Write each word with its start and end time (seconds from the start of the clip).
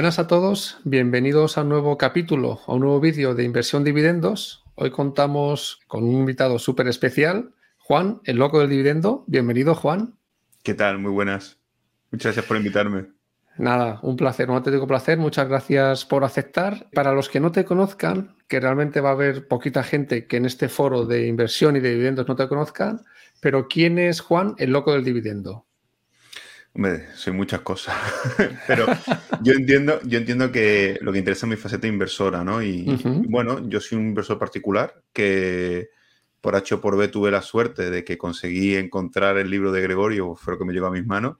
Buenas 0.00 0.18
a 0.18 0.26
todos, 0.26 0.78
bienvenidos 0.84 1.58
a 1.58 1.60
un 1.60 1.68
nuevo 1.68 1.98
capítulo, 1.98 2.62
a 2.66 2.72
un 2.72 2.80
nuevo 2.80 3.00
vídeo 3.00 3.34
de 3.34 3.44
inversión 3.44 3.84
dividendos. 3.84 4.64
Hoy 4.74 4.90
contamos 4.90 5.80
con 5.88 6.04
un 6.04 6.12
invitado 6.12 6.58
súper 6.58 6.88
especial, 6.88 7.52
Juan, 7.76 8.22
el 8.24 8.38
loco 8.38 8.60
del 8.60 8.70
dividendo. 8.70 9.24
Bienvenido, 9.26 9.74
Juan. 9.74 10.14
¿Qué 10.62 10.72
tal? 10.72 11.00
Muy 11.00 11.10
buenas. 11.10 11.58
Muchas 12.10 12.28
gracias 12.32 12.46
por 12.46 12.56
invitarme. 12.56 13.08
Nada, 13.58 14.00
un 14.02 14.16
placer, 14.16 14.50
un 14.50 14.62
digo 14.62 14.86
placer. 14.86 15.18
Muchas 15.18 15.46
gracias 15.46 16.06
por 16.06 16.24
aceptar. 16.24 16.88
Para 16.94 17.12
los 17.12 17.28
que 17.28 17.40
no 17.40 17.52
te 17.52 17.66
conozcan, 17.66 18.36
que 18.48 18.58
realmente 18.58 19.02
va 19.02 19.10
a 19.10 19.12
haber 19.12 19.48
poquita 19.48 19.82
gente 19.82 20.26
que 20.26 20.38
en 20.38 20.46
este 20.46 20.70
foro 20.70 21.04
de 21.04 21.26
inversión 21.26 21.76
y 21.76 21.80
de 21.80 21.90
dividendos 21.90 22.26
no 22.26 22.36
te 22.36 22.48
conozcan, 22.48 23.04
pero 23.42 23.68
¿quién 23.68 23.98
es 23.98 24.22
Juan, 24.22 24.54
el 24.56 24.70
loco 24.70 24.94
del 24.94 25.04
dividendo? 25.04 25.66
Hombre, 26.72 27.08
soy 27.14 27.32
muchas 27.32 27.60
cosas, 27.62 27.96
pero 28.66 28.86
yo 29.42 29.54
entiendo, 29.54 30.00
yo 30.04 30.18
entiendo 30.18 30.52
que 30.52 30.98
lo 31.00 31.12
que 31.12 31.18
interesa 31.18 31.46
es 31.46 31.50
mi 31.50 31.56
faceta 31.56 31.88
inversora, 31.88 32.44
¿no? 32.44 32.62
Y, 32.62 32.84
bueno, 33.28 33.68
yo 33.68 33.80
soy 33.80 33.98
un 33.98 34.08
inversor 34.08 34.38
particular 34.38 35.02
que 35.12 35.90
por 36.40 36.54
H 36.54 36.76
o 36.76 36.80
por 36.80 36.96
B 36.96 37.08
tuve 37.08 37.32
la 37.32 37.42
suerte 37.42 37.90
de 37.90 38.04
que 38.04 38.16
conseguí 38.16 38.76
encontrar 38.76 39.36
el 39.36 39.50
libro 39.50 39.72
de 39.72 39.82
Gregorio, 39.82 40.36
fue 40.36 40.54
lo 40.54 40.58
que 40.58 40.64
me 40.64 40.72
llegó 40.72 40.86
a 40.86 40.92
mis 40.92 41.04
manos, 41.04 41.38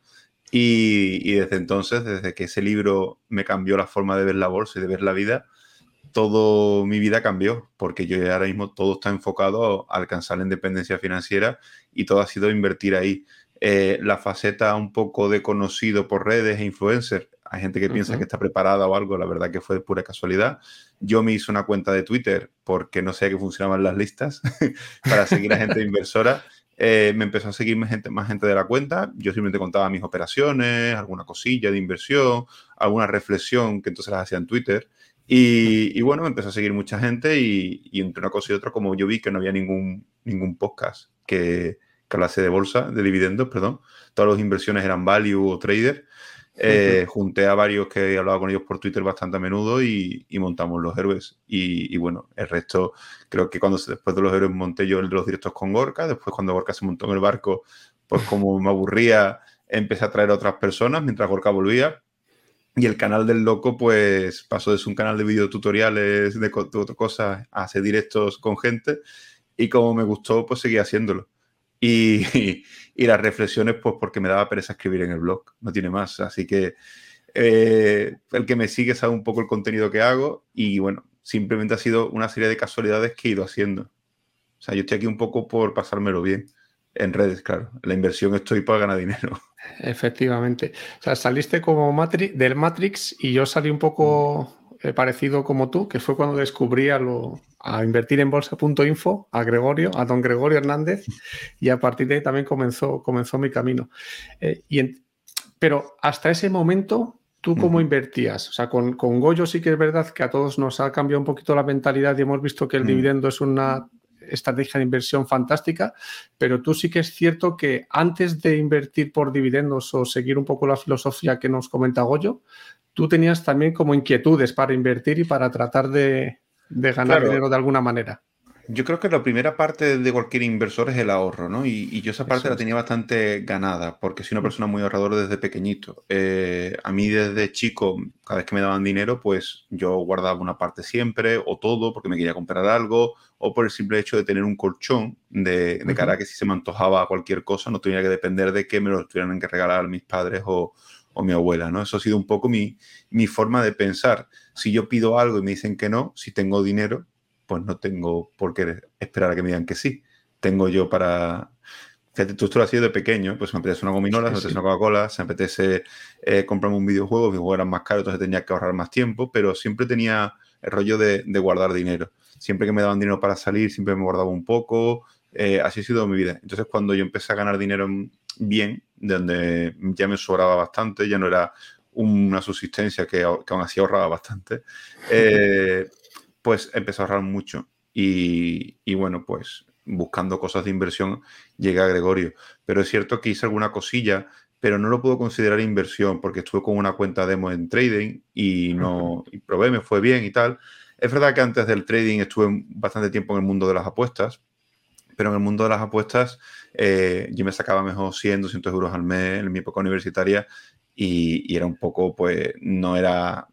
y, 0.50 1.20
y, 1.22 1.34
desde 1.34 1.56
entonces, 1.56 2.04
desde 2.04 2.34
que 2.34 2.44
ese 2.44 2.60
libro 2.60 3.20
me 3.28 3.44
cambió 3.44 3.76
la 3.76 3.86
forma 3.86 4.18
de 4.18 4.24
ver 4.24 4.34
la 4.34 4.48
bolsa 4.48 4.80
y 4.80 4.82
de 4.82 4.88
ver 4.88 5.00
la 5.00 5.12
vida, 5.12 5.46
todo 6.12 6.86
mi 6.86 6.98
vida 6.98 7.22
cambió, 7.22 7.70
porque 7.76 8.06
yo 8.06 8.32
ahora 8.32 8.46
mismo 8.46 8.72
todo 8.72 8.94
está 8.94 9.10
enfocado 9.10 9.86
a 9.90 9.96
alcanzar 9.96 10.38
la 10.38 10.44
independencia 10.44 10.98
financiera 10.98 11.58
y 11.92 12.04
todo 12.04 12.20
ha 12.20 12.26
sido 12.26 12.50
invertir 12.50 12.96
ahí. 12.96 13.26
Eh, 13.62 13.98
la 14.02 14.16
faceta 14.16 14.74
un 14.74 14.90
poco 14.90 15.28
de 15.28 15.42
conocido 15.42 16.08
por 16.08 16.26
redes 16.26 16.58
e 16.60 16.64
influencer. 16.64 17.28
Hay 17.44 17.60
gente 17.60 17.78
que 17.78 17.90
piensa 17.90 18.16
que 18.16 18.22
está 18.22 18.38
preparada 18.38 18.86
o 18.86 18.94
algo, 18.94 19.18
la 19.18 19.26
verdad 19.26 19.50
que 19.50 19.60
fue 19.60 19.76
de 19.76 19.82
pura 19.82 20.02
casualidad. 20.02 20.60
Yo 21.00 21.22
me 21.22 21.32
hice 21.32 21.50
una 21.50 21.64
cuenta 21.64 21.92
de 21.92 22.02
Twitter 22.02 22.50
porque 22.64 23.02
no 23.02 23.12
sé 23.12 23.28
que 23.28 23.36
funcionaban 23.36 23.82
las 23.82 23.96
listas 23.96 24.40
para 25.02 25.26
seguir 25.26 25.52
a 25.52 25.58
gente 25.58 25.82
inversora. 25.84 26.42
Eh, 26.78 27.12
me 27.14 27.24
empezó 27.24 27.50
a 27.50 27.52
seguir 27.52 27.76
más 27.76 27.90
gente, 27.90 28.08
más 28.08 28.28
gente 28.28 28.46
de 28.46 28.54
la 28.54 28.64
cuenta. 28.64 29.12
Yo 29.16 29.32
simplemente 29.32 29.58
contaba 29.58 29.90
mis 29.90 30.02
operaciones, 30.02 30.94
alguna 30.94 31.24
cosilla 31.24 31.70
de 31.70 31.76
inversión, 31.76 32.46
alguna 32.78 33.06
reflexión 33.06 33.82
que 33.82 33.90
entonces 33.90 34.12
las 34.12 34.22
hacía 34.22 34.38
en 34.38 34.46
Twitter. 34.46 34.88
Y, 35.26 36.00
bueno, 36.00 36.22
me 36.22 36.28
empezó 36.28 36.48
a 36.48 36.52
seguir 36.52 36.72
mucha 36.72 36.98
gente 36.98 37.38
y, 37.38 37.82
y, 37.92 38.00
entre 38.00 38.20
una 38.20 38.30
cosa 38.30 38.52
y 38.52 38.56
otra, 38.56 38.72
como 38.72 38.96
yo 38.96 39.06
vi 39.06 39.20
que 39.20 39.30
no 39.30 39.38
había 39.38 39.52
ningún, 39.52 40.04
ningún 40.24 40.56
podcast 40.56 41.10
que, 41.24 41.78
clase 42.10 42.42
de 42.42 42.48
bolsa, 42.50 42.90
de 42.90 43.02
dividendos, 43.02 43.48
perdón. 43.48 43.80
Todas 44.12 44.32
las 44.32 44.40
inversiones 44.40 44.84
eran 44.84 45.04
value 45.04 45.48
o 45.48 45.58
trader. 45.58 46.06
Eh, 46.62 47.06
junté 47.08 47.46
a 47.46 47.54
varios 47.54 47.86
que 47.86 48.12
he 48.12 48.18
hablado 48.18 48.40
con 48.40 48.50
ellos 48.50 48.62
por 48.68 48.78
Twitter 48.78 49.02
bastante 49.02 49.38
a 49.38 49.40
menudo 49.40 49.82
y, 49.82 50.26
montamos 50.38 50.82
los 50.82 50.98
héroes. 50.98 51.38
Y, 51.46 51.96
bueno, 51.96 52.28
el 52.36 52.48
resto, 52.48 52.92
creo 53.30 53.48
que 53.48 53.58
cuando 53.58 53.78
después 53.78 54.14
de 54.14 54.20
los 54.20 54.34
héroes 54.34 54.50
monté 54.50 54.86
yo 54.86 54.98
el 54.98 55.08
de 55.08 55.14
los 55.14 55.24
directos 55.24 55.52
con 55.54 55.72
Gorka. 55.72 56.06
Después, 56.06 56.34
cuando 56.34 56.52
Gorka 56.52 56.74
se 56.74 56.84
montó 56.84 57.06
en 57.06 57.12
el 57.12 57.20
barco, 57.20 57.62
pues 58.06 58.22
como 58.22 58.58
me 58.58 58.68
aburría, 58.68 59.40
empecé 59.68 60.04
a 60.04 60.10
traer 60.10 60.30
a 60.30 60.34
otras 60.34 60.54
personas 60.54 61.02
mientras 61.02 61.28
Gorka 61.28 61.50
volvía. 61.50 62.02
Y 62.76 62.86
el 62.86 62.96
canal 62.96 63.26
del 63.26 63.42
loco, 63.42 63.76
pues 63.76 64.42
pasó 64.42 64.72
de 64.72 64.78
ser 64.78 64.88
un 64.88 64.94
canal 64.94 65.16
de 65.16 65.24
videotutoriales 65.24 66.38
de, 66.38 66.48
de 66.48 66.78
otras 66.78 66.96
cosas 66.96 67.46
a 67.50 67.62
hacer 67.62 67.82
directos 67.82 68.38
con 68.38 68.58
gente. 68.58 68.98
Y 69.56 69.68
como 69.68 69.94
me 69.94 70.04
gustó, 70.04 70.44
pues 70.44 70.60
seguí 70.60 70.78
haciéndolo. 70.78 71.28
Y, 71.80 72.24
y, 72.94 73.06
las 73.06 73.20
reflexiones, 73.20 73.76
pues 73.82 73.94
porque 73.98 74.20
me 74.20 74.28
daba 74.28 74.48
pereza 74.48 74.74
escribir 74.74 75.02
en 75.02 75.12
el 75.12 75.20
blog, 75.20 75.44
no 75.60 75.72
tiene 75.72 75.90
más. 75.90 76.20
Así 76.20 76.46
que 76.46 76.74
eh, 77.34 78.16
el 78.32 78.46
que 78.46 78.56
me 78.56 78.68
sigue 78.68 78.94
sabe 78.94 79.12
un 79.12 79.24
poco 79.24 79.40
el 79.40 79.46
contenido 79.46 79.90
que 79.90 80.02
hago 80.02 80.44
y 80.52 80.78
bueno, 80.78 81.06
simplemente 81.22 81.74
ha 81.74 81.78
sido 81.78 82.10
una 82.10 82.28
serie 82.28 82.48
de 82.48 82.56
casualidades 82.56 83.14
que 83.14 83.28
he 83.28 83.32
ido 83.32 83.44
haciendo. 83.44 83.82
O 83.82 84.62
sea, 84.62 84.74
yo 84.74 84.80
estoy 84.80 84.98
aquí 84.98 85.06
un 85.06 85.16
poco 85.16 85.48
por 85.48 85.74
pasármelo 85.74 86.22
bien. 86.22 86.46
En 86.94 87.12
redes, 87.12 87.40
claro. 87.42 87.70
La 87.82 87.94
inversión 87.94 88.34
estoy 88.34 88.62
para 88.62 88.80
ganar 88.80 88.98
dinero. 88.98 89.40
Efectivamente. 89.78 90.72
O 90.98 91.02
sea, 91.02 91.14
saliste 91.14 91.60
como 91.60 91.92
Matrix, 91.92 92.36
del 92.36 92.56
Matrix 92.56 93.16
y 93.20 93.32
yo 93.32 93.46
salí 93.46 93.70
un 93.70 93.78
poco 93.78 94.59
eh, 94.82 94.92
parecido 94.92 95.44
como 95.44 95.70
tú, 95.70 95.88
que 95.88 96.00
fue 96.00 96.16
cuando 96.16 96.36
descubrí 96.36 96.90
a, 96.90 96.98
lo, 96.98 97.40
a 97.58 97.84
invertir 97.84 98.20
en 98.20 98.30
bolsa.info, 98.30 99.28
a 99.30 99.44
Gregorio, 99.44 99.90
a 99.94 100.04
don 100.04 100.22
Gregorio 100.22 100.58
Hernández, 100.58 101.04
y 101.58 101.68
a 101.68 101.78
partir 101.78 102.06
de 102.08 102.16
ahí 102.16 102.22
también 102.22 102.46
comenzó, 102.46 103.02
comenzó 103.02 103.38
mi 103.38 103.50
camino. 103.50 103.90
Eh, 104.40 104.62
y 104.68 105.02
pero 105.58 105.96
hasta 106.00 106.30
ese 106.30 106.48
momento, 106.48 107.20
¿tú 107.42 107.54
cómo 107.54 107.82
invertías? 107.82 108.48
O 108.48 108.52
sea, 108.52 108.70
con, 108.70 108.94
con, 108.94 109.20
Goyo 109.20 109.44
sí 109.44 109.60
que 109.60 109.70
es 109.70 109.78
verdad 109.78 110.08
que 110.08 110.22
a 110.22 110.30
todos 110.30 110.58
nos 110.58 110.80
ha 110.80 110.90
cambiado 110.90 111.20
un 111.20 111.26
poquito 111.26 111.54
la 111.54 111.62
mentalidad 111.62 112.16
y 112.16 112.22
hemos 112.22 112.40
visto 112.40 112.66
que 112.66 112.78
el 112.78 112.86
dividendo 112.86 113.28
es 113.28 113.42
una 113.42 113.86
estrategia 114.30 114.78
de 114.78 114.84
inversión 114.84 115.26
fantástica, 115.26 115.94
pero 116.38 116.62
tú 116.62 116.74
sí 116.74 116.90
que 116.90 117.00
es 117.00 117.14
cierto 117.14 117.56
que 117.56 117.86
antes 117.90 118.40
de 118.40 118.56
invertir 118.56 119.12
por 119.12 119.32
dividendos 119.32 119.92
o 119.94 120.04
seguir 120.04 120.38
un 120.38 120.44
poco 120.44 120.66
la 120.66 120.76
filosofía 120.76 121.38
que 121.38 121.48
nos 121.48 121.68
comenta 121.68 122.02
Goyo, 122.02 122.42
tú 122.94 123.08
tenías 123.08 123.44
también 123.44 123.72
como 123.72 123.94
inquietudes 123.94 124.52
para 124.52 124.74
invertir 124.74 125.18
y 125.18 125.24
para 125.24 125.50
tratar 125.50 125.88
de, 125.88 126.40
ganar 126.68 127.24
dinero 127.24 127.48
de 127.48 127.56
alguna 127.56 127.80
manera. 127.80 128.22
Yo 128.72 128.84
creo 128.84 129.00
que 129.00 129.08
la 129.08 129.24
primera 129.24 129.56
parte 129.56 129.98
de 129.98 130.12
cualquier 130.12 130.44
inversor 130.44 130.90
es 130.90 130.96
el 130.96 131.10
ahorro, 131.10 131.48
¿no? 131.48 131.66
Y, 131.66 132.00
yo 132.02 132.12
esa 132.12 132.24
parte 132.24 132.48
la 132.48 132.54
tenía 132.54 132.76
bastante 132.76 133.40
ganada, 133.40 133.98
porque 133.98 134.22
soy 134.22 134.36
una 134.36 134.42
persona 134.42 134.68
muy 134.68 134.80
ahorradora 134.80 135.16
desde 135.16 135.38
pequeñito. 135.38 136.04
Eh, 136.08 136.76
a 136.84 136.92
mí 136.92 137.08
desde 137.08 137.50
chico, 137.50 137.96
cada 138.24 138.38
vez 138.38 138.46
que 138.46 138.54
me 138.54 138.60
daban 138.60 138.84
dinero, 138.84 139.20
pues 139.20 139.66
yo 139.70 139.96
guardaba 139.96 140.40
una 140.40 140.56
parte 140.56 140.84
siempre, 140.84 141.42
o 141.44 141.58
todo, 141.58 141.92
porque 141.92 142.08
me 142.08 142.16
quería 142.16 142.32
comprar 142.32 142.64
algo, 142.66 143.14
o 143.38 143.52
por 143.52 143.64
el 143.64 143.72
simple 143.72 143.98
hecho 143.98 144.16
de 144.16 144.22
tener 144.22 144.44
un 144.44 144.56
colchón 144.56 145.18
de, 145.30 145.78
de 145.78 145.94
cara 145.96 146.12
a 146.12 146.16
que 146.16 146.24
si 146.24 146.36
se 146.36 146.44
me 146.44 146.52
antojaba 146.52 147.08
cualquier 147.08 147.42
cosa, 147.42 147.72
no 147.72 147.80
tenía 147.80 148.02
que 148.02 148.08
depender 148.08 148.52
de 148.52 148.68
que 148.68 148.80
me 148.80 148.90
lo 148.90 149.04
tuvieran 149.08 149.40
que 149.40 149.48
regalar 149.48 149.88
mis 149.88 150.02
padres 150.02 150.42
o, 150.46 150.74
o 151.12 151.24
mi 151.24 151.32
abuela, 151.32 151.72
¿no? 151.72 151.82
Eso 151.82 151.96
ha 151.96 152.00
sido 152.00 152.16
un 152.16 152.26
poco 152.26 152.48
mi, 152.48 152.78
mi 153.10 153.26
forma 153.26 153.64
de 153.64 153.72
pensar. 153.72 154.28
Si 154.54 154.70
yo 154.70 154.88
pido 154.88 155.18
algo 155.18 155.38
y 155.38 155.42
me 155.42 155.50
dicen 155.50 155.76
que 155.76 155.88
no, 155.88 156.12
si 156.14 156.30
tengo 156.32 156.62
dinero, 156.62 157.06
pues 157.50 157.64
no 157.64 157.78
tengo 157.78 158.30
por 158.36 158.54
qué 158.54 158.80
esperar 159.00 159.32
a 159.32 159.34
que 159.34 159.42
me 159.42 159.48
digan 159.48 159.66
que 159.66 159.74
sí. 159.74 160.04
Tengo 160.38 160.68
yo 160.68 160.88
para... 160.88 161.50
Fíjate, 162.14 162.34
tú 162.34 162.44
esto 162.44 162.60
lo 162.60 162.64
has 162.64 162.70
sido 162.70 162.84
de 162.84 162.90
pequeño, 162.90 163.36
pues 163.38 163.52
me 163.52 163.58
apetece 163.58 163.84
una 163.84 163.90
gominola, 163.90 164.28
se 164.28 164.32
me 164.32 164.38
apetece 164.38 164.54
una 164.54 164.62
Coca-Cola, 164.62 165.08
se 165.08 165.22
me 165.22 165.24
apetece 165.24 165.82
eh, 166.22 166.46
comprarme 166.46 166.76
un 166.76 166.86
videojuego, 166.86 167.30
mis 167.30 167.38
juegos 167.38 167.56
eran 167.56 167.68
más 167.68 167.82
caros, 167.82 168.02
entonces 168.02 168.20
tenía 168.20 168.44
que 168.44 168.52
ahorrar 168.52 168.72
más 168.72 168.88
tiempo, 168.88 169.32
pero 169.32 169.56
siempre 169.56 169.86
tenía 169.86 170.34
el 170.62 170.70
rollo 170.70 170.96
de, 170.96 171.24
de 171.26 171.38
guardar 171.40 171.72
dinero. 171.72 172.12
Siempre 172.38 172.68
que 172.68 172.72
me 172.72 172.82
daban 172.82 173.00
dinero 173.00 173.18
para 173.18 173.34
salir, 173.34 173.72
siempre 173.72 173.96
me 173.96 174.04
guardaba 174.04 174.30
un 174.30 174.44
poco, 174.44 175.06
eh, 175.32 175.60
así 175.60 175.80
ha 175.80 175.82
sido 175.82 176.06
mi 176.06 176.16
vida. 176.16 176.38
Entonces, 176.40 176.66
cuando 176.70 176.94
yo 176.94 177.02
empecé 177.02 177.32
a 177.32 177.36
ganar 177.36 177.58
dinero 177.58 177.88
bien, 178.38 178.84
donde 178.94 179.74
ya 179.80 180.06
me 180.06 180.16
sobraba 180.16 180.54
bastante, 180.54 181.08
ya 181.08 181.18
no 181.18 181.26
era 181.26 181.52
una 181.94 182.40
subsistencia 182.42 183.06
que, 183.06 183.24
aún 183.24 183.60
así 183.60 183.80
ahorraba 183.80 184.06
bastante, 184.06 184.62
eh, 185.10 185.88
pues 186.42 186.70
empecé 186.74 187.02
a 187.02 187.04
ahorrar 187.04 187.22
mucho. 187.22 187.68
Y, 187.92 188.94
bueno, 188.94 189.24
pues 189.26 189.66
buscando 189.84 190.38
cosas 190.38 190.64
de 190.64 190.70
inversión 190.70 191.22
llegué 191.56 191.80
a 191.80 191.86
Gregorio. 191.86 192.34
Pero 192.64 192.80
es 192.82 192.88
cierto 192.88 193.20
que 193.20 193.30
hice 193.30 193.46
alguna 193.46 193.72
cosilla, 193.72 194.28
pero 194.60 194.78
no 194.78 194.88
lo 194.88 195.02
puedo 195.02 195.18
considerar 195.18 195.60
inversión 195.60 196.20
porque 196.20 196.40
estuve 196.40 196.62
con 196.62 196.76
una 196.76 196.92
cuenta 196.92 197.26
demo 197.26 197.50
en 197.50 197.68
trading 197.68 198.20
y 198.34 198.74
no 198.74 199.24
y 199.30 199.38
probé, 199.38 199.70
me 199.70 199.80
fue 199.80 200.00
bien 200.00 200.24
y 200.24 200.30
tal. 200.30 200.58
Es 200.98 201.10
verdad 201.12 201.34
que 201.34 201.40
antes 201.40 201.66
del 201.66 201.84
trading 201.84 202.20
estuve 202.20 202.64
bastante 202.68 203.10
tiempo 203.10 203.34
en 203.34 203.40
el 203.40 203.46
mundo 203.46 203.66
de 203.66 203.74
las 203.74 203.86
apuestas, 203.86 204.40
pero 205.16 205.30
en 205.30 205.36
el 205.36 205.40
mundo 205.40 205.64
de 205.64 205.70
las 205.70 205.80
apuestas 205.80 206.38
eh, 206.74 207.30
yo 207.32 207.44
me 207.44 207.52
sacaba 207.52 207.82
mejor 207.82 208.14
100, 208.14 208.42
200 208.42 208.72
euros 208.72 208.92
al 208.92 209.02
mes 209.02 209.40
en 209.40 209.50
mi 209.50 209.58
época 209.60 209.80
universitaria 209.80 210.46
y, 210.94 211.56
era 211.56 211.66
un 211.66 211.76
poco, 211.76 212.14
pues, 212.14 212.52
no 212.60 212.96
era, 212.96 213.48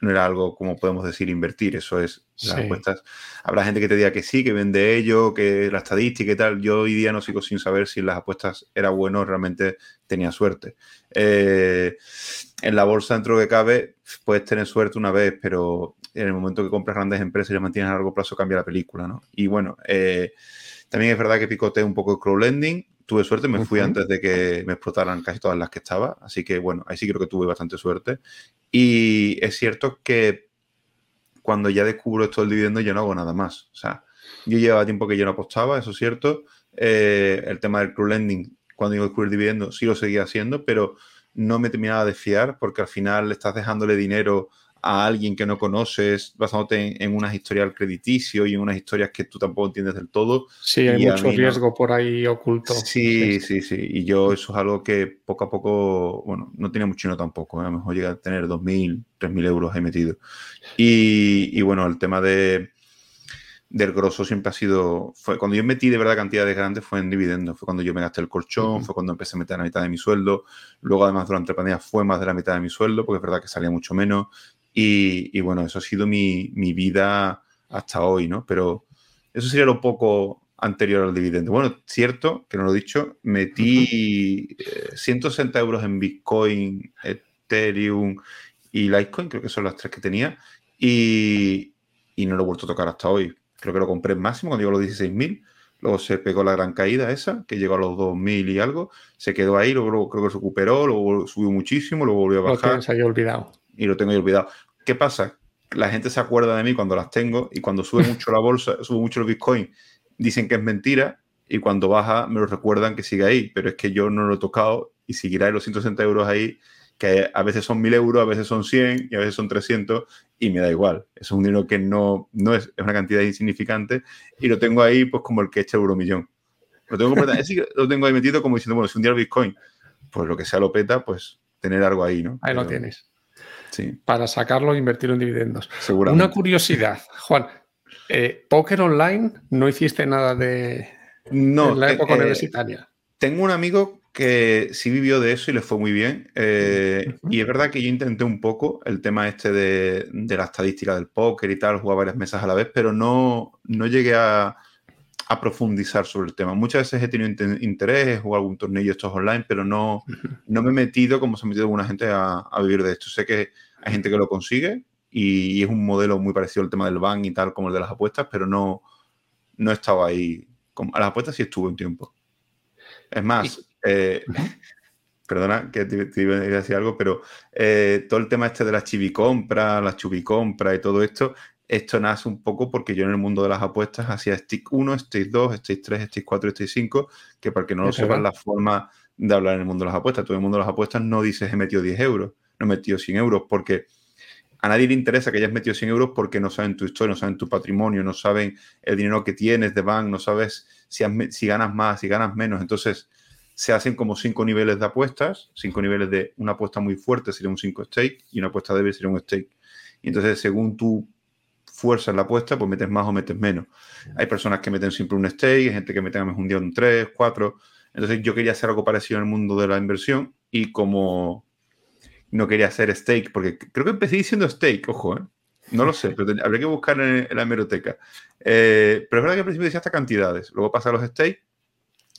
no 0.00 0.10
era 0.10 0.24
algo 0.24 0.54
como 0.54 0.76
podemos 0.76 1.04
decir 1.04 1.28
invertir, 1.28 1.76
eso 1.76 2.00
es 2.00 2.24
las 2.42 2.56
apuestas. 2.56 3.02
Habrá 3.44 3.64
gente 3.64 3.80
que 3.80 3.88
te 3.88 3.96
diga 3.96 4.12
que 4.12 4.22
sí, 4.22 4.42
que 4.42 4.54
vende 4.54 4.96
ello, 4.96 5.34
que 5.34 5.70
la 5.70 5.78
estadística 5.78 6.32
y 6.32 6.36
tal. 6.36 6.62
Yo 6.62 6.80
hoy 6.80 6.94
día 6.94 7.12
no 7.12 7.20
sigo 7.20 7.42
sin 7.42 7.58
saber 7.58 7.86
si 7.86 8.00
las 8.00 8.16
apuestas 8.16 8.66
era 8.74 8.90
bueno, 8.90 9.24
realmente 9.24 9.76
tenía 10.06 10.32
suerte. 10.32 10.74
Eh, 11.14 11.98
en 12.62 12.76
la 12.76 12.84
bolsa, 12.84 13.14
dentro 13.14 13.38
de 13.38 13.44
que 13.44 13.48
cabe, 13.48 13.96
puedes 14.24 14.44
tener 14.44 14.66
suerte 14.66 14.98
una 14.98 15.10
vez, 15.10 15.34
pero 15.40 15.96
en 16.14 16.26
el 16.26 16.32
momento 16.32 16.62
que 16.62 16.70
compras 16.70 16.96
grandes 16.96 17.20
empresas 17.20 17.50
y 17.50 17.54
las 17.54 17.62
mantienes 17.62 17.90
a 17.90 17.94
largo 17.94 18.14
plazo, 18.14 18.36
cambia 18.36 18.58
la 18.58 18.64
película, 18.64 19.06
¿no? 19.06 19.22
Y 19.32 19.46
bueno, 19.46 19.76
eh, 19.86 20.32
también 20.88 21.12
es 21.12 21.18
verdad 21.18 21.38
que 21.38 21.48
picoteé 21.48 21.84
un 21.84 21.94
poco 21.94 22.12
el 22.12 22.18
crowdlending. 22.18 22.86
Tuve 23.10 23.24
suerte, 23.24 23.48
me 23.48 23.64
fui 23.64 23.80
antes 23.80 24.06
de 24.06 24.20
que 24.20 24.62
me 24.64 24.74
explotaran 24.74 25.20
casi 25.24 25.40
todas 25.40 25.58
las 25.58 25.68
que 25.68 25.80
estaba. 25.80 26.16
Así 26.20 26.44
que 26.44 26.60
bueno, 26.60 26.84
ahí 26.86 26.96
sí 26.96 27.08
creo 27.08 27.18
que 27.18 27.26
tuve 27.26 27.44
bastante 27.44 27.76
suerte. 27.76 28.20
Y 28.70 29.44
es 29.44 29.58
cierto 29.58 29.98
que 30.04 30.48
cuando 31.42 31.70
ya 31.70 31.82
descubro 31.82 32.22
esto 32.22 32.42
del 32.42 32.50
dividendo 32.50 32.78
ya 32.78 32.94
no 32.94 33.00
hago 33.00 33.12
nada 33.16 33.32
más. 33.32 33.68
O 33.72 33.74
sea, 33.74 34.04
yo 34.46 34.58
llevaba 34.58 34.84
tiempo 34.84 35.08
que 35.08 35.16
yo 35.16 35.24
no 35.24 35.32
apostaba, 35.32 35.76
eso 35.76 35.90
es 35.90 35.96
cierto. 35.96 36.44
Eh, 36.76 37.42
el 37.48 37.58
tema 37.58 37.80
del 37.80 37.94
crowdlending, 37.94 38.56
cuando 38.76 38.94
yo 38.94 39.02
descubrí 39.02 39.26
el 39.26 39.32
dividendo, 39.32 39.72
sí 39.72 39.86
lo 39.86 39.96
seguía 39.96 40.22
haciendo, 40.22 40.64
pero 40.64 40.94
no 41.34 41.58
me 41.58 41.68
terminaba 41.68 42.04
de 42.04 42.14
fiar 42.14 42.60
porque 42.60 42.82
al 42.82 42.86
final 42.86 43.32
estás 43.32 43.56
dejándole 43.56 43.96
dinero 43.96 44.50
a 44.82 45.06
alguien 45.06 45.36
que 45.36 45.46
no 45.46 45.58
conoces, 45.58 46.34
basándote 46.36 47.02
en, 47.02 47.14
unas 47.14 47.34
historias 47.34 47.72
crediticio 47.74 48.46
y 48.46 48.54
en 48.54 48.60
unas 48.60 48.76
historias 48.76 49.10
que 49.10 49.24
tú 49.24 49.38
tampoco 49.38 49.68
entiendes 49.68 49.94
del 49.94 50.08
todo. 50.08 50.46
Sí, 50.62 50.88
hay 50.88 51.04
mucho 51.04 51.30
riesgo 51.30 51.74
por 51.74 51.92
ahí 51.92 52.26
oculto. 52.26 52.74
Sí, 52.74 53.40
sí, 53.40 53.62
sí, 53.62 53.76
Y 53.78 54.04
yo 54.04 54.32
eso 54.32 54.52
es 54.52 54.58
algo 54.58 54.82
que 54.82 55.06
poco 55.06 55.44
a 55.44 55.50
poco, 55.50 56.22
bueno, 56.24 56.52
no 56.56 56.70
tenía 56.70 56.86
mucho 56.86 57.16
tampoco, 57.16 57.60
¿eh? 57.60 57.66
a 57.66 57.70
lo 57.70 57.78
mejor 57.78 57.94
llega 57.94 58.10
a 58.10 58.16
tener 58.16 58.46
2.000, 58.46 59.02
3.000 59.18 59.46
euros 59.46 59.74
ahí 59.74 59.80
metido. 59.80 60.16
Y, 60.76 61.50
y 61.52 61.62
bueno, 61.62 61.86
el 61.86 61.98
tema 61.98 62.20
de 62.20 62.70
del 63.70 63.92
grosso 63.92 64.24
siempre 64.24 64.50
ha 64.50 64.52
sido. 64.52 65.12
Fue, 65.14 65.38
cuando 65.38 65.56
yo 65.56 65.62
metí 65.62 65.88
de 65.88 65.96
verdad 65.96 66.16
cantidades 66.16 66.56
grandes 66.56 66.84
fue 66.84 66.98
en 66.98 67.08
dividendos. 67.08 67.58
Fue 67.58 67.66
cuando 67.66 67.84
yo 67.84 67.94
me 67.94 68.00
gasté 68.00 68.20
el 68.20 68.28
colchón, 68.28 68.84
fue 68.84 68.94
cuando 68.94 69.12
empecé 69.12 69.36
a 69.36 69.38
meter 69.38 69.56
la 69.56 69.64
mitad 69.64 69.80
de 69.80 69.88
mi 69.88 69.96
sueldo. 69.96 70.44
Luego, 70.80 71.04
además, 71.04 71.28
durante 71.28 71.52
la 71.52 71.56
pandemia 71.56 71.78
fue 71.78 72.04
más 72.04 72.18
de 72.18 72.26
la 72.26 72.34
mitad 72.34 72.54
de 72.54 72.60
mi 72.60 72.68
sueldo, 72.68 73.06
porque 73.06 73.18
es 73.18 73.22
verdad 73.22 73.40
que 73.40 73.48
salía 73.48 73.70
mucho 73.70 73.94
menos. 73.94 74.26
Y, 74.72 75.40
bueno, 75.40 75.62
eso 75.62 75.78
ha 75.78 75.82
sido 75.82 76.06
mi, 76.06 76.52
vida 76.54 77.42
hasta 77.68 78.02
hoy, 78.02 78.28
¿no? 78.28 78.44
Pero 78.46 78.86
eso 79.32 79.48
sería 79.48 79.66
lo 79.66 79.80
poco 79.80 80.48
anterior 80.58 81.04
al 81.04 81.14
dividendo. 81.14 81.52
Bueno, 81.52 81.76
cierto, 81.86 82.46
que 82.48 82.56
no 82.58 82.64
lo 82.64 82.72
he 82.72 82.76
dicho, 82.76 83.18
metí 83.22 84.56
160 84.94 85.58
eh, 85.58 85.62
euros 85.62 85.82
en 85.84 85.98
Bitcoin, 85.98 86.92
Ethereum 87.02 88.16
y 88.72 88.88
Litecoin, 88.88 89.28
creo 89.28 89.42
que 89.42 89.48
son 89.48 89.64
las 89.64 89.76
tres 89.76 89.90
que 89.90 90.00
tenía, 90.00 90.38
y, 90.78 91.74
y 92.14 92.26
no 92.26 92.36
lo 92.36 92.42
he 92.42 92.46
vuelto 92.46 92.66
a 92.66 92.68
tocar 92.68 92.88
hasta 92.88 93.08
hoy 93.08 93.34
creo 93.60 93.74
que 93.74 93.80
lo 93.80 93.86
compré 93.86 94.14
en 94.14 94.20
máximo 94.20 94.50
cuando 94.50 94.66
llegó 94.66 94.76
a 94.76 94.80
los 94.80 94.90
16.000. 94.90 95.42
Luego 95.80 95.98
se 95.98 96.18
pegó 96.18 96.44
la 96.44 96.52
gran 96.52 96.72
caída 96.72 97.10
esa, 97.10 97.44
que 97.46 97.56
llegó 97.56 97.76
a 97.76 97.78
los 97.78 97.96
2.000 97.96 98.50
y 98.50 98.58
algo. 98.58 98.90
Se 99.16 99.32
quedó 99.32 99.56
ahí, 99.56 99.72
luego, 99.72 100.10
creo 100.10 100.24
que 100.24 100.30
se 100.30 100.34
recuperó, 100.34 100.86
luego 100.86 101.26
subió 101.26 101.50
muchísimo, 101.50 102.04
luego 102.04 102.20
volvió 102.20 102.40
a 102.40 102.42
bajar. 102.42 102.76
Lo 102.76 102.80
tienes 102.80 103.04
olvidado. 103.04 103.52
Y 103.76 103.86
lo 103.86 103.96
tengo 103.96 104.12
ahí 104.12 104.16
olvidado. 104.16 104.48
¿Qué 104.84 104.94
pasa? 104.94 105.38
La 105.70 105.88
gente 105.88 106.10
se 106.10 106.20
acuerda 106.20 106.56
de 106.56 106.64
mí 106.64 106.74
cuando 106.74 106.96
las 106.96 107.10
tengo 107.10 107.48
y 107.52 107.60
cuando 107.60 107.84
sube 107.84 108.04
mucho 108.04 108.32
la 108.32 108.38
bolsa, 108.38 108.76
sube 108.82 108.98
mucho 108.98 109.20
el 109.20 109.26
Bitcoin, 109.26 109.72
dicen 110.18 110.48
que 110.48 110.56
es 110.56 110.62
mentira 110.62 111.20
y 111.48 111.58
cuando 111.58 111.88
baja 111.88 112.26
me 112.26 112.40
lo 112.40 112.46
recuerdan 112.46 112.96
que 112.96 113.02
sigue 113.02 113.24
ahí. 113.24 113.50
Pero 113.54 113.68
es 113.68 113.74
que 113.76 113.92
yo 113.92 114.10
no 114.10 114.26
lo 114.26 114.34
he 114.34 114.38
tocado 114.38 114.92
y 115.06 115.14
seguirá 115.14 115.50
los 115.50 115.64
160 115.64 116.02
euros 116.02 116.26
ahí 116.28 116.58
que 117.00 117.30
a 117.32 117.42
veces 117.42 117.64
son 117.64 117.80
1000 117.80 117.94
euros, 117.94 118.22
a 118.22 118.26
veces 118.26 118.46
son 118.46 118.62
100 118.62 119.08
y 119.10 119.16
a 119.16 119.20
veces 119.20 119.34
son 119.34 119.48
300 119.48 120.04
y 120.38 120.50
me 120.50 120.60
da 120.60 120.70
igual. 120.70 121.06
Es 121.14 121.30
un 121.30 121.42
dinero 121.42 121.66
que 121.66 121.78
no, 121.78 122.28
no 122.32 122.54
es, 122.54 122.64
es 122.76 122.84
una 122.84 122.92
cantidad 122.92 123.22
insignificante 123.22 124.02
y 124.38 124.48
lo 124.48 124.58
tengo 124.58 124.82
ahí 124.82 125.06
pues 125.06 125.22
como 125.22 125.40
el 125.40 125.48
que 125.48 125.60
echa 125.60 125.78
euromillón. 125.78 126.28
Lo 126.88 126.98
tengo, 126.98 127.14
lo 127.76 127.88
tengo 127.88 128.06
ahí 128.06 128.12
metido 128.12 128.42
como 128.42 128.56
diciendo, 128.56 128.74
bueno, 128.74 128.88
si 128.88 128.98
un 128.98 129.02
día 129.02 129.12
el 129.12 129.16
Bitcoin, 129.16 129.56
pues 130.10 130.28
lo 130.28 130.36
que 130.36 130.44
sea 130.44 130.60
lo 130.60 130.72
peta, 130.72 131.02
pues 131.04 131.40
tener 131.60 131.82
algo 131.84 132.04
ahí, 132.04 132.22
¿no? 132.22 132.38
Ahí 132.42 132.54
lo 132.54 132.66
tienes. 132.66 133.09
Sí. 133.70 134.00
Para 134.04 134.26
sacarlo 134.26 134.74
e 134.74 134.78
invertirlo 134.78 135.14
en 135.14 135.20
dividendos. 135.20 135.70
Seguramente. 135.80 136.24
Una 136.24 136.32
curiosidad, 136.32 137.00
Juan. 137.20 137.46
Eh, 138.08 138.46
¿Póker 138.48 138.80
online 138.80 139.32
no 139.50 139.68
hiciste 139.68 140.04
nada 140.06 140.34
de 140.34 140.88
no, 141.30 141.72
en 141.72 141.80
la 141.80 141.92
época 141.92 142.14
eh, 142.14 142.18
universitaria? 142.18 142.88
Tengo 143.18 143.44
un 143.44 143.50
amigo 143.50 144.00
que 144.12 144.70
sí 144.72 144.90
vivió 144.90 145.20
de 145.20 145.32
eso 145.32 145.50
y 145.50 145.54
le 145.54 145.60
fue 145.60 145.78
muy 145.78 145.92
bien. 145.92 146.30
Eh, 146.34 147.14
y 147.28 147.40
es 147.40 147.46
verdad 147.46 147.70
que 147.70 147.80
yo 147.80 147.88
intenté 147.88 148.24
un 148.24 148.40
poco 148.40 148.80
el 148.84 149.00
tema 149.00 149.28
este 149.28 149.52
de, 149.52 150.08
la 150.12 150.44
estadística 150.44 150.94
del 150.94 151.06
póker 151.06 151.50
y 151.50 151.58
tal, 151.58 151.78
jugar 151.78 151.98
varias 151.98 152.16
mesas 152.16 152.42
a 152.42 152.46
la 152.46 152.54
vez, 152.54 152.68
pero 152.74 152.92
no, 152.92 153.60
no 153.64 153.86
llegué 153.86 154.14
a, 154.14 154.56
profundizar 155.38 156.06
sobre 156.06 156.30
el 156.30 156.34
tema. 156.34 156.54
Muchas 156.54 156.80
veces 156.80 157.02
he 157.02 157.08
tenido 157.08 157.28
interés, 157.60 158.08
he 158.08 158.18
jugado 158.18 158.42
algún 158.42 158.56
tornillo 158.56 158.90
estos 158.90 159.12
online, 159.12 159.44
pero 159.46 159.64
no, 159.64 160.02
no 160.46 160.62
me 160.62 160.70
he 160.70 160.72
metido 160.72 161.20
como 161.20 161.36
se 161.36 161.46
ha 161.46 161.48
metido 161.48 161.64
alguna 161.64 161.84
gente 161.84 162.06
a, 162.08 162.42
vivir 162.62 162.82
de 162.82 162.92
esto. 162.92 163.10
Sé 163.10 163.26
que 163.26 163.50
hay 163.82 163.92
gente 163.92 164.08
que 164.08 164.16
lo 164.16 164.26
consigue 164.26 164.84
y, 165.10 165.62
es 165.62 165.68
un 165.68 165.84
modelo 165.84 166.18
muy 166.18 166.32
parecido 166.32 166.64
al 166.64 166.70
tema 166.70 166.86
del 166.86 166.98
ban 166.98 167.24
y 167.24 167.32
tal 167.32 167.52
como 167.52 167.68
el 167.68 167.74
de 167.74 167.80
las 167.80 167.90
apuestas, 167.90 168.28
pero 168.30 168.46
no, 168.46 168.82
no 169.56 169.70
estaba 169.70 170.06
ahí. 170.06 170.48
A 170.94 170.98
las 170.98 171.10
apuestas 171.10 171.36
sí 171.36 171.42
estuve 171.42 171.68
un 171.68 171.76
tiempo. 171.76 172.14
Es 173.10 173.22
más, 173.22 173.70
eh, 173.84 174.24
perdona 175.28 175.70
que 175.70 175.84
te, 175.84 176.20
iba 176.22 176.36
a 176.36 176.40
decir 176.40 176.74
algo, 176.74 176.96
pero 176.96 177.22
eh, 177.52 178.06
todo 178.08 178.18
el 178.18 178.28
tema 178.28 178.46
este 178.46 178.64
de 178.64 178.72
las 178.72 178.82
chivicompras, 178.82 179.80
las 179.80 179.96
chubicompras 179.96 180.74
y 180.74 180.80
todo 180.80 181.04
esto, 181.04 181.34
esto 181.70 182.00
nace 182.00 182.28
un 182.28 182.42
poco 182.42 182.68
porque 182.68 182.96
yo 182.96 183.04
en 183.04 183.10
el 183.10 183.16
mundo 183.16 183.44
de 183.44 183.48
las 183.48 183.62
apuestas 183.62 184.10
hacía 184.10 184.36
stick 184.36 184.72
1, 184.72 184.98
stick 184.98 185.30
2, 185.30 185.56
stick 185.58 185.82
3, 185.84 186.08
stick 186.08 186.24
4, 186.24 186.50
stick 186.50 186.66
5, 186.66 187.08
que 187.38 187.52
para 187.52 187.64
que 187.64 187.76
no 187.76 187.84
lo 187.84 187.92
sepan 187.92 188.24
la 188.24 188.32
forma 188.32 188.90
de 189.16 189.32
hablar 189.32 189.54
en 189.54 189.60
el 189.60 189.66
mundo 189.66 189.84
de 189.84 189.90
las 189.90 189.94
apuestas. 189.94 190.24
Todo 190.24 190.36
el 190.36 190.40
mundo 190.40 190.56
de 190.56 190.62
las 190.62 190.68
apuestas 190.68 191.00
no 191.00 191.22
dice 191.22 191.46
he 191.46 191.54
metido 191.54 191.80
10 191.80 192.00
euros, 192.00 192.32
no 192.58 192.66
he 192.66 192.68
metido 192.68 192.98
100 192.98 193.18
euros, 193.18 193.42
porque 193.48 193.86
a 194.58 194.68
nadie 194.68 194.88
le 194.88 194.94
interesa 194.94 195.30
que 195.30 195.38
hayas 195.38 195.52
metido 195.52 195.72
100 195.72 195.90
euros 195.90 196.10
porque 196.12 196.40
no 196.40 196.50
saben 196.50 196.76
tu 196.76 196.86
historia, 196.86 197.14
no 197.14 197.16
saben 197.16 197.38
tu 197.38 197.48
patrimonio, 197.48 198.02
no 198.02 198.14
saben 198.14 198.58
el 198.82 198.96
dinero 198.96 199.22
que 199.22 199.32
tienes 199.32 199.72
de 199.72 199.82
bank, 199.82 200.08
no 200.08 200.18
sabes 200.18 200.66
si, 200.88 201.04
si 201.30 201.46
ganas 201.46 201.72
más, 201.72 202.00
si 202.00 202.08
ganas 202.08 202.34
menos. 202.34 202.60
Entonces, 202.60 203.08
se 203.54 203.72
hacen 203.72 203.94
como 203.94 204.16
cinco 204.16 204.44
niveles 204.44 204.80
de 204.80 204.86
apuestas, 204.86 205.52
cinco 205.54 205.80
niveles 205.80 206.10
de 206.10 206.34
una 206.36 206.52
apuesta 206.52 206.80
muy 206.80 206.96
fuerte 206.96 207.32
sería 207.32 207.48
un 207.48 207.58
5 207.58 207.84
stake 207.84 208.24
y 208.32 208.40
una 208.40 208.48
apuesta 208.48 208.74
débil 208.74 208.92
sería 208.92 209.10
un 209.10 209.20
stake. 209.20 209.50
Y 210.02 210.08
entonces, 210.08 210.40
según 210.40 210.76
tu 210.76 211.06
fuerza 211.80 212.10
en 212.10 212.18
la 212.18 212.22
apuesta, 212.22 212.58
pues 212.58 212.68
metes 212.68 212.88
más 212.88 213.06
o 213.06 213.12
metes 213.12 213.36
menos. 213.36 213.66
Hay 214.16 214.26
personas 214.26 214.60
que 214.60 214.70
meten 214.70 214.90
siempre 214.90 215.16
un 215.16 215.28
stake, 215.28 215.68
hay 215.68 215.72
gente 215.72 215.94
que 215.94 216.02
mete 216.02 216.20
un 216.20 216.46
día 216.46 216.58
un 216.58 216.72
3, 216.74 217.08
4. 217.14 217.56
Entonces, 217.94 218.20
yo 218.22 218.34
quería 218.34 218.52
hacer 218.52 218.68
algo 218.68 218.84
parecido 218.84 219.18
en 219.18 219.24
el 219.24 219.30
mundo 219.30 219.58
de 219.58 219.66
la 219.66 219.78
inversión 219.78 220.34
y 220.50 220.72
como 220.72 221.46
no 222.30 222.46
quería 222.46 222.68
hacer 222.68 222.94
stake, 222.94 223.32
porque 223.32 223.58
creo 223.58 223.84
que 223.84 223.92
empecé 223.92 224.16
diciendo 224.16 224.48
stake, 224.48 224.88
ojo, 224.88 225.16
¿eh? 225.16 225.22
No 225.72 225.84
lo 225.84 225.92
sé, 225.92 226.10
pero 226.16 226.34
habría 226.44 226.60
que 226.60 226.66
buscar 226.66 227.00
en, 227.00 227.28
la 227.30 227.42
hemeroteca. 227.42 227.96
Eh, 228.38 229.06
pero 229.08 229.20
es 229.20 229.22
verdad 229.22 229.34
que 229.34 229.40
al 229.40 229.44
principio 229.46 229.64
decía 229.64 229.78
hasta 229.78 229.90
cantidades. 229.90 230.52
Luego 230.52 230.70
pasa 230.70 230.90
a 230.90 230.92
los 230.92 231.04
stakes 231.04 231.42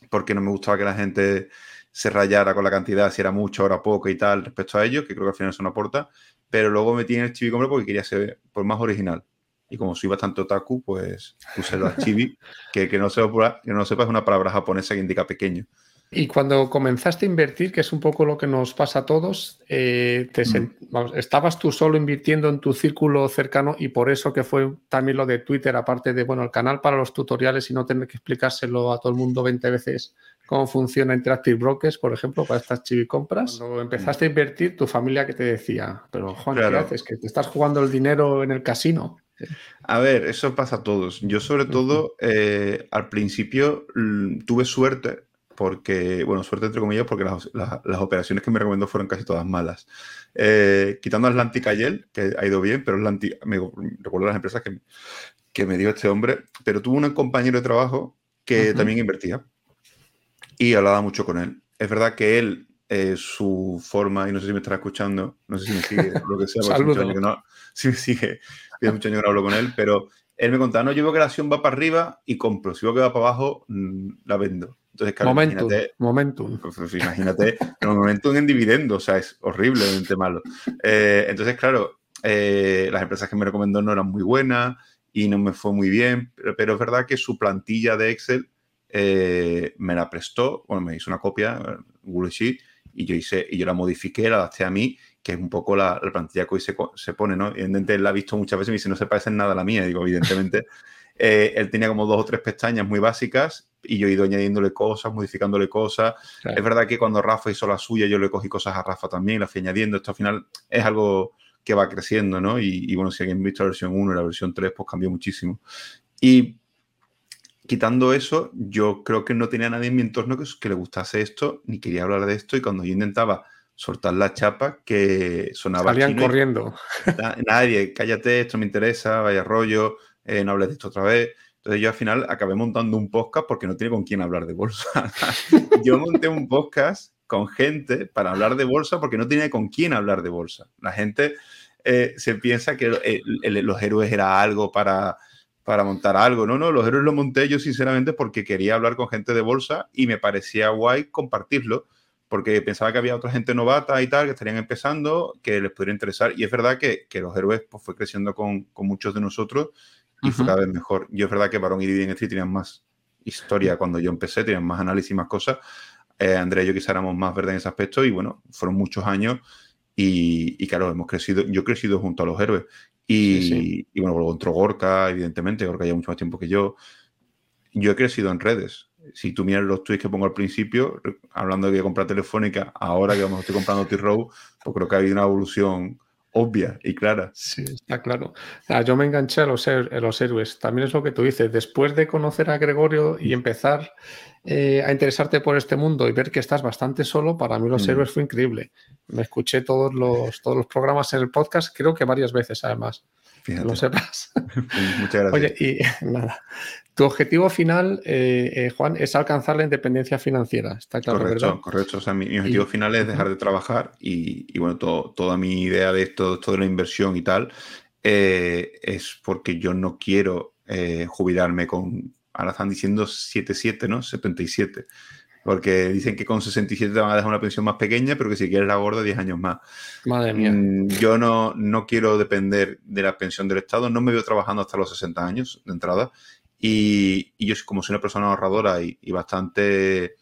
porque 0.10 0.34
no 0.34 0.41
me 0.41 0.50
gustaba 0.50 0.77
que 0.77 0.84
la 0.84 0.96
gente 0.96 1.50
se 1.91 2.10
rayara 2.10 2.56
con 2.56 2.63
la 2.63 2.72
cantidad, 2.72 3.12
si 3.12 3.22
era 3.22 3.32
mucho, 3.32 3.63
ahora 3.63 3.84
poco 3.84 4.10
y 4.10 4.15
tal, 4.15 4.46
respecto 4.46 4.77
a 4.77 4.86
ello, 4.86 5.06
que 5.06 5.13
creo 5.13 5.25
que 5.25 5.30
al 5.30 5.36
final 5.36 5.50
eso 5.51 5.62
no 5.63 5.70
aporta. 5.70 6.10
Pero 6.50 6.70
luego 6.70 6.96
metí 6.96 7.15
en 7.15 7.25
el 7.25 7.51
Compra 7.51 7.70
porque 7.70 7.86
quería 7.86 8.03
ser 8.03 8.39
pues, 8.51 8.65
más 8.65 8.80
original. 8.80 9.24
Y 9.72 9.78
como 9.78 9.96
soy 9.96 10.10
bastante 10.10 10.42
otaku, 10.42 10.82
pues 10.82 11.38
puse 11.56 11.78
los 11.78 11.96
Chibi, 11.98 12.38
que, 12.74 12.90
que, 12.90 13.00
no 13.00 13.10
sepa, 13.10 13.62
que 13.63 13.72
no 13.72 13.86
sepa 13.86 14.04
es 14.04 14.10
una 14.10 14.25
palabra 14.25 14.51
japonesa 14.51 14.94
que 14.94 15.00
indica 15.00 15.25
pequeño. 15.25 15.66
Y 16.13 16.28
cuando 16.28 16.70
comenzaste 16.70 17.25
a 17.25 17.30
invertir, 17.30 17.72
que 17.72 17.80
es 17.80 17.94
un 17.94 18.01
poco 18.01 18.25
lo 18.25 18.38
que 18.38 18.46
nos 18.46 18.74
pasa 18.74 19.00
a 19.00 19.06
todos, 19.06 19.62
eh, 19.70 20.30
te 20.34 20.44
estabas 21.16 21.58
tú 21.58 21.72
solo 21.72 21.96
invirtiendo 21.96 22.50
en 22.50 22.60
tu 22.60 22.74
círculo 22.74 23.30
cercano 23.30 23.78
y 23.80 23.88
por 23.88 24.12
eso 24.12 24.34
que 24.34 24.44
fue 24.44 24.74
también 24.90 25.16
lo 25.16 25.25
de 25.25 25.40
Twitter, 25.40 25.74
aparte 25.74 26.12
de, 26.12 26.24
bueno, 26.24 26.44
el 26.44 26.51
canal 26.51 26.82
para 26.82 26.98
los 26.98 27.13
tutoriales 27.13 27.72
y 27.72 27.74
no 27.74 27.86
tener 27.86 28.10
que 28.10 28.18
explicárselo 28.18 28.92
a 28.92 29.00
todo 29.00 29.13
el 29.13 29.18
mundo 29.18 29.42
20 29.42 29.72
veces 29.72 30.13
cómo 30.51 30.68
funciona 30.68 31.13
Interactive 31.13 31.58
Brokers, 31.58 31.98
por 31.98 32.12
ejemplo, 32.12 32.44
para 32.44 32.60
estas 32.60 32.84
chivi 32.84 33.08
compras. 33.08 33.56
Cuando 33.58 33.80
empezaste 33.80 34.25
a 34.25 34.28
invertir, 34.28 34.75
tu 34.75 34.86
familia 34.86 35.25
que 35.25 35.32
te 35.32 35.44
decía, 35.44 36.04
pero 36.12 36.36
Juan, 36.36 36.58
¿qué 36.58 36.63
haces? 36.66 37.04
Que 37.04 37.16
te 37.16 37.25
estás 37.25 37.48
jugando 37.48 37.82
el 37.82 37.90
dinero 37.90 38.44
en 38.44 38.51
el 38.51 38.62
casino. 38.62 39.16
A 39.83 40.00
ver, 40.00 40.25
eso 40.25 40.55
pasa 40.55 40.77
a 40.77 40.83
todos. 40.83 41.21
Yo 41.21 41.39
sobre 41.39 41.65
todo, 41.65 42.15
eh, 42.19 42.88
al 42.91 43.10
principio 43.10 43.86
tuve 44.45 44.65
suerte 44.65 45.24
porque, 45.55 46.24
bueno, 46.24 46.43
suerte 46.43 46.65
entre 46.65 46.81
comillas, 46.81 47.05
porque 47.05 47.24
las, 47.24 48.01
operaciones 48.01 48.43
que 48.43 48.51
me 48.51 48.60
recomendó 48.60 48.88
fueron 48.88 49.07
casi 49.07 49.24
todas 49.24 49.45
malas. 49.45 49.88
Eh, 50.33 51.00
quitando 51.01 51.27
Atlantic 51.27 51.67
ayer, 51.67 52.07
que 52.12 52.33
ha 52.38 52.45
ido 52.45 52.62
bien, 52.62 52.83
pero 52.83 52.98
Atlantic, 52.98 53.45
me 53.45 53.57
recuerdo 54.00 54.27
las 54.27 54.36
empresas 54.36 54.62
que, 54.63 54.79
que, 55.53 55.65
me 55.65 55.77
dio 55.77 55.89
este 55.89 56.07
hombre, 56.07 56.45
pero 56.63 56.81
tuvo 56.81 56.98
un 56.98 57.10
compañero 57.12 57.60
de 57.60 57.63
trabajo 57.63 58.17
que 58.43 58.74
también 58.74 58.98
invertía 58.98 59.45
y 60.57 60.74
hablaba 60.74 61.01
mucho 61.01 61.25
con 61.25 61.38
él. 61.38 61.62
Es 61.77 61.89
verdad 61.89 62.15
que 62.15 62.39
él, 62.39 62.67
eh, 62.93 63.15
su 63.15 63.81
forma, 63.81 64.27
y 64.27 64.33
no 64.33 64.41
sé 64.41 64.48
si 64.48 64.51
me 64.51 64.60
estará 64.60 64.75
escuchando, 64.75 65.38
no 65.48 65.57
sé 65.57 65.67
si 65.67 65.71
me 65.71 65.81
sigue, 65.81 66.12
lo 66.27 66.38
que 66.38 66.45
sea. 66.45 66.62
Que 67.13 67.21
no, 67.21 67.41
si 67.74 67.88
me 67.88 67.93
sigue, 67.93 68.41
años 68.81 69.00
que 69.00 69.10
no 69.10 69.19
hablo 69.25 69.43
con 69.43 69.53
él, 69.53 69.71
pero 69.77 70.10
él 70.36 70.51
me 70.51 70.57
contaba, 70.57 70.83
no, 70.83 70.91
yo 70.91 71.01
veo 71.01 71.13
que 71.13 71.19
la 71.19 71.25
acción 71.25 71.50
va 71.50 71.62
para 71.62 71.74
arriba 71.74 72.21
y 72.25 72.38
compro, 72.38 72.75
si 72.75 72.86
veo 72.86 72.93
que 72.93 73.00
va 73.00 73.13
para 73.13 73.27
abajo, 73.27 73.63
mm, 73.69 74.10
la 74.25 74.36
vendo. 74.36 74.77
Entonces, 74.91 75.15
claro, 75.15 75.29
momentum, 75.29 75.67
imagínate, 75.67 75.93
momentum. 76.00 76.60
Pues, 76.60 76.75
pues, 76.75 76.93
imagínate, 76.95 77.57
pero 77.79 77.95
momentum 77.95 78.36
en 78.36 78.45
dividendo, 78.45 78.98
o 78.98 79.00
sea, 79.00 79.17
es 79.19 79.38
horriblemente 79.39 80.17
malo. 80.17 80.41
Eh, 80.83 81.27
entonces, 81.29 81.55
claro, 81.55 82.01
eh, 82.24 82.89
las 82.91 83.03
empresas 83.03 83.29
que 83.29 83.38
me 83.38 83.45
recomendó 83.45 83.81
no 83.81 83.93
eran 83.93 84.07
muy 84.07 84.24
buenas 84.24 84.75
y 85.13 85.29
no 85.29 85.38
me 85.38 85.53
fue 85.53 85.71
muy 85.71 85.89
bien, 85.89 86.33
pero, 86.57 86.74
es 86.74 86.79
verdad 86.79 87.05
que 87.05 87.15
su 87.15 87.38
plantilla 87.38 87.95
de 87.95 88.12
Excel 88.12 88.50
eh, 88.89 89.75
me 89.77 89.95
la 89.95 90.10
prestó, 90.10 90.65
bueno, 90.67 90.81
me 90.81 90.98
hizo 90.98 91.10
una 91.10 91.19
copia, 91.19 91.79
Google 92.03 92.31
Sheet, 92.31 92.60
y 92.93 93.05
yo 93.05 93.15
hice, 93.15 93.45
y 93.50 93.57
yo 93.57 93.65
la 93.65 93.74
modifiqué, 93.74 94.29
la 94.29 94.38
adapté 94.38 94.63
a 94.63 94.69
mí, 94.69 94.98
que 95.21 95.33
es 95.33 95.38
un 95.38 95.50
poco 95.50 95.75
la, 95.75 96.00
plantilla 96.12 96.45
que 96.45 96.55
hoy 96.55 96.62
se, 96.62 96.75
se, 96.95 97.13
pone, 97.13 97.36
¿no? 97.36 97.50
Evidentemente 97.50 97.95
él 97.95 98.03
la 98.03 98.10
ha 98.10 98.13
visto 98.13 98.38
muchas 98.38 98.57
veces 98.60 98.69
y 98.69 98.71
me 98.71 98.75
dice, 98.75 98.89
no 98.89 98.95
se 98.95 99.05
parece 99.05 99.29
en 99.29 99.38
nada 99.38 99.53
a 99.53 99.55
la 99.55 99.63
mía, 99.63 99.83
y 99.83 99.88
digo, 99.88 100.01
evidentemente. 100.01 100.65
él 101.21 101.69
tenía 101.69 101.88
como 101.88 102.05
dos 102.05 102.21
o 102.21 102.25
tres 102.25 102.41
pestañas 102.41 102.88
muy 102.88 103.00
básicas 103.00 103.69
y 103.83 103.98
yo 103.98 104.07
he 104.07 104.12
ido 104.12 104.24
añadiéndole 104.24 104.74
cosas, 104.74 105.13
modificándole 105.13 105.69
cosas. 105.69 106.15
Es 106.43 106.63
verdad 106.63 106.88
que 106.88 106.98
cuando 106.98 107.21
Rafa 107.21 107.51
hizo 107.51 107.67
la 107.67 107.77
suya, 107.77 108.07
yo 108.07 108.17
le 108.19 108.29
cogí 108.29 108.48
cosas 108.48 108.75
a 108.75 108.83
Rafa 108.83 109.07
también, 109.07 109.39
la 109.39 109.48
fui 109.48 109.62
añadiendo. 109.62 109.98
Esto 109.98 110.12
al 110.12 110.15
final 110.15 110.48
es 110.69 110.83
algo 110.83 111.36
que 111.63 111.74
va 111.74 111.88
creciendo, 111.89 112.41
¿no? 112.41 112.60
Y, 112.60 112.95
bueno, 112.95 113.12
si 113.12 113.24
alguien 113.24 113.39
ha 113.39 113.43
visto 113.43 113.63
la 113.63 113.69
versión 113.69 113.93
1 113.93 114.12
y 114.12 114.15
la 114.15 114.24
versión 114.24 114.53
3, 114.53 114.71
pues 114.75 114.88
cambió 114.89 115.10
muchísimo. 115.10 115.60
Y 116.19 116.60
quitando 117.72 118.12
eso, 118.12 118.51
yo 118.54 119.01
creo 119.06 119.24
que 119.24 119.34
no 119.34 119.48
tenía 119.48 119.70
nadie 119.70 119.88
en 119.88 119.96
mi 119.96 120.01
entorno 120.01 120.38
que, 120.38 120.44
que 120.60 120.68
le 120.68 120.75
gustase 120.75 121.22
esto, 121.22 121.62
ni 121.63 121.80
quería 121.80 122.04
hablar 122.04 122.25
de 122.25 122.34
esto. 122.34 122.58
Y 122.58 122.62
cuando 122.62 122.84
yo 122.84 122.92
intentaba 122.92 123.46
soltar 123.75 124.13
la 124.13 124.34
chapa, 124.34 124.80
que 124.84 125.51
sonaba. 125.54 125.92
Salían 125.92 126.18
corriendo. 126.18 126.75
nadie, 127.48 127.94
cállate, 127.94 128.42
esto 128.42 128.58
me 128.58 128.66
interesa, 128.66 129.22
vaya 129.22 129.46
rollo, 129.46 129.96
eh, 130.25 130.44
no 130.44 130.51
hables 130.51 130.68
de 130.68 130.74
esto 130.74 130.90
otra 130.90 131.04
vez. 131.04 131.30
Entonces 131.60 131.82
yo 131.82 131.88
al 131.88 131.96
final 131.96 132.25
acabé 132.28 132.56
montando 132.56 132.98
un 132.98 133.10
podcast 133.10 133.48
porque 133.48 133.68
no 133.68 133.78
tiene 133.78 133.92
con 133.92 134.04
quién 134.04 134.22
hablar 134.22 134.48
de 134.48 134.54
bolsa. 134.54 134.90
yo 135.86 135.98
monté 135.98 136.28
un 136.28 136.50
podcast 136.50 137.13
con 137.25 137.48
gente 137.48 138.06
para 138.06 138.32
hablar 138.32 138.58
de 138.58 138.66
bolsa 138.66 139.00
porque 139.00 139.18
no 139.18 139.30
tenía 139.30 139.50
con 139.50 139.70
quién 139.70 139.94
hablar 139.94 140.24
de 140.24 140.30
bolsa. 140.30 140.68
La 140.82 140.92
gente 140.92 141.36
eh, 141.86 142.16
se 142.18 142.36
piensa 142.36 142.75
que 142.75 142.90
los 142.90 143.82
héroes 143.82 144.12
era 144.12 144.42
algo 144.42 144.74
para, 144.74 145.16
para 145.63 145.84
montar 145.84 146.18
algo. 146.18 146.46
No, 146.48 146.58
no, 146.58 146.72
los 146.72 146.88
héroes 146.88 147.03
lo 147.03 147.13
monté 147.13 147.48
yo 147.48 147.60
sinceramente 147.60 148.13
porque 148.13 148.44
quería 148.44 148.75
hablar 148.75 148.96
con 148.96 149.08
gente 149.08 149.34
de 149.34 149.41
bolsa 149.41 149.89
y 149.94 150.08
me 150.08 150.18
parecía 150.18 150.70
guay 150.70 151.06
compartirlo 151.06 151.88
porque 152.27 152.62
pensaba 152.62 152.94
que 152.94 152.98
había 152.98 153.15
otra 153.15 153.30
gente 153.30 153.53
novata 153.53 154.01
y 154.01 154.08
tal 154.08 154.25
que 154.25 154.32
estarían 154.32 154.58
empezando 154.58 155.34
que 155.41 155.60
les 155.60 155.72
podría 155.72 155.94
interesar. 155.94 156.34
Y 156.38 156.44
es 156.44 156.51
verdad 156.51 156.77
que, 156.77 157.06
que 157.10 157.20
los 157.20 157.36
héroes 157.36 157.63
pues, 157.70 157.84
fue 157.84 157.96
creciendo 157.96 158.34
con, 158.34 158.63
con 158.65 158.88
muchos 158.88 159.13
de 159.13 159.20
nosotros 159.20 159.70
y 160.22 160.32
fue 160.32 160.46
cada 160.46 160.60
vez 160.62 160.70
mejor. 160.70 161.08
Yo 161.12 161.25
es 161.25 161.32
verdad 161.32 161.50
que 161.50 161.58
Barón 161.58 161.82
y 161.82 161.88
Division 161.88 162.12
Street 162.12 162.30
tenían 162.30 162.51
más 162.51 162.86
historia 163.24 163.77
cuando 163.77 164.00
yo 164.00 164.10
empecé, 164.10 164.44
tenían 164.44 164.63
más 164.63 164.80
análisis, 164.80 165.15
más 165.15 165.27
cosas. 165.27 165.58
Eh, 166.18 166.36
Andrea 166.36 166.63
y 166.63 166.68
yo 166.68 166.74
quizá 166.74 166.91
éramos 166.91 167.15
más 167.15 167.34
verdes 167.34 167.51
en 167.51 167.58
ese 167.58 167.68
aspecto 167.68 168.06
y 168.06 168.12
bueno, 168.12 168.44
fueron 168.51 168.75
muchos 168.77 169.06
años 169.06 169.39
y, 169.96 170.68
claro, 170.68 170.89
hemos 170.89 171.08
crecido, 171.08 171.44
yo 171.44 171.62
he 171.62 171.63
crecido 171.63 172.00
junto 172.00 172.24
a 172.24 172.25
los 172.25 172.39
héroes. 172.39 172.63
Y, 173.08 173.88
y 173.93 174.01
bueno, 174.01 174.15
contra 174.25 174.51
Gorka, 174.51 175.10
evidentemente, 175.10 175.65
Gorka 175.65 175.84
lleva 175.84 175.98
mucho 175.98 176.12
más 176.12 176.17
tiempo 176.17 176.39
que 176.39 176.48
yo. 176.48 176.75
Yo 177.74 177.91
he 177.91 177.96
crecido 177.96 178.31
en 178.31 178.39
redes. 178.39 178.89
Si 179.13 179.34
tú 179.34 179.43
miras 179.43 179.63
los 179.63 179.84
tweets 179.84 180.03
que 180.03 180.10
pongo 180.10 180.25
al 180.25 180.34
principio, 180.34 181.01
hablando 181.31 181.67
de 181.67 181.77
que 181.77 181.84
comprar 181.84 182.08
Telefónica, 182.08 182.72
ahora 182.75 183.15
que 183.15 183.24
vamos, 183.24 183.41
estoy 183.41 183.55
comprando 183.55 183.88
T-Row, 183.88 184.29
pues 184.63 184.75
creo 184.75 184.88
que 184.88 184.96
ha 184.96 185.00
habido 185.00 185.13
una 185.13 185.24
evolución 185.24 186.00
obvia 186.34 186.79
y 186.84 186.96
clara. 186.96 187.31
Sí, 187.34 187.63
está 187.63 188.01
claro. 188.01 188.34
yo 188.86 188.96
me 188.96 189.05
enganché 189.05 189.41
a 189.41 189.46
los, 189.46 189.67
los, 189.67 190.22
héroes. 190.22 190.60
También 190.60 190.88
es 190.88 190.93
lo 190.93 191.03
que 191.03 191.12
tú 191.12 191.24
dices. 191.24 191.51
Después 191.51 191.96
de 191.96 192.08
conocer 192.08 192.50
a 192.50 192.58
Gregorio 192.58 193.17
y 193.20 193.34
empezar 193.34 193.93
eh, 194.43 194.83
a 194.83 194.91
interesarte 194.91 195.39
por 195.39 195.55
este 195.55 195.75
mundo 195.75 196.07
y 196.07 196.13
ver 196.13 196.31
que 196.31 196.39
estás 196.39 196.63
bastante 196.63 197.03
solo, 197.03 197.38
para 197.38 197.60
mí 197.60 197.69
los 197.69 197.88
mm. 197.88 197.91
héroes 197.91 198.12
fue 198.12 198.24
increíble. 198.24 198.71
Me 199.07 199.21
escuché 199.21 199.62
todos 199.62 199.93
los, 199.93 200.41
todos 200.41 200.57
los 200.57 200.65
programas 200.65 201.13
en 201.13 201.19
el 201.19 201.29
podcast, 201.29 201.75
creo 201.75 201.93
que 201.93 202.05
varias 202.05 202.33
veces 202.33 202.63
además. 202.63 203.03
Fíjate. 203.43 203.67
Lo 203.67 203.75
sepas. 203.75 204.31
Muchas 205.00 205.31
gracias. 205.31 205.33
Oye, 205.33 205.55
y 205.60 205.79
nada. 206.05 206.41
Tu 206.93 207.05
objetivo 207.05 207.50
final, 207.50 208.01
eh, 208.03 208.51
eh, 208.53 208.69
Juan, 208.69 208.98
es 208.98 209.15
alcanzar 209.15 209.55
la 209.55 209.63
independencia 209.63 210.19
financiera. 210.19 210.74
Está 210.74 211.00
claro, 211.01 211.19
correcto, 211.19 211.62
Correcto. 211.62 211.98
O 211.98 212.01
sea, 212.01 212.13
mi, 212.13 212.38
objetivo 212.38 212.65
final 212.65 212.95
es 212.95 213.07
dejar 213.07 213.29
de 213.29 213.36
trabajar 213.36 213.93
y, 214.00 214.57
bueno, 214.60 214.77
toda 214.77 215.38
mi 215.38 215.63
idea 215.63 215.93
de 215.93 216.03
esto, 216.03 216.38
de 216.38 216.57
la 216.57 216.65
inversión 216.65 217.15
y 217.15 217.21
tal, 217.21 217.51
eh, 218.03 218.74
es 218.81 219.19
porque 219.24 219.57
yo 219.57 219.74
no 219.74 219.98
quiero 220.00 220.55
jubilarme 221.07 221.67
con, 221.67 222.13
ahora 222.33 222.51
están 222.51 222.69
diciendo 222.69 223.07
77, 223.07 223.88
¿no? 223.88 224.01
77. 224.01 224.85
Porque 225.43 225.89
dicen 225.89 226.15
que 226.15 226.23
con 226.23 226.39
67 226.39 226.93
te 226.93 227.00
van 227.00 227.09
a 227.09 227.15
dejar 227.15 227.29
una 227.29 227.41
pensión 227.41 227.65
más 227.65 227.75
pequeña, 227.75 228.15
pero 228.15 228.29
que 228.29 228.35
si 228.35 228.47
quieres 228.47 228.67
la 228.67 228.75
gorda, 228.75 229.01
10 229.01 229.17
años 229.17 229.39
más. 229.39 229.57
Madre 230.05 230.35
mía. 230.35 230.51
Mm, 230.51 230.88
yo 230.88 231.17
no, 231.17 231.55
no 231.55 231.88
quiero 231.88 232.19
depender 232.19 232.79
de 232.83 233.01
la 233.01 233.17
pensión 233.17 233.47
del 233.47 233.57
Estado, 233.57 233.89
no 233.89 234.01
me 234.01 234.11
veo 234.11 234.23
trabajando 234.23 234.61
hasta 234.61 234.77
los 234.77 234.91
60 234.91 235.25
años 235.25 235.63
de 235.65 235.73
entrada 235.73 236.11
y, 236.61 237.33
yo, 237.39 237.55
como 237.65 237.81
soy 237.81 237.95
una 237.95 238.01
persona 238.01 238.27
ahorradora 238.27 238.81
y, 238.81 239.11
bastante, 239.11 240.15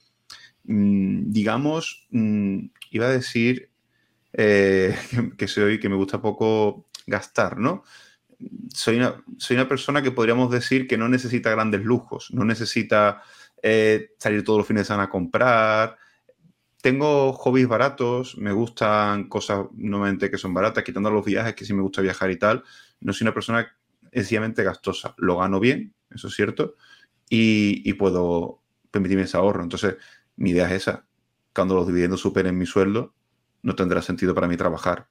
mm, 0.64 1.32
digamos, 1.32 2.08
mm, 2.12 2.60
iba 2.92 3.08
a 3.08 3.12
decir 3.12 3.70
eh, 4.34 4.96
que, 5.38 5.48
soy, 5.48 5.80
que 5.80 5.90
me 5.90 5.98
gusta 5.98 6.22
poco 6.22 6.88
gastar, 7.06 7.58
¿no? 7.58 7.84
Soy 8.74 8.98
una, 8.98 9.24
soy 9.38 9.58
una 9.58 9.68
persona 9.68 10.02
que 10.02 10.12
podríamos 10.12 10.52
decir 10.52 10.88
que 10.88 10.98
no 10.98 11.10
necesita 11.10 11.50
grandes 11.52 11.84
lujos, 11.84 12.30
no 12.32 12.46
necesita 12.46 13.22
eh, 13.62 14.12
salir 14.18 14.44
todos 14.44 14.60
los 14.60 14.68
fines 14.68 14.82
de 14.82 14.86
semana 14.86 15.04
a 15.04 15.10
comprar. 15.10 15.98
Tengo 16.82 17.34
hobbies 17.34 17.68
baratos, 17.68 18.38
me 18.38 18.54
gustan 18.54 19.28
cosas 19.28 19.66
normalmente 19.74 20.32
que 20.32 20.38
son 20.38 20.54
baratas, 20.54 20.84
quitando 20.84 21.12
los 21.12 21.26
viajes, 21.26 21.56
que 21.56 21.66
sí 21.66 21.74
me 21.74 21.82
gusta 21.82 22.02
viajar 22.02 22.32
y 22.32 22.38
tal. 22.38 22.64
No 23.02 23.12
soy 23.12 23.26
una 23.26 23.34
persona 23.34 23.68
sencillamente 24.14 24.64
gastosa. 24.64 25.14
Lo 25.18 25.38
gano 25.38 25.60
bien, 25.60 25.94
eso 26.10 26.28
es 26.28 26.36
cierto, 26.36 26.76
y, 27.30 27.94
puedo 27.94 28.62
permitirme 28.92 29.24
ese 29.24 29.38
ahorro. 29.38 29.64
Entonces, 29.64 29.96
mi 30.38 30.52
idea 30.52 30.68
es 30.68 30.84
esa. 30.84 31.06
Cuando 31.54 31.76
los 31.76 31.88
dividendos 31.88 32.22
superen 32.22 32.58
mi 32.58 32.66
sueldo, 32.66 33.14
no 33.62 33.76
tendrá 33.76 34.02
sentido 34.02 34.34
para 34.34 34.48
mí 34.48 34.58
trabajar. 34.58 35.08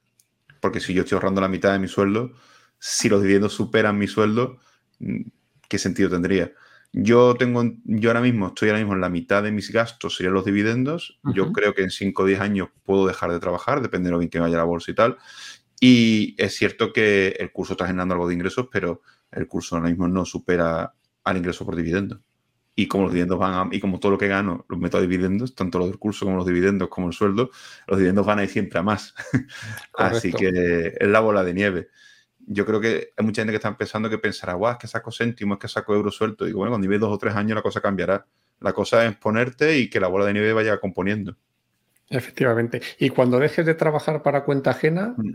Porque 0.59 0.79
si 0.79 0.93
yo 0.93 1.03
estoy 1.03 1.15
ahorrando 1.15 1.41
la 1.41 1.47
mitad 1.47 1.71
de 1.71 1.79
mi 1.79 1.87
sueldo, 1.87 2.33
si 2.79 3.09
los 3.09 3.21
dividendos 3.21 3.53
superan 3.53 3.97
mi 3.97 4.07
sueldo, 4.07 4.59
¿qué 5.67 5.77
sentido 5.77 6.09
tendría? 6.09 6.51
Yo 6.91 7.35
tengo, 7.35 7.63
yo 7.83 8.09
ahora 8.09 8.21
mismo 8.21 8.47
estoy 8.47 8.69
ahora 8.69 8.79
mismo 8.79 8.95
en 8.95 9.01
la 9.01 9.09
mitad 9.09 9.43
de 9.43 9.51
mis 9.51 9.71
gastos 9.71 10.15
serían 10.15 10.33
los 10.33 10.45
dividendos. 10.45 11.19
Yo 11.35 11.51
creo 11.51 11.75
que 11.75 11.83
en 11.83 11.91
5 11.91 12.23
o 12.23 12.25
10 12.25 12.39
años 12.39 12.69
puedo 12.83 13.05
dejar 13.05 13.31
de 13.31 13.39
trabajar, 13.39 13.81
depende 13.81 14.07
de 14.07 14.13
lo 14.13 14.19
bien 14.19 14.31
que 14.31 14.39
vaya 14.39 14.57
la 14.57 14.63
bolsa 14.63 14.89
y 14.89 14.95
tal. 14.95 15.17
Y 15.79 16.35
es 16.37 16.55
cierto 16.55 16.91
que 16.91 17.35
el 17.39 17.51
curso 17.51 17.73
está 17.73 17.85
generando 17.85 18.15
algo 18.15 18.27
de 18.27 18.33
ingresos, 18.33 18.67
pero 18.71 19.01
el 19.31 19.47
curso 19.47 19.75
ahora 19.75 19.89
mismo 19.89 20.07
no 20.07 20.25
supera 20.25 20.93
al 21.23 21.37
ingreso 21.37 21.63
por 21.63 21.75
dividendos. 21.75 22.19
Y 22.75 22.87
como 22.87 23.03
los 23.03 23.13
dividendos 23.13 23.37
van 23.37 23.53
a, 23.53 23.75
y 23.75 23.79
como 23.79 23.99
todo 23.99 24.13
lo 24.13 24.17
que 24.17 24.27
gano 24.27 24.65
los 24.67 24.79
meto 24.79 24.97
a 24.97 25.01
dividendos, 25.01 25.53
tanto 25.53 25.79
los 25.79 25.89
del 25.89 25.99
curso 25.99 26.25
como 26.25 26.37
los 26.37 26.45
dividendos 26.45 26.89
como 26.89 27.07
el 27.07 27.13
sueldo, 27.13 27.51
los 27.87 27.97
dividendos 27.97 28.25
van 28.25 28.39
a 28.39 28.43
ir 28.43 28.49
siempre 28.49 28.79
a 28.79 28.83
más. 28.83 29.13
Así 29.93 30.33
que 30.33 30.95
es 30.97 31.07
la 31.07 31.19
bola 31.19 31.43
de 31.43 31.53
nieve. 31.53 31.89
Yo 32.51 32.65
creo 32.65 32.81
que 32.81 33.13
hay 33.15 33.25
mucha 33.25 33.41
gente 33.41 33.51
que 33.51 33.57
está 33.57 33.67
empezando 33.67 34.09
que 34.09 34.17
pensará, 34.17 34.53
guau, 34.53 34.73
es 34.73 34.79
que 34.79 34.87
saco 34.87 35.11
céntimos, 35.11 35.57
es 35.57 35.61
que 35.61 35.67
saco 35.67 35.93
euros 35.93 36.15
suelto. 36.15 36.45
Digo, 36.45 36.57
bueno, 36.57 36.71
cuando 36.71 36.85
lleves 36.85 36.99
dos 36.99 37.13
o 37.13 37.17
tres 37.17 37.35
años 37.35 37.55
la 37.55 37.61
cosa 37.61 37.79
cambiará. 37.79 38.25
La 38.59 38.73
cosa 38.73 39.05
es 39.05 39.15
ponerte 39.15 39.77
y 39.77 39.89
que 39.89 39.99
la 39.99 40.07
bola 40.07 40.25
de 40.25 40.33
nieve 40.33 40.53
vaya 40.53 40.79
componiendo. 40.79 41.37
Efectivamente. 42.09 42.81
Y 42.97 43.09
cuando 43.09 43.39
dejes 43.39 43.65
de 43.65 43.75
trabajar 43.75 44.23
para 44.23 44.43
cuenta 44.43 44.71
ajena, 44.71 45.13
mm. 45.15 45.33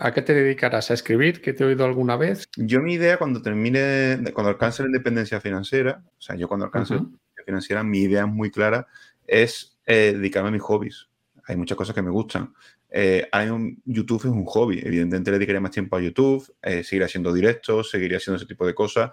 ¿A 0.00 0.12
qué 0.12 0.22
te 0.22 0.34
dedicarás? 0.34 0.90
¿A 0.90 0.94
escribir? 0.94 1.40
¿Que 1.40 1.52
te 1.52 1.62
he 1.62 1.66
oído 1.66 1.84
alguna 1.84 2.16
vez? 2.16 2.48
Yo 2.56 2.80
mi 2.80 2.94
idea 2.94 3.16
cuando 3.16 3.42
termine, 3.42 4.18
cuando 4.34 4.50
alcance 4.50 4.82
la 4.82 4.88
independencia 4.88 5.40
financiera, 5.40 6.02
o 6.04 6.20
sea, 6.20 6.34
yo 6.34 6.48
cuando 6.48 6.66
alcance 6.66 6.94
la 6.94 7.00
independencia 7.00 7.44
financiera, 7.46 7.84
mi 7.84 8.00
idea 8.00 8.22
es 8.22 8.28
muy 8.28 8.50
clara, 8.50 8.88
es 9.26 9.78
eh, 9.86 10.14
dedicarme 10.14 10.48
a 10.48 10.52
mis 10.52 10.62
hobbies. 10.62 11.08
Hay 11.48 11.56
muchas 11.56 11.78
cosas 11.78 11.94
que 11.94 12.02
me 12.02 12.10
gustan. 12.10 12.52
Eh, 12.90 13.26
YouTube 13.86 14.20
es 14.20 14.26
un 14.26 14.44
hobby, 14.44 14.80
evidentemente 14.84 15.30
le 15.30 15.38
dedicaré 15.38 15.60
más 15.60 15.70
tiempo 15.70 15.96
a 15.96 16.00
YouTube, 16.00 16.46
eh, 16.62 16.84
seguiré 16.84 17.06
haciendo 17.06 17.32
directos, 17.32 17.90
seguiré 17.90 18.16
haciendo 18.16 18.36
ese 18.36 18.46
tipo 18.46 18.66
de 18.66 18.74
cosas. 18.74 19.10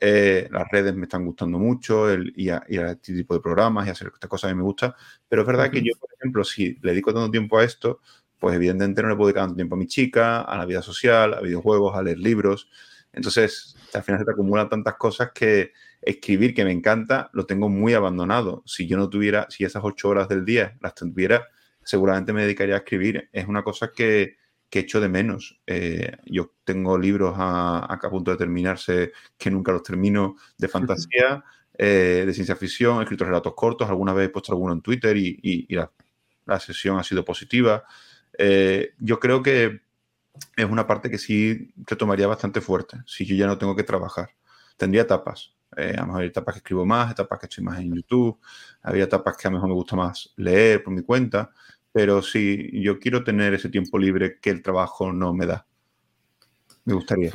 Eh, 0.00 0.48
las 0.50 0.68
redes 0.70 0.94
me 0.94 1.04
están 1.04 1.24
gustando 1.26 1.58
mucho 1.58 2.08
el, 2.08 2.32
y, 2.36 2.50
a, 2.50 2.64
este 2.68 3.14
tipo 3.14 3.34
de 3.34 3.40
programas 3.40 3.86
y 3.86 3.90
hacer 3.90 4.12
estas 4.14 4.30
cosas 4.30 4.50
que 4.50 4.54
me 4.54 4.62
gusta. 4.62 4.94
Pero 5.28 5.42
es 5.42 5.48
verdad 5.48 5.70
que 5.72 5.82
yo, 5.82 5.92
por 5.98 6.08
ejemplo, 6.16 6.44
si 6.44 6.78
le 6.82 6.92
dedico 6.92 7.12
tanto 7.12 7.30
tiempo 7.32 7.58
a 7.58 7.64
esto, 7.64 8.00
pues 8.38 8.54
evidentemente 8.54 9.02
no 9.02 9.08
le 9.08 9.16
puedo 9.16 9.26
dedicar 9.26 9.42
tanto 9.42 9.56
tiempo 9.56 9.74
a 9.74 9.78
mi 9.78 9.88
chica, 9.88 10.42
a 10.42 10.56
la 10.56 10.66
vida 10.66 10.82
social, 10.82 11.34
a 11.34 11.40
videojuegos, 11.40 11.96
a 11.96 12.02
leer 12.02 12.18
libros. 12.18 12.68
Entonces, 13.12 13.76
al 13.92 14.04
final 14.04 14.20
se 14.20 14.24
te 14.24 14.32
acumulan 14.32 14.68
tantas 14.68 14.94
cosas 14.94 15.32
que 15.34 15.72
escribir, 16.00 16.54
que 16.54 16.64
me 16.64 16.72
encanta, 16.72 17.30
lo 17.32 17.44
tengo 17.44 17.68
muy 17.68 17.94
abandonado. 17.94 18.62
Si 18.66 18.86
yo 18.86 18.96
no 18.96 19.08
tuviera, 19.08 19.46
si 19.50 19.64
esas 19.64 19.82
ocho 19.84 20.08
horas 20.08 20.28
del 20.28 20.44
día 20.44 20.76
las 20.80 20.94
tuviera, 20.94 21.48
seguramente 21.84 22.32
me 22.32 22.42
dedicaría 22.42 22.74
a 22.74 22.78
escribir. 22.78 23.28
Es 23.32 23.46
una 23.46 23.62
cosa 23.62 23.92
que, 23.92 24.36
que 24.72 24.80
echo 24.80 25.00
de 25.00 25.08
menos. 25.08 25.60
Eh, 25.66 26.16
yo 26.26 26.54
tengo 26.64 26.96
libros 26.98 27.34
a, 27.36 27.84
a, 27.84 28.10
punto 28.10 28.30
de 28.30 28.36
terminarse 28.36 29.12
que 29.36 29.50
nunca 29.50 29.72
los 29.72 29.82
termino 29.82 30.36
de 30.56 30.68
fantasía, 30.68 31.44
eh, 31.76 32.24
de 32.26 32.34
ciencia 32.34 32.56
ficción, 32.56 32.98
he 32.98 33.02
escrito 33.02 33.24
relatos 33.24 33.54
cortos, 33.54 33.88
alguna 33.88 34.12
vez 34.12 34.26
he 34.26 34.30
puesto 34.30 34.52
alguno 34.52 34.72
en 34.72 34.80
Twitter 34.80 35.16
y, 35.16 35.38
y, 35.42 35.74
la, 35.74 35.90
la, 36.46 36.60
sesión 36.60 36.98
ha 36.98 37.02
sido 37.02 37.24
positiva. 37.24 37.84
Eh, 38.38 38.94
yo 38.98 39.20
creo 39.20 39.42
que 39.42 39.82
es 40.56 40.64
una 40.64 40.86
parte 40.86 41.10
que 41.10 41.18
sí 41.18 41.72
retomaría 41.86 42.26
bastante 42.26 42.60
fuerte, 42.60 42.98
si 43.06 43.26
yo 43.26 43.36
ya 43.36 43.46
no 43.46 43.58
tengo 43.58 43.76
que 43.76 43.84
trabajar. 43.84 44.30
Tendría 44.76 45.02
etapas. 45.02 45.54
Eh, 45.76 45.94
a 45.96 46.00
lo 46.02 46.06
mejor 46.06 46.22
hay 46.22 46.28
etapas 46.28 46.54
que 46.54 46.58
escribo 46.58 46.84
más, 46.84 47.10
etapas 47.10 47.38
que 47.38 47.46
estoy 47.46 47.64
más 47.64 47.78
en 47.78 47.94
YouTube, 47.94 48.38
había 48.82 49.04
etapas 49.04 49.36
que 49.36 49.48
a 49.48 49.50
lo 49.50 49.56
mejor 49.56 49.68
me 49.68 49.74
gusta 49.74 49.96
más 49.96 50.32
leer 50.36 50.82
por 50.82 50.92
mi 50.92 51.02
cuenta, 51.02 51.50
pero 51.92 52.22
sí, 52.22 52.70
yo 52.82 52.98
quiero 52.98 53.24
tener 53.24 53.54
ese 53.54 53.68
tiempo 53.68 53.98
libre 53.98 54.38
que 54.40 54.50
el 54.50 54.62
trabajo 54.62 55.12
no 55.12 55.32
me 55.32 55.46
da. 55.46 55.66
Me 56.84 56.94
gustaría. 56.94 57.30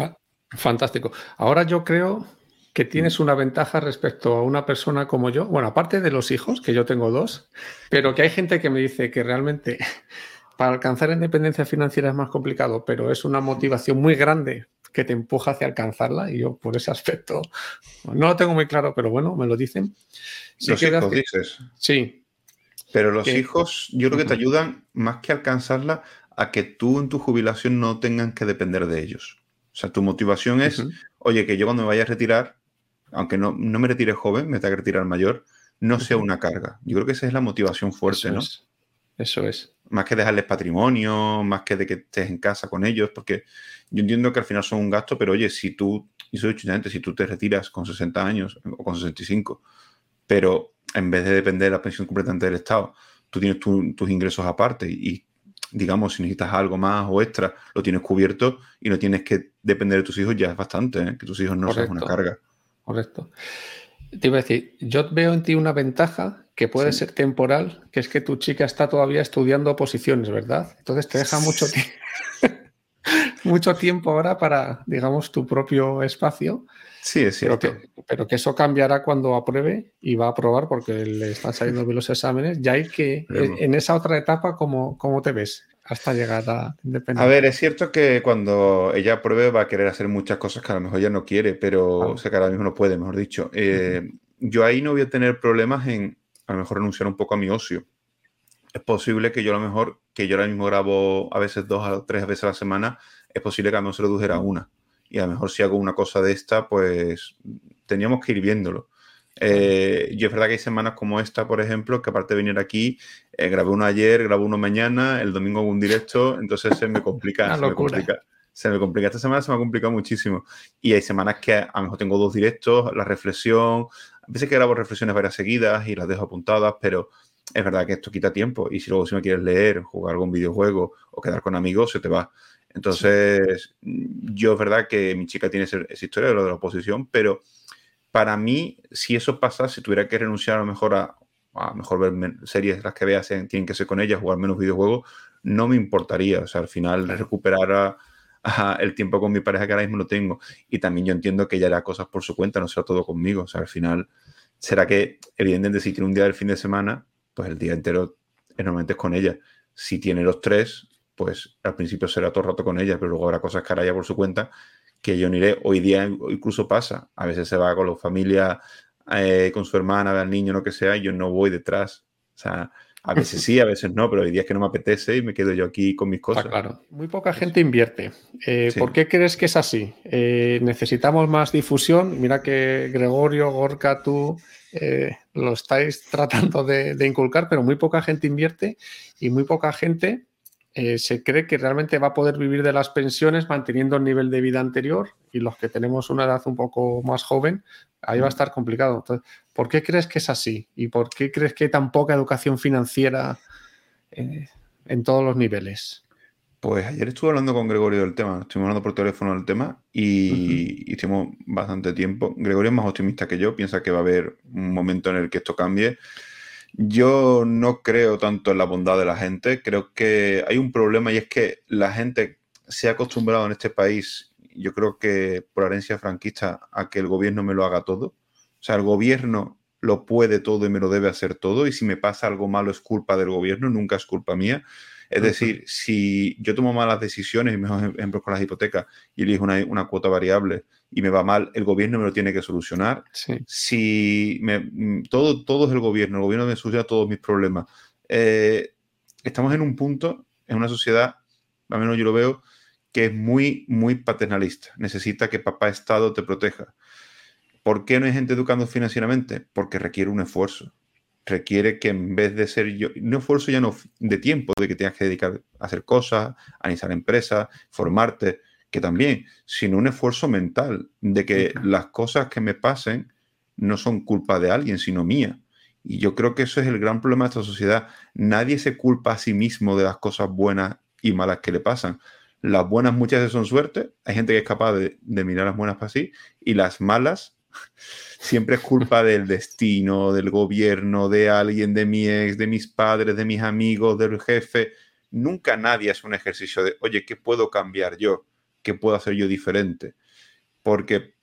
Fantástico. 0.49 1.11
Ahora 1.37 1.63
yo 1.63 1.83
creo 1.83 2.25
que 2.73 2.85
tienes 2.85 3.19
una 3.19 3.33
ventaja 3.33 3.79
respecto 3.79 4.35
a 4.35 4.43
una 4.43 4.65
persona 4.65 5.07
como 5.07 5.29
yo. 5.29 5.45
Bueno, 5.45 5.69
aparte 5.69 5.99
de 5.99 6.11
los 6.11 6.31
hijos, 6.31 6.61
que 6.61 6.73
yo 6.73 6.85
tengo 6.85 7.11
dos, 7.11 7.49
pero 7.89 8.13
que 8.13 8.21
hay 8.21 8.29
gente 8.29 8.61
que 8.61 8.69
me 8.69 8.79
dice 8.79 9.09
que 9.09 9.23
realmente 9.23 9.79
para 10.57 10.73
alcanzar 10.73 11.11
independencia 11.11 11.65
financiera 11.65 12.09
es 12.09 12.15
más 12.15 12.29
complicado, 12.29 12.85
pero 12.85 13.11
es 13.11 13.25
una 13.25 13.41
motivación 13.41 14.01
muy 14.01 14.15
grande 14.15 14.67
que 14.97 15.03
te 15.03 15.13
empuja 15.13 15.51
hacia 15.51 15.67
alcanzarla 15.67 16.31
y 16.31 16.39
yo 16.39 16.57
por 16.57 16.75
ese 16.75 16.89
aspecto 16.89 17.43
no 18.11 18.29
lo 18.29 18.35
tengo 18.35 18.55
muy 18.55 18.65
claro, 18.65 18.95
pero 18.95 19.11
bueno, 19.11 19.35
me 19.35 19.45
lo 19.45 19.55
dicen. 19.55 19.95
los 20.67 20.81
hijos, 20.81 21.11
dices. 21.11 21.59
Sí. 21.77 22.25
Pero 22.91 23.11
los 23.11 23.27
hijos 23.27 23.89
yo 23.91 24.09
creo 24.09 24.17
que 24.17 24.25
te 24.25 24.33
ayudan 24.33 24.87
más 24.93 25.17
que 25.17 25.33
alcanzarla 25.33 26.01
a 26.35 26.49
que 26.49 26.63
tú 26.63 26.99
en 26.99 27.09
tu 27.09 27.19
jubilación 27.19 27.79
no 27.79 27.99
tengan 27.99 28.33
que 28.33 28.45
depender 28.45 28.87
de 28.87 29.03
ellos. 29.03 29.37
O 29.71 29.75
sea, 29.75 29.91
tu 29.91 30.01
motivación 30.01 30.63
es, 30.63 30.83
oye, 31.19 31.45
que 31.45 31.57
yo 31.57 31.67
cuando 31.67 31.83
me 31.83 31.89
vaya 31.89 32.01
a 32.01 32.05
retirar, 32.05 32.57
aunque 33.11 33.37
no, 33.37 33.53
me 33.53 33.87
retire 33.87 34.13
joven, 34.13 34.49
me 34.49 34.57
tenga 34.57 34.71
que 34.71 34.77
retirar 34.77 35.05
mayor, 35.05 35.45
no 35.79 35.99
sea 35.99 36.17
una 36.17 36.39
carga. 36.39 36.79
Yo 36.85 36.95
creo 36.95 37.05
que 37.05 37.11
esa 37.11 37.27
es 37.27 37.33
la 37.33 37.41
motivación 37.41 37.93
fuerte, 37.93 38.31
¿no? 38.31 38.41
Eso 39.19 39.47
es. 39.47 39.75
Más 39.89 40.05
que 40.05 40.15
dejarles 40.15 40.45
patrimonio, 40.45 41.43
más 41.43 41.61
que 41.61 41.75
de 41.75 41.85
que 41.85 41.93
estés 41.93 42.29
en 42.29 42.37
casa 42.39 42.67
con 42.67 42.85
ellos, 42.85 43.11
porque 43.13 43.43
yo 43.89 44.01
entiendo 44.01 44.31
que 44.33 44.39
al 44.39 44.45
final 44.45 44.63
son 44.63 44.79
un 44.79 44.89
gasto, 44.89 45.17
pero 45.17 45.33
oye, 45.33 45.49
si 45.49 45.71
tú, 45.71 46.09
y 46.31 46.37
soy 46.37 46.51
estudiante, 46.51 46.89
si 46.89 46.99
tú 46.99 47.15
te 47.15 47.25
retiras 47.25 47.69
con 47.69 47.85
60 47.85 48.25
años 48.25 48.59
o 48.77 48.83
con 48.83 48.95
65, 48.95 49.61
pero 50.25 50.73
en 50.93 51.09
vez 51.11 51.23
de 51.23 51.31
depender 51.31 51.67
de 51.67 51.77
la 51.77 51.81
pensión 51.81 52.07
completamente 52.07 52.45
del 52.45 52.55
Estado, 52.55 52.93
tú 53.29 53.39
tienes 53.39 53.59
tus 53.59 54.09
ingresos 54.09 54.45
aparte 54.45 54.89
y, 54.89 55.25
digamos, 55.71 56.15
si 56.15 56.23
necesitas 56.23 56.53
algo 56.53 56.77
más 56.77 57.07
o 57.09 57.21
extra, 57.21 57.53
lo 57.73 57.83
tienes 57.83 58.01
cubierto 58.01 58.59
y 58.79 58.89
no 58.89 58.97
tienes 58.99 59.23
que 59.23 59.51
depender 59.61 59.99
de 59.99 60.03
tus 60.03 60.17
hijos, 60.17 60.35
ya 60.35 60.51
es 60.51 60.55
bastante, 60.55 60.99
¿eh? 60.99 61.17
que 61.17 61.25
tus 61.25 61.39
hijos 61.39 61.57
no 61.57 61.73
sean 61.73 61.91
una 61.91 62.01
carga. 62.01 62.39
Correcto. 62.83 63.31
Te 64.09 64.27
iba 64.27 64.37
a 64.37 64.41
decir, 64.41 64.75
yo 64.79 65.09
veo 65.11 65.33
en 65.33 65.43
ti 65.43 65.55
una 65.55 65.73
ventaja 65.73 66.45
que 66.55 66.67
puede 66.67 66.91
ser 66.91 67.11
temporal, 67.11 67.87
que 67.91 67.99
es 67.99 68.09
que 68.09 68.19
tu 68.19 68.37
chica 68.37 68.65
está 68.65 68.89
todavía 68.89 69.21
estudiando 69.21 69.69
oposiciones, 69.69 70.31
¿verdad? 70.31 70.75
Entonces 70.79 71.07
te 71.07 71.19
deja 71.19 71.39
mucho, 71.39 71.67
mucho 73.43 73.75
tiempo 73.75 74.09
ahora 74.09 74.39
para, 74.39 74.83
digamos, 74.87 75.31
tu 75.31 75.45
propio 75.45 76.01
espacio. 76.01 76.65
Sí, 77.03 77.21
es 77.21 77.37
cierto. 77.37 77.77
Pero 78.07 78.25
que, 78.25 78.35
eso 78.35 78.55
cambiará 78.55 79.03
cuando 79.03 79.35
apruebe 79.35 79.93
y 80.01 80.15
va 80.15 80.25
a 80.25 80.29
aprobar 80.29 80.67
porque 80.67 81.05
le 81.05 81.31
están 81.31 81.53
saliendo 81.53 81.85
bien 81.85 81.95
los 81.95 82.09
exámenes. 82.09 82.59
Ya 82.59 82.71
hay 82.71 82.87
que, 82.87 83.27
en 83.29 83.75
esa 83.75 83.93
otra 83.93 84.17
etapa, 84.17 84.55
¿cómo, 84.55 84.97
cómo 84.97 85.21
te 85.21 85.33
ves? 85.33 85.66
Hasta 85.87 86.13
llegar 86.13 86.49
a 86.49 86.75
independencia. 86.83 87.25
A 87.25 87.29
ver, 87.29 87.45
es 87.45 87.57
cierto 87.57 87.91
que 87.91 88.21
cuando 88.21 88.91
ella 88.93 89.13
apruebe 89.13 89.51
va 89.51 89.61
a 89.61 89.67
querer 89.67 89.87
hacer 89.87 90.07
muchas 90.07 90.37
cosas 90.37 90.63
que 90.63 90.71
a 90.71 90.75
lo 90.75 90.81
mejor 90.81 90.99
ella 90.99 91.09
no 91.09 91.25
quiere, 91.25 91.55
pero 91.55 91.99
o 91.99 92.17
sea 92.17 92.29
que 92.29 92.37
ahora 92.37 92.49
mismo 92.49 92.63
no 92.63 92.73
puede, 92.73 92.97
mejor 92.97 93.15
dicho. 93.15 93.49
Eh, 93.53 94.09
yo 94.39 94.65
ahí 94.65 94.81
no 94.81 94.91
voy 94.91 95.01
a 95.01 95.09
tener 95.09 95.39
problemas 95.39 95.87
en 95.87 96.17
a 96.45 96.53
lo 96.53 96.59
mejor 96.59 96.77
renunciar 96.77 97.07
un 97.07 97.17
poco 97.17 97.35
a 97.35 97.37
mi 97.37 97.49
ocio. 97.49 97.85
Es 98.73 98.81
posible 98.81 99.31
que 99.31 99.43
yo 99.43 99.55
a 99.55 99.59
lo 99.59 99.65
mejor, 99.65 99.99
que 100.13 100.27
yo 100.27 100.35
ahora 100.35 100.47
mismo 100.47 100.65
grabo 100.65 101.33
a 101.35 101.39
veces 101.39 101.67
dos 101.67 101.87
o 101.87 102.03
tres 102.05 102.25
veces 102.27 102.43
a 102.45 102.47
la 102.47 102.53
semana, 102.53 102.99
es 103.33 103.41
posible 103.41 103.71
que 103.71 103.77
a 103.77 103.79
lo 103.79 103.83
mejor 103.83 103.95
se 103.95 104.03
redujera 104.03 104.35
a 104.35 104.39
una. 104.39 104.69
Y 105.09 105.19
a 105.19 105.25
lo 105.25 105.33
mejor 105.33 105.51
si 105.51 105.63
hago 105.63 105.77
una 105.77 105.93
cosa 105.93 106.21
de 106.21 106.31
esta, 106.31 106.67
pues 106.67 107.35
teníamos 107.85 108.25
que 108.25 108.33
ir 108.33 108.41
viéndolo. 108.41 108.89
Eh, 109.39 110.13
yo 110.17 110.27
es 110.27 110.33
verdad 110.33 110.47
que 110.47 110.53
hay 110.53 110.59
semanas 110.59 110.93
como 110.93 111.19
esta, 111.19 111.47
por 111.47 111.61
ejemplo, 111.61 112.01
que 112.01 112.09
aparte 112.09 112.33
de 112.33 112.43
venir 112.43 112.59
aquí, 112.59 112.97
eh, 113.33 113.49
grabé 113.49 113.69
uno 113.69 113.85
ayer, 113.85 114.23
grabé 114.23 114.43
uno 114.43 114.57
mañana, 114.57 115.21
el 115.21 115.33
domingo 115.33 115.61
un 115.61 115.79
directo, 115.79 116.39
entonces 116.39 116.77
se 116.77 116.87
me 116.87 117.01
complica. 117.01 117.55
se, 117.55 117.61
me 117.61 117.73
complica 117.73 118.21
se 118.57 118.69
me 118.69 118.79
complica. 118.79 119.05
Esta 119.05 119.19
semana 119.19 119.39
se 119.43 119.51
me 119.51 119.55
ha 119.55 119.59
complicado 119.59 119.91
muchísimo. 119.91 120.43
Y 120.81 120.93
hay 120.93 121.03
semanas 121.03 121.35
que 121.39 121.53
a 121.53 121.71
lo 121.75 121.83
mejor 121.83 121.99
tengo 121.99 122.17
dos 122.17 122.33
directos, 122.33 122.91
la 122.95 123.03
reflexión, 123.03 123.87
a 124.23 124.25
veces 124.27 124.49
que 124.49 124.55
grabo 124.55 124.73
reflexiones 124.73 125.13
varias 125.13 125.35
seguidas 125.35 125.87
y 125.87 125.93
las 125.93 126.07
dejo 126.07 126.23
apuntadas, 126.23 126.73
pero 126.81 127.09
es 127.53 127.63
verdad 127.63 127.85
que 127.85 127.93
esto 127.93 128.09
quita 128.09 128.33
tiempo. 128.33 128.67
Y 128.71 128.79
si 128.79 128.89
luego 128.89 129.05
si 129.05 129.13
me 129.13 129.21
quieres 129.21 129.43
leer, 129.43 129.83
jugar 129.83 130.13
algún 130.13 130.31
videojuego 130.31 130.93
o 131.11 131.21
quedar 131.21 131.43
con 131.43 131.53
amigos, 131.53 131.91
se 131.91 131.99
te 131.99 132.09
va. 132.09 132.31
Entonces, 132.73 133.75
yo 133.81 134.53
es 134.53 134.59
verdad 134.59 134.87
que 134.87 135.13
mi 135.13 135.27
chica 135.27 135.51
tiene 135.51 135.65
esa, 135.65 135.77
historia 135.91 136.29
de 136.29 136.35
lo 136.35 136.43
de 136.43 136.49
la 136.49 136.55
oposición, 136.55 137.05
pero 137.05 137.43
para 138.17 138.35
mí, 138.35 138.79
si 138.91 139.15
eso 139.15 139.39
pasa, 139.39 139.69
si 139.69 139.79
tuviera 139.79 140.07
que 140.07 140.17
renunciar 140.17 140.57
a 140.57 140.61
lo 140.61 140.65
mejor 140.65 140.95
a, 140.95 141.15
a 141.53 141.75
mejor 141.75 141.99
ver 141.99 142.33
series 142.47 142.83
las 142.83 142.95
que 142.95 143.05
veas 143.05 143.27
tienen 143.27 143.67
que 143.67 143.75
ser 143.75 143.85
con 143.85 143.99
ellas, 143.99 144.19
jugar 144.19 144.39
menos 144.39 144.57
videojuegos, 144.57 145.07
no 145.43 145.67
me 145.67 145.75
importaría. 145.75 146.39
O 146.39 146.47
sea, 146.47 146.61
al 146.61 146.67
final 146.67 147.07
recuperar 147.07 147.95
el 148.79 148.95
tiempo 148.95 149.19
con 149.19 149.31
mi 149.31 149.41
pareja 149.41 149.67
que 149.67 149.73
ahora 149.73 149.83
mismo 149.83 149.97
lo 149.97 150.07
tengo. 150.07 150.39
Y 150.67 150.79
también 150.79 151.05
yo 151.05 151.13
entiendo 151.13 151.47
que 151.47 151.57
ella 151.57 151.67
hará 151.67 151.83
cosas 151.83 152.07
por 152.07 152.23
su 152.23 152.35
cuenta, 152.35 152.59
no 152.59 152.67
será 152.67 152.83
todo 152.83 153.05
conmigo. 153.05 153.43
O 153.43 153.47
sea, 153.47 153.61
al 153.61 153.67
final 153.67 154.09
será 154.57 154.87
que, 154.87 155.19
evidentemente, 155.37 155.79
si 155.79 155.93
tiene 155.93 156.07
un 156.07 156.15
día 156.15 156.23
del 156.23 156.33
fin 156.33 156.47
de 156.47 156.57
semana, 156.57 157.05
pues 157.35 157.49
el 157.49 157.59
día 157.59 157.73
entero 157.73 158.17
normalmente 158.57 158.93
es 158.93 158.97
con 158.97 159.13
ella. 159.13 159.37
Si 159.75 159.99
tiene 159.99 160.23
los 160.23 160.41
tres, 160.41 160.87
pues 161.13 161.59
al 161.61 161.75
principio 161.75 162.07
será 162.07 162.33
todo 162.33 162.45
el 162.45 162.49
rato 162.49 162.63
con 162.63 162.79
ella, 162.79 162.97
pero 162.97 163.09
luego 163.09 163.25
habrá 163.25 163.39
cosas 163.39 163.61
que 163.61 163.73
hará 163.73 163.83
ella 163.83 163.93
por 163.93 164.05
su 164.05 164.15
cuenta 164.15 164.49
que 165.01 165.17
yo 165.17 165.29
no 165.29 165.37
iré. 165.37 165.57
Hoy 165.63 165.79
día 165.79 166.05
incluso 166.05 166.67
pasa. 166.67 167.09
A 167.15 167.25
veces 167.25 167.47
se 167.47 167.57
va 167.57 167.75
con 167.75 167.87
la 167.87 167.95
familia, 167.95 168.59
eh, 169.11 169.51
con 169.53 169.65
su 169.65 169.77
hermana, 169.77 170.13
ve 170.13 170.19
al 170.19 170.29
niño, 170.29 170.53
lo 170.53 170.63
que 170.63 170.71
sea, 170.71 170.97
y 170.97 171.01
yo 171.01 171.11
no 171.11 171.31
voy 171.31 171.49
detrás. 171.49 172.05
O 172.35 172.39
sea, 172.39 172.71
a 173.03 173.13
veces 173.13 173.41
sí, 173.41 173.59
a 173.59 173.65
veces 173.65 173.93
no, 173.93 174.09
pero 174.09 174.23
hay 174.23 174.31
días 174.31 174.45
que 174.45 174.53
no 174.53 174.59
me 174.59 174.65
apetece 174.65 175.17
y 175.17 175.21
me 175.21 175.33
quedo 175.33 175.53
yo 175.53 175.65
aquí 175.65 175.95
con 175.95 176.09
mis 176.09 176.19
cosas. 176.19 176.45
claro, 176.45 176.81
muy 176.89 177.07
poca 177.07 177.31
gente 177.31 177.59
invierte. 177.59 178.11
Eh, 178.45 178.73
¿Por 178.77 178.91
qué 178.91 179.07
crees 179.07 179.37
que 179.37 179.45
es 179.45 179.55
así? 179.55 179.93
Eh, 180.03 180.59
necesitamos 180.61 181.29
más 181.29 181.51
difusión. 181.51 182.19
Mira 182.19 182.41
que 182.41 182.89
Gregorio, 182.91 183.51
Gorka, 183.51 184.03
tú 184.03 184.37
lo 185.33 185.53
estáis 185.53 186.03
tratando 186.11 186.63
de, 186.63 186.95
de, 186.95 187.07
inculcar, 187.07 187.47
pero 187.49 187.63
muy 187.63 187.77
poca 187.77 188.01
gente 188.01 188.27
invierte 188.27 188.77
y 189.19 189.29
muy 189.29 189.45
poca 189.45 189.71
gente 189.71 190.27
eh, 190.79 190.99
se 190.99 191.23
cree 191.23 191.47
que 191.47 191.57
realmente 191.57 191.97
va 191.97 192.09
a 192.09 192.13
poder 192.13 192.37
vivir 192.37 192.61
de 192.61 192.71
las 192.71 192.89
pensiones 192.89 193.49
manteniendo 193.49 193.95
el 193.95 194.03
nivel 194.03 194.29
de 194.29 194.41
vida 194.41 194.59
anterior 194.59 195.09
y 195.31 195.39
los 195.39 195.57
que 195.57 195.69
tenemos 195.69 196.11
una 196.11 196.25
edad 196.25 196.43
un 196.45 196.55
poco 196.55 197.01
más 197.01 197.23
joven, 197.23 197.63
ahí 198.03 198.19
va 198.19 198.27
a 198.27 198.29
estar 198.29 198.51
complicado. 198.51 198.97
Entonces, 198.97 199.27
¿por 199.55 199.69
qué 199.69 199.81
crees 199.81 200.05
que 200.05 200.19
es 200.19 200.29
así? 200.29 200.67
¿Y 200.75 200.89
por 200.89 201.09
qué 201.09 201.31
crees 201.31 201.55
que 201.55 201.63
hay 201.63 201.71
tan 201.71 201.91
poca 201.91 202.13
educación 202.13 202.59
financiera 202.59 203.39
eh, 204.11 204.49
en 204.85 205.01
todos 205.01 205.23
los 205.23 205.35
niveles? 205.35 206.05
Pues 206.59 206.85
ayer 206.85 207.07
estuve 207.07 207.31
hablando 207.31 207.55
con 207.55 207.67
Gregorio 207.67 208.01
del 208.01 208.13
tema, 208.13 208.41
estuvimos 208.41 208.67
hablando 208.67 208.83
por 208.83 208.93
teléfono 208.93 209.33
del 209.33 209.45
tema 209.45 209.81
y, 209.91 210.93
hicimos 210.93 211.29
bastante 211.47 211.91
tiempo. 211.93 212.35
Gregorio 212.37 212.69
es 212.69 212.75
más 212.75 212.85
optimista 212.85 213.27
que 213.27 213.39
yo, 213.39 213.55
piensa 213.55 213.81
que 213.81 213.89
va 213.89 213.97
a 213.97 214.01
haber 214.01 214.37
un 214.53 214.75
momento 214.75 215.09
en 215.09 215.15
el 215.15 215.31
que 215.31 215.39
esto 215.39 215.55
cambie. 215.55 215.97
Yo 216.79 217.43
no 217.43 217.81
creo 217.81 218.19
tanto 218.19 218.51
en 218.51 218.59
la 218.59 218.65
bondad 218.65 218.99
de 218.99 219.05
la 219.05 219.15
gente, 219.15 219.63
creo 219.63 219.93
que 219.95 220.45
hay 220.47 220.59
un 220.59 220.71
problema 220.71 221.11
y 221.11 221.17
es 221.17 221.27
que 221.27 221.63
la 221.65 221.91
gente 221.91 222.39
se 222.67 222.87
ha 222.87 222.91
acostumbrado 222.91 223.47
en 223.47 223.53
este 223.53 223.71
país, 223.71 224.35
yo 224.55 224.75
creo 224.75 224.99
que 224.99 225.43
por 225.53 225.63
herencia 225.63 225.97
franquista, 225.97 226.69
a 226.71 226.91
que 226.91 226.99
el 226.99 227.07
gobierno 227.07 227.41
me 227.41 227.55
lo 227.55 227.65
haga 227.65 227.83
todo. 227.83 228.05
O 228.07 228.15
sea, 228.59 228.75
el 228.75 228.83
gobierno 228.83 229.57
lo 229.81 230.05
puede 230.05 230.39
todo 230.39 230.65
y 230.65 230.69
me 230.69 230.79
lo 230.79 230.89
debe 230.89 231.09
hacer 231.09 231.35
todo 231.35 231.67
y 231.67 231.71
si 231.71 231.85
me 231.85 231.97
pasa 231.97 232.27
algo 232.27 232.47
malo 232.47 232.71
es 232.71 232.81
culpa 232.81 233.17
del 233.17 233.29
gobierno, 233.29 233.69
nunca 233.69 233.95
es 233.95 234.05
culpa 234.05 234.35
mía. 234.35 234.63
Es 235.09 235.21
decir, 235.21 235.63
si 235.65 236.35
yo 236.41 236.53
tomo 236.53 236.73
malas 236.73 236.99
decisiones, 236.99 237.53
y 237.53 237.57
mejor 237.57 237.93
ejemplo 237.97 238.21
con 238.21 238.33
las 238.33 238.41
hipotecas, 238.41 238.85
y 239.15 239.23
elijo 239.23 239.43
una, 239.43 239.63
una, 239.65 239.87
cuota 239.87 240.09
variable 240.09 240.65
y 240.91 241.01
me 241.01 241.09
va 241.09 241.23
mal, 241.23 241.49
el 241.53 241.63
gobierno 241.63 241.99
me 241.99 242.05
lo 242.05 242.13
tiene 242.13 242.33
que 242.33 242.41
solucionar. 242.41 243.03
Si 243.45 244.39
me, 244.41 244.59
mm, 244.59 245.03
todo, 245.03 245.45
todo 245.45 245.67
es 245.67 245.71
el 245.71 245.79
gobierno, 245.79 246.17
el 246.17 246.23
gobierno 246.23 246.45
me 246.45 246.55
soluciona 246.55 246.85
todos 246.85 247.07
mis 247.07 247.19
problemas. 247.19 247.65
Eh, 248.09 248.73
estamos 249.23 249.53
en 249.53 249.61
un 249.61 249.75
punto, 249.75 250.25
en 250.47 250.57
una 250.57 250.67
sociedad, 250.67 251.15
al 251.69 251.79
menos 251.79 251.97
yo 251.97 252.03
lo 252.03 252.13
veo, 252.13 252.41
que 252.91 253.05
es 253.05 253.13
muy, 253.13 253.65
muy 253.67 253.95
paternalista. 253.95 254.69
Necesita 254.77 255.29
que 255.29 255.39
papá 255.39 255.69
Estado 255.69 256.13
te 256.13 256.23
proteja. 256.23 256.73
¿Por 257.67 257.83
qué 257.83 257.99
no 257.99 258.05
hay 258.05 258.13
gente 258.13 258.31
educando 258.31 258.65
financieramente? 258.65 259.45
Porque 259.51 259.77
requiere 259.77 260.09
un 260.09 260.21
esfuerzo 260.21 260.73
requiere 261.25 261.79
que 261.79 261.89
en 261.89 262.15
vez 262.15 262.33
de 262.33 262.47
ser 262.47 262.77
yo, 262.77 262.87
no 263.01 263.17
esfuerzo 263.17 263.51
ya 263.51 263.59
no 263.59 263.75
de 263.99 264.17
tiempo, 264.17 264.53
de 264.57 264.69
que 264.69 264.75
tengas 264.75 264.93
que 264.93 265.03
dedicar 265.03 265.41
a 265.59 265.65
hacer 265.65 265.83
cosas, 265.83 266.35
a 266.61 266.69
iniciar 266.69 266.93
empresas, 266.93 267.49
formarte, 267.69 268.39
que 268.71 268.79
también, 268.79 269.25
sino 269.45 269.77
un 269.79 269.87
esfuerzo 269.87 270.29
mental 270.29 270.89
de 271.01 271.25
que 271.25 271.53
las 271.61 271.87
cosas 271.87 272.29
que 272.29 272.39
me 272.39 272.53
pasen 272.53 273.11
no 273.57 273.75
son 273.75 274.05
culpa 274.05 274.39
de 274.39 274.51
alguien, 274.51 274.79
sino 274.79 275.03
mía. 275.03 275.37
Y 275.83 275.97
yo 275.97 276.15
creo 276.15 276.35
que 276.35 276.43
eso 276.43 276.61
es 276.61 276.67
el 276.67 276.79
gran 276.79 277.01
problema 277.01 277.25
de 277.25 277.29
esta 277.31 277.43
sociedad. 277.43 277.89
Nadie 278.13 278.59
se 278.59 278.77
culpa 278.77 279.11
a 279.11 279.17
sí 279.17 279.33
mismo 279.33 279.77
de 279.77 279.83
las 279.83 279.97
cosas 279.97 280.29
buenas 280.29 280.77
y 281.01 281.11
malas 281.11 281.39
que 281.39 281.51
le 281.51 281.59
pasan. 281.59 281.99
Las 282.41 282.69
buenas 282.69 282.93
muchas 282.93 283.19
veces 283.19 283.33
son 283.33 283.45
suerte, 283.45 283.91
hay 284.05 284.15
gente 284.15 284.31
que 284.31 284.39
es 284.39 284.45
capaz 284.45 284.71
de, 284.71 284.97
de 285.01 285.25
mirar 285.25 285.47
las 285.47 285.57
buenas 285.57 285.75
para 285.75 285.89
sí, 285.89 286.13
y 286.39 286.53
las 286.53 286.79
malas 286.79 287.36
siempre 287.75 288.55
es 288.55 288.61
culpa 288.61 289.03
del 289.03 289.27
destino, 289.27 290.13
del 290.13 290.29
gobierno, 290.29 291.09
de 291.09 291.29
alguien, 291.29 291.73
de 291.73 291.85
mi 291.85 292.07
ex, 292.07 292.37
de 292.37 292.47
mis 292.47 292.67
padres, 292.67 293.15
de 293.15 293.25
mis 293.25 293.41
amigos, 293.41 293.97
del 293.97 294.19
jefe. 294.19 294.73
Nunca 295.11 295.57
nadie 295.57 295.91
hace 295.91 296.07
un 296.07 296.13
ejercicio 296.13 296.63
de, 296.63 296.75
oye, 296.81 297.05
¿qué 297.05 297.15
puedo 297.15 297.49
cambiar 297.49 297.97
yo? 297.97 298.25
¿Qué 298.61 298.73
puedo 298.73 298.95
hacer 298.95 299.13
yo 299.13 299.27
diferente? 299.27 299.95
Porque 300.61 301.17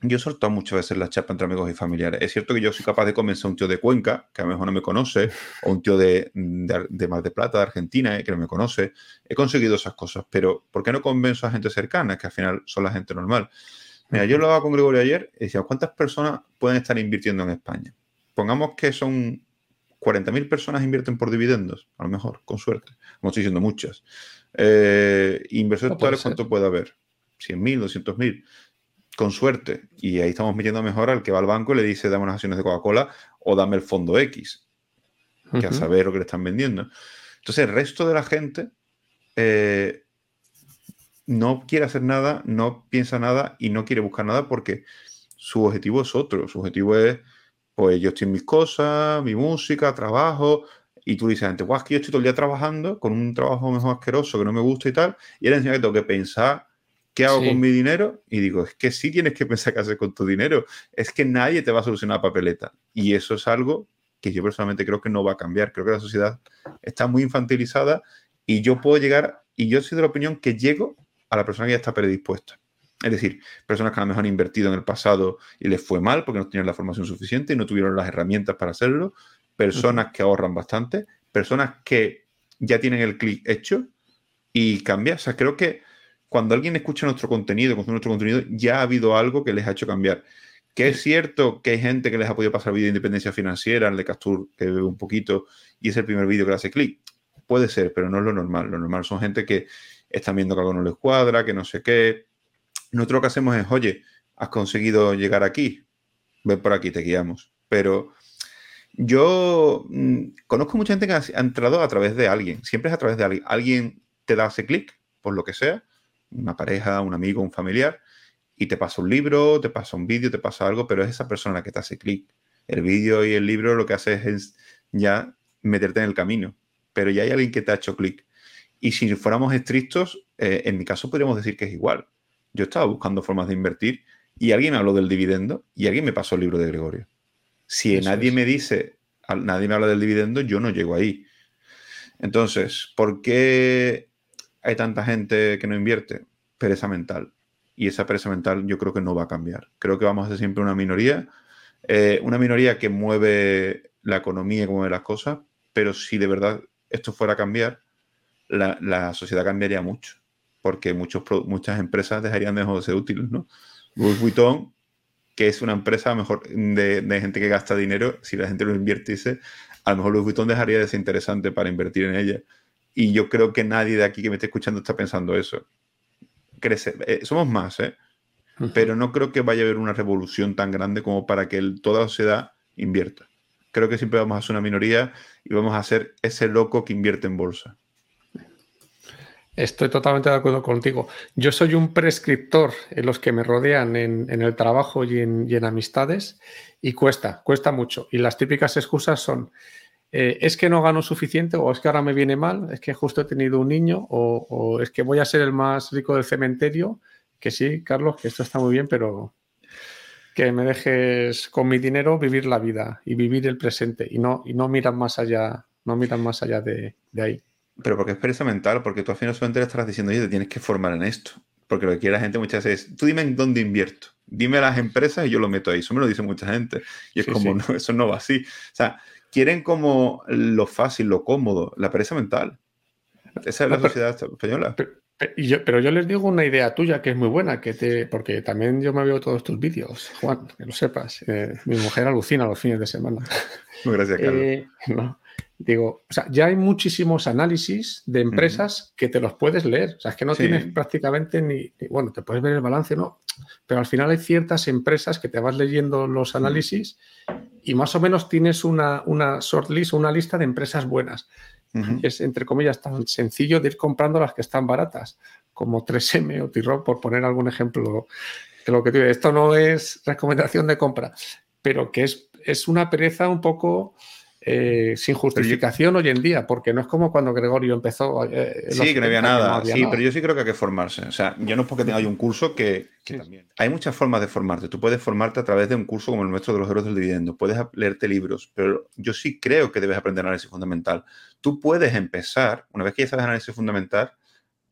yo 0.00 0.16
he 0.16 0.20
soltado 0.20 0.50
muchas 0.50 0.76
veces 0.76 0.96
la 0.96 1.08
chapa 1.08 1.32
entre 1.32 1.46
amigos 1.46 1.68
y 1.68 1.74
familiares. 1.74 2.20
Es 2.22 2.32
cierto 2.32 2.54
que 2.54 2.60
yo 2.60 2.72
soy 2.72 2.84
capaz 2.84 3.04
de 3.04 3.14
convencer 3.14 3.46
a 3.46 3.48
un 3.48 3.56
tío 3.56 3.66
de 3.66 3.78
Cuenca, 3.78 4.30
que 4.32 4.42
a 4.42 4.44
lo 4.44 4.50
mejor 4.50 4.66
no 4.66 4.72
me 4.72 4.80
conoce, 4.80 5.30
o 5.64 5.72
un 5.72 5.82
tío 5.82 5.96
de, 5.96 6.30
de, 6.34 7.08
Mar 7.08 7.22
de 7.22 7.30
Plata, 7.32 7.58
de 7.58 7.64
Argentina, 7.64 8.16
eh, 8.16 8.22
que 8.22 8.30
no 8.30 8.38
me 8.38 8.46
conoce. 8.46 8.92
He 9.28 9.34
conseguido 9.34 9.74
esas 9.74 9.94
cosas, 9.94 10.24
pero 10.30 10.64
¿por 10.70 10.84
qué 10.84 10.92
no 10.92 11.02
convenzo 11.02 11.46
a 11.46 11.50
gente 11.50 11.68
cercana, 11.68 12.16
que 12.16 12.28
al 12.28 12.32
final 12.32 12.62
son 12.64 12.84
la 12.84 12.92
gente 12.92 13.12
normal? 13.12 13.50
Mira, 14.10 14.24
yo 14.24 14.38
lo 14.38 14.46
hablaba 14.46 14.62
con 14.62 14.72
Gregorio 14.72 15.00
ayer 15.00 15.30
y 15.36 15.44
decía, 15.44 15.62
¿cuántas 15.62 15.90
personas 15.90 16.40
pueden 16.58 16.78
estar 16.78 16.98
invirtiendo 16.98 17.42
en 17.42 17.50
España? 17.50 17.94
Pongamos 18.34 18.72
que 18.76 18.92
son 18.92 19.42
40.000 20.00 20.48
personas 20.48 20.82
invierten 20.82 21.18
por 21.18 21.30
dividendos, 21.30 21.88
a 21.98 22.04
lo 22.04 22.08
mejor, 22.08 22.40
con 22.44 22.58
suerte. 22.58 22.92
Como 23.20 23.30
estoy 23.30 23.42
diciendo 23.42 23.60
muchas. 23.60 24.04
Eh, 24.54 25.44
inversores 25.50 25.96
totales, 25.98 26.22
¿cuánto 26.22 26.48
puede 26.48 26.66
haber? 26.66 26.94
100.000, 27.38 27.80
200.000 27.80 28.44
con 29.16 29.30
suerte. 29.30 29.88
Y 29.96 30.20
ahí 30.20 30.30
estamos 30.30 30.54
metiendo 30.54 30.82
mejor 30.82 31.10
al 31.10 31.22
que 31.22 31.32
va 31.32 31.40
al 31.40 31.46
banco 31.46 31.74
y 31.74 31.76
le 31.76 31.82
dice, 31.82 32.08
dame 32.08 32.22
unas 32.22 32.34
acciones 32.34 32.56
de 32.56 32.64
Coca-Cola 32.64 33.10
o 33.40 33.56
dame 33.56 33.76
el 33.76 33.82
fondo 33.82 34.18
X, 34.18 34.68
que 35.60 35.66
a 35.66 35.72
saber 35.72 36.06
lo 36.06 36.12
que 36.12 36.18
le 36.18 36.24
están 36.24 36.44
vendiendo. 36.44 36.88
Entonces, 37.38 37.68
el 37.68 37.74
resto 37.74 38.06
de 38.06 38.14
la 38.14 38.22
gente 38.22 38.70
eh, 39.34 40.04
no 41.28 41.64
quiere 41.68 41.84
hacer 41.84 42.02
nada, 42.02 42.42
no 42.46 42.86
piensa 42.88 43.18
nada 43.18 43.56
y 43.58 43.70
no 43.70 43.84
quiere 43.84 44.00
buscar 44.00 44.24
nada 44.24 44.48
porque 44.48 44.84
su 45.36 45.64
objetivo 45.64 46.02
es 46.02 46.14
otro. 46.14 46.48
Su 46.48 46.60
objetivo 46.60 46.96
es, 46.96 47.20
pues 47.74 48.00
yo 48.00 48.08
estoy 48.08 48.26
en 48.26 48.32
mis 48.32 48.44
cosas, 48.44 49.22
mi 49.22 49.34
música, 49.34 49.94
trabajo. 49.94 50.64
Y 51.04 51.16
tú 51.16 51.28
dices, 51.28 51.44
antes, 51.48 51.66
guau, 51.66 51.78
es 51.78 51.84
que 51.84 51.94
yo 51.94 51.98
estoy 51.98 52.12
todo 52.12 52.18
el 52.18 52.24
día 52.24 52.34
trabajando 52.34 52.98
con 52.98 53.12
un 53.12 53.34
trabajo 53.34 53.70
mejor 53.70 53.96
asqueroso 53.96 54.38
que 54.38 54.44
no 54.44 54.52
me 54.52 54.60
gusta 54.60 54.88
y 54.88 54.92
tal. 54.92 55.16
Y 55.38 55.48
él 55.48 55.52
encima 55.54 55.74
que 55.74 55.80
tengo 55.80 55.94
que 55.94 56.02
pensar 56.02 56.66
¿Qué 57.18 57.26
hago 57.26 57.44
con 57.44 57.58
mi 57.58 57.70
dinero? 57.70 58.22
Y 58.28 58.38
digo, 58.38 58.62
es 58.62 58.76
que 58.76 58.92
sí 58.92 59.10
tienes 59.10 59.34
que 59.34 59.44
pensar 59.46 59.74
qué 59.74 59.80
hacer 59.80 59.96
con 59.96 60.14
tu 60.14 60.24
dinero. 60.24 60.64
Es 60.92 61.12
que 61.12 61.24
nadie 61.24 61.62
te 61.62 61.72
va 61.72 61.80
a 61.80 61.82
solucionar 61.82 62.22
papeleta. 62.22 62.72
Y 62.94 63.14
eso 63.14 63.34
es 63.34 63.48
algo 63.48 63.88
que 64.20 64.32
yo 64.32 64.40
personalmente 64.44 64.86
creo 64.86 65.00
que 65.00 65.10
no 65.10 65.24
va 65.24 65.32
a 65.32 65.36
cambiar. 65.36 65.72
Creo 65.72 65.84
que 65.84 65.92
la 65.92 66.00
sociedad 66.00 66.40
está 66.80 67.08
muy 67.08 67.24
infantilizada 67.24 68.02
y 68.46 68.62
yo 68.62 68.80
puedo 68.80 68.98
llegar, 68.98 69.42
y 69.56 69.68
yo 69.68 69.82
soy 69.82 69.96
de 69.96 70.02
la 70.02 70.08
opinión 70.08 70.36
que 70.36 70.56
llego 70.56 70.94
a 71.30 71.36
la 71.36 71.44
persona 71.44 71.66
que 71.66 71.72
ya 71.72 71.76
está 71.76 71.94
predispuesta. 71.94 72.58
Es 73.02 73.12
decir, 73.12 73.40
personas 73.66 73.92
que 73.92 74.00
a 74.00 74.02
lo 74.02 74.08
mejor 74.08 74.24
han 74.24 74.26
invertido 74.26 74.68
en 74.68 74.74
el 74.74 74.84
pasado 74.84 75.38
y 75.60 75.68
les 75.68 75.84
fue 75.84 76.00
mal 76.00 76.24
porque 76.24 76.40
no 76.40 76.48
tenían 76.48 76.66
la 76.66 76.74
formación 76.74 77.06
suficiente 77.06 77.52
y 77.52 77.56
no 77.56 77.64
tuvieron 77.64 77.94
las 77.94 78.08
herramientas 78.08 78.56
para 78.56 78.72
hacerlo. 78.72 79.14
Personas 79.54 80.08
que 80.12 80.22
ahorran 80.22 80.54
bastante. 80.54 81.06
Personas 81.30 81.76
que 81.84 82.26
ya 82.58 82.80
tienen 82.80 83.00
el 83.00 83.16
clic 83.16 83.48
hecho 83.48 83.86
y 84.52 84.82
cambian. 84.82 85.16
O 85.16 85.20
sea, 85.20 85.36
creo 85.36 85.56
que 85.56 85.82
cuando 86.28 86.54
alguien 86.54 86.74
escucha 86.76 87.06
nuestro 87.06 87.28
contenido, 87.28 87.76
consume 87.76 87.94
nuestro 87.94 88.10
contenido, 88.10 88.42
ya 88.50 88.80
ha 88.80 88.82
habido 88.82 89.16
algo 89.16 89.44
que 89.44 89.52
les 89.52 89.66
ha 89.66 89.70
hecho 89.72 89.86
cambiar. 89.86 90.24
Que 90.74 90.88
es 90.88 91.02
cierto 91.02 91.62
que 91.62 91.70
hay 91.70 91.80
gente 91.80 92.10
que 92.10 92.18
les 92.18 92.28
ha 92.28 92.36
podido 92.36 92.52
pasar 92.52 92.72
vídeo 92.72 92.86
de 92.86 92.90
independencia 92.90 93.32
financiera, 93.32 93.88
el 93.88 93.96
de 93.96 94.04
Castur, 94.04 94.48
que 94.56 94.66
ve 94.66 94.82
un 94.82 94.98
poquito, 94.98 95.46
y 95.80 95.88
es 95.88 95.96
el 95.96 96.04
primer 96.04 96.26
vídeo 96.26 96.44
que 96.44 96.50
le 96.50 96.56
hace 96.56 96.70
clic. 96.70 97.00
Puede 97.46 97.68
ser, 97.68 97.92
pero 97.94 98.10
no 98.10 98.18
es 98.18 98.24
lo 98.24 98.32
normal. 98.32 98.70
Lo 98.70 98.78
normal 98.78 99.04
son 99.04 99.20
gente 99.20 99.46
que 99.46 99.66
están 100.10 100.36
viendo 100.36 100.54
que 100.54 100.60
algo 100.60 100.74
no 100.74 100.82
les 100.82 100.96
cuadra, 100.96 101.44
que 101.44 101.54
no 101.54 101.64
sé 101.64 101.82
qué. 101.82 102.26
Nosotros 102.92 103.16
lo 103.16 103.20
que 103.22 103.26
hacemos 103.26 103.56
es, 103.56 103.66
oye, 103.70 104.02
has 104.36 104.48
conseguido 104.48 105.14
llegar 105.14 105.42
aquí, 105.42 105.86
ven 106.44 106.60
por 106.60 106.72
aquí, 106.72 106.90
te 106.90 107.00
guiamos. 107.00 107.52
Pero 107.68 108.14
yo 108.92 109.86
mm, 109.88 110.30
conozco 110.46 110.76
mucha 110.76 110.94
gente 110.94 111.06
que 111.06 111.12
ha, 111.12 111.22
entrado 111.40 111.82
a 111.82 111.88
través 111.88 112.16
de 112.16 112.28
alguien, 112.28 112.64
siempre 112.64 112.90
es 112.90 112.94
a 112.94 112.98
través 112.98 113.16
de 113.16 113.24
alguien. 113.24 113.44
Alguien 113.46 114.02
te 114.24 114.36
da 114.36 114.46
ese 114.46 114.66
clic, 114.66 114.98
por 115.20 115.34
lo 115.34 115.44
que 115.44 115.52
sea, 115.52 115.84
una 116.30 116.56
pareja, 116.56 117.00
un 117.00 117.14
amigo, 117.14 117.42
un 117.42 117.52
familiar, 117.52 118.00
y 118.56 118.66
te 118.66 118.76
pasa 118.76 119.02
un 119.02 119.08
libro, 119.08 119.60
te 119.60 119.70
pasa 119.70 119.96
un 119.96 120.06
vídeo, 120.06 120.30
te 120.30 120.38
pasa 120.38 120.66
algo, 120.66 120.86
pero 120.86 121.04
es 121.04 121.10
esa 121.10 121.28
persona 121.28 121.54
la 121.54 121.62
que 121.62 121.72
te 121.72 121.78
hace 121.78 121.98
clic. 121.98 122.34
El 122.66 122.82
vídeo 122.82 123.24
y 123.24 123.34
el 123.34 123.46
libro 123.46 123.74
lo 123.74 123.86
que 123.86 123.94
hace 123.94 124.14
es 124.14 124.56
ya 124.92 125.36
meterte 125.62 126.00
en 126.00 126.06
el 126.06 126.14
camino, 126.14 126.56
pero 126.92 127.10
ya 127.10 127.22
hay 127.22 127.30
alguien 127.30 127.50
que 127.50 127.62
te 127.62 127.72
ha 127.72 127.76
hecho 127.76 127.96
clic. 127.96 128.26
Y 128.80 128.92
si 128.92 129.14
fuéramos 129.14 129.52
estrictos, 129.52 130.26
eh, 130.36 130.62
en 130.66 130.78
mi 130.78 130.84
caso 130.84 131.10
podríamos 131.10 131.36
decir 131.36 131.56
que 131.56 131.64
es 131.64 131.72
igual. 131.72 132.06
Yo 132.52 132.64
estaba 132.64 132.86
buscando 132.86 133.22
formas 133.22 133.48
de 133.48 133.54
invertir 133.54 134.04
y 134.38 134.52
alguien 134.52 134.72
me 134.72 134.78
habló 134.78 134.92
del 134.92 135.08
dividendo 135.08 135.64
y 135.74 135.86
alguien 135.86 136.04
me 136.04 136.12
pasó 136.12 136.36
el 136.36 136.42
libro 136.42 136.58
de 136.58 136.68
Gregorio. 136.68 137.08
Si 137.66 138.00
nadie 138.00 138.32
me 138.32 138.44
dice, 138.44 138.98
nadie 139.36 139.68
me 139.68 139.74
habla 139.74 139.88
del 139.88 140.00
dividendo, 140.00 140.40
yo 140.40 140.60
no 140.60 140.70
llego 140.70 140.94
ahí. 140.94 141.26
Entonces, 142.18 142.92
¿por 142.96 143.20
qué 143.20 144.08
hay 144.62 144.76
tanta 144.76 145.04
gente 145.04 145.58
que 145.58 145.66
no 145.66 145.74
invierte? 145.74 146.26
Pereza 146.56 146.88
mental. 146.88 147.32
Y 147.76 147.86
esa 147.86 148.06
pereza 148.06 148.30
mental 148.30 148.66
yo 148.66 148.78
creo 148.78 148.92
que 148.92 149.00
no 149.00 149.14
va 149.14 149.24
a 149.24 149.28
cambiar. 149.28 149.70
Creo 149.78 149.98
que 149.98 150.04
vamos 150.04 150.26
a 150.26 150.30
ser 150.30 150.38
siempre 150.38 150.62
una 150.62 150.74
minoría, 150.74 151.28
eh, 151.86 152.20
una 152.22 152.38
minoría 152.38 152.78
que 152.78 152.88
mueve 152.88 153.92
la 154.02 154.16
economía 154.16 154.64
y 154.64 154.66
mueve 154.66 154.90
las 154.90 155.02
cosas, 155.02 155.38
pero 155.72 155.94
si 155.94 156.18
de 156.18 156.26
verdad 156.26 156.60
esto 156.90 157.12
fuera 157.12 157.34
a 157.34 157.36
cambiar, 157.36 157.82
la, 158.48 159.14
sociedad 159.14 159.44
cambiaría 159.44 159.82
mucho, 159.82 160.16
porque 160.62 160.94
muchos, 160.94 161.22
muchas 161.46 161.78
empresas 161.78 162.22
dejarían 162.22 162.54
de 162.54 162.82
ser 162.82 162.94
útiles, 162.94 163.30
¿no? 163.30 163.46
Louis 163.94 164.18
Vuitton, 164.20 164.72
que 165.34 165.48
es 165.48 165.62
una 165.62 165.72
empresa 165.72 166.14
mejor 166.14 166.48
de, 166.48 167.02
de, 167.02 167.20
gente 167.20 167.40
que 167.40 167.48
gasta 167.48 167.76
dinero, 167.76 168.18
si 168.22 168.36
la 168.36 168.48
gente 168.48 168.64
lo 168.64 168.74
invierte, 168.74 169.16
a 169.84 169.90
lo 169.92 169.96
mejor 169.98 170.12
Louis 170.12 170.24
Vuitton 170.24 170.48
dejaría 170.48 170.78
de 170.78 170.88
ser 170.88 170.98
interesante 170.98 171.52
para 171.52 171.68
invertir 171.68 172.04
en 172.04 172.14
ella. 172.14 172.40
Y 172.94 173.12
yo 173.12 173.28
creo 173.28 173.52
que 173.52 173.64
nadie 173.64 173.96
de 173.96 174.04
aquí 174.04 174.22
que 174.22 174.30
me 174.30 174.36
esté 174.36 174.46
escuchando 174.46 174.80
está 174.80 174.96
pensando 174.96 175.36
eso. 175.36 175.66
Crece, 176.60 176.96
eh, 177.06 177.20
somos 177.24 177.46
más, 177.46 177.78
¿eh? 177.80 177.96
Pero 178.74 178.96
no 178.96 179.12
creo 179.12 179.30
que 179.30 179.40
vaya 179.40 179.62
a 179.62 179.66
haber 179.66 179.76
una 179.76 179.92
revolución 179.92 180.56
tan 180.56 180.72
grande 180.72 181.00
como 181.02 181.26
para 181.26 181.48
que 181.48 181.62
toda 181.80 182.00
la 182.00 182.08
sociedad 182.08 182.50
invierta. 182.74 183.28
Creo 183.70 183.88
que 183.88 183.98
siempre 183.98 184.18
vamos 184.18 184.36
a 184.36 184.42
ser 184.42 184.54
una 184.54 184.60
minoría 184.60 185.12
y 185.44 185.54
vamos 185.54 185.74
a 185.74 185.82
ser 185.84 186.16
ese 186.22 186.48
loco 186.48 186.84
que 186.84 186.92
invierte 186.92 187.28
en 187.28 187.36
bolsa. 187.36 187.78
Estoy 189.58 189.88
totalmente 189.88 190.30
de 190.30 190.36
acuerdo 190.36 190.62
contigo. 190.62 191.08
Yo 191.34 191.50
soy 191.50 191.74
un 191.74 191.92
prescriptor 191.92 192.70
en 192.92 193.04
los 193.04 193.18
que 193.18 193.32
me 193.32 193.42
rodean 193.42 193.96
en, 193.96 194.30
el 194.30 194.54
trabajo 194.54 195.02
y 195.02 195.18
en, 195.18 195.64
amistades 195.64 196.38
y 196.80 196.92
cuesta, 196.92 197.42
cuesta 197.42 197.72
mucho. 197.72 198.06
Y 198.12 198.18
las 198.18 198.38
típicas 198.38 198.76
excusas 198.76 199.18
son, 199.18 199.50
eh, 200.12 200.38
es 200.40 200.56
que 200.56 200.70
no 200.70 200.80
gano 200.80 201.02
suficiente 201.02 201.56
o 201.56 201.72
es 201.72 201.80
que 201.80 201.88
ahora 201.88 202.02
me 202.02 202.12
viene 202.12 202.36
mal, 202.36 202.68
es 202.72 202.78
que 202.78 202.94
justo 202.94 203.22
he 203.22 203.24
tenido 203.24 203.58
un 203.58 203.66
niño 203.66 204.06
o, 204.10 204.80
es 204.80 204.92
que 204.92 205.02
voy 205.02 205.18
a 205.18 205.24
ser 205.24 205.40
el 205.40 205.52
más 205.52 205.90
rico 205.90 206.14
del 206.14 206.22
cementerio, 206.22 207.00
que 207.40 207.50
sí, 207.50 207.82
Carlos, 207.82 208.14
que 208.14 208.28
esto 208.28 208.44
está 208.44 208.60
muy 208.60 208.74
bien, 208.74 208.86
pero 208.86 209.34
que 210.36 210.52
me 210.52 210.62
dejes 210.62 211.48
con 211.48 211.66
mi 211.66 211.78
dinero 211.78 212.16
vivir 212.16 212.46
la 212.46 212.60
vida 212.60 213.02
y 213.04 213.16
vivir 213.16 213.44
el 213.48 213.58
presente 213.58 214.06
y 214.08 214.20
no, 214.20 214.44
y 214.46 214.54
no 214.54 214.68
miran 214.68 214.96
más 214.96 215.18
allá, 215.18 215.66
no 215.84 215.96
miran 215.96 216.20
más 216.22 216.44
allá 216.44 216.60
de, 216.60 216.94
ahí. 217.20 217.42
Pero 217.82 217.96
porque 217.96 218.12
es 218.12 218.18
pereza 218.18 218.44
mental, 218.44 218.82
porque 218.82 219.02
tú 219.02 219.12
al 219.12 219.16
final 219.16 219.34
solamente 219.34 219.60
le 219.60 219.66
estás 219.66 219.86
diciendo, 219.86 220.10
oye, 220.10 220.20
te 220.20 220.28
tienes 220.28 220.48
que 220.48 220.60
formar 220.60 220.92
en 220.92 221.02
esto. 221.02 221.32
Porque 221.66 221.86
lo 221.86 221.92
que 221.92 221.98
quiere 221.98 222.14
la 222.14 222.20
gente 222.20 222.38
muchas 222.38 222.64
veces 222.64 222.88
es, 222.88 222.96
tú 222.96 223.06
dime 223.06 223.22
en 223.22 223.36
dónde 223.36 223.60
invierto, 223.60 224.08
dime 224.26 224.60
las 224.60 224.78
empresas 224.78 225.26
y 225.26 225.30
yo 225.30 225.38
lo 225.38 225.48
meto 225.48 225.70
ahí. 225.70 225.80
Eso 225.80 225.94
me 225.94 226.00
lo 226.00 226.06
dice 226.06 226.22
mucha 226.22 226.50
gente. 226.50 226.82
Y 227.14 227.20
es 227.20 227.26
como, 227.26 227.54
no, 227.54 227.64
eso 227.74 227.92
no 227.92 228.08
va 228.08 228.16
así. 228.16 228.38
O 228.38 228.74
sea, 228.74 229.00
quieren 229.30 229.62
como 229.62 230.24
lo 230.28 230.66
fácil, 230.66 231.08
lo 231.08 231.24
cómodo, 231.24 231.74
la 231.76 231.90
pereza 231.90 232.14
mental. 232.14 232.58
Esa 233.44 233.64
es 233.64 233.70
la 233.70 233.78
sociedad 233.78 234.10
española. 234.10 234.74
Pero, 234.76 235.80
yo, 235.80 235.90
les 235.90 236.06
digo 236.06 236.28
una 236.28 236.44
idea 236.44 236.74
tuya 236.74 237.02
que 237.02 237.10
es 237.10 237.16
muy 237.16 237.28
buena, 237.28 237.60
que 237.60 237.74
te, 237.74 238.06
porque 238.06 238.40
también 238.40 238.80
yo 238.80 238.92
me 238.92 239.04
veo 239.04 239.20
todos 239.20 239.42
tus 239.42 239.58
vídeos, 239.58 240.12
Juan, 240.20 240.46
que 240.56 240.64
lo 240.64 240.72
sepas. 240.72 241.24
Eh, 241.26 241.54
mi 241.64 241.76
mujer 241.76 242.06
alucina 242.06 242.46
los 242.46 242.58
fines 242.58 242.78
de 242.78 242.86
semana. 242.86 243.24
Muy 243.84 243.94
gracias, 243.96 244.18
Carlos. 244.18 244.42
Eh, 244.42 244.68
digo, 245.58 246.04
o 246.08 246.14
sea, 246.14 246.26
ya 246.30 246.46
hay 246.46 246.56
muchísimos 246.56 247.26
análisis 247.26 248.04
de 248.06 248.20
empresas 248.20 248.94
que 248.96 249.08
te 249.08 249.20
los 249.20 249.34
puedes 249.34 249.64
leer. 249.64 249.96
O 249.96 250.00
sea, 250.00 250.12
es 250.12 250.16
que 250.16 250.24
no 250.24 250.36
tienes 250.36 250.66
prácticamente 250.72 251.42
ni, 251.42 251.72
bueno, 251.90 252.12
te 252.12 252.22
puedes 252.22 252.42
ver 252.42 252.54
el 252.54 252.60
balance, 252.60 252.94
¿no? 252.94 253.20
Pero 253.66 253.80
al 253.80 253.86
final 253.86 254.10
hay 254.10 254.18
ciertas 254.18 254.68
empresas 254.68 255.18
que 255.18 255.28
te 255.28 255.40
vas 255.40 255.56
leyendo 255.56 256.06
los 256.06 256.36
análisis 256.36 256.98
y 257.62 257.74
más 257.74 257.94
o 257.96 258.00
menos 258.00 258.28
tienes 258.28 258.64
una, 258.64 259.02
una 259.06 259.38
shortlist, 259.40 259.92
una 259.92 260.12
lista 260.12 260.38
de 260.38 260.44
empresas 260.44 260.86
buenas. 260.86 261.28
Es, 262.02 262.22
entre 262.22 262.46
comillas, 262.46 262.80
tan 262.80 263.06
sencillo 263.06 263.60
de 263.60 263.68
ir 263.68 263.76
comprando 263.76 264.18
las 264.18 264.32
que 264.32 264.40
están 264.40 264.66
baratas, 264.66 265.18
como 265.52 265.84
3M 265.84 266.42
o 266.42 266.50
Tirol, 266.50 266.82
por 266.82 266.98
poner 266.98 267.24
algún 267.24 267.46
ejemplo. 267.46 268.06
Que 268.64 268.72
lo 268.72 268.82
que 268.82 268.90
te 268.90 269.10
esto 269.10 269.32
no 269.32 269.54
es 269.54 270.00
recomendación 270.06 270.66
de 270.66 270.78
compra, 270.78 271.12
pero 271.60 271.92
que 271.92 272.04
es, 272.04 272.30
es 272.42 272.68
una 272.68 272.88
pereza 272.88 273.28
un 273.28 273.40
poco 273.40 273.94
eh, 274.40 274.94
sin 274.96 275.16
justificación 275.16 275.96
hoy 275.96 276.08
en 276.08 276.22
día, 276.22 276.46
porque 276.46 276.72
no 276.72 276.80
es 276.80 276.86
como 276.86 277.10
cuando 277.10 277.34
Gregorio 277.34 277.74
empezó. 277.74 278.24
Eh, 278.24 278.68
sí, 278.70 278.94
que 278.94 279.00
no 279.00 279.06
había 279.06 279.20
nada. 279.20 279.64
sí, 279.64 279.84
pero 279.90 280.00
yo 280.00 280.12
sí 280.12 280.22
creo 280.22 280.34
que 280.34 280.42
hay 280.42 280.46
que 280.46 280.54
formarse. 280.54 281.02
O 281.02 281.12
sea, 281.12 281.34
yo 281.40 281.56
no 281.56 281.62
es 281.62 281.68
porque 281.68 281.84
tenga 281.84 281.98
un 281.98 282.16
curso 282.16 282.54
que, 282.54 282.88
también. 283.04 283.48
Hay 283.58 283.68
muchas 283.68 283.96
formas 283.96 284.20
de 284.20 284.28
formarte. 284.28 284.68
Tú 284.68 284.78
puedes 284.78 285.02
formarte 285.02 285.40
a 285.40 285.44
través 285.44 285.68
de 285.68 285.74
un 285.74 285.84
curso 285.84 286.12
como 286.12 286.22
el 286.22 286.30
nuestro 286.30 286.54
de 286.54 286.60
los 286.60 286.70
héroes 286.70 286.84
del 286.84 286.94
dividendo. 286.94 287.36
Puedes 287.36 287.58
leerte 287.72 288.06
libros, 288.06 288.52
pero 288.54 288.88
yo 288.96 289.12
sí 289.12 289.40
creo 289.40 289.72
que 289.72 289.80
debes 289.80 289.98
aprender 289.98 290.24
análisis 290.24 290.48
fundamental. 290.48 291.04
Tú 291.40 291.58
puedes 291.58 291.94
empezar, 291.94 292.66
una 292.72 292.84
vez 292.84 292.94
que 292.94 293.02
ya 293.02 293.08
sabes 293.08 293.24
análisis 293.24 293.54
fundamental, 293.54 294.12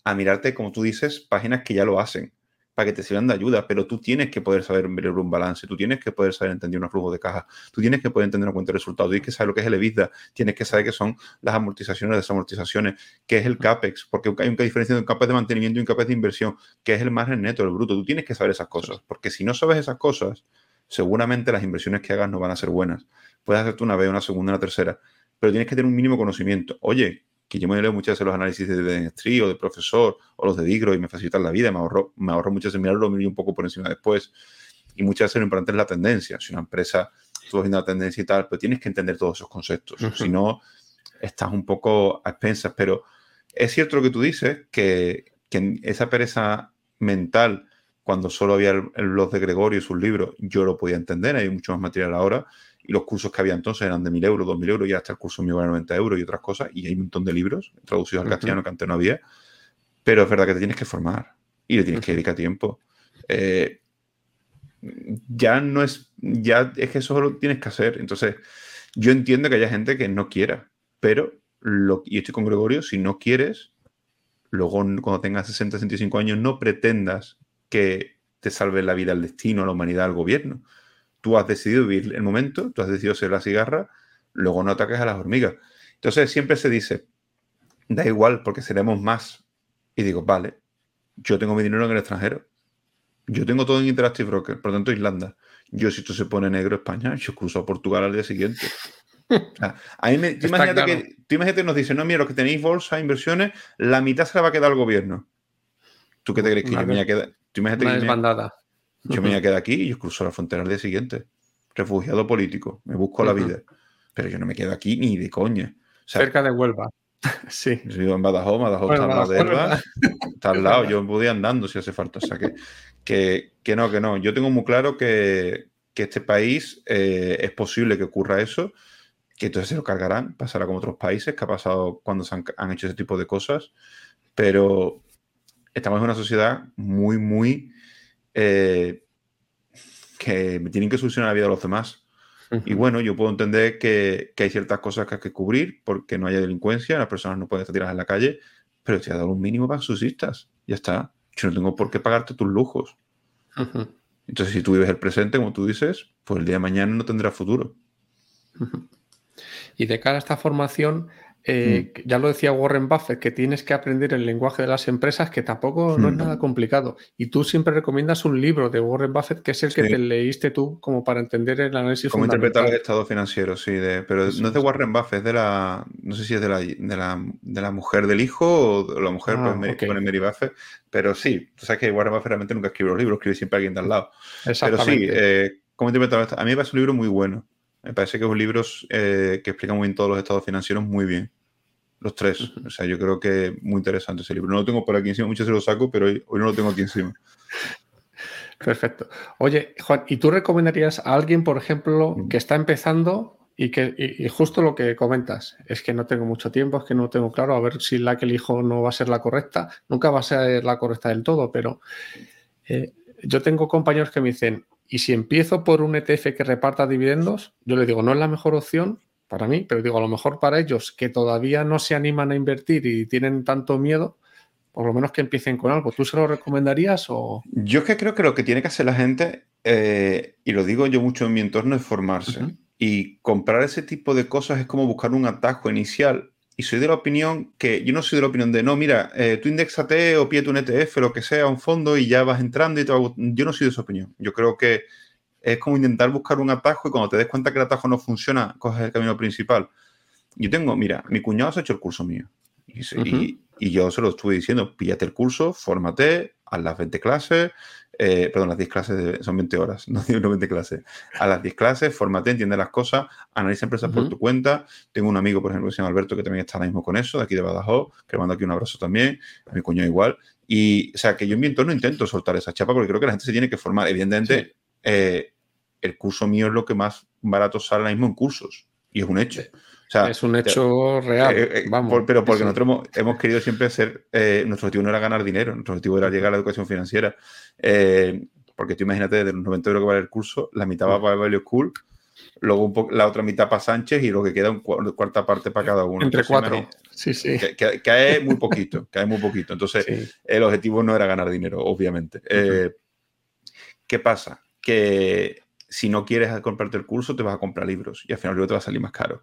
a 0.05 0.14
mirarte, 0.14 0.55
como 0.55 0.70
tú 0.70 0.83
dices, 0.83 1.18
páginas 1.18 1.64
que 1.64 1.74
ya 1.74 1.85
lo 1.85 1.98
hacen 1.98 2.33
para 2.76 2.86
que 2.86 2.92
te 2.92 3.02
sirvan 3.02 3.26
de 3.26 3.32
ayuda, 3.32 3.66
pero 3.66 3.86
tú 3.86 3.98
tienes 3.98 4.30
que 4.30 4.42
poder 4.42 4.62
saber 4.62 4.86
ver 4.90 5.08
un 5.08 5.30
balance, 5.30 5.66
tú 5.66 5.78
tienes 5.78 5.98
que 5.98 6.12
poder 6.12 6.34
saber 6.34 6.52
entender 6.52 6.78
un 6.78 6.90
flujo 6.90 7.10
de 7.10 7.18
caja, 7.18 7.46
tú 7.72 7.80
tienes 7.80 8.02
que 8.02 8.10
poder 8.10 8.26
entender 8.26 8.46
una 8.46 8.52
cuenta 8.52 8.70
de 8.70 8.74
resultados, 8.74 9.10
tienes 9.10 9.24
que 9.24 9.32
saber 9.32 9.48
lo 9.48 9.54
que 9.54 9.62
es 9.62 9.66
el 9.66 9.72
EBITDA, 9.72 10.10
tienes 10.34 10.54
que 10.54 10.66
saber 10.66 10.84
qué 10.84 10.92
son 10.92 11.16
las 11.40 11.54
amortizaciones, 11.54 12.18
desamortizaciones, 12.18 13.00
qué 13.26 13.38
es 13.38 13.46
el 13.46 13.56
CAPEX, 13.56 14.06
porque 14.10 14.28
hay 14.40 14.48
una 14.48 14.62
diferencia 14.62 14.92
entre 14.92 15.00
un 15.00 15.06
CAPEX 15.06 15.28
de 15.28 15.32
mantenimiento 15.32 15.78
y 15.78 15.80
un 15.80 15.86
CAPEX 15.86 16.08
de 16.08 16.12
inversión, 16.12 16.56
qué 16.82 16.92
es 16.92 17.00
el 17.00 17.10
margen 17.10 17.40
neto, 17.40 17.62
el 17.62 17.70
bruto, 17.70 17.94
tú 17.94 18.04
tienes 18.04 18.26
que 18.26 18.34
saber 18.34 18.50
esas 18.50 18.68
cosas, 18.68 19.00
porque 19.06 19.30
si 19.30 19.42
no 19.42 19.54
sabes 19.54 19.78
esas 19.78 19.96
cosas, 19.96 20.44
seguramente 20.86 21.52
las 21.52 21.62
inversiones 21.62 22.02
que 22.02 22.12
hagas 22.12 22.28
no 22.28 22.38
van 22.38 22.50
a 22.50 22.56
ser 22.56 22.68
buenas. 22.68 23.06
Puedes 23.42 23.62
hacerte 23.62 23.84
una 23.84 23.96
vez, 23.96 24.10
una 24.10 24.20
segunda, 24.20 24.52
una 24.52 24.60
tercera, 24.60 25.00
pero 25.40 25.50
tienes 25.50 25.66
que 25.66 25.76
tener 25.76 25.86
un 25.86 25.96
mínimo 25.96 26.18
conocimiento. 26.18 26.76
Oye, 26.82 27.24
que 27.48 27.59
yo 27.59 27.68
me 27.68 27.80
leo 27.80 27.92
muchas 27.92 28.14
veces 28.14 28.26
los 28.26 28.35
análisis 28.35 28.66
de 28.66 28.82
Dentry 28.82 29.40
o 29.40 29.48
de 29.48 29.54
profesor 29.54 30.16
o 30.37 30.46
los 30.46 30.56
de 30.56 30.64
Digro 30.64 30.94
y 30.94 30.98
me 30.98 31.09
facilitan 31.09 31.42
la 31.42 31.50
vida, 31.50 31.70
me 31.70 31.78
ahorro, 31.78 32.12
me 32.16 32.32
ahorro 32.32 32.50
muchas 32.50 32.72
veces 32.72 32.80
mirarlo 32.80 33.09
un 33.09 33.35
poco 33.35 33.54
por 33.54 33.64
encima 33.64 33.88
después. 33.88 34.32
Y 34.96 35.02
muchas 35.02 35.26
veces 35.26 35.40
lo 35.40 35.44
importante 35.44 35.72
es 35.72 35.76
la 35.76 35.87
tendencia. 35.87 36.38
Si 36.40 36.52
una 36.52 36.61
empresa, 36.61 37.11
tú 37.50 37.61
viendo 37.61 37.78
la 37.78 37.85
tendencia 37.85 38.22
y 38.22 38.24
tal, 38.24 38.48
pero 38.48 38.59
tienes 38.59 38.80
que 38.80 38.88
entender 38.88 39.16
todos 39.16 39.38
esos 39.38 39.48
conceptos. 39.48 40.00
Si 40.16 40.28
no, 40.28 40.61
estás 41.20 41.52
un 41.52 41.64
poco 41.64 42.22
a 42.24 42.30
expensas. 42.30 42.72
Pero 42.76 43.04
es 43.54 43.72
cierto 43.72 43.96
lo 43.96 44.02
que 44.02 44.11
tú 44.11 44.22
dices, 44.22 44.66
que, 44.70 45.32
que 45.48 45.78
esa 45.82 46.09
pereza 46.09 46.72
mental, 46.98 47.68
cuando 48.02 48.30
solo 48.30 48.54
había 48.54 48.70
el, 48.70 48.90
el 48.96 49.09
blog 49.11 49.30
de 49.30 49.38
Gregorio 49.38 49.78
y 49.78 49.82
sus 49.82 49.98
libros, 49.98 50.35
yo 50.38 50.64
lo 50.64 50.78
podía 50.78 50.96
entender, 50.96 51.37
hay 51.37 51.50
mucho 51.50 51.72
más 51.72 51.80
material 51.80 52.14
ahora 52.14 52.46
y 52.87 52.92
los 52.92 53.05
cursos 53.05 53.33
que 53.33 53.40
había 53.40 53.55
entonces 53.55 53.87
eran 53.87 54.05
de 54.05 54.11
1.000 54.11 54.25
euros, 54.27 54.46
2.000 54.46 54.68
euros, 54.68 54.88
y 54.88 54.92
hasta 54.92 55.12
el 55.12 55.18
curso 55.18 55.42
mío 55.42 55.59
era 55.59 55.68
90 55.68 55.96
euros 55.96 56.18
y 56.18 56.22
otras 56.22 56.40
cosas, 56.40 56.68
y 56.72 56.87
hay 56.87 56.92
un 56.92 57.01
montón 57.01 57.25
de 57.25 57.33
libros 57.33 57.72
traducidos 57.85 58.25
al 58.25 58.31
castellano 58.31 58.62
que 58.62 58.68
antes 58.68 58.87
no 58.87 58.94
había, 58.94 59.20
pero 60.05 60.22
es 60.22 60.31
verdad 60.31 60.46
que 60.46 60.53
te 60.55 60.61
tienes 60.61 60.77
que 60.77 60.85
formar 60.85 61.35
y 61.66 61.77
le 61.79 61.85
tienes 61.85 62.05
que 62.05 62.12
dedicar 62.12 62.37
tiempo. 62.37 62.79
Eh, 63.27 63.81
ya 65.29 65.61
no 65.61 65.83
es, 65.83 66.12
ya 66.18 66.72
es 66.77 66.90
que 66.90 66.99
eso 66.99 67.20
lo 67.20 67.37
tienes 67.38 67.59
que 67.59 67.68
hacer. 67.68 67.99
Entonces, 67.99 68.37
yo 68.94 69.11
entiendo 69.11 69.51
que 69.51 69.57
haya 69.57 69.68
gente 69.68 69.99
que 69.99 70.09
no 70.09 70.29
quiera, 70.29 70.70
pero, 71.01 71.33
lo, 71.61 72.03
y 72.05 72.18
estoy 72.18 72.33
con 72.33 72.44
Gregorio, 72.44 72.83
si 72.83 72.99
no 72.99 73.18
quieres, 73.18 73.72
luego 74.51 74.85
cuando 75.03 75.20
tengas 75.20 75.49
60, 75.49 75.79
65 75.79 76.18
años, 76.18 76.38
no 76.38 76.61
pretendas 76.61 77.37
que 77.68 78.18
te 78.38 78.51
salve 78.51 78.81
la 78.85 78.94
vida 78.94 79.11
el 79.11 79.22
destino, 79.22 79.66
la 79.66 79.72
humanidad, 79.72 80.07
el 80.07 80.12
gobierno 80.12 80.62
tú 81.20 81.37
has 81.37 81.46
decidido 81.46 81.87
vivir 81.87 82.14
el 82.14 82.22
momento, 82.22 82.70
tú 82.72 82.83
has 82.83 82.88
decidido 82.88 83.14
ser 83.14 83.31
la 83.31 83.40
cigarra, 83.40 83.88
luego 84.33 84.62
no 84.62 84.72
ataques 84.72 84.98
a 84.98 85.07
las 85.07 85.16
hormigas. 85.16 85.55
Entonces 85.94 86.31
siempre 86.31 86.57
se 86.57 86.70
dice, 86.70 87.07
da 87.88 88.07
igual 88.07 88.42
porque 88.42 88.62
seremos 88.62 89.00
más. 89.00 89.44
Y 89.94 90.02
digo, 90.02 90.22
vale, 90.22 90.61
yo 91.16 91.38
tengo 91.38 91.55
mi 91.55 91.62
dinero 91.62 91.85
en 91.87 91.92
el 91.92 91.98
extranjero. 91.98 92.46
Yo 93.26 93.44
tengo 93.44 93.66
todo 93.66 93.81
en 93.81 93.88
Interactive 93.88 94.31
Broker, 94.31 94.61
por 94.61 94.70
lo 94.70 94.76
tanto 94.76 94.92
Irlanda. 94.92 95.37
Yo 95.70 95.90
si 95.90 96.00
esto 96.00 96.14
se 96.14 96.26
pone 96.26 96.48
negro 96.48 96.76
España, 96.76 97.14
yo 97.16 97.35
cruzo 97.35 97.61
a 97.61 97.66
Portugal 97.66 98.05
al 98.05 98.12
día 98.12 98.22
siguiente. 98.22 98.66
a 99.98 100.11
mí 100.11 100.18
me, 100.18 100.35
tú, 100.35 100.46
imagínate 100.46 100.85
que, 100.85 101.16
tú 101.26 101.35
imagínate 101.35 101.62
que 101.62 101.66
nos 101.66 101.74
dicen, 101.74 101.96
no, 101.96 102.05
mira, 102.05 102.18
lo 102.18 102.29
que 102.29 102.35
tenéis 102.35 102.62
bolsa, 102.62 103.00
inversiones, 103.00 103.52
la 103.79 104.00
mitad 104.00 104.26
se 104.26 104.38
la 104.38 104.42
va 104.42 104.48
a 104.48 104.52
quedar 104.52 104.70
al 104.70 104.79
gobierno. 104.79 105.29
¿Tú 106.22 106.35
qué 106.35 106.42
te 106.42 106.50
crees 106.50 106.64
que 106.66 106.72
yo 106.72 106.79
me 106.79 106.85
voy 106.87 106.98
a 106.98 107.07
quedar? 107.07 107.33
Tú 107.52 107.62
imagínate 107.62 108.00
que 108.00 108.07
yo 109.08 109.22
me 109.22 109.28
voy 109.28 109.36
a 109.36 109.42
quedar 109.42 109.56
aquí 109.56 109.74
y 109.74 109.88
yo 109.88 109.98
cruzo 109.98 110.24
la 110.24 110.32
frontera 110.32 110.62
al 110.62 110.68
día 110.68 110.78
siguiente. 110.78 111.24
Refugiado 111.74 112.26
político, 112.26 112.80
me 112.84 112.96
busco 112.96 113.24
la 113.24 113.32
vida. 113.32 113.62
Pero 114.14 114.28
yo 114.28 114.38
no 114.38 114.46
me 114.46 114.54
quedo 114.54 114.72
aquí 114.72 114.96
ni 114.96 115.16
de 115.16 115.28
coña. 115.28 115.74
Cerca 116.06 116.42
de 116.42 116.50
Huelva. 116.50 116.88
sí. 117.48 117.80
Yo 117.84 117.98
vivo 117.98 118.14
en 118.14 118.22
Badajoz, 118.22 118.60
Badajoz 118.60 118.92
está 118.92 119.04
al 119.04 119.10
lado 119.10 119.28
de. 119.28 119.82
Está 120.34 120.50
al 120.50 120.62
lado, 120.62 120.84
yo 120.84 121.04
voy 121.04 121.26
andando 121.26 121.68
si 121.68 121.78
hace 121.78 121.92
falta. 121.92 122.18
O 122.18 122.26
sea 122.26 122.38
que, 122.38 123.52
que, 123.62 123.76
no, 123.76 123.90
que 123.90 124.00
no. 124.00 124.16
Yo 124.16 124.32
tengo 124.32 124.50
muy 124.50 124.64
claro 124.64 124.96
que, 124.96 125.68
este 125.94 126.20
país 126.20 126.82
eh, 126.86 127.38
es 127.40 127.50
posible 127.52 127.96
que 127.96 128.04
ocurra 128.04 128.40
eso, 128.42 128.72
que 129.36 129.46
entonces 129.46 129.70
se 129.70 129.76
lo 129.76 129.84
cargarán, 129.84 130.34
pasará 130.34 130.66
como 130.66 130.78
otros 130.78 130.96
países, 130.96 131.34
que 131.34 131.44
ha 131.44 131.48
pasado 131.48 132.00
cuando 132.02 132.22
se 132.22 132.34
han 132.34 132.72
hecho 132.72 132.86
ese 132.86 132.96
tipo 132.96 133.16
de 133.16 133.26
cosas. 133.26 133.72
Pero 134.34 135.02
estamos 135.74 135.98
en 135.98 136.04
una 136.04 136.14
sociedad 136.14 136.64
muy, 136.76 137.18
muy 137.18 137.72
eh, 138.38 139.03
que 140.18 140.61
tienen 140.70 140.90
que 140.90 140.99
solucionar 140.99 141.31
la 141.31 141.35
vida 141.35 141.44
de 141.44 141.51
los 141.51 141.62
demás. 141.62 142.07
Y 142.64 142.75
bueno, 142.75 143.01
yo 143.01 143.16
puedo 143.16 143.31
entender 143.31 143.79
que, 143.79 144.35
hay 144.37 144.51
ciertas 144.51 144.79
cosas 144.81 145.07
que 145.07 145.14
hay 145.16 145.20
que 145.20 145.33
cubrir 145.33 145.83
porque 145.83 146.18
no 146.18 146.27
haya 146.27 146.40
delincuencia, 146.40 146.99
las 146.99 147.09
personas 147.09 147.38
no 147.38 147.49
pueden 147.49 147.62
estar 147.62 147.72
tiradas 147.72 147.92
en 147.92 147.96
la 147.96 148.05
calle, 148.05 148.38
pero 148.85 149.01
te 149.01 149.11
ha 149.11 149.16
dado 149.16 149.31
un 149.31 149.40
mínimo 149.40 149.66
para 149.66 149.81
que 149.81 149.87
subsistas. 149.87 150.51
Ya 150.66 150.75
está. 150.75 151.12
Yo 151.35 151.49
no 151.49 151.55
tengo 151.55 151.75
por 151.75 151.90
qué 151.90 151.99
pagarte 151.99 152.35
tus 152.35 152.46
lujos. 152.46 152.96
Entonces, 154.29 154.55
si 154.55 154.62
tú 154.62 154.75
vives 154.75 154.90
el 154.90 154.99
presente, 154.99 155.38
como 155.38 155.55
tú 155.55 155.66
dices, 155.66 156.11
pues 156.25 156.40
el 156.40 156.44
día 156.44 156.57
de 156.57 156.61
mañana 156.61 156.94
no 156.94 157.05
tendrás 157.05 157.35
futuro. 157.35 157.75
Y 159.77 159.87
de 159.87 159.99
cara 159.99 160.16
a 160.16 160.18
esta 160.18 160.37
formación, 160.37 161.09
eh, 161.48 161.92
mm. 161.94 162.09
Ya 162.09 162.18
lo 162.18 162.26
decía 162.26 162.50
Warren 162.50 162.88
Buffett, 162.88 163.20
que 163.20 163.30
tienes 163.30 163.62
que 163.62 163.72
aprender 163.72 164.12
el 164.12 164.26
lenguaje 164.26 164.62
de 164.62 164.68
las 164.68 164.88
empresas, 164.88 165.30
que 165.30 165.42
tampoco 165.42 165.96
no 165.96 166.09
es 166.09 166.14
mm. 166.14 166.18
nada 166.18 166.38
complicado. 166.40 166.96
Y 167.16 167.26
tú 167.26 167.44
siempre 167.44 167.72
recomiendas 167.72 168.24
un 168.24 168.40
libro 168.40 168.68
de 168.68 168.80
Warren 168.80 169.12
Buffett, 169.12 169.42
que 169.42 169.52
es 169.52 169.62
el 169.62 169.72
que 169.72 169.85
te 169.85 169.96
leíste 169.96 170.50
tú 170.50 170.80
como 170.80 171.04
para 171.04 171.20
entender 171.20 171.61
el 171.61 171.76
análisis. 171.76 172.11
Cómo 172.11 172.24
interpretar 172.24 172.64
los 172.64 172.72
estados 172.72 173.06
financieros, 173.06 173.62
sí. 173.62 173.70
De, 173.70 174.02
pero 174.02 174.24
no 174.24 174.48
es 174.48 174.54
de 174.54 174.59
Warren 174.59 174.92
Buffett, 174.92 175.18
es 175.18 175.24
de 175.24 175.32
la. 175.35 175.87
No 176.02 176.16
sé 176.16 176.24
si 176.24 176.35
es 176.35 176.40
de 176.40 176.48
la, 176.48 176.59
de 176.59 177.61
la, 177.61 177.70
mujer 177.70 178.09
del 178.09 178.20
hijo 178.20 178.80
o 178.80 178.94
de 178.94 179.00
la 179.00 179.11
mujer, 179.11 179.37
pues 179.37 179.76
ah, 179.80 179.87
pone 179.87 180.00
Mary 180.00 180.18
Buffett. 180.18 180.52
Pero 180.90 181.14
sí, 181.14 181.48
tú 181.54 181.64
sabes 181.64 181.78
que 181.78 181.92
Warren 181.92 182.12
Buffett 182.12 182.26
realmente 182.26 182.54
nunca 182.54 182.68
escribe 182.68 182.90
los 182.90 182.98
libros, 182.98 183.18
escribe 183.18 183.37
siempre 183.37 183.56
alguien 183.59 183.74
de 183.74 183.80
al 183.80 183.88
lado. 183.88 184.11
Pero 184.44 184.78
sí, 184.78 185.06
eh, 185.09 185.61
¿cómo 185.76 185.90
interpretar? 185.90 186.26
A 186.37 186.44
mí 186.44 186.50
me 186.50 186.56
parece 186.56 186.74
un 186.74 186.80
libro 186.80 186.94
muy 186.94 187.09
bueno. 187.09 187.46
Me 187.87 187.94
parece 187.94 188.18
que 188.18 188.25
es 188.25 188.31
un 188.31 188.37
libro 188.37 188.62
eh, 188.88 189.40
que 189.44 189.51
explica 189.51 189.72
muy 189.72 189.87
bien 189.87 189.94
todos 189.94 190.11
los 190.11 190.18
estados 190.18 190.44
financieros 190.44 190.83
muy 190.83 191.05
bien. 191.05 191.31
Los 192.01 192.16
tres. 192.16 192.53
O 192.64 192.68
sea, 192.68 192.85
yo 192.85 192.99
creo 192.99 193.20
que 193.20 193.57
muy 193.62 193.79
interesante 193.79 194.22
ese 194.22 194.35
libro. 194.35 194.51
No 194.51 194.57
lo 194.57 194.64
tengo 194.64 194.85
por 194.85 194.96
aquí 194.96 195.11
encima, 195.11 195.29
muchas 195.29 195.46
se 195.46 195.53
lo 195.53 195.61
saco, 195.61 195.88
pero 195.88 196.07
hoy, 196.07 196.25
no 196.33 196.46
lo 196.46 196.53
tengo 196.53 196.70
aquí 196.70 196.81
encima. 196.81 197.14
Perfecto. 198.59 199.09
Oye, 199.38 199.75
Juan, 199.81 200.05
¿y 200.09 200.16
tú 200.16 200.33
recomendarías 200.33 200.99
a 200.99 201.14
alguien, 201.14 201.44
por 201.44 201.59
ejemplo, 201.59 202.16
que 202.29 202.38
está 202.38 202.57
empezando 202.57 203.38
y 203.57 203.70
que 203.70 203.94
y, 203.96 204.29
justo 204.29 204.62
lo 204.62 204.75
que 204.75 204.96
comentas, 204.96 205.57
es 205.66 205.83
que 205.83 205.94
no 205.94 206.07
tengo 206.07 206.25
mucho 206.25 206.51
tiempo, 206.51 206.79
es 206.79 206.85
que 206.85 206.94
no 206.94 207.09
tengo 207.09 207.31
claro, 207.31 207.55
a 207.55 207.61
ver 207.61 207.81
si 207.81 207.99
la 207.99 208.16
que 208.16 208.25
elijo 208.25 208.62
no 208.62 208.83
va 208.83 208.88
a 208.88 208.92
ser 208.92 209.09
la 209.09 209.20
correcta, 209.20 209.70
nunca 209.88 210.11
va 210.11 210.20
a 210.20 210.25
ser 210.25 210.64
la 210.64 210.79
correcta 210.79 211.11
del 211.11 211.22
todo, 211.22 211.53
pero 211.53 211.81
eh, 212.68 212.92
yo 213.22 213.40
tengo 213.42 213.68
compañeros 213.68 214.11
que 214.11 214.20
me 214.20 214.29
dicen, 214.29 214.66
¿y 214.88 214.99
si 214.99 215.12
empiezo 215.12 215.64
por 215.64 215.83
un 215.83 215.96
ETF 215.96 216.35
que 216.37 216.44
reparta 216.44 216.87
dividendos? 216.87 217.55
Yo 217.64 217.77
le 217.77 217.87
digo, 217.87 218.03
no 218.03 218.12
es 218.12 218.18
la 218.18 218.29
mejor 218.29 218.55
opción, 218.55 219.01
para 219.29 219.49
mí, 219.49 219.66
pero 219.68 219.83
digo, 219.83 219.99
a 219.99 220.01
lo 220.01 220.09
mejor 220.09 220.38
para 220.40 220.59
ellos 220.59 220.92
que 220.92 221.09
todavía 221.09 221.64
no 221.64 221.79
se 221.79 221.94
animan 221.94 222.31
a 222.31 222.37
invertir 222.37 222.87
y 222.87 223.07
tienen 223.07 223.44
tanto 223.44 223.79
miedo, 223.79 224.18
por 224.72 224.87
lo 224.87 224.92
menos 224.92 225.12
que 225.12 225.20
empiecen 225.20 225.57
con 225.57 225.72
algo. 225.72 225.92
¿Tú 225.92 226.05
se 226.05 226.16
lo 226.16 226.27
recomendarías 226.27 227.07
o...? 227.09 227.42
Yo 227.51 227.81
es 227.81 227.87
que 227.87 227.96
creo 227.96 228.14
que 228.14 228.22
lo 228.22 228.35
que 228.35 228.42
tiene 228.42 228.62
que 228.62 228.68
hacer 228.68 228.87
la 228.87 228.94
gente, 228.94 229.44
eh, 229.64 230.37
y 230.44 230.53
lo 230.53 230.64
digo 230.64 230.87
yo 230.87 231.01
mucho 231.01 231.27
en 231.27 231.33
mi 231.33 231.40
entorno, 231.40 231.77
es 231.77 231.83
formarse. 231.83 232.40
Y 232.79 233.16
comprar 233.18 233.62
ese 233.62 233.83
tipo 233.83 234.14
de 234.14 234.29
cosas 234.29 234.61
es 234.61 234.66
como 234.66 234.87
buscar 234.87 235.12
un 235.12 235.27
atajo 235.27 235.70
inicial. 235.70 236.31
Y 236.56 236.62
soy 236.62 236.78
de 236.78 236.88
la 236.88 236.94
opinión 236.94 237.52
que, 237.58 237.84
yo 237.84 237.92
no 237.92 238.02
soy 238.02 238.16
de 238.16 238.22
la 238.22 238.28
opinión 238.28 238.50
de, 238.50 238.62
no, 238.62 238.76
mira, 238.76 239.10
eh, 239.14 239.38
tú 239.42 239.48
indexate 239.48 240.16
o 240.16 240.28
pídete 240.28 240.48
un 240.48 240.56
ETF, 240.56 240.96
lo 240.98 241.12
que 241.12 241.20
sea, 241.20 241.46
un 241.46 241.60
fondo 241.60 241.98
y 241.98 242.06
ya 242.08 242.24
vas 242.24 242.40
entrando 242.40 242.80
y 242.80 242.84
todo. 242.84 243.14
Yo 243.16 243.44
no 243.44 243.52
soy 243.52 243.66
de 243.66 243.72
esa 243.72 243.82
opinión. 243.82 244.14
Yo 244.18 244.32
creo 244.32 244.56
que 244.56 244.84
es 245.42 245.58
como 245.58 245.76
intentar 245.76 246.10
buscar 246.10 246.40
un 246.40 246.50
atajo 246.50 246.88
y 246.88 246.90
cuando 246.90 247.10
te 247.10 247.18
des 247.18 247.26
cuenta 247.26 247.52
que 247.52 247.58
el 247.58 247.66
atajo 247.66 247.86
no 247.88 247.98
funciona, 247.98 248.56
coges 248.58 248.82
el 248.82 248.92
camino 248.92 249.16
principal. 249.16 249.68
Yo 250.34 250.50
tengo, 250.50 250.74
mira, 250.76 251.04
mi 251.08 251.20
cuñado 251.20 251.52
se 251.52 251.60
ha 251.60 251.62
hecho 251.62 251.74
el 251.74 251.78
curso 251.78 252.04
mío. 252.04 252.28
Y, 252.66 253.38
yo 253.58 253.90
se 253.90 254.02
lo 254.02 254.10
estuve 254.10 254.34
diciendo, 254.34 254.76
píllate 254.76 255.04
el 255.04 255.14
curso, 255.14 255.54
fórmate, 255.54 256.36
haz 256.44 256.62
las 256.62 256.76
20 256.76 257.00
clases, 257.00 257.52
eh, 257.98 258.30
perdón, 258.32 258.50
las 258.50 258.59
10 258.59 258.68
clases 258.68 259.24
son 259.24 259.37
20 259.37 259.56
horas, 259.56 259.88
no 259.88 260.02
20 260.06 260.48
clases. 260.48 260.82
A 261.18 261.26
las 261.26 261.42
10 261.42 261.54
clases, 261.54 261.94
fórmate, 261.94 262.30
entiende 262.30 262.56
las 262.56 262.70
cosas, 262.70 263.06
analiza 263.35 263.66
empresas 263.66 263.90
por 263.90 264.09
tu 264.09 264.18
cuenta. 264.18 264.66
Tengo 264.92 265.09
un 265.09 265.16
amigo, 265.16 265.40
por 265.40 265.50
ejemplo, 265.50 265.68
que 265.68 265.74
se 265.74 265.78
llama 265.78 265.88
Alberto, 265.88 266.16
que 266.16 266.22
también 266.22 266.44
está 266.44 266.59
ahora 266.59 266.66
mismo 266.66 266.82
con 266.82 266.96
eso, 266.96 267.18
de 267.18 267.24
aquí 267.24 267.35
de 267.35 267.42
Badajoz, 267.42 267.92
que 268.06 268.16
le 268.16 268.18
mando 268.18 268.35
aquí 268.35 268.44
un 268.44 268.50
abrazo 268.50 268.78
también, 268.78 269.18
a 269.46 269.54
mi 269.54 269.62
cuñado 269.62 269.88
igual. 269.88 270.16
Y, 270.46 270.92
o 270.94 270.98
sea, 270.98 271.16
que 271.16 271.26
yo 271.26 271.35
en 271.35 271.40
mi 271.40 271.46
entorno 271.46 271.72
intento 271.72 272.06
soltar 272.06 272.37
esa 272.37 272.52
chapa 272.52 272.72
porque 272.72 272.88
creo 272.88 273.00
que 273.00 273.06
la 273.06 273.12
gente 273.12 273.24
se 273.24 273.32
tiene 273.32 273.48
que 273.48 273.56
formar. 273.56 273.88
Evidentemente, 273.88 274.56
eh, 274.82 275.32
el 275.80 275.96
curso 275.96 276.26
mío 276.26 276.48
es 276.48 276.52
lo 276.52 276.64
que 276.64 276.74
más 276.74 277.06
barato 277.20 277.59
sale 277.59 277.82
ahora 277.82 277.90
mismo 277.90 278.06
en 278.06 278.14
cursos. 278.14 278.68
Y 278.92 279.00
es 279.00 279.09
un 279.09 279.18
hecho. 279.18 279.42
Es 280.09 280.22
un 280.22 280.37
hecho 280.37 281.01
real. 281.01 281.37
Eh, 281.37 281.49
eh, 281.53 281.64
vamos, 281.68 282.03
pero 282.07 282.25
porque 282.25 282.44
nosotros 282.44 282.88
hemos, 282.94 283.18
querido 283.18 283.40
siempre 283.40 283.70
ser. 283.70 284.07
Eh, 284.12 284.44
nuestro 284.46 284.66
objetivo 284.68 284.83
no 284.85 284.90
era 284.90 284.99
ganar 284.99 285.25
dinero, 285.25 285.55
nuestro 285.55 285.75
objetivo 285.75 285.99
era 285.99 286.11
llegar 286.11 286.29
a 286.29 286.31
la 286.33 286.37
educación 286.38 286.66
financiera. 286.66 287.14
porque 288.55 288.75
tú 288.75 288.85
imagínate, 288.85 289.25
de 289.25 289.33
los 289.33 289.42
90 289.42 289.70
euros 289.70 289.83
que 289.83 289.87
vale 289.87 290.01
el 290.01 290.09
curso, 290.09 290.51
la 290.55 290.66
mitad 290.66 290.88
va 290.88 291.01
para 291.01 291.16
Value 291.16 291.40
School, 291.40 291.72
luego 292.40 292.88
la 292.90 293.07
otra 293.07 293.22
mitad 293.22 293.49
para 293.49 293.61
Sánchez 293.61 294.03
y 294.03 294.11
lo 294.11 294.22
que 294.22 294.33
queda, 294.33 294.51
una 294.51 294.92
cuarta 294.92 295.25
parte 295.27 295.51
para 295.51 295.66
cada 295.66 295.85
uno. 295.85 296.05
Entre 296.05 296.25
cuatro. 296.25 296.68
Sí, 296.90 297.12
sí. 297.12 297.38
Que, 297.57 297.83
cae 297.83 298.20
muy 298.20 298.37
poquito, 298.37 298.88
cae 298.90 299.07
muy 299.07 299.18
poquito. 299.18 299.53
Entonces, 299.53 300.18
el 300.25 300.42
objetivo 300.42 300.83
no 300.83 300.96
era 300.96 301.07
ganar 301.07 301.31
dinero, 301.31 301.61
obviamente. 301.61 302.22
Eh, 302.29 302.72
¿Qué 303.87 303.99
pasa? 303.99 304.42
Que 304.61 305.42
si 305.68 305.88
no 305.88 306.05
quieres 306.05 306.40
comprarte 306.40 306.77
el 306.77 306.87
curso, 306.87 307.14
te 307.14 307.22
vas 307.22 307.35
a 307.35 307.38
comprar 307.38 307.66
libros 307.66 308.05
y 308.07 308.12
al 308.12 308.18
final 308.18 308.37
luego 308.37 308.49
te 308.49 308.55
va 308.55 308.59
a 308.59 308.62
salir 308.62 308.81
más 308.81 308.92
caro. 308.92 309.22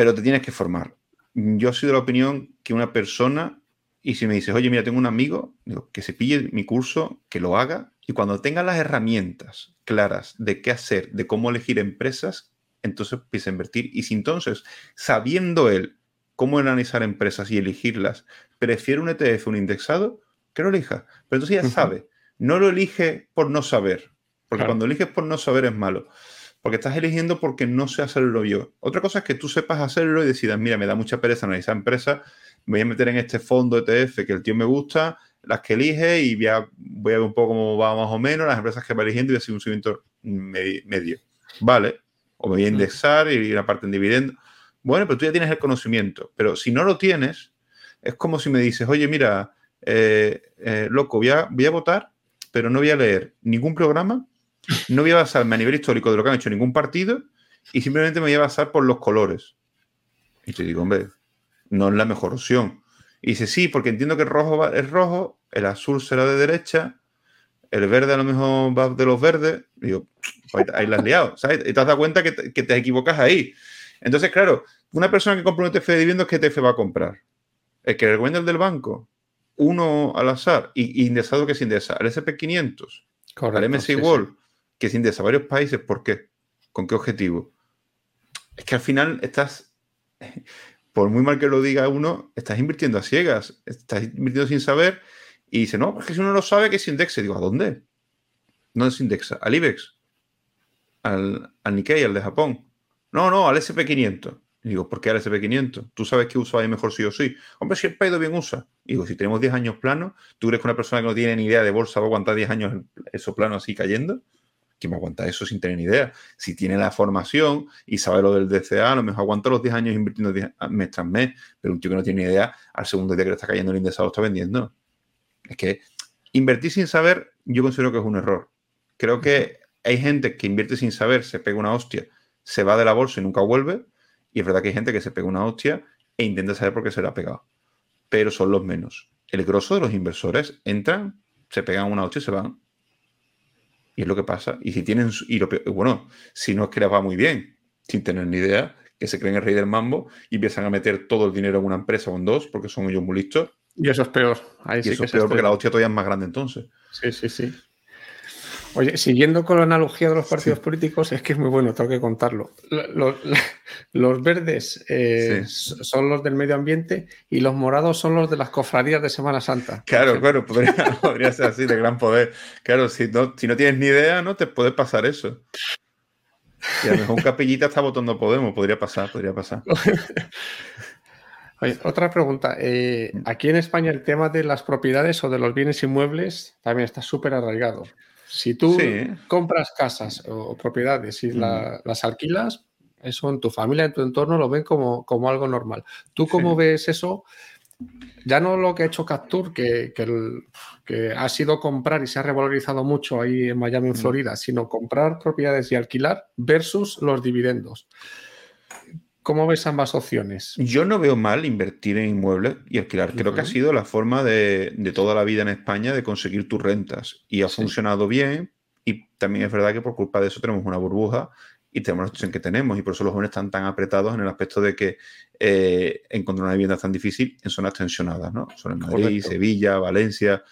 Pero 0.00 0.14
te 0.14 0.22
tienes 0.22 0.40
que 0.40 0.50
formar. 0.50 0.96
Yo 1.34 1.74
soy 1.74 1.88
de 1.88 1.92
la 1.92 1.98
opinión 1.98 2.56
que 2.62 2.72
una 2.72 2.90
persona, 2.90 3.60
y 4.00 4.14
si 4.14 4.26
me 4.26 4.32
dices, 4.32 4.54
oye, 4.54 4.70
mira, 4.70 4.82
tengo 4.82 4.96
un 4.96 5.04
amigo, 5.04 5.54
digo, 5.66 5.90
que 5.92 6.00
se 6.00 6.14
pille 6.14 6.48
mi 6.52 6.64
curso, 6.64 7.20
que 7.28 7.38
lo 7.38 7.58
haga, 7.58 7.92
y 8.06 8.14
cuando 8.14 8.40
tenga 8.40 8.62
las 8.62 8.78
herramientas 8.78 9.74
claras 9.84 10.36
de 10.38 10.62
qué 10.62 10.70
hacer, 10.70 11.12
de 11.12 11.26
cómo 11.26 11.50
elegir 11.50 11.78
empresas, 11.78 12.50
entonces 12.82 13.20
empieza 13.20 13.50
a 13.50 13.52
invertir. 13.52 13.90
Y 13.92 14.04
si 14.04 14.14
entonces, 14.14 14.64
sabiendo 14.94 15.68
él 15.68 15.98
cómo 16.34 16.58
analizar 16.58 17.02
empresas 17.02 17.50
y 17.50 17.58
elegirlas, 17.58 18.24
prefiere 18.58 19.02
un 19.02 19.10
ETF, 19.10 19.48
un 19.48 19.56
indexado, 19.56 20.22
que 20.54 20.62
lo 20.62 20.70
elija. 20.70 21.04
Pero 21.28 21.42
entonces 21.42 21.62
ya 21.62 21.68
sabe, 21.68 22.08
no 22.38 22.58
lo 22.58 22.70
elige 22.70 23.28
por 23.34 23.50
no 23.50 23.60
saber, 23.60 24.12
porque 24.48 24.64
cuando 24.64 24.86
eliges 24.86 25.08
por 25.08 25.24
no 25.24 25.36
saber 25.36 25.66
es 25.66 25.74
malo. 25.74 26.08
Porque 26.62 26.76
estás 26.76 26.96
eligiendo 26.96 27.40
porque 27.40 27.66
no 27.66 27.88
sé 27.88 28.02
hacerlo 28.02 28.44
yo. 28.44 28.72
Otra 28.80 29.00
cosa 29.00 29.20
es 29.20 29.24
que 29.24 29.34
tú 29.34 29.48
sepas 29.48 29.80
hacerlo 29.80 30.22
y 30.22 30.26
decidas, 30.26 30.58
mira, 30.58 30.76
me 30.76 30.86
da 30.86 30.94
mucha 30.94 31.20
pereza 31.20 31.46
analizar 31.46 31.76
empresas, 31.76 32.20
me 32.66 32.78
voy 32.78 32.80
a 32.82 32.84
meter 32.84 33.08
en 33.08 33.16
este 33.16 33.38
fondo 33.38 33.78
ETF 33.78 34.26
que 34.26 34.32
el 34.32 34.42
tío 34.42 34.54
me 34.54 34.64
gusta, 34.64 35.18
las 35.42 35.60
que 35.60 35.74
elige 35.74 36.20
y 36.22 36.36
voy 36.36 36.46
a, 36.48 36.68
voy 36.76 37.14
a 37.14 37.18
ver 37.18 37.26
un 37.26 37.34
poco 37.34 37.48
cómo 37.48 37.76
va 37.78 37.96
más 37.96 38.10
o 38.10 38.18
menos, 38.18 38.46
las 38.46 38.58
empresas 38.58 38.84
que 38.84 38.94
va 38.94 39.02
eligiendo 39.02 39.32
y 39.32 39.36
decir 39.36 39.54
un 39.54 39.60
seguimiento 39.60 40.04
medio. 40.22 41.18
Vale. 41.60 42.00
O 42.36 42.48
me 42.48 42.56
voy 42.56 42.64
a 42.64 42.68
indexar 42.68 43.30
y 43.30 43.52
una 43.52 43.66
parte 43.66 43.86
en 43.86 43.92
dividendo. 43.92 44.34
Bueno, 44.82 45.06
pero 45.06 45.18
tú 45.18 45.24
ya 45.26 45.32
tienes 45.32 45.50
el 45.50 45.58
conocimiento. 45.58 46.32
Pero 46.36 46.56
si 46.56 46.70
no 46.72 46.84
lo 46.84 46.96
tienes, 46.96 47.52
es 48.02 48.14
como 48.14 48.38
si 48.38 48.50
me 48.50 48.60
dices, 48.60 48.88
oye, 48.88 49.08
mira, 49.08 49.52
eh, 49.82 50.42
eh, 50.58 50.88
loco, 50.90 51.18
voy 51.18 51.30
a, 51.30 51.48
voy 51.50 51.66
a 51.66 51.70
votar, 51.70 52.10
pero 52.50 52.70
no 52.70 52.78
voy 52.78 52.90
a 52.90 52.96
leer 52.96 53.34
ningún 53.42 53.74
programa, 53.74 54.26
no 54.88 55.02
voy 55.02 55.10
a 55.12 55.16
basarme 55.16 55.54
a 55.54 55.58
nivel 55.58 55.74
histórico 55.74 56.10
de 56.10 56.16
lo 56.16 56.24
que 56.24 56.30
han 56.30 56.36
hecho 56.36 56.50
ningún 56.50 56.72
partido 56.72 57.22
y 57.72 57.82
simplemente 57.82 58.20
me 58.20 58.26
voy 58.26 58.34
a 58.34 58.40
basar 58.40 58.72
por 58.72 58.84
los 58.84 58.98
colores. 58.98 59.56
Y 60.46 60.52
te 60.52 60.62
digo, 60.62 60.82
hombre, 60.82 61.08
no 61.68 61.88
es 61.88 61.94
la 61.94 62.04
mejor 62.04 62.32
opción. 62.34 62.82
Y 63.22 63.30
dice, 63.30 63.46
sí, 63.46 63.68
porque 63.68 63.90
entiendo 63.90 64.16
que 64.16 64.22
el 64.22 64.28
rojo 64.28 64.66
es 64.68 64.90
rojo, 64.90 65.38
el 65.52 65.66
azul 65.66 66.00
será 66.00 66.24
de 66.24 66.36
derecha, 66.36 67.00
el 67.70 67.86
verde 67.86 68.14
a 68.14 68.16
lo 68.16 68.24
mejor 68.24 68.76
va 68.76 68.88
de 68.88 69.06
los 69.06 69.20
verdes. 69.20 69.64
digo, 69.76 70.06
pues 70.50 70.66
ahí 70.74 70.86
la 70.86 70.96
has 70.96 71.04
liado, 71.04 71.36
¿sabes? 71.36 71.60
Y 71.60 71.72
te 71.72 71.80
has 71.80 71.86
dado 71.86 71.98
cuenta 71.98 72.22
que 72.22 72.32
te, 72.32 72.76
equivocas 72.76 73.18
ahí. 73.18 73.54
Entonces, 74.00 74.30
claro, 74.30 74.64
una 74.92 75.10
persona 75.10 75.36
que 75.36 75.44
compra 75.44 75.68
un 75.68 75.76
ETF 75.76 75.86
de 75.88 75.98
dividendos, 75.98 76.26
¿qué 76.26 76.36
ETF 76.36 76.64
va 76.64 76.70
a 76.70 76.76
comprar? 76.76 77.20
El 77.84 77.96
que 77.96 78.10
recomienda 78.10 78.40
el 78.40 78.46
del 78.46 78.58
banco, 78.58 79.08
uno 79.56 80.12
al 80.16 80.28
azar, 80.30 80.72
y, 80.74 81.06
indexado 81.06 81.46
que 81.46 81.52
es 81.52 81.60
indesa, 81.60 81.96
el 82.00 82.06
SP500, 82.08 83.04
el 83.54 83.70
MSI 83.70 83.94
World, 83.96 84.34
que 84.80 84.88
es 84.88 84.94
indesa, 84.94 85.22
varios 85.22 85.42
países, 85.42 85.78
¿por 85.78 86.02
qué? 86.02 86.30
¿Con 86.72 86.86
qué 86.88 86.96
objetivo? 86.96 87.52
Es 88.56 88.64
que 88.64 88.74
al 88.74 88.80
final 88.80 89.20
estás 89.22 89.76
por 90.92 91.10
muy 91.10 91.22
mal 91.22 91.38
que 91.38 91.46
lo 91.46 91.62
diga 91.62 91.86
uno, 91.86 92.32
estás 92.34 92.58
invirtiendo 92.58 92.98
a 92.98 93.02
ciegas, 93.02 93.62
estás 93.66 94.04
invirtiendo 94.04 94.48
sin 94.48 94.60
saber 94.60 95.02
y 95.50 95.60
dice, 95.60 95.78
no, 95.78 95.98
es 96.00 96.06
que 96.06 96.14
si 96.14 96.20
uno 96.20 96.32
lo 96.32 96.42
sabe, 96.42 96.70
que 96.70 96.76
es 96.76 96.88
indexe. 96.88 97.22
Digo, 97.22 97.36
¿a 97.36 97.40
dónde? 97.40 97.82
No 98.74 98.86
es 98.86 98.98
indexa, 99.00 99.36
al 99.36 99.54
IBEX, 99.54 99.96
al, 101.02 101.52
al 101.62 101.76
Nikkei, 101.76 102.02
al 102.04 102.14
de 102.14 102.22
Japón. 102.22 102.66
No, 103.12 103.30
no, 103.30 103.48
al 103.48 103.56
SP500. 103.56 104.40
digo, 104.62 104.88
¿por 104.88 105.00
qué 105.00 105.10
al 105.10 105.20
SP500? 105.20 105.90
Tú 105.92 106.04
sabes 106.06 106.28
que 106.28 106.38
usa 106.38 106.60
ahí 106.60 106.68
mejor 106.68 106.92
sí 106.92 107.04
o 107.04 107.10
sí. 107.10 107.34
Hombre, 107.58 107.76
si 107.76 107.88
el 107.88 107.98
pedido 107.98 108.18
bien 108.18 108.34
usa. 108.34 108.66
digo, 108.84 109.06
si 109.06 109.14
tenemos 109.14 109.40
10 109.40 109.52
años 109.52 109.76
planos, 109.76 110.12
¿tú 110.38 110.48
crees 110.48 110.62
que 110.62 110.68
una 110.68 110.76
persona 110.76 111.02
que 111.02 111.08
no 111.08 111.14
tiene 111.14 111.36
ni 111.36 111.44
idea 111.44 111.62
de 111.62 111.70
bolsa 111.70 112.00
va 112.00 112.06
a 112.06 112.08
aguantar 112.08 112.34
10 112.34 112.48
años 112.48 112.84
eso 113.12 113.34
plano 113.34 113.56
así 113.56 113.74
cayendo? 113.74 114.22
¿Quién 114.80 114.92
me 114.92 114.96
aguanta 114.96 115.28
eso 115.28 115.44
sin 115.44 115.60
tener 115.60 115.76
ni 115.76 115.84
idea? 115.84 116.12
Si 116.36 116.56
tiene 116.56 116.76
la 116.78 116.90
formación 116.90 117.66
y 117.84 117.98
sabe 117.98 118.22
lo 118.22 118.34
del 118.34 118.48
DCA, 118.48 118.92
a 118.92 118.96
lo 118.96 119.02
mejor 119.02 119.20
aguanta 119.20 119.50
los 119.50 119.62
10 119.62 119.74
años 119.74 119.94
invirtiendo 119.94 120.32
mes 120.70 120.90
tras 120.90 121.06
mes, 121.06 121.34
pero 121.60 121.74
un 121.74 121.80
tío 121.80 121.90
que 121.90 121.96
no 121.96 122.02
tiene 122.02 122.22
ni 122.22 122.28
idea, 122.28 122.54
al 122.72 122.86
segundo 122.86 123.14
día 123.14 123.24
que 123.24 123.30
le 123.30 123.34
está 123.34 123.46
cayendo 123.46 123.72
el 123.72 123.78
indexado 123.78 124.08
está 124.08 124.22
vendiendo. 124.22 124.72
Es 125.44 125.56
que 125.56 125.80
invertir 126.32 126.70
sin 126.70 126.86
saber, 126.86 127.32
yo 127.44 127.62
considero 127.62 127.92
que 127.92 127.98
es 127.98 128.04
un 128.04 128.16
error. 128.16 128.50
Creo 128.96 129.20
que 129.20 129.58
hay 129.84 129.98
gente 129.98 130.36
que 130.36 130.46
invierte 130.46 130.76
sin 130.76 130.92
saber, 130.92 131.24
se 131.24 131.40
pega 131.40 131.58
una 131.58 131.74
hostia, 131.74 132.06
se 132.42 132.64
va 132.64 132.76
de 132.76 132.84
la 132.84 132.94
bolsa 132.94 133.20
y 133.20 133.24
nunca 133.24 133.42
vuelve. 133.42 133.84
Y 134.32 134.40
es 134.40 134.46
verdad 134.46 134.62
que 134.62 134.68
hay 134.68 134.74
gente 134.74 134.92
que 134.92 135.00
se 135.00 135.10
pega 135.10 135.26
una 135.26 135.44
hostia 135.44 135.84
e 136.16 136.24
intenta 136.24 136.54
saber 136.54 136.72
por 136.72 136.84
qué 136.84 136.90
se 136.90 137.02
le 137.02 137.08
ha 137.08 137.14
pegado. 137.14 137.46
Pero 138.08 138.30
son 138.30 138.50
los 138.50 138.64
menos. 138.64 139.10
El 139.28 139.44
grosso 139.44 139.74
de 139.74 139.80
los 139.80 139.92
inversores 139.92 140.60
entran, 140.64 141.22
se 141.50 141.62
pegan 141.62 141.92
una 141.92 142.04
hostia 142.04 142.20
y 142.20 142.22
se 142.22 142.30
van. 142.30 142.60
Y 143.94 144.02
es 144.02 144.08
lo 144.08 144.16
que 144.16 144.24
pasa. 144.24 144.58
Y 144.62 144.72
si 144.72 144.82
tienen, 144.82 145.10
y 145.28 145.40
bueno, 145.70 146.08
si 146.34 146.54
no 146.54 146.64
es 146.64 146.70
que 146.70 146.80
les 146.80 146.90
va 146.90 147.02
muy 147.02 147.16
bien, 147.16 147.58
sin 147.82 148.02
tener 148.02 148.26
ni 148.26 148.38
idea, 148.38 148.76
que 148.98 149.06
se 149.06 149.18
creen 149.18 149.36
el 149.36 149.42
rey 149.42 149.54
del 149.54 149.66
mambo 149.66 150.10
y 150.28 150.36
empiezan 150.36 150.64
a 150.64 150.70
meter 150.70 151.08
todo 151.08 151.26
el 151.26 151.32
dinero 151.32 151.58
en 151.58 151.64
una 151.64 151.76
empresa 151.76 152.10
o 152.10 152.16
en 152.16 152.24
dos, 152.24 152.46
porque 152.46 152.68
son 152.68 152.88
ellos 152.90 153.02
muy 153.02 153.16
listos. 153.16 153.50
Y 153.74 153.88
eso 153.88 154.02
es 154.02 154.08
peor. 154.08 154.38
y 154.84 154.88
eso 154.88 155.04
es 155.04 155.10
peor 155.10 155.28
porque 155.28 155.42
la 155.42 155.50
hostia 155.50 155.70
todavía 155.70 155.86
es 155.86 155.92
más 155.92 156.04
grande 156.04 156.26
entonces. 156.26 156.66
Sí, 156.90 157.10
sí, 157.12 157.28
sí. 157.28 157.54
Oye, 158.74 158.96
siguiendo 158.96 159.44
con 159.44 159.56
la 159.56 159.64
analogía 159.64 160.08
de 160.08 160.14
los 160.14 160.28
partidos 160.28 160.60
políticos, 160.60 161.10
es 161.10 161.22
que 161.22 161.32
es 161.32 161.38
muy 161.38 161.48
bueno, 161.48 161.74
tengo 161.74 161.90
que 161.90 162.00
contarlo. 162.00 162.52
Los, 163.92 164.22
verdes 164.22 164.84
eh, 164.88 165.44
son 165.46 166.08
los 166.08 166.22
del 166.22 166.34
medio 166.34 166.54
ambiente 166.54 167.08
y 167.28 167.40
los 167.40 167.54
morados 167.54 167.98
son 167.98 168.14
los 168.14 168.30
de 168.30 168.36
las 168.36 168.50
cofradías 168.50 169.02
de 169.02 169.08
Semana 169.08 169.40
Santa. 169.40 169.82
Claro, 169.86 170.20
claro, 170.20 170.44
podría, 171.00 171.32
ser 171.32 171.46
así, 171.46 171.66
de 171.66 171.76
gran 171.76 171.98
poder. 171.98 172.32
Claro, 172.62 172.88
si 172.88 173.08
no, 173.08 173.34
si 173.36 173.46
no 173.46 173.56
tienes 173.56 173.78
ni 173.78 173.86
idea, 173.86 174.22
no 174.22 174.36
te 174.36 174.46
puede 174.46 174.72
pasar 174.72 175.06
eso. 175.06 175.42
Y 176.84 176.88
a 176.88 176.92
lo 176.92 176.98
mejor 176.98 177.16
un 177.16 177.22
capillita 177.22 177.66
está 177.66 177.80
votando 177.80 178.18
Podemos, 178.18 178.54
podría 178.54 178.78
pasar, 178.78 179.10
podría 179.10 179.32
pasar. 179.32 179.62
Oye, 181.60 181.78
otra 181.84 182.10
pregunta. 182.10 182.56
Eh, 182.58 183.12
aquí 183.24 183.48
en 183.48 183.56
España 183.56 183.90
el 183.90 184.02
tema 184.02 184.28
de 184.28 184.44
las 184.44 184.62
propiedades 184.62 185.22
o 185.24 185.30
de 185.30 185.38
los 185.38 185.54
bienes 185.54 185.82
inmuebles 185.82 186.58
también 186.62 186.84
está 186.84 187.02
súper 187.02 187.34
arraigado. 187.34 187.84
Si 188.32 188.54
tú 188.54 188.78
compras 189.26 189.72
casas 189.76 190.22
o 190.28 190.56
propiedades 190.56 191.24
y 191.24 191.32
las 191.32 192.04
alquilas, 192.04 192.64
eso 193.02 193.28
en 193.28 193.40
tu 193.40 193.50
familia, 193.50 193.86
en 193.86 193.92
tu 193.92 194.02
entorno 194.02 194.38
lo 194.38 194.48
ven 194.48 194.62
como, 194.62 195.04
como 195.04 195.28
algo 195.28 195.48
normal. 195.48 195.82
¿Tú 196.14 196.28
cómo 196.28 196.54
ves 196.54 196.88
eso? 196.88 197.24
Ya 198.24 198.38
no 198.38 198.56
lo 198.56 198.72
que 198.74 198.84
ha 198.84 198.86
hecho 198.86 199.04
Capture, 199.04 199.52
que, 199.52 199.92
que, 200.84 201.12
ha 201.12 201.28
sido 201.28 201.58
comprar 201.58 202.04
y 202.04 202.06
se 202.06 202.20
ha 202.20 202.22
revalorizado 202.22 202.84
mucho 202.84 203.20
ahí 203.20 203.48
en 203.48 203.58
Miami, 203.58 203.88
en 203.88 203.96
Florida, 203.96 204.36
sino 204.36 204.68
comprar 204.68 205.18
propiedades 205.18 205.72
y 205.72 205.74
alquilar 205.74 206.28
versus 206.36 207.02
los 207.02 207.22
dividendos. 207.22 207.88
¿Cómo 209.30 209.46
ves 209.46 209.64
ambas 209.68 209.94
opciones? 209.94 210.54
Yo 210.56 210.84
no 210.84 210.98
veo 210.98 211.14
mal 211.14 211.44
invertir 211.44 211.96
en 211.98 212.08
inmuebles 212.08 212.56
y 212.68 212.78
alquilar. 212.78 213.14
Creo 213.14 213.32
que 213.32 213.42
ha 213.42 213.46
sido 213.46 213.72
la 213.72 213.84
forma 213.84 214.24
de, 214.24 214.74
toda 214.92 215.14
la 215.14 215.22
vida 215.22 215.42
en 215.42 215.48
España 215.48 215.94
de 215.94 216.02
conseguir 216.02 216.48
tus 216.48 216.60
rentas 216.60 217.26
y 217.28 217.42
ha 217.42 217.48
funcionado 217.48 218.08
bien. 218.08 218.52
Y 218.84 219.06
también 219.18 219.44
es 219.44 219.52
verdad 219.52 219.72
que 219.72 219.82
por 219.82 219.94
culpa 219.94 220.20
de 220.20 220.26
eso 220.26 220.40
tenemos 220.40 220.66
una 220.66 220.78
burbuja 220.78 221.30
y 221.70 221.80
tenemos 221.80 222.02
la 222.02 222.06
situación 222.08 222.32
que 222.32 222.40
tenemos. 222.40 222.76
Y 222.76 222.82
por 222.82 222.94
eso 222.94 223.04
los 223.04 223.12
jóvenes 223.12 223.28
están 223.28 223.52
tan 223.52 223.66
apretados 223.66 224.12
en 224.14 224.20
el 224.20 224.26
aspecto 224.26 224.60
de 224.60 224.74
que 224.74 224.98
eh, 225.38 226.02
encontrar 226.10 226.46
una 226.46 226.54
vivienda 226.54 226.74
es 226.74 226.82
tan 226.82 226.90
difícil 226.90 227.38
en 227.40 227.50
zonas 227.50 227.74
tensionadas, 227.74 228.34
¿no? 228.34 228.48
Son 228.56 228.72
en 228.72 228.80
Madrid, 228.80 229.22
Sevilla, 229.22 229.78
Valencia, 229.78 230.42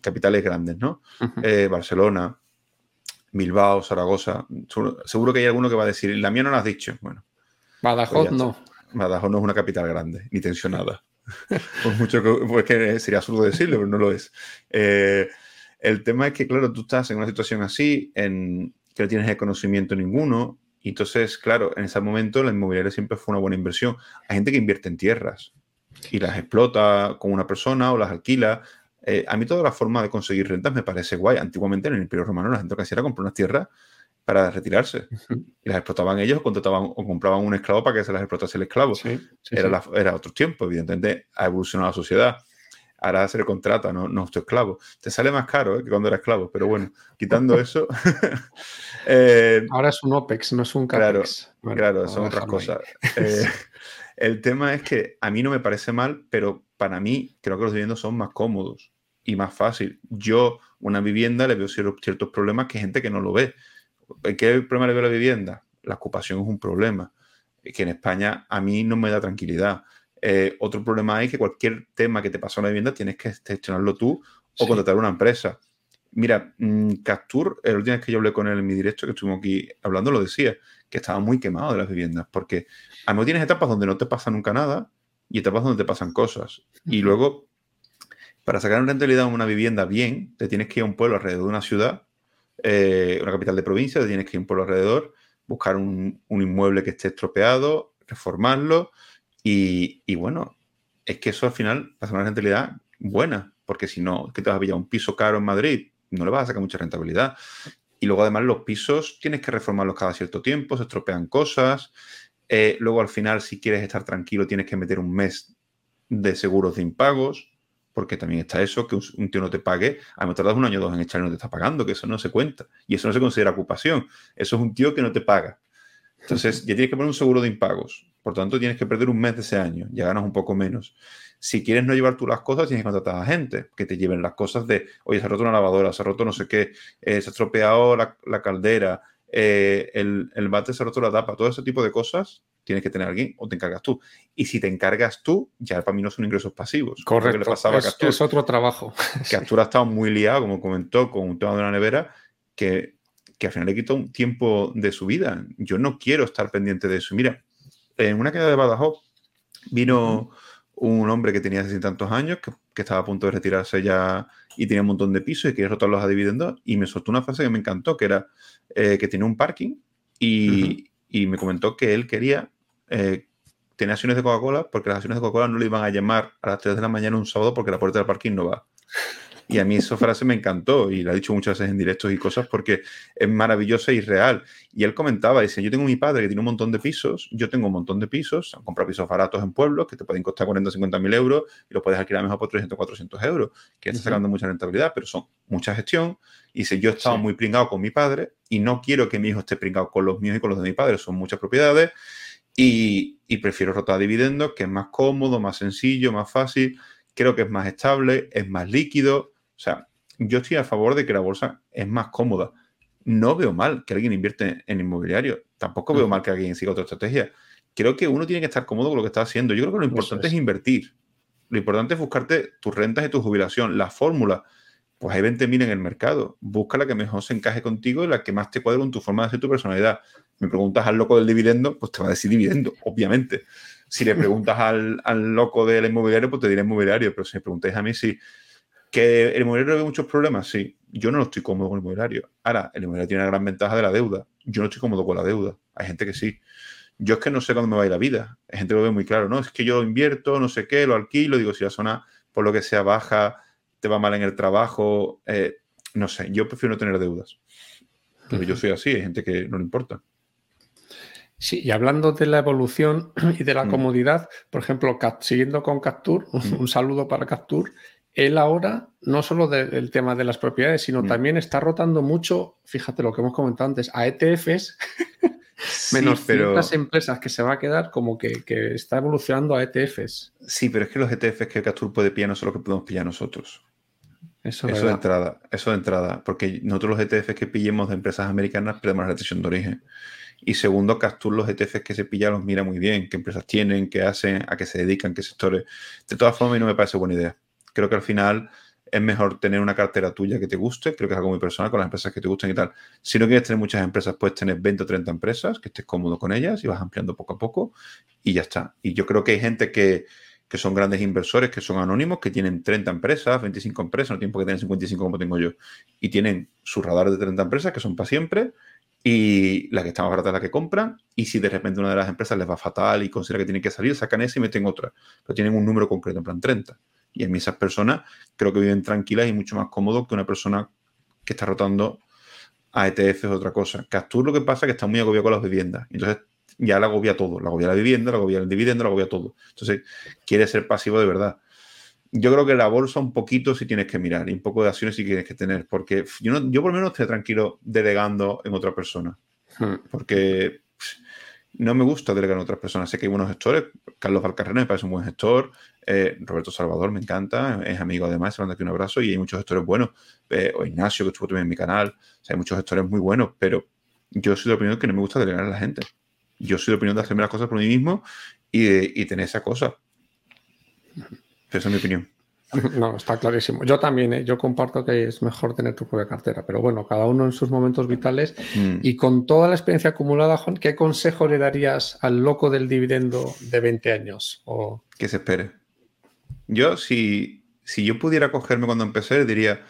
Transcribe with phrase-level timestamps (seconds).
[0.00, 1.02] capitales grandes, ¿no?
[1.40, 2.36] Eh, Barcelona,
[3.30, 4.44] Bilbao, Zaragoza.
[5.04, 6.98] Seguro, que hay alguno que va a decir, la mía no la has dicho.
[7.00, 7.22] Bueno,
[7.82, 8.56] Badajoz pues no.
[8.92, 11.04] Badajoz no es una capital grande, ni tensionada.
[11.82, 14.32] Por mucho que, pues sería absurdo decirlo, pero no lo es.
[14.70, 15.28] Eh,
[15.80, 19.28] el tema es que, claro, tú estás en una situación así, en que no tienes
[19.28, 23.56] el conocimiento ninguno, y entonces, claro, en ese momento la inmobiliaria siempre fue una buena
[23.56, 23.96] inversión.
[24.28, 25.52] Hay gente que invierte en tierras
[26.10, 28.62] y las explota con una persona o las alquila.
[29.02, 31.36] Eh, a mí toda la forma de conseguir rentas me parece guay.
[31.36, 33.68] Antiguamente en el Imperio Romano la gente lo que hacía era comprar unas tierras
[34.28, 35.08] para retirarse.
[35.64, 38.58] Y las explotaban ellos o contrataban o compraban un esclavo para que se las explotase
[38.58, 38.92] el esclavo.
[39.50, 42.36] era, era otro tiempo, evidentemente ha evolucionado la sociedad.
[42.98, 44.80] Ahora se le contrata, no, no tu esclavo.
[45.00, 45.82] Te sale más caro ¿eh?
[45.82, 47.88] que cuando era esclavo, pero bueno, quitando eso.
[49.10, 51.54] Eh, Ahora es un OPEX, no es un CAPEX.
[51.62, 52.80] Claro, claro son otras cosas.
[53.16, 53.46] Eh,
[54.18, 57.64] el tema es que a mí no me parece mal, pero para mí creo que
[57.64, 58.92] los viviendas son más cómodos
[59.24, 60.00] y más fácil.
[60.10, 63.54] Yo, una vivienda, le veo ciertos problemas que gente que no lo ve.
[64.36, 65.64] ¿Qué problema le veo a la vivienda?
[65.82, 67.12] La ocupación es un problema,
[67.62, 69.84] que en España a mí no me da tranquilidad.
[70.20, 73.32] Eh, otro problema es que cualquier tema que te pasó en la vivienda tienes que
[73.32, 74.22] gestionarlo tú
[74.58, 75.58] o contratar una empresa.
[76.12, 79.12] Mira, mm, Captur, el último vez que yo hablé con él en mi directo, que
[79.12, 80.56] estuvimos aquí hablando, lo decía,
[80.88, 82.66] que estaba muy quemado de las viviendas, porque
[83.06, 84.90] a lo tienes etapas donde no te pasa nunca nada
[85.28, 86.62] y etapas donde te pasan cosas.
[86.86, 87.46] Y luego,
[88.44, 91.16] para sacar una rentabilidad en una vivienda bien, te tienes que ir a un pueblo
[91.16, 92.07] alrededor de una ciudad,
[92.62, 95.14] eh, una capital de provincia, tienes que ir un pueblo alrededor,
[95.46, 98.92] buscar un, inmueble que esté estropeado, reformarlo
[99.42, 100.56] y, y, bueno,
[101.04, 104.56] es que eso al final pasa una rentabilidad buena, porque si no, que te vas
[104.56, 107.36] a pillar un piso caro en Madrid, no le vas a sacar mucha rentabilidad.
[108.00, 111.92] Y luego además los pisos tienes que reformarlos cada cierto tiempo, se estropean cosas.
[112.48, 115.56] Eh, luego al final, si quieres estar tranquilo, tienes que meter un mes
[116.08, 117.50] de seguros de impagos,
[117.98, 120.64] porque también está eso, que un, tío no te pague, a lo mejor tardas un
[120.64, 122.68] año o dos en echar y no te está pagando, que eso no se cuenta.
[122.86, 124.06] Y eso no se considera ocupación.
[124.36, 125.58] Eso es un tío que no te paga.
[126.20, 128.08] Entonces, ya tienes que poner un seguro de impagos.
[128.22, 129.88] Por tanto, tienes que perder un mes de ese año.
[129.90, 130.94] Ya ganas un poco menos.
[131.40, 134.22] Si quieres no llevar tú las cosas, tienes que contratar a gente que te lleven
[134.22, 136.70] las cosas de, oye, se ha roto una lavadora, se ha roto no sé qué,
[137.00, 141.34] eh, se ha estropeado la, caldera, eh, el, el bate se ha roto la tapa,
[141.34, 143.98] todo ese tipo de cosas tienes que tener a alguien o te encargas tú.
[144.34, 147.02] Y si te encargas tú, ya para mí no son ingresos pasivos.
[147.04, 147.38] Correcto.
[147.38, 148.92] Le pasaba es, es, otro trabajo.
[149.28, 152.14] Que Arturo ha estado muy liado, como comentó, con un tema de una nevera
[152.54, 152.96] que,
[153.38, 155.46] que al final le quitó un tiempo de su vida.
[155.56, 157.14] Yo no quiero estar pendiente de eso.
[157.14, 157.42] Mira,
[157.96, 159.02] en una queda de Badajoz
[159.70, 160.30] vino
[160.74, 164.66] un hombre que tenía sesenta tantos años, que, estaba a punto de retirarse ya y
[164.66, 167.42] tenía un montón de pisos y quería rotarlos a dividendos, y me soltó una frase
[167.42, 168.28] que me encantó, que era
[168.74, 169.76] eh, que tenía un parking
[170.18, 172.50] y, me comentó que él quería
[172.90, 173.26] eh,
[173.88, 176.58] acciones de Coca-Cola porque las acciones de Coca-Cola no le iban a llamar a las
[176.58, 178.66] 3 de la mañana un sábado porque la puerta del parking no va.
[179.50, 182.12] Y a mí esa frase me encantó y la he dicho muchas veces en directos
[182.12, 182.82] y cosas porque
[183.16, 184.44] es maravillosa y real.
[184.74, 187.48] Y él comentaba, dice, yo tengo mi padre que tiene un montón de pisos, yo
[187.48, 190.46] tengo un montón de pisos, han comprado pisos baratos en pueblos que te pueden costar
[190.46, 193.50] 40 o 50 mil euros y los puedes alquilar mejor por 300 o 400 euros,
[193.80, 196.18] que está sacando mucha rentabilidad, pero son mucha gestión.
[196.52, 199.28] Y dice, yo he estado muy pringado con mi padre y no quiero que mi
[199.28, 201.92] hijo esté pringado con los míos y con los de mi padre, son muchas propiedades.
[202.60, 206.78] Y, y prefiero rotar dividendos, que es más cómodo, más sencillo, más fácil,
[207.14, 209.88] creo que es más estable, es más líquido, o sea,
[210.18, 212.52] yo estoy a favor de que la bolsa es más cómoda.
[213.04, 215.42] No veo mal que alguien invierte en inmobiliario.
[215.56, 217.32] Tampoco veo mal que alguien siga otra estrategia.
[217.74, 219.54] Creo que uno tiene que estar cómodo con lo que está haciendo.
[219.54, 220.32] Yo creo que lo importante es.
[220.32, 220.94] invertir.
[221.48, 223.78] Lo importante es buscarte tus rentas y tu jubilación.
[223.78, 224.44] La fórmula,
[224.98, 226.36] pues hay 20.000 en el mercado.
[226.40, 229.00] Busca la que mejor se encaje contigo y la que más te cuadre con tu
[229.00, 230.00] forma de hacer tu personalidad.
[230.40, 233.42] Me preguntas al loco del dividendo, pues te va a decir dividendo, obviamente.
[233.88, 237.12] Si le preguntas al, al loco del inmobiliario, pues te dirá inmobiliario.
[237.14, 238.18] Pero si me preguntáis a mí si
[238.90, 240.48] ¿Que el inmobiliario tiene muchos problemas?
[240.48, 240.76] Sí.
[240.90, 242.30] Yo no estoy cómodo con el inmobiliario.
[242.42, 244.26] Ahora, el inmobiliario tiene una gran ventaja de la deuda.
[244.44, 245.56] Yo no estoy cómodo con la deuda.
[245.74, 246.38] Hay gente que sí.
[246.96, 248.38] Yo es que no sé cuándo me va a ir la vida.
[248.50, 249.28] Hay gente que lo ve muy claro.
[249.28, 251.36] No, es que yo lo invierto, no sé qué, lo alquilo.
[251.36, 253.42] Digo, si la zona, por lo que sea, baja,
[253.80, 255.22] te va mal en el trabajo.
[255.26, 255.56] Eh,
[255.94, 257.38] no sé, yo prefiero no tener deudas.
[258.30, 260.02] Pero yo soy así, hay gente que no le importa.
[261.38, 263.70] Sí, y hablando de la evolución y de la mm.
[263.70, 266.60] comodidad, por ejemplo, siguiendo con Capture, un, mm.
[266.60, 267.72] un saludo para Capture,
[268.18, 271.06] él ahora, no solo del tema de las propiedades, sino mm.
[271.06, 274.76] también está rotando mucho, fíjate lo que hemos comentado antes, a ETFs,
[275.92, 278.42] menos ciertas empresas que se va a quedar como que,
[278.74, 280.34] está evolucionando a ETFs.
[280.40, 282.84] Sí, pero es que los ETFs que Captur puede pillar no son los que podemos
[282.84, 283.64] pillar nosotros.
[284.48, 288.28] Eso, eso de entrada, eso de entrada, porque nosotros los ETFs que pillemos de empresas
[288.28, 289.84] americanas perdemos la retención de origen.
[290.40, 293.90] Y segundo, Captur los ETFs que se pilla los mira muy bien, qué empresas tienen,
[293.90, 295.64] qué hacen, a qué se dedican, qué sectores.
[296.08, 297.36] De todas formas, no me parece buena idea
[297.78, 298.50] creo que al final
[298.90, 301.70] es mejor tener una cartera tuya que te guste, creo que es algo muy personal
[301.70, 302.72] con las empresas que te gusten y tal.
[303.02, 306.18] Si no quieres tener muchas empresas, puedes tener 20 o 30 empresas, que estés cómodo
[306.18, 307.72] con ellas y vas ampliando poco a poco
[308.24, 308.74] y ya está.
[308.82, 310.06] Y yo creo que hay gente que,
[310.48, 314.32] que son grandes inversores, que son anónimos, que tienen 30 empresas, 25 empresas, no tienen
[314.32, 315.52] por qué tener 55 como tengo yo,
[316.00, 318.52] y tienen su radar de 30 empresas que son para siempre
[319.04, 321.00] y la que está más barata es la que compran.
[321.14, 323.62] Y si de repente una de las empresas les va fatal y considera que tienen
[323.62, 324.92] que salir, sacan esa y meten otra.
[325.24, 326.78] Pero tienen un número concreto, en plan 30.
[327.12, 328.02] Y en mí esas personas
[328.36, 330.68] creo que viven tranquilas y mucho más cómodos que una persona
[331.24, 332.00] que está rotando
[332.72, 333.86] a ETF es otra cosa.
[333.88, 335.86] Captur lo que pasa es que está muy agobiado con las viviendas.
[335.90, 336.18] Entonces
[336.58, 337.40] ya la agobia todo.
[337.40, 339.34] La agobia la vivienda, la agobia el dividendo, la agobia todo.
[339.50, 339.82] Entonces
[340.26, 341.38] quiere ser pasivo de verdad.
[342.10, 344.70] Yo creo que la bolsa un poquito si tienes que mirar y un poco de
[344.70, 345.66] acciones si tienes que tener.
[345.66, 349.18] Porque yo, no, yo por lo menos estoy tranquilo delegando en otra persona.
[349.58, 349.76] Hmm.
[349.90, 350.62] Porque
[351.54, 352.88] no me gusta delegar a otras personas.
[352.88, 353.64] Sé que hay buenos gestores.
[353.98, 355.50] Carlos Valcarreno me parece un buen gestor.
[355.86, 357.60] Eh, Roberto Salvador me encanta.
[357.64, 358.34] Es amigo además.
[358.34, 359.02] Se manda aquí un abrazo.
[359.02, 359.90] Y hay muchos gestores buenos.
[360.30, 361.94] Eh, o Ignacio, que estuvo también en mi canal.
[362.28, 363.30] hay muchos gestores muy buenos.
[363.38, 363.66] Pero
[364.10, 365.82] yo soy de opinión que no me gusta delegar a la gente.
[366.38, 368.02] Yo soy de opinión de hacerme las cosas por mí mismo
[368.50, 369.74] y, y tener esa cosa.
[371.50, 372.08] Esa es mi opinión.
[372.78, 373.64] No, está clarísimo.
[373.64, 374.24] Yo también, ¿eh?
[374.24, 377.50] yo comparto que es mejor tener tu propia cartera, pero bueno, cada uno en sus
[377.50, 378.34] momentos vitales.
[378.54, 378.78] Mm.
[378.82, 383.34] Y con toda la experiencia acumulada, Juan, ¿qué consejo le darías al loco del dividendo
[383.40, 384.42] de 20 años?
[384.44, 384.82] O...
[384.96, 385.52] Que se espere.
[386.46, 389.64] Yo, si, si yo pudiera cogerme cuando empecé, diría,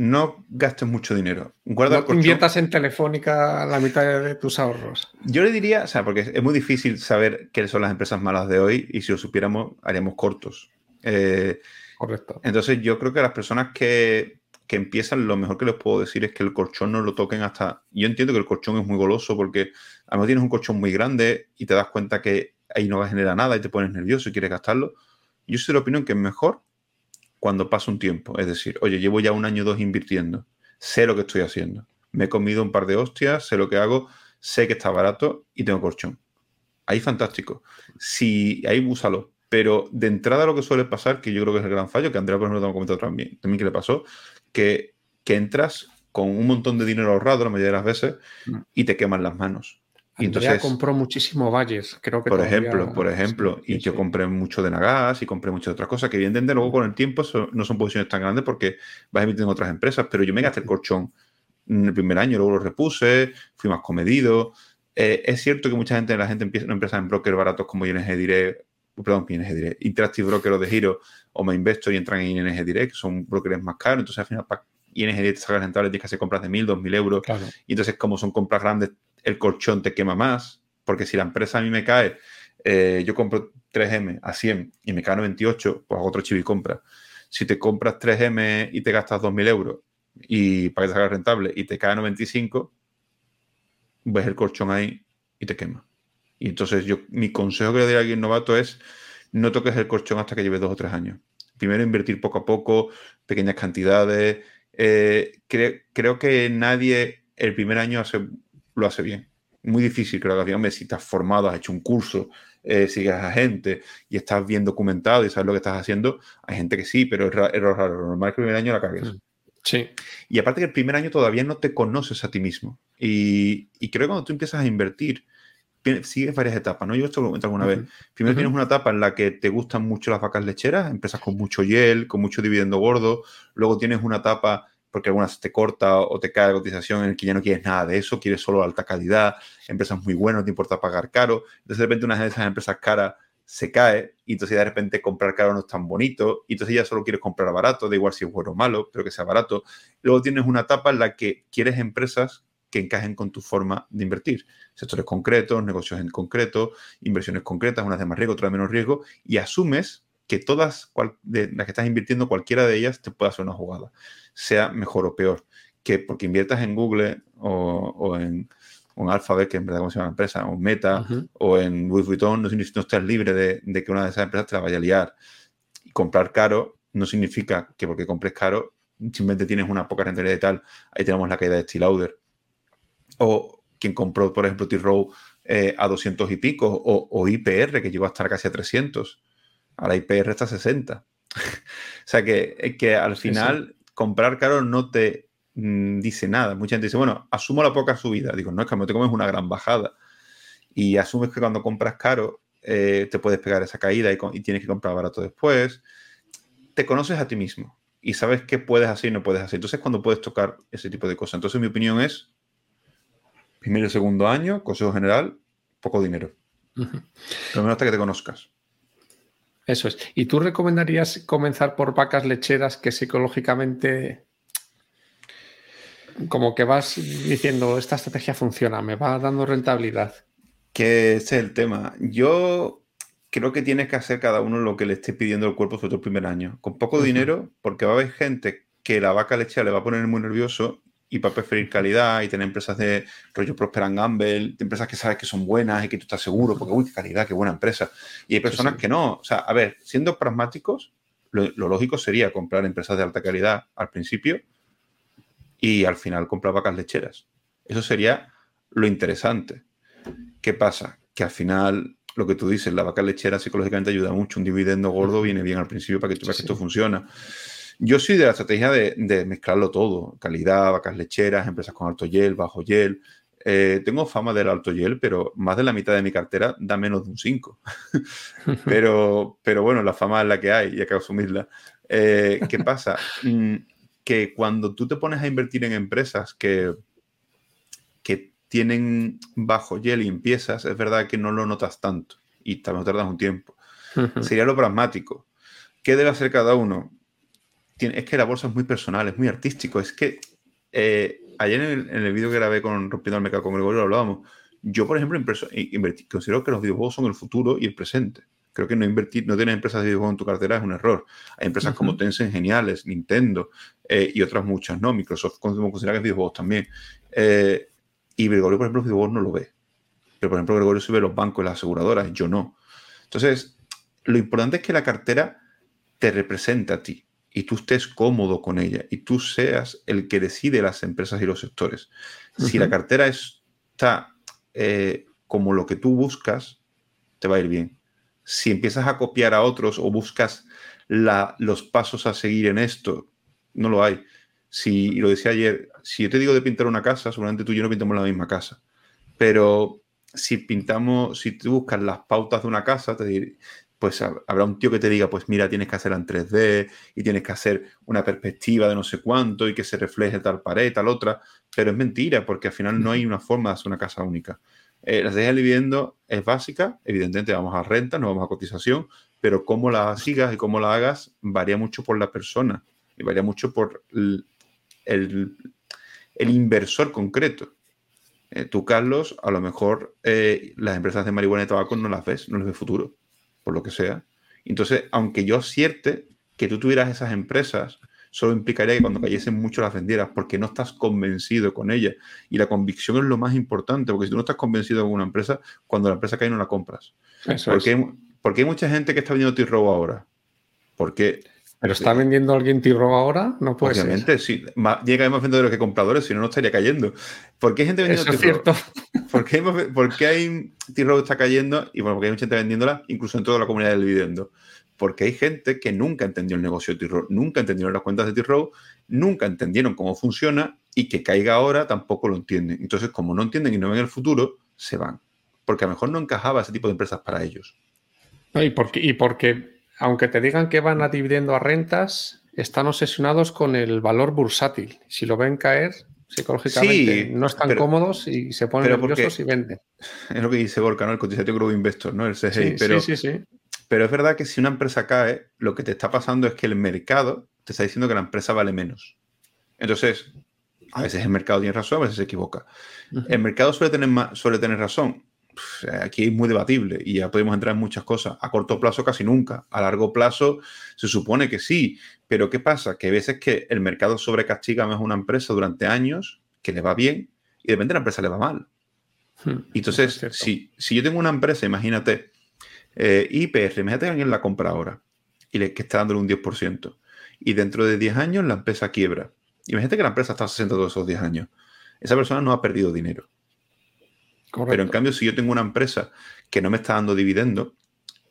[0.00, 1.52] no gastes mucho dinero.
[1.66, 5.12] Guarda no inviertas en Telefónica la mitad de tus ahorros.
[5.26, 8.48] Yo le diría, o sea, porque es muy difícil saber qué son las empresas malas
[8.48, 10.70] de hoy y si lo supiéramos, haríamos cortos.
[11.02, 11.60] Eh,
[11.98, 12.40] Correcto.
[12.42, 14.40] Entonces yo creo que a las personas que,
[14.70, 17.82] empiezan, lo mejor que les puedo decir es que el colchón no lo toquen hasta...
[17.90, 19.72] Yo entiendo que el colchón es muy goloso porque
[20.06, 23.00] a lo mejor tienes un colchón muy grande y te das cuenta que ahí no
[23.00, 24.94] va a generar nada y te pones nervioso y quieres gastarlo.
[25.46, 26.62] Yo soy de la opinión que es mejor
[27.40, 28.38] cuando pasa un tiempo.
[28.38, 30.46] Es decir, oye, llevo ya un año o dos invirtiendo,
[30.78, 31.86] sé lo que estoy haciendo.
[32.12, 35.46] Me he comido un par de hostias, sé lo que hago, sé que está barato
[35.54, 36.20] y tengo colchón.
[36.86, 37.62] Ahí fantástico.
[37.98, 41.64] Si ahí úsalo, pero de entrada lo que suele pasar, que yo creo que es
[41.64, 44.04] el gran fallo, que Andrea por ejemplo lo comentado también, también que le pasó,
[44.52, 48.14] que, que entras con un montón de dinero ahorrado la mayoría de las veces
[48.46, 48.58] mm.
[48.74, 49.79] y te queman las manos.
[50.20, 54.62] Y entonces compró muchísimo Valles, creo que por ejemplo, por ejemplo, y yo compré mucho
[54.62, 57.78] de Nagas y compré muchas otras cosas que evidentemente luego con el tiempo no son
[57.78, 58.76] posiciones tan grandes porque
[59.10, 61.12] vas emitiendo en otras empresas, pero yo me gasté el colchón
[61.66, 64.52] en el primer año, luego lo repuse, fui más comedido.
[64.94, 67.86] Eh, es cierto que mucha gente, la gente empieza, no empieza en brokers baratos como
[67.86, 68.62] ING Direct
[69.02, 71.00] perdón, ING Direct, Interactive Broker o de Giro
[71.32, 74.26] o me investo y entran en ING Direct, que son brokers más caros, entonces al
[74.26, 77.22] final para ING Direct te sacas rentables tienes que hacer compras de 1.000, 2.000 euros,
[77.66, 78.90] y entonces como son compras grandes,
[79.24, 82.18] el colchón te quema más, porque si la empresa a mí me cae,
[82.64, 86.40] eh, yo compro 3M a 100 y me cae a 98, pues hago otro chivo
[86.40, 86.82] y compra.
[87.28, 89.76] Si te compras 3M y te gastas 2.000 euros
[90.14, 92.72] y para que te salga rentable y te cae a 95,
[94.04, 95.04] ves el colchón ahí
[95.38, 95.86] y te quema.
[96.38, 98.80] Y entonces yo, mi consejo que le doy a alguien novato es
[99.32, 101.18] no toques el colchón hasta que lleves dos o tres años.
[101.58, 102.88] Primero invertir poco a poco,
[103.26, 104.44] pequeñas cantidades.
[104.72, 108.00] Eh, creo que nadie el primer año
[108.74, 109.28] lo hace bien.
[109.62, 112.30] Muy difícil, creo que hombre, si estás formado, has hecho un curso,
[112.62, 116.56] eh, sigues a gente y estás bien documentado y sabes lo que estás haciendo, hay
[116.56, 117.94] gente que sí, pero es raro.
[117.94, 119.14] Lo normal es que el primer año la cagues.
[119.14, 119.18] Mm,
[119.62, 119.90] sí.
[120.28, 122.78] Y aparte que el primer año todavía no te conoces a ti mismo.
[122.98, 125.24] Y, y creo que cuando tú empiezas a invertir,
[126.02, 126.94] sigues varias etapas, ¿no?
[126.94, 127.80] Yo esto lo comento alguna vez.
[128.14, 131.36] Primero tienes una etapa en la que te gustan mucho las vacas lecheras, empresas con
[131.36, 133.22] mucho hiel, con mucho dividendo gordo.
[133.54, 137.16] Luego tienes una etapa porque algunas te corta o te cae la cotización en el
[137.16, 139.36] que ya no quieres nada de eso, quieres solo alta calidad,
[139.68, 141.44] empresas muy buenas, no te importa pagar caro.
[141.58, 143.14] Entonces de repente una de esas empresas caras
[143.44, 146.84] se cae y entonces de repente comprar caro no es tan bonito y entonces ya
[146.84, 149.64] solo quieres comprar barato, da igual si es bueno o malo, pero que sea barato.
[150.02, 154.04] Luego tienes una etapa en la que quieres empresas que encajen con tu forma de
[154.04, 154.46] invertir.
[154.74, 159.04] Sectores concretos, negocios en concreto, inversiones concretas, unas de más riesgo, otras de menos riesgo,
[159.24, 163.44] y asumes que todas de las que estás invirtiendo, cualquiera de ellas te puede hacer
[163.44, 163.90] una jugada,
[164.32, 165.44] sea mejor o peor.
[165.82, 168.48] Que porque inviertas en Google o, en,
[168.94, 172.06] un Alphabet, que en verdad como se llama la empresa, o Meta, o en Louis
[172.06, 174.76] Vuitton, no, no estás libre de, de, que una de esas empresas te la vaya
[174.76, 175.16] a liar.
[175.82, 180.40] Y comprar caro no significa que porque compres caro simplemente tienes una poca rentabilidad y
[180.40, 180.62] tal.
[180.92, 182.20] Ahí tenemos la caída de Steel Lauder
[183.18, 185.12] o quien compró, por ejemplo, T-Row
[185.44, 189.20] eh, a 200 y pico, o, IPR, que llegó a estar casi a 300.
[189.80, 191.04] Ahora IPR está a 60.
[191.34, 191.40] o
[192.04, 196.54] sea que, que al final comprar caro no te mm, dice nada.
[196.54, 198.32] Mucha gente dice, bueno, asumo la poca subida.
[198.36, 199.94] Digo, no, es que no te comes una gran bajada.
[200.74, 204.62] Y asumes que cuando compras caro eh, te puedes pegar esa caída y, y, tienes
[204.62, 205.82] que comprar barato después.
[206.74, 209.56] Te conoces a ti mismo y sabes qué puedes hacer y no puedes hacer.
[209.56, 211.34] Entonces, cuando puedes tocar ese tipo de cosas.
[211.34, 212.30] Entonces, mi opinión es
[213.60, 215.38] Primero y segundo año, consejo general,
[215.80, 216.32] poco dinero.
[216.74, 216.88] Pero
[217.56, 218.50] menos hasta que te conozcas.
[219.70, 219.98] Eso es.
[220.16, 224.24] ¿Y tú recomendarías comenzar por vacas lecheras que psicológicamente
[226.28, 230.12] como que vas diciendo esta estrategia funciona, me va dando rentabilidad?
[230.72, 231.94] Que ese es el tema.
[232.00, 232.82] Yo
[233.30, 235.90] creo que tienes que hacer cada uno lo que le esté pidiendo el cuerpo sobre
[235.90, 236.58] todo el primer año.
[236.60, 239.84] Con poco dinero, porque va a haber gente que la vaca lechera le va a
[239.84, 243.04] poner muy nervioso y para preferir calidad y tener empresas de
[243.34, 246.72] rollo Prosper Gamble, empresas que sabes que son buenas y que tú estás seguro, porque
[246.72, 247.90] uy, qué calidad, qué buena empresa.
[248.26, 249.14] Y hay personas que no.
[249.14, 250.92] O sea, a ver, siendo pragmáticos,
[251.32, 254.40] lo, lógico sería comprar empresas de alta calidad al principio
[255.60, 257.26] y al final comprar vacas lecheras.
[257.64, 258.32] Eso sería
[258.70, 259.64] lo interesante.
[260.40, 261.00] ¿Qué pasa?
[261.20, 264.40] que al final lo que tú dices, la vaca lechera psicológicamente ayuda mucho.
[264.40, 267.06] Un dividendo gordo viene bien al principio para que tú veas que esto funciona.
[267.82, 272.34] Yo soy de la estrategia de, mezclarlo todo: calidad, vacas lecheras, empresas con alto gel,
[272.34, 273.00] bajo gel.
[273.42, 276.76] Eh, tengo fama del alto gel, pero más de la mitad de mi cartera da
[276.76, 277.58] menos de un 5.
[278.66, 281.48] pero, pero bueno, la fama es la que hay y hay que asumirla.
[281.88, 282.98] Eh, ¿Qué pasa?
[283.22, 283.56] Mm,
[284.04, 286.74] que cuando tú te pones a invertir en empresas que,
[288.02, 292.84] que tienen bajo gel y empiezas, es verdad que no lo notas tanto y también
[292.84, 293.56] tardas un tiempo.
[294.20, 295.26] Sería lo pragmático.
[295.82, 296.92] ¿Qué debe hacer cada uno?
[297.86, 299.80] Es que la bolsa es muy personal, es muy artístico.
[299.80, 300.20] Es que
[300.72, 304.28] eh, ayer en el, vídeo que grabé con Rompiendo el Mercado con Gregorio lo hablábamos.
[304.62, 305.18] Yo, por ejemplo,
[306.10, 308.22] considero que los videojuegos son el futuro y el presente.
[308.52, 311.06] Creo que no invertir, no tener empresas de videojuegos en tu cartera es un error.
[311.38, 313.50] Hay empresas como Tencent geniales, Nintendo
[313.88, 314.92] eh, y otras muchas, ¿no?
[314.92, 316.68] Microsoft considera que es videojuegos también.
[317.12, 317.68] Eh,
[318.16, 319.50] y Gregorio, por ejemplo, los videojuegos no lo ve.
[320.18, 322.56] Pero, por ejemplo, Gregorio sube los bancos y las aseguradoras, yo no.
[323.04, 323.56] Entonces,
[324.04, 325.40] lo importante es que la cartera
[325.98, 330.20] te represente a ti y tú estés cómodo con ella y tú seas el que
[330.20, 331.90] decide las empresas y los sectores.
[332.36, 334.14] Si la cartera está
[334.52, 336.60] eh, como lo que tú buscas,
[337.18, 337.78] te va a ir bien.
[338.24, 340.44] Si empiezas a copiar a otros o buscas
[340.88, 343.08] los pasos a seguir en esto,
[343.54, 344.02] no lo hay.
[344.48, 347.52] Si, y lo decía ayer, si yo te digo de pintar una casa, seguramente tú
[347.52, 348.60] y yo no pintamos la misma casa.
[349.16, 353.38] Pero si pintamos, si tú buscas las pautas de una casa, te, diré,
[353.80, 357.02] pues habrá un tío que te diga, pues mira, tienes que hacerla en 3D y
[357.02, 360.70] tienes que hacer una perspectiva de no sé cuánto y que se refleje tal pared,
[360.70, 361.22] tal otra,
[361.56, 364.38] pero es mentira porque al final no hay una forma de hacer una casa única.
[364.82, 368.86] Eh, la estrategia de vivienda es básica, evidentemente vamos a renta, no vamos a cotización,
[369.18, 372.62] pero cómo la sigas y cómo la hagas varía mucho por la persona
[372.98, 374.26] y varía mucho por el,
[374.84, 375.36] el,
[376.18, 377.54] inversor concreto.
[378.30, 382.04] Eh, tú, Carlos, a lo mejor eh, las empresas de marihuana y tabaco no las
[382.04, 382.94] ves, no les ves futuro
[383.42, 384.04] por lo que sea.
[384.44, 387.80] Entonces, aunque yo acierte que tú tuvieras esas empresas,
[388.10, 391.94] solo implicaría que cuando cayesen mucho las vendieras, porque no estás convencido con ellas.
[392.28, 395.04] Y la convicción es lo más importante, porque si tú no estás convencido con una
[395.04, 396.94] empresa, cuando la empresa cae no la compras.
[397.26, 397.86] Eso porque, hay,
[398.22, 400.06] porque hay mucha gente que está vendiendo T-Robo ahora.
[400.76, 401.20] Porque
[401.60, 403.36] ¿Pero está vendiendo alguien T-Row ahora?
[403.38, 404.42] No puede Obviamente, sí.
[404.86, 406.94] Llega más vendedores que compradores, si no, no estaría cayendo.
[407.38, 408.54] ¿Por qué hay gente vendiendo Eso es cierto.
[409.12, 411.70] ¿Por qué, ¿Por qué hay T-Row está cayendo?
[411.74, 414.30] Y bueno, porque hay mucha gente vendiéndola, incluso en toda la comunidad del dividendo.
[414.78, 418.14] Porque hay gente que nunca entendió el negocio de T-Row, nunca entendieron las cuentas de
[418.14, 418.52] T-Row,
[418.88, 422.56] nunca entendieron cómo funciona y que caiga ahora tampoco lo entienden.
[422.62, 424.98] Entonces, como no entienden y no ven el futuro, se van.
[425.44, 427.54] Porque a lo mejor no encajaba ese tipo de empresas para ellos.
[428.32, 433.32] y porque, y porque aunque te digan que van a dividendo a rentas, están obsesionados
[433.32, 434.78] con el valor bursátil.
[434.88, 435.74] Si lo ven caer,
[436.06, 439.58] psicológicamente no están cómodos y se ponen nerviosos y venden.
[440.10, 440.92] Es lo que dice Gorka, ¿no?
[440.92, 442.06] El cotizatorio Group Investor, ¿no?
[442.06, 442.56] El CGI.
[442.58, 443.24] pero, sí, sí, sí.
[443.68, 446.46] Pero es verdad que si una empresa cae, lo que te está pasando es que
[446.46, 448.98] el mercado te está diciendo que la empresa vale menos.
[449.56, 450.12] Entonces,
[450.72, 452.44] a veces el mercado tiene razón, a veces se equivoca.
[453.08, 455.04] El mercado suele tener, más, suele tener razón
[455.82, 458.16] aquí es muy debatible y ya podemos entrar en muchas cosas.
[458.20, 459.46] A corto plazo casi nunca.
[459.50, 460.40] A largo plazo
[460.76, 461.78] se supone que sí.
[462.08, 462.76] Pero ¿qué pasa?
[462.76, 466.74] Que hay veces que el mercado sobrecastiga más una empresa durante años que le va
[466.74, 467.10] bien
[467.42, 468.48] y de repente la empresa le va mal.
[469.24, 472.10] Hmm, Entonces, si, si, yo tengo una empresa, imagínate,
[472.74, 474.80] eh, IPR, imagínate que alguien la compra ahora
[475.30, 476.76] y le que está dándole un 10%.
[477.20, 479.12] Y dentro de 10 años la empresa quiebra.
[479.46, 481.28] Imagínate que la empresa está a 60 todos esos 10 años.
[481.80, 483.08] Esa persona no ha perdido dinero
[484.46, 485.90] pero en cambio, si yo tengo una empresa
[486.28, 487.54] que no me está dando dividendo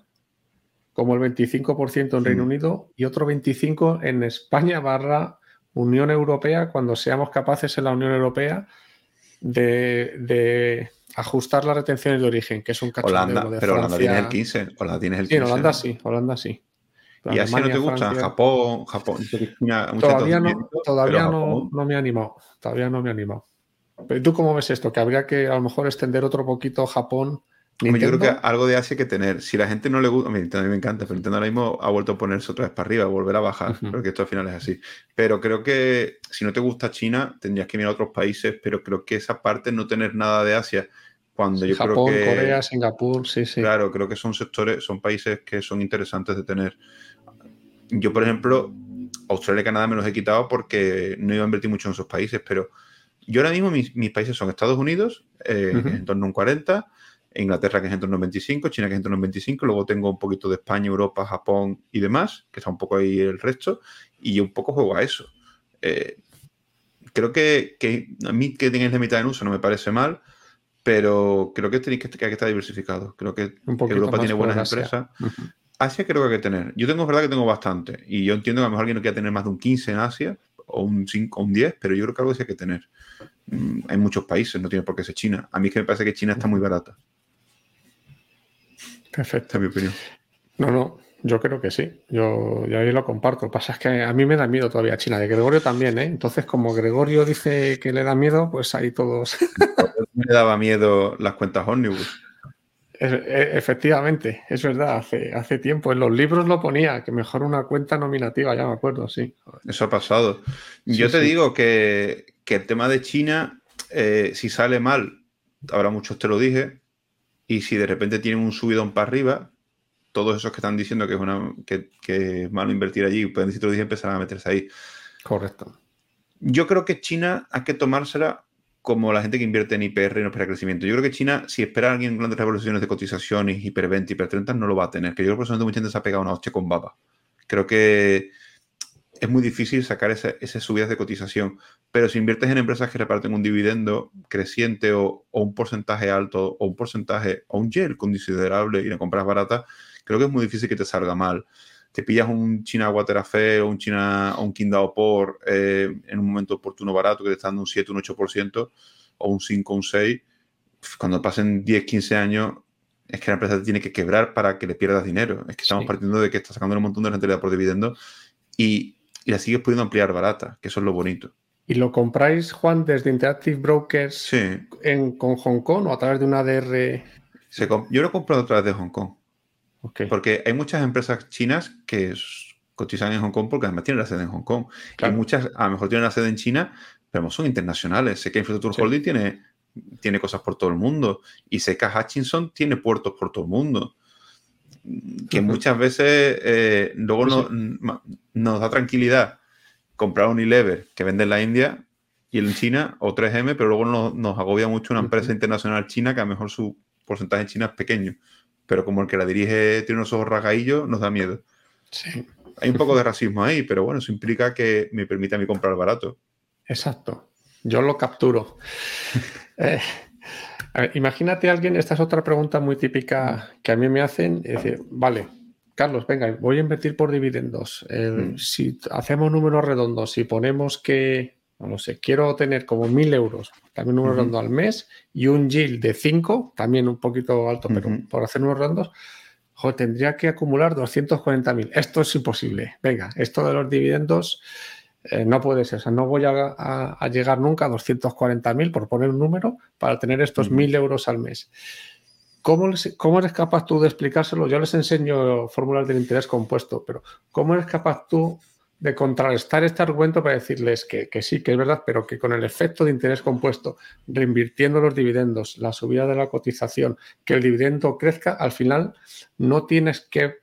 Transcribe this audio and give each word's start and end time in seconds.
como 0.92 1.14
el 1.14 1.20
25% 1.20 2.18
en 2.18 2.24
Reino 2.24 2.44
Unido 2.44 2.90
y 2.96 3.05
otro 3.05 3.26
25% 3.26 4.05
en 4.05 4.22
España 4.22 4.80
barra 4.80 5.38
Unión 5.74 6.11
Europea 6.11 6.68
cuando 6.68 6.96
seamos 6.96 7.30
capaces 7.30 7.78
en 7.78 7.84
la 7.84 7.92
Unión 7.92 8.12
Europea 8.12 8.68
de, 9.40 10.90
ajustar 11.16 11.64
las 11.64 11.76
retenciones 11.76 12.20
de 12.20 12.26
origen, 12.26 12.62
que 12.62 12.72
es 12.72 12.82
un 12.82 12.90
cacho 12.90 13.07
Holanda, 13.07 13.44
de 13.44 13.59
pero 13.59 13.74
Holanda 13.74 13.98
tiene 13.98 14.18
el 14.18 14.28
15. 14.28 14.68
Holanda 14.78 15.00
tiene 15.00 15.18
el 15.18 15.28
15. 15.28 15.34
Sí, 15.34 15.50
Holanda 15.50 15.72
sí, 15.72 15.98
Holanda 16.03 16.36
sí. 16.36 16.62
¿Y 17.31 17.39
así 17.39 17.55
no 17.55 17.70
te 17.70 17.79
gusta? 17.79 18.14
Japón, 18.14 18.85
Japón. 18.87 19.18
todavía 20.01 20.41
no, 20.41 20.68
todavía 20.85 21.29
no, 21.29 21.70
me 21.70 21.95
ha 21.95 21.99
animado. 21.99 22.37
Todavía 22.61 22.91
no 22.91 23.03
me 23.03 23.11
ha 23.11 23.12
animado. 23.12 23.45
Pero 24.09 24.23
¿tú 24.23 24.33
cómo 24.33 24.55
ves 24.55 24.70
esto? 24.70 24.93
Que 24.93 25.01
habría 25.01 25.27
que 25.27 25.47
a 25.47 25.55
lo 25.55 25.61
mejor 25.61 25.87
extender 25.87 26.25
otro 26.25 26.45
poquito 26.45 26.87
Japón. 26.87 27.43
Yo 27.81 27.93
creo 27.93 28.18
que 28.18 28.29
algo 28.29 28.66
de 28.66 28.77
Asia 28.77 28.95
hay 28.95 28.99
que 28.99 29.05
tener. 29.07 29.43
Si 29.43 29.57
la 29.57 29.66
gente 29.66 29.91
no 29.91 30.01
le 30.01 30.09
gusta, 30.09 30.29
a 30.29 30.33
mí, 30.33 30.41
me 30.68 30.77
encanta, 30.77 31.05
pero 31.05 31.14
Nintendo 31.14 31.37
ahora 31.37 31.47
mismo 31.47 31.79
ha 31.81 31.91
vuelto 31.91 32.12
a 32.12 32.18
ponerse 32.18 32.53
otra 32.53 32.66
vez 32.66 32.75
para 32.75 32.87
arriba, 32.87 33.05
volver 33.07 33.35
a 33.37 33.41
bajar, 33.41 33.77
porque 33.91 34.11
esto 34.11 34.23
al 34.23 34.29
final 34.29 34.47
es 34.49 34.55
así. 34.55 34.81
Pero 35.14 35.41
creo 35.41 35.62
que 35.62 36.18
si 36.31 36.45
no 36.45 36.53
te 36.53 36.61
gusta 36.61 36.91
China, 36.91 37.37
tendrías 37.41 37.66
que 37.66 37.79
mirar 37.79 37.91
a 37.91 37.95
otros 37.95 38.11
países, 38.14 38.55
pero 38.62 38.83
creo 38.83 39.05
que 39.05 39.16
esa 39.16 39.43
parte 39.43 39.73
no 39.73 39.87
tener 39.87 40.14
nada 40.14 40.45
de 40.45 40.55
Asia, 40.55 40.89
cuando 41.35 41.66
yo 41.66 41.75
Japón, 41.75 42.07
creo 42.07 42.07
que... 42.07 42.37
Corea, 42.37 42.62
Singapur, 42.62 43.27
sí, 43.27 43.47
sí. 43.47 43.61
Claro, 43.61 43.91
creo 43.91 44.09
que 44.09 44.16
son 44.16 44.35
sectores, 44.35 44.85
son 44.85 45.01
países 45.01 45.41
que 45.41 45.61
son 45.62 45.81
interesantes 45.81 46.37
de 46.37 46.45
tener. 46.45 46.77
Yo, 47.93 48.12
por 48.12 48.22
ejemplo, 48.22 48.74
Australia 49.28 49.61
y 49.61 49.64
Canadá 49.64 49.86
me 49.86 49.97
los 49.97 50.07
he 50.07 50.12
quitado 50.12 50.49
porque 50.49 51.16
no 51.18 51.34
iba 51.34 51.45
a 51.45 51.47
invertir 51.47 51.68
mucho 51.68 51.88
en 51.88 51.93
esos 51.93 52.07
países, 52.07 52.40
pero 52.47 52.70
yo 53.26 53.40
ahora 53.43 53.53
mismo 53.53 53.70
mis, 53.70 54.11
países 54.11 54.36
son 54.36 54.49
Estados 54.49 54.78
Unidos, 54.78 55.26
eh, 55.45 55.72
en 55.74 56.05
torno 56.05 56.24
a 56.24 56.28
un 56.28 56.32
40, 56.32 56.86
Inglaterra, 57.34 57.80
que 57.80 57.88
es 57.88 57.93
en 57.93 58.01
torno 58.01 58.14
a 58.14 58.16
un 58.16 58.22
25, 58.22 58.68
China, 58.70 58.88
que 58.88 58.95
es 58.95 58.97
en 58.97 59.03
torno 59.03 59.16
a 59.16 59.18
un 59.18 59.22
25, 59.22 59.66
luego 59.66 59.84
tengo 59.84 60.11
un 60.11 60.18
poquito 60.18 60.49
de 60.49 60.57
España, 60.57 60.86
Europa, 60.86 61.26
Japón 61.26 61.82
y 61.93 62.01
demás, 62.01 62.47
que 62.51 62.61
está 62.61 62.70
un 62.70 62.78
poco 62.78 62.97
ahí 62.97 63.20
el 63.20 63.38
resto, 63.38 63.80
y 64.20 64.34
yo 64.34 64.43
un 64.43 64.53
poco 64.53 64.72
juego 64.72 64.97
a 64.97 65.03
eso. 65.03 65.26
Eh, 65.82 66.16
creo 67.12 67.30
que, 67.32 67.76
a 68.26 68.32
mí 68.32 68.55
que 68.55 68.70
tengáis 68.70 68.93
la 68.93 68.99
mitad 68.99 69.20
en 69.20 69.26
uso 69.26 69.45
no 69.45 69.51
me 69.51 69.59
parece 69.59 69.90
mal, 69.90 70.22
pero 70.83 71.53
creo 71.55 71.70
que 71.70 71.80
tenéis 71.80 72.03
que, 72.03 72.11
que, 72.11 72.26
estar 72.26 72.49
diversificado. 72.49 73.14
Creo 73.16 73.35
que, 73.35 73.55
Europa 73.66 74.18
tiene 74.18 74.35
buenas 74.35 74.70
empresas. 74.70 75.09
Asia 75.78 76.07
creo 76.07 76.22
que 76.22 76.35
hay 76.35 76.37
que 76.37 76.43
tener. 76.43 76.72
Yo 76.76 76.87
tengo, 76.87 77.03
es 77.03 77.09
verdad 77.09 77.22
que 77.22 77.28
tengo 77.28 77.45
bastante. 77.45 78.05
Y 78.07 78.24
yo 78.24 78.35
entiendo 78.35 78.62
que 78.62 78.66
a 78.66 78.68
lo 78.68 78.70
mejor 78.70 78.83
alguien 78.83 78.97
no 78.97 79.03
quiere 79.03 79.14
tener 79.14 79.33
más 79.33 79.45
de 79.45 79.51
un 79.51 79.59
15 79.59 79.93
en 79.93 79.99
Asia, 79.99 80.39
o 80.66 80.83
un 80.83 81.07
5 81.07 81.41
o 81.41 81.45
un 81.45 81.53
10, 81.53 81.76
pero 81.80 81.95
yo 81.95 82.05
creo 82.05 82.14
que 82.14 82.22
algo 82.22 82.35
sí 82.35 82.43
hay 82.43 82.47
que 82.47 82.55
tener. 82.55 82.89
Mm, 83.47 83.80
hay 83.89 83.97
muchos 83.97 84.24
países, 84.24 84.61
no 84.61 84.68
tiene 84.68 84.85
por 84.85 84.95
qué 84.95 85.05
ser 85.05 85.14
China. 85.14 85.49
A 85.53 85.59
mí 85.59 85.68
es 85.68 85.74
que 85.74 85.80
me 85.80 85.87
parece 85.87 86.05
que 86.05 86.14
China 86.14 86.35
está 86.35 86.47
muy 86.47 86.61
barata. 86.61 86.97
Perfecto. 89.12 89.59
es 89.59 89.61
mi 89.61 89.66
opinión. 89.68 89.93
No, 90.59 90.70
no, 90.70 90.99
yo 91.23 91.41
creo 91.41 91.61
que 91.61 91.70
sí. 91.70 92.03
Yo, 92.09 92.66
yo 92.66 92.79
ahí 92.79 92.91
lo 92.93 93.05
comparto. 93.05 93.47
Lo 93.47 93.51
que 93.51 93.55
pasa 93.55 93.73
es 93.73 93.79
que 93.79 94.03
a 94.03 94.12
mí 94.12 94.27
me 94.27 94.37
da 94.37 94.47
miedo 94.47 94.68
todavía 94.68 94.97
China. 94.97 95.18
De 95.18 95.29
Gregorio 95.29 95.61
también, 95.61 95.99
¿eh? 95.99 96.05
Entonces, 96.05 96.45
como 96.45 96.75
Gregorio 96.75 97.25
dice 97.25 97.79
que 97.81 97.93
le 97.93 98.03
da 98.03 98.14
miedo, 98.14 98.51
pues 98.51 98.75
ahí 98.75 98.91
todos. 98.91 99.37
me 100.14 100.33
daba 100.33 100.57
miedo 100.57 101.16
las 101.18 101.35
cuentas 101.35 101.66
ómnibus. 101.66 102.23
E, 102.99 103.51
efectivamente, 103.55 104.43
es 104.49 104.62
verdad, 104.62 104.97
hace, 104.97 105.33
hace 105.33 105.59
tiempo. 105.59 105.93
En 105.93 106.01
los 106.01 106.11
libros 106.11 106.47
lo 106.47 106.61
ponía, 106.61 107.03
que 107.03 107.12
mejor 107.12 107.43
una 107.43 107.64
cuenta 107.64 107.99
nominativa, 107.99 108.55
ya 108.55 108.66
me 108.66 108.75
acuerdo, 108.75 109.09
sí. 109.09 109.35
Eso 109.66 109.85
ha 109.87 109.91
pasado. 109.91 110.43
Yo 110.85 111.11
te 111.11 111.20
digo 111.20 111.55
que, 111.55 112.27
el 112.47 112.66
tema 112.66 112.89
de 112.89 113.01
China, 113.01 113.62
eh, 113.91 114.33
si 114.35 114.51
sale 114.51 114.79
mal, 114.79 115.23
habrá 115.70 115.91
muchos 115.91 116.18
te 116.18 116.29
lo 116.29 116.39
dije, 116.39 116.81
y 117.47 117.62
si 117.62 117.77
de 117.77 117.87
repente 117.87 118.18
tienen 118.18 118.45
un 118.45 118.53
subidón 118.53 118.93
para 118.93 119.09
arriba, 119.09 119.51
todos 120.13 120.37
esos 120.37 120.53
que 120.53 120.59
están 120.59 120.77
diciendo 120.77 121.09
que 121.09 121.15
es, 121.15 121.21
una, 121.21 121.55
que, 121.67 121.91
es 122.07 122.53
malo 122.53 122.71
invertir 122.71 123.05
allí, 123.05 123.27
pueden 123.27 123.49
decir 123.49 123.61
te 123.61 123.67
lo 123.67 123.73
dije, 123.73 123.83
empezarán 123.83 124.17
a 124.17 124.21
meterse 124.21 124.49
ahí. 124.49 124.69
Correcto. 125.25 125.79
Yo 126.41 126.67
creo 126.67 126.85
que 126.85 127.01
China 127.01 127.49
hay 127.51 127.65
que 127.65 127.75
tomársela 127.75 128.45
como 128.83 129.13
la 129.13 129.23
gente 129.23 129.39
que 129.39 129.45
invierte 129.45 129.77
en 129.77 129.85
IPR 129.85 130.19
y 130.19 130.23
no 130.23 130.29
espera 130.29 130.47
crecimiento. 130.47 130.87
Yo 130.87 130.95
creo 130.95 131.03
que 131.03 131.13
China, 131.13 131.45
si 131.47 131.63
espera 131.63 131.91
a 131.91 131.93
alguien 131.93 132.19
grandes 132.19 132.39
revoluciones 132.39 132.81
de 132.81 132.89
cotizaciones, 132.89 133.65
hiperventa, 133.65 134.13
hipertrenta, 134.13 134.53
no 134.53 134.67
lo 134.67 134.75
va 134.75 134.85
a 134.85 134.91
tener. 134.91 135.15
Que 135.15 135.25
yo 135.25 135.37
creo 135.37 135.47
que 135.47 135.65
mucha 135.65 135.81
gente 135.81 135.91
se 135.91 135.99
ha 135.99 136.03
pegado 136.03 136.23
una 136.23 136.33
hostia 136.33 136.51
con 136.51 136.69
baba. 136.69 136.97
Creo 137.47 137.67
que 137.67 138.33
es 139.23 139.29
muy 139.29 139.41
difícil 139.41 139.85
sacar 139.85 140.11
esas 140.11 140.63
subidas 140.65 140.89
de 140.89 140.97
cotización. 140.97 141.61
Pero 141.93 142.09
si 142.09 142.19
inviertes 142.19 142.51
en 142.51 142.59
empresas 142.59 142.91
que 142.91 142.99
reparten 142.99 143.33
un 143.33 143.43
dividendo 143.45 144.11
creciente 144.29 144.93
o, 144.95 145.27
un 145.31 145.55
porcentaje 145.55 146.11
alto 146.11 146.57
o 146.59 146.67
un 146.67 146.75
porcentaje 146.75 147.45
o 147.47 147.59
un 147.59 147.71
yield 147.71 147.97
considerable 147.97 148.81
y 148.81 148.87
la 148.87 148.99
compras 148.99 149.25
barata, 149.25 149.65
creo 150.05 150.18
que 150.18 150.26
es 150.26 150.30
muy 150.30 150.44
difícil 150.44 150.68
que 150.68 150.76
te 150.76 150.84
salga 150.84 151.14
mal 151.14 151.44
te 151.92 152.03
pillas 152.03 152.28
un 152.28 152.64
China 152.64 152.90
Waterafé 152.90 153.61
o 153.61 153.68
un 153.68 153.78
China 153.78 154.34
o 154.38 154.42
un 154.42 154.53
Qingdao 154.53 154.94
por 154.94 155.38
eh, 155.46 156.00
en 156.07 156.18
un 156.18 156.26
momento 156.26 156.55
oportuno 156.55 156.92
barato 156.92 157.22
que 157.22 157.30
te 157.30 157.36
está 157.36 157.48
dando 157.48 157.61
un 157.62 157.66
7, 157.66 157.92
un 157.92 157.98
8% 157.98 158.70
o 159.18 159.28
un 159.28 159.40
5, 159.40 159.74
un 159.74 159.82
6, 159.82 160.20
cuando 160.98 161.22
pasen 161.22 161.64
10, 161.64 161.84
15 161.84 162.16
años 162.16 162.55
es 163.07 163.20
que 163.20 163.30
la 163.30 163.34
empresa 163.34 163.59
te 163.59 163.64
tiene 163.64 163.80
que 163.80 163.92
quebrar 163.92 164.32
para 164.32 164.59
que 164.59 164.66
le 164.66 164.74
pierdas 164.74 165.05
dinero. 165.05 165.44
Es 165.48 165.57
que 165.57 165.62
estamos 165.62 165.84
partiendo 165.84 166.18
de 166.18 166.30
que 166.30 166.38
estás 166.38 166.55
sacando 166.55 166.76
un 166.76 166.82
montón 166.82 167.03
de 167.03 167.11
rentabilidad 167.11 167.40
por 167.40 167.50
dividendo 167.50 167.94
y, 168.57 168.96
la 169.24 169.38
sigues 169.38 169.61
pudiendo 169.61 169.82
ampliar 169.82 170.12
barata, 170.12 170.59
que 170.61 170.66
eso 170.66 170.80
es 170.80 170.84
lo 170.84 170.92
bonito. 170.92 171.32
¿Y 171.68 171.74
lo 171.74 171.92
compráis, 171.92 172.50
Juan, 172.50 172.84
desde 172.84 173.09
Interactive 173.09 173.57
Brokers 173.57 174.32
en, 174.32 175.16
con 175.16 175.36
Hong 175.36 175.61
Kong 175.61 175.86
o 175.86 175.92
a 175.92 175.98
través 175.98 176.18
de 176.18 176.26
una 176.26 176.40
ADR? 176.40 177.05
yo 177.90 178.03
lo 178.03 178.09
he 178.09 178.11
comprado 178.11 178.42
a 178.42 178.46
través 178.46 178.64
de 178.64 178.72
Hong 178.72 178.88
Kong. 178.88 179.11
Porque 180.09 180.43
hay 180.47 180.53
muchas 180.53 180.83
empresas 180.83 181.28
chinas 181.28 181.72
que 181.87 182.14
cotizan 182.74 183.12
en 183.12 183.20
Hong 183.20 183.33
Kong 183.33 183.49
porque 183.51 183.66
además 183.66 183.85
tienen 183.85 183.99
la 183.99 184.07
sede 184.07 184.22
en 184.22 184.28
Hong 184.28 184.43
Kong. 184.43 184.66
Y 184.99 185.11
muchas 185.11 185.51
a 185.55 185.66
lo 185.66 185.72
mejor 185.72 185.89
tienen 185.89 186.05
la 186.05 186.11
sede 186.11 186.28
en 186.28 186.37
China, 186.37 186.72
pero 187.11 187.28
son 187.30 187.47
internacionales. 187.47 188.20
Sé 188.20 188.30
que 188.30 188.39
Infrastructure 188.39 188.85
Holding 188.85 189.03
tiene, 189.03 189.43
tiene 190.01 190.20
cosas 190.20 190.41
por 190.43 190.57
todo 190.57 190.70
el 190.70 190.76
mundo. 190.76 191.20
Y 191.51 191.61
sé 191.61 191.76
que 191.76 191.87
Hutchinson 191.87 192.53
tiene 192.55 192.76
puertos 192.76 193.14
por 193.18 193.33
todo 193.33 193.45
el 193.45 193.51
mundo. 193.51 193.97
Que 195.28 195.41
muchas 195.41 195.78
veces 195.78 196.41
eh, 196.43 196.93
luego 196.97 197.49
nos 198.33 198.61
da 198.61 198.70
tranquilidad 198.70 199.39
comprar 199.97 200.26
un 200.26 200.35
Unilever 200.35 200.89
que 200.95 201.05
vende 201.05 201.24
en 201.24 201.30
la 201.30 201.43
India 201.43 201.85
y 202.30 202.39
en 202.39 202.53
China 202.55 202.97
o 202.99 203.14
3M, 203.14 203.55
pero 203.57 203.68
luego 203.68 203.85
nos, 203.85 204.14
nos 204.14 204.39
agobia 204.39 204.66
mucho 204.66 204.93
una 204.93 205.01
empresa 205.01 205.30
internacional 205.30 205.87
china 205.87 206.14
que 206.14 206.20
a 206.20 206.24
lo 206.24 206.30
mejor 206.30 206.51
su 206.51 206.76
porcentaje 207.05 207.43
en 207.43 207.49
China 207.49 207.66
es 207.66 207.72
pequeño, 207.72 208.16
pero 208.67 208.85
como 208.85 209.03
el 209.03 209.09
que 209.09 209.17
la 209.17 209.27
dirige 209.27 209.83
tiene 209.83 210.01
unos 210.01 210.13
ojos 210.13 210.29
rasgadillos, 210.29 210.89
nos 210.89 211.01
da 211.01 211.11
miedo. 211.11 211.43
Sí. 211.91 212.27
Hay 212.61 212.71
un 212.71 212.77
poco 212.77 212.97
de 212.97 213.03
racismo 213.03 213.43
ahí, 213.43 213.63
pero 213.63 213.85
bueno, 213.85 213.99
eso 213.99 214.13
implica 214.13 214.55
que 214.55 214.89
me 214.93 215.07
permite 215.07 215.35
a 215.35 215.39
mí 215.39 215.47
comprar 215.47 215.75
barato. 215.75 216.19
Exacto. 216.67 217.31
Yo 217.63 217.83
lo 217.83 217.97
capturo. 217.97 218.59
Eh, 219.59 219.81
imagínate 220.95 221.51
a 221.51 221.53
alguien, 221.53 221.77
esta 221.77 221.93
es 221.93 222.01
otra 222.01 222.25
pregunta 222.25 222.59
muy 222.59 222.77
típica 222.77 223.53
que 223.63 223.71
a 223.71 223.77
mí 223.77 223.89
me 223.91 224.01
hacen, 224.01 224.41
es 224.45 224.55
decir, 224.55 224.81
vale, 224.91 225.29
Carlos, 225.75 226.07
venga, 226.07 226.37
voy 226.41 226.57
a 226.57 226.61
invertir 226.61 226.97
por 226.97 227.11
dividendos. 227.11 227.87
Mm. 227.91 228.37
Si 228.39 228.79
hacemos 228.91 229.31
números 229.31 229.65
redondos, 229.65 230.13
si 230.13 230.25
ponemos 230.25 230.79
que 230.79 231.37
no 231.59 231.78
sé, 231.78 232.00
quiero 232.00 232.34
tener 232.34 232.66
como 232.66 232.88
mil 232.88 233.14
euros, 233.14 233.53
también 233.72 233.98
un 233.98 234.11
redondo 234.11 234.38
al 234.38 234.50
mes, 234.50 234.88
y 235.12 235.28
un 235.28 235.48
yield 235.48 235.80
de 235.80 235.94
5, 235.94 236.55
también 236.57 236.88
un 236.88 236.98
poquito 236.98 237.48
alto, 237.48 237.68
pero 237.68 237.88
por 238.09 238.24
hacer 238.24 238.42
unos 238.42 238.59
redondos, 238.59 238.90
tendría 239.72 240.16
que 240.16 240.26
acumular 240.26 240.74
240.000. 240.74 241.70
Esto 241.72 242.00
es 242.00 242.12
imposible. 242.16 242.78
Venga, 242.82 243.11
esto 243.14 243.46
de 243.46 243.55
los 243.55 243.70
dividendos 243.70 244.42
eh, 245.05 245.24
no 245.24 245.40
puede 245.40 245.64
ser. 245.64 245.78
O 245.78 245.82
sea, 245.82 245.92
no 245.92 246.07
voy 246.07 246.24
a, 246.24 246.96
llegar 247.12 247.38
nunca 247.38 247.66
a 247.66 247.68
240.000, 247.68 248.72
por 248.72 248.88
poner 248.88 249.11
un 249.11 249.20
número, 249.20 249.59
para 249.78 250.00
tener 250.00 250.20
estos 250.20 250.50
mil 250.50 250.74
euros 250.74 251.07
al 251.07 251.18
mes. 251.18 251.50
¿Cómo, 252.42 252.72
¿Cómo, 252.96 253.20
eres 253.20 253.32
capaz 253.32 253.64
tú 253.64 253.78
de 253.78 253.86
explicárselo? 253.86 254.48
Yo 254.48 254.59
les 254.59 254.74
enseño 254.74 255.46
fórmulas 255.46 255.86
del 255.86 255.98
interés 255.98 256.26
compuesto, 256.26 256.84
pero 256.84 257.05
¿cómo 257.30 257.55
eres 257.55 257.66
capaz 257.66 258.09
tú 258.09 258.40
de 258.83 258.97
contrarrestar 258.97 259.62
este 259.62 259.80
argumento 259.80 260.24
para 260.24 260.35
decirles 260.35 260.85
que, 260.85 261.22
sí, 261.22 261.41
que 261.41 261.53
es 261.53 261.57
verdad, 261.57 261.85
pero 261.87 262.05
que 262.05 262.18
con 262.18 262.33
el 262.33 262.43
efecto 262.43 262.85
de 262.85 262.91
interés 262.91 263.22
compuesto, 263.22 263.76
reinvirtiendo 264.09 264.80
los 264.80 264.93
dividendos, 264.93 265.57
la 265.59 265.72
subida 265.72 266.05
de 266.05 266.16
la 266.16 266.26
cotización, 266.26 266.99
que 267.24 267.35
el 267.35 267.43
dividendo 267.43 267.97
crezca, 267.97 268.33
al 268.33 268.51
final 268.51 268.93
no 269.39 269.66
tienes 269.66 270.01
que 270.01 270.39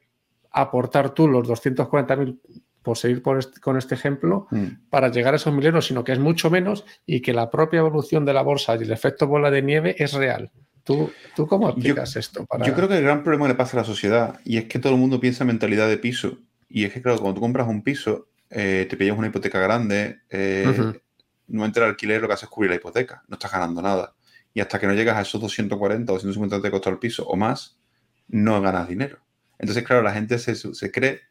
aportar 0.51 1.13
tú 1.13 1.27
los 1.27 1.49
240.000 1.49 2.39
por 2.81 2.97
seguir 2.97 3.21
con 3.21 3.77
este 3.77 3.95
ejemplo, 3.95 4.47
mm. 4.51 4.87
para 4.89 5.09
llegar 5.09 5.33
a 5.33 5.35
esos 5.35 5.53
mil 5.53 5.65
euros, 5.65 5.87
sino 5.87 6.05
que 6.05 6.13
es 6.13 6.19
mucho 6.19 6.49
menos 6.49 6.85
y 7.05 7.21
que 7.21 7.33
la 7.33 7.51
propia 7.51 7.79
evolución 7.79 8.23
de 8.23 8.33
la 8.33 8.41
bolsa 8.41 8.77
y 8.77 8.83
el 8.83 8.91
efecto 8.93 9.27
bola 9.27 9.51
de 9.51 9.61
nieve 9.61 9.95
es 9.99 10.13
real. 10.13 10.49
¿Tú, 10.85 11.11
tú 11.35 11.45
cómo 11.45 11.69
explicas 11.69 12.15
esto? 12.15 12.47
Yo 12.65 12.73
creo 12.73 12.87
que 12.87 12.97
el 12.97 13.03
gran 13.03 13.21
problema 13.21 13.45
que 13.45 13.49
le 13.49 13.57
pasa 13.57 13.75
a 13.75 13.81
la 13.81 13.85
sociedad 13.85 14.39
y 14.45 14.57
es 14.57 14.65
que 14.65 14.79
todo 14.79 14.93
el 14.93 14.99
mundo 14.99 15.19
piensa 15.19 15.43
en 15.43 15.49
mentalidad 15.49 15.89
de 15.89 15.97
piso. 15.97 16.37
Y 16.69 16.85
es 16.85 16.93
que, 16.93 17.01
claro, 17.01 17.17
cuando 17.17 17.35
tú 17.35 17.41
compras 17.41 17.67
un 17.67 17.81
piso, 17.81 18.29
eh, 18.49 18.87
te 18.89 18.95
pillas 18.95 19.17
una 19.17 19.27
hipoteca 19.27 19.59
grande, 19.59 20.21
eh, 20.29 20.93
no 21.47 21.65
entra 21.65 21.85
el 21.85 21.91
alquiler, 21.91 22.21
lo 22.21 22.27
que 22.27 22.35
haces 22.35 22.43
es 22.43 22.49
cubrir 22.49 22.69
la 22.69 22.77
hipoteca, 22.77 23.23
no 23.27 23.35
estás 23.35 23.51
ganando 23.51 23.81
nada. 23.81 24.15
Y 24.53 24.61
hasta 24.61 24.79
que 24.79 24.87
no 24.87 24.93
llegas 24.93 25.17
a 25.17 25.21
esos 25.21 25.41
240 25.41 26.11
o 26.11 26.15
250 26.15 26.61
te 26.61 26.71
costó 26.71 26.89
el 26.89 26.99
piso 26.99 27.25
o 27.27 27.35
más, 27.35 27.79
no 28.27 28.61
ganas 28.61 28.87
dinero. 28.87 29.19
Entonces, 29.57 29.83
claro, 29.83 30.01
la 30.03 30.13
gente 30.13 30.37
se, 30.39 30.91
cree 30.91 31.21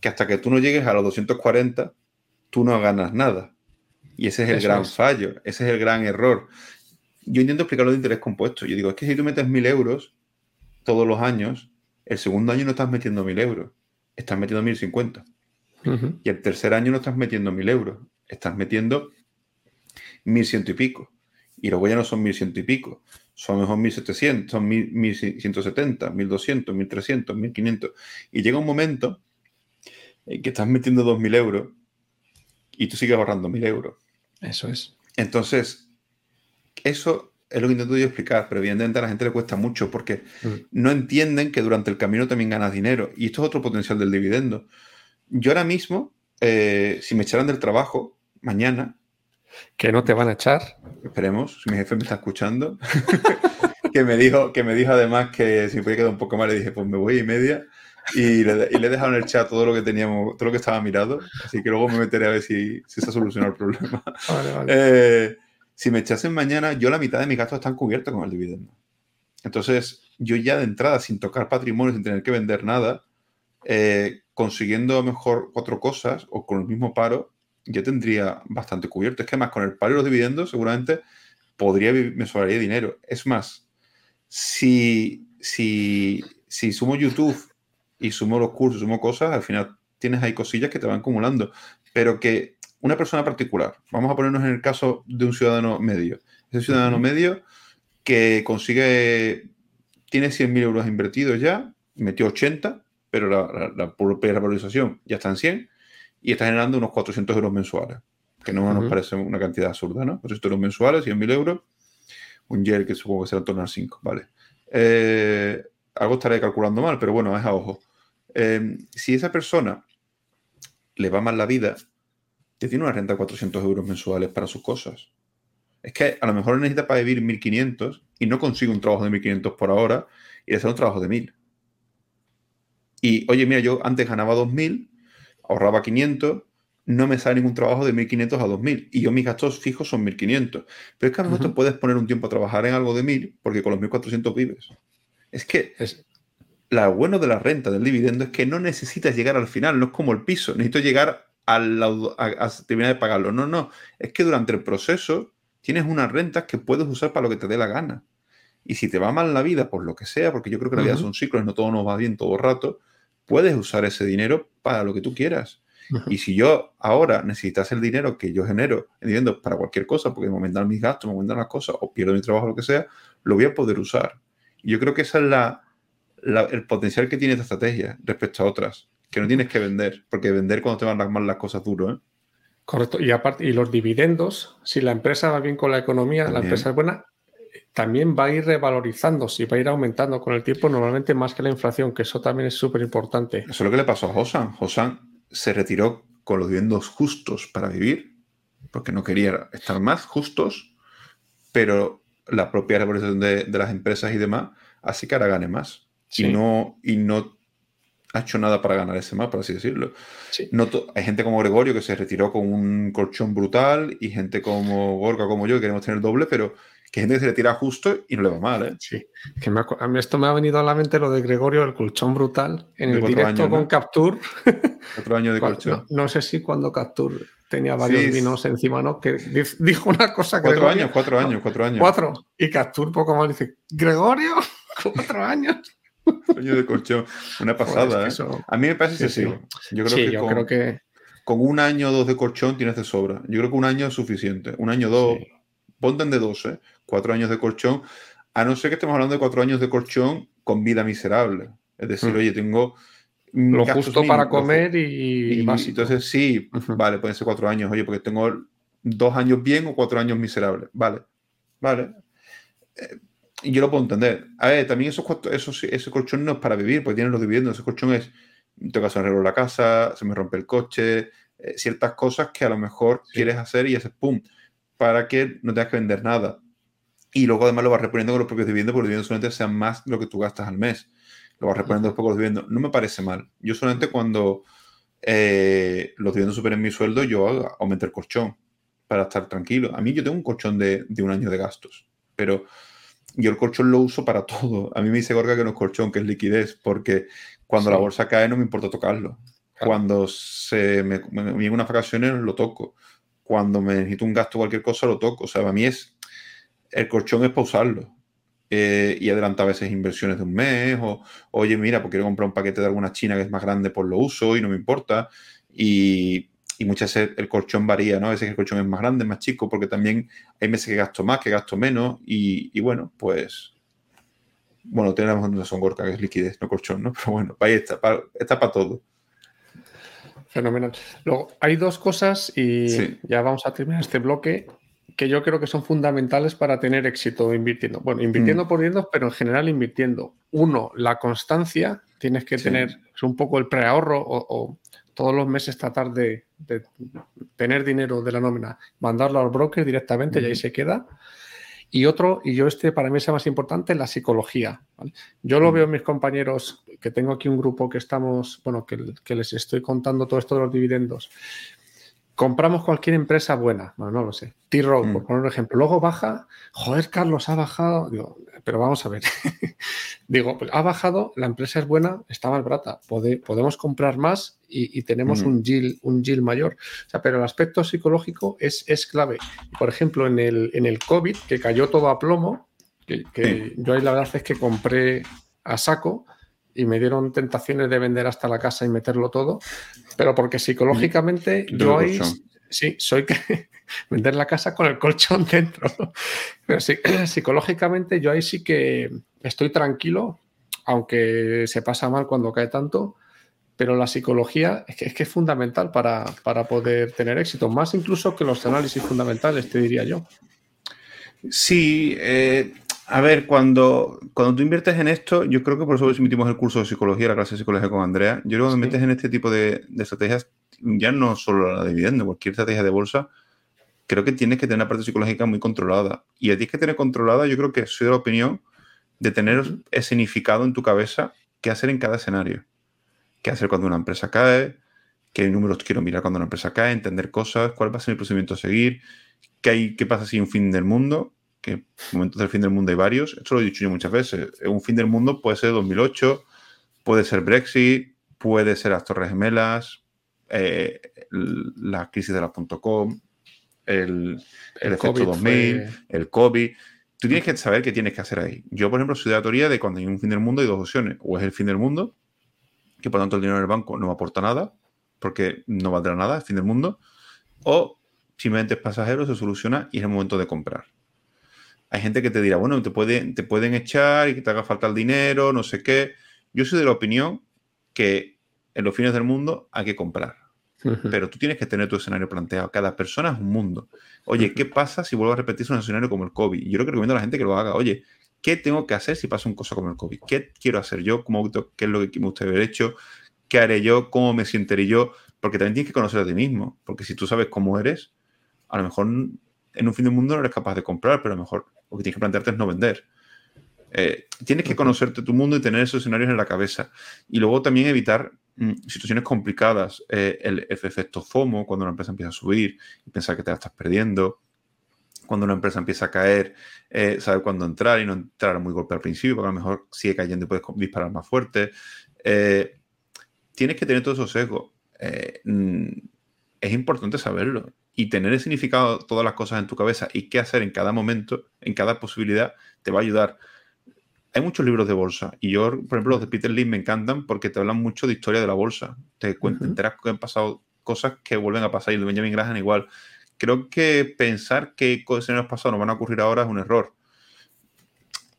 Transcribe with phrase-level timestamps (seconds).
[0.00, 1.92] que hasta que tú no llegues a los 240,
[2.50, 3.54] tú no ganas nada.
[4.16, 6.48] Y ese es el gran fallo, ese es el gran error.
[7.22, 8.66] Yo intento explicarlo de interés compuesto.
[8.66, 10.14] Yo digo, es que si tú metes 1.000 euros
[10.84, 11.70] todos los años,
[12.04, 13.70] el segundo año no estás metiendo 1.000 euros,
[14.16, 15.24] estás metiendo 1.050.
[16.24, 19.12] Y el tercer año no estás metiendo mil euros, estás metiendo
[20.24, 21.12] mil ciento y pico.
[21.60, 23.02] Y luego ya no son mil ciento y pico,
[23.34, 27.92] son mejor mil setecientos, son mil ciento setenta, mil doscientos, mil trescientos, mil quinientos.
[28.32, 29.22] Y llega un momento
[30.26, 31.68] en que estás metiendo dos mil euros
[32.72, 33.94] y tú sigues ahorrando mil euros.
[34.40, 34.96] Eso es.
[35.16, 35.88] Entonces,
[36.82, 39.90] eso es lo que intento yo explicar, pero evidentemente a la gente le cuesta mucho
[39.90, 40.48] porque mm.
[40.72, 43.10] no entienden que durante el camino también ganas dinero.
[43.16, 44.66] Y esto es otro potencial del dividendo.
[45.28, 48.96] Yo ahora mismo, eh, si me echaran del trabajo mañana.
[49.76, 50.76] Que no te van a echar.
[51.04, 52.78] Esperemos, si mi jefe me está escuchando.
[53.92, 56.48] que, me dijo, que me dijo además que si me podía quedar un poco mal,
[56.48, 57.64] le dije, pues me voy y media.
[58.14, 60.50] Y le, y le he dejado en el chat todo lo que teníamos, todo lo
[60.52, 61.20] que estaba mirado.
[61.44, 64.02] Así que luego me meteré a ver si, si se ha solucionado el problema.
[64.68, 65.36] Eh,
[65.76, 68.72] si me echasen mañana, yo la mitad de mis gastos están cubiertos con el dividendo.
[69.44, 73.04] Entonces, yo ya de entrada, sin tocar patrimonio, sin tener que vender nada,
[73.66, 77.30] eh, consiguiendo mejor cuatro cosas o con el mismo paro,
[77.66, 79.22] ya tendría bastante cubierto.
[79.22, 81.00] Es que además con el paro y los dividendos seguramente
[81.58, 82.98] podría, me sobraría dinero.
[83.06, 83.68] Es más,
[84.28, 87.36] si, si, si sumo YouTube
[87.98, 91.52] y sumo los cursos, sumo cosas, al final tienes ahí cosillas que te van acumulando.
[91.92, 96.18] Pero que una persona particular, vamos a ponernos en el caso de un ciudadano medio,
[96.50, 97.42] ese ciudadano medio
[98.04, 99.48] que consigue,
[100.10, 105.36] tiene 100.000 euros invertidos ya, metió 80, pero la, la, propia revalorización ya está en
[105.36, 105.70] 100
[106.22, 107.98] y está generando unos 400 euros mensuales,
[108.44, 110.20] que no nos parece una cantidad absurda, ¿no?
[110.20, 111.60] 400 euros mensuales, 100.000 euros,
[112.48, 114.28] un YEL que supongo que será en torno a 5, ¿vale?
[114.70, 115.64] Eh,
[115.94, 117.80] algo estaré calculando mal, pero bueno, es a ojo.
[118.34, 119.84] Eh, si esa persona
[120.96, 121.76] le va mal la vida,
[122.58, 125.08] te tiene una renta de 400 euros mensuales para sus cosas.
[125.82, 129.10] Es que a lo mejor necesita para vivir 1.500 y no consigue un trabajo de
[129.10, 130.06] 1.500 por ahora
[130.46, 131.34] y le sale un trabajo de 1.000.
[133.02, 134.88] Y oye, mira, yo antes ganaba 2.000,
[135.48, 136.42] ahorraba 500,
[136.86, 140.04] no me sale ningún trabajo de 1.500 a 2.000 y yo mis gastos fijos son
[140.04, 140.64] 1.500.
[140.98, 143.38] Pero es que a lo puedes poner un tiempo a trabajar en algo de 1.000
[143.42, 144.70] porque con los 1.400 vives.
[145.30, 146.06] Es que es,
[146.70, 149.86] lo bueno de la renta, del dividendo, es que no necesitas llegar al final, no
[149.86, 153.32] es como el piso, necesito llegar a, a terminar de pagarlo.
[153.32, 157.30] No, no, es que durante el proceso tienes unas rentas que puedes usar para lo
[157.30, 158.04] que te dé la gana.
[158.64, 160.76] Y si te va mal la vida, por lo que sea, porque yo creo que
[160.76, 162.80] la vida son ciclos, no todo nos va bien todo el rato,
[163.24, 165.62] puedes usar ese dinero para lo que tú quieras.
[166.08, 170.28] Y si yo ahora necesitas el dinero que yo genero entiendo para cualquier cosa, porque
[170.28, 172.86] me aumentan mis gastos, me aumentan las cosas, o pierdo mi trabajo, lo que sea,
[173.22, 174.18] lo voy a poder usar.
[174.62, 175.62] Y yo creo que esa es la,
[176.50, 180.30] el potencial que tiene esta estrategia respecto a otras, que no tienes que vender, porque
[180.30, 181.98] vender cuando te van mal las cosas duro, ¿eh?
[182.64, 183.00] Correcto.
[183.00, 186.70] Y aparte, y los dividendos, si la empresa va bien con la economía, la empresa
[186.70, 187.04] es buena,
[187.72, 191.32] también va a ir revalorizando, si va a ir aumentando con el tiempo, normalmente más
[191.32, 193.44] que la inflación, que eso también es súper importante.
[193.48, 194.52] Eso es lo que le pasó a Josan.
[194.52, 195.00] Josan
[195.30, 198.16] se retiró con los dividendos justos para vivir,
[198.72, 200.74] porque no quería estar más justos,
[201.52, 204.50] pero la propia revalorización de, las empresas y demás
[204.82, 205.86] así que ahora gane más.
[206.16, 207.35] Y, no, y no
[208.12, 209.92] ha hecho nada para ganar ese más, por así decirlo.
[210.94, 215.26] hay gente como Gregorio que se retiró con un colchón brutal y gente como Gorka,
[215.26, 216.54] como yo, que queremos tener doble, pero
[216.90, 218.76] que gente que se retira justo y no le va mal, ¿eh?
[218.78, 219.06] Sí,
[219.40, 222.14] que a mí esto me ha venido a la mente lo de Gregorio, el colchón
[222.14, 224.18] brutal, en el directo con Capture.
[224.98, 225.84] Otro año de colchón.
[225.90, 229.00] No, sé si cuando Capture tenía varios vinos encima, ¿no?
[229.00, 229.16] Que
[229.58, 230.48] dijo una cosa que...
[230.48, 231.80] Cuatro años, cuatro años, cuatro años.
[231.80, 232.26] Cuatro.
[232.38, 234.34] Y Capture poco más dice, Gregorio,
[234.94, 235.56] cuatro años.
[236.36, 237.04] Año de colchón.
[237.40, 238.12] Una pasada, ¿eh?
[238.46, 239.24] A mí me parece sí,
[239.72, 240.80] Yo creo que, con, creo que
[241.24, 243.22] con un año o dos de colchón tienes de sobra.
[243.28, 244.54] Yo creo que un año es suficiente.
[244.58, 245.18] Un año o dos,
[245.80, 246.60] ponte de dos, ¿eh?
[246.84, 247.82] Cuatro años de colchón.
[248.34, 251.48] A no ser que estemos hablando de cuatro años de colchón con vida miserable.
[251.78, 252.16] Es decir, mm.
[252.16, 252.74] oye, tengo
[253.32, 255.66] lo justo para comer y, más.
[255.66, 258.44] Entonces, sí, vale, pueden ser cuatro años, oye, porque tengo
[258.82, 260.70] dos años bien o cuatro años miserables.
[260.72, 261.02] Vale,
[261.60, 261.90] vale.
[262.76, 263.05] Eh, y
[263.42, 264.28] yo lo puedo entender.
[264.38, 267.54] A ver, también esos, esos, ese colchón no es para vivir, porque tienen los dividendos.
[267.54, 268.10] Ese colchón es,
[268.72, 272.48] que hacer arreglo la casa, se me rompe el coche, eh, ciertas cosas que a
[272.48, 274.20] lo mejor quieres hacer y haces pum,
[274.76, 276.40] para que no tengas que vender nada.
[277.12, 279.54] Y luego además lo vas reponiendo con los propios dividendos, porque los dividendos solamente sean
[279.54, 280.90] más de lo que tú gastas al mes.
[281.38, 282.50] Lo vas reponiendo después con los dividendos.
[282.50, 283.30] No me parece mal.
[283.40, 284.44] Yo solamente cuando
[285.02, 288.36] eh, los dividendos superen mi sueldo, yo aumento el colchón
[288.86, 289.74] para estar tranquilo.
[289.74, 292.44] A mí yo tengo un colchón de, de un año de gastos, pero
[293.16, 294.70] yo el colchón lo uso para todo.
[294.74, 297.06] A mí me dice Gorga que no es colchón, que es liquidez, porque
[297.46, 299.18] cuando la bolsa cae no me importa tocarlo.
[299.58, 302.74] Cuando se me, me, unas vacaciones lo toco.
[303.22, 305.24] Cuando me necesito un gasto o cualquier cosa lo toco.
[305.24, 305.96] O sea, para mí es
[306.70, 307.92] el colchón es para usarlo.
[308.48, 311.02] Eh, y adelanta a veces inversiones de un mes, o
[311.32, 313.88] oye, mira, pues quiero comprar un paquete de alguna china que es más grande, pues
[313.88, 315.08] lo uso y no me importa.
[315.52, 316.28] Y,
[316.58, 318.08] y muchas veces el colchón varía, ¿no?
[318.08, 320.08] A veces el colchón es más grande, más chico, porque también
[320.40, 323.52] hay meses que gasto más, que gasto menos, y, bueno, pues.
[324.64, 326.92] Bueno, tenemos una son Gorka, que es liquidez, no colchón, ¿no?
[326.98, 328.82] Pero bueno, ahí está, para, está para todo.
[330.28, 330.72] Fenomenal.
[331.04, 334.46] Luego, hay dos cosas, y ya vamos a terminar este bloque,
[334.96, 337.80] que yo creo que son fundamentales para tener éxito invirtiendo.
[337.80, 338.48] Bueno, invirtiendo mm.
[338.48, 340.14] por dividendos, pero en general invirtiendo.
[340.30, 341.82] Uno, la constancia.
[341.98, 344.58] Tienes que tener un poco el preahorro o
[344.96, 346.24] todos los meses tratar de,
[347.36, 350.86] tener dinero de la nómina, mandarlo al broker directamente y ahí se queda.
[351.70, 354.62] Y otro, y yo este para mí es más importante, la psicología.
[355.22, 358.94] Yo lo veo en mis compañeros, que tengo aquí un grupo que estamos, bueno, que,
[359.04, 361.10] que les estoy contando todo esto de los dividendos
[362.16, 365.06] compramos cualquier empresa buena, no, no lo sé, T-Row, por mm.
[365.06, 369.02] poner un ejemplo, luego baja, joder, Carlos, ha bajado, digo, pero vamos a ver,
[370.08, 374.82] digo, pues ha bajado, la empresa es buena, está más barata, podemos comprar más y,
[374.82, 375.26] tenemos mm.
[375.26, 376.56] un, yield, un yield mayor,
[376.86, 379.18] o sea, pero el aspecto psicológico es, es clave.
[379.58, 382.48] Por ejemplo, en el, en el COVID, que cayó todo a plomo,
[382.86, 385.02] que, yo ahí la verdad es que compré
[385.44, 386.06] a saco,
[386.56, 389.40] y me dieron tentaciones de vender hasta la casa y meterlo todo,
[389.96, 392.00] pero porque psicológicamente yo ahí
[392.50, 393.48] sí soy que
[393.90, 395.70] vender la casa con el colchón dentro.
[396.46, 398.90] Pero sí, psicológicamente yo ahí sí que
[399.22, 400.18] estoy tranquilo,
[400.64, 402.96] aunque se pasa mal cuando cae tanto,
[403.56, 407.74] pero la psicología es que es, que es fundamental para, para, poder tener éxito, más
[407.74, 410.06] incluso que los análisis fundamentales, te diría yo.
[411.30, 412.52] Sí, eh,
[412.88, 416.36] a ver, cuando, cuando tú inviertes en esto, yo creo que por eso emitimos el
[416.36, 418.22] curso de psicología, la clase de psicología con Andrea.
[418.24, 420.28] Yo creo que cuando inviertes en este tipo de, estrategias,
[420.60, 423.08] ya no solo la de dividendo, cualquier estrategia de bolsa,
[423.88, 426.04] creo que tienes que tener una parte psicológica muy controlada.
[426.20, 428.40] Y a ti tienes que tener controlada, yo creo que soy de la opinión
[429.00, 432.44] de tener escenificado en tu cabeza qué hacer en cada escenario.
[433.20, 434.58] Qué hacer cuando una empresa cae,
[435.12, 437.96] qué números quiero mirar cuando una empresa cae, entender cosas, cuál va a ser el
[437.96, 438.80] procedimiento a seguir,
[439.40, 441.15] qué, hay, qué pasa si hay un fin del mundo
[441.46, 443.16] que momentos del fin del mundo hay varios.
[443.16, 444.30] Esto lo he dicho yo muchas veces.
[444.44, 446.24] Un fin del mundo puede ser 2008,
[446.82, 449.84] puede ser Brexit, puede ser las Torres Gemelas,
[450.28, 453.00] eh, la crisis de la .com,
[453.64, 454.20] el,
[454.60, 456.50] el, efecto 2000, el COVID.
[456.98, 458.42] Tú tienes que saber qué tienes que hacer ahí.
[458.50, 460.48] Yo, por ejemplo, soy de la teoría de cuando hay un fin del mundo hay
[460.48, 460.96] dos opciones.
[461.00, 461.94] O es el fin del mundo,
[462.82, 464.52] que por tanto el dinero en el banco no me aporta nada,
[464.98, 466.80] porque no valdrá nada, el fin del mundo.
[467.44, 467.78] O
[468.16, 470.64] simplemente es pasajero, se soluciona y es el momento de comprar
[471.76, 474.42] hay gente que te dirá, bueno, te, puede, te pueden echar y que te haga
[474.44, 475.92] falta el dinero, no sé qué.
[476.32, 477.22] yo soy de la opinión
[477.74, 478.18] que
[478.54, 480.16] en los fines del mundo hay que comprar.
[480.90, 482.50] Pero tú tienes que tener tu escenario planteado.
[482.50, 483.68] Cada persona es un mundo.
[484.06, 486.48] Oye, ¿qué pasa si vuelvo a repetirse un escenario como el COVID?
[486.48, 487.54] Yo lo que recomiendo a la gente que lo haga.
[487.54, 487.84] Oye,
[488.22, 490.00] ¿qué tengo que hacer si pasa un cosa como el COVID?
[490.08, 491.04] ¿Qué quiero hacer yo?
[491.04, 492.74] ¿Cómo, ¿Qué es lo que me gustaría haber hecho?
[493.28, 493.90] ¿Qué haré yo?
[493.90, 494.92] ¿Cómo me sentiré yo?
[495.20, 496.58] Porque también tienes que conocer a ti mismo.
[496.64, 497.92] Porque si tú sabes cómo eres,
[498.48, 501.16] a lo mejor en un fin del mundo no eres capaz de comprar, pero a
[501.16, 502.84] lo mejor lo que tienes que plantearte es no vender.
[503.70, 506.70] Eh, tienes que conocerte tu mundo y tener esos escenarios en la cabeza.
[507.08, 512.10] Y luego también evitar mm, situaciones complicadas, eh, el, efecto FOMO, cuando una empresa empieza
[512.10, 514.20] a subir y pensar que te la estás perdiendo,
[515.06, 516.34] cuando una empresa empieza a caer,
[516.70, 519.66] eh, saber cuándo entrar y no entrar muy golpe al principio, porque a lo mejor
[519.70, 521.50] sigue cayendo y puedes disparar más fuerte.
[523.34, 524.52] tienes que tener todos esos sesgos.
[525.24, 525.68] Mm,
[526.40, 530.18] es importante saberlo y tener el significado todas las cosas en tu cabeza y qué
[530.18, 532.32] hacer en cada momento, en cada posibilidad,
[532.62, 533.18] te va a ayudar.
[534.14, 537.06] Hay muchos libros de bolsa y yo, por ejemplo, los de Peter Lynn me encantan
[537.06, 538.78] porque te hablan mucho de historia de la bolsa.
[538.96, 542.12] Te cuentan, enteras que han pasado cosas que vuelven a pasar y el de Benjamin
[542.12, 542.66] Graham igual.
[543.18, 546.38] Creo que pensar que cosas en el pasado no van a ocurrir ahora es un
[546.38, 546.74] error.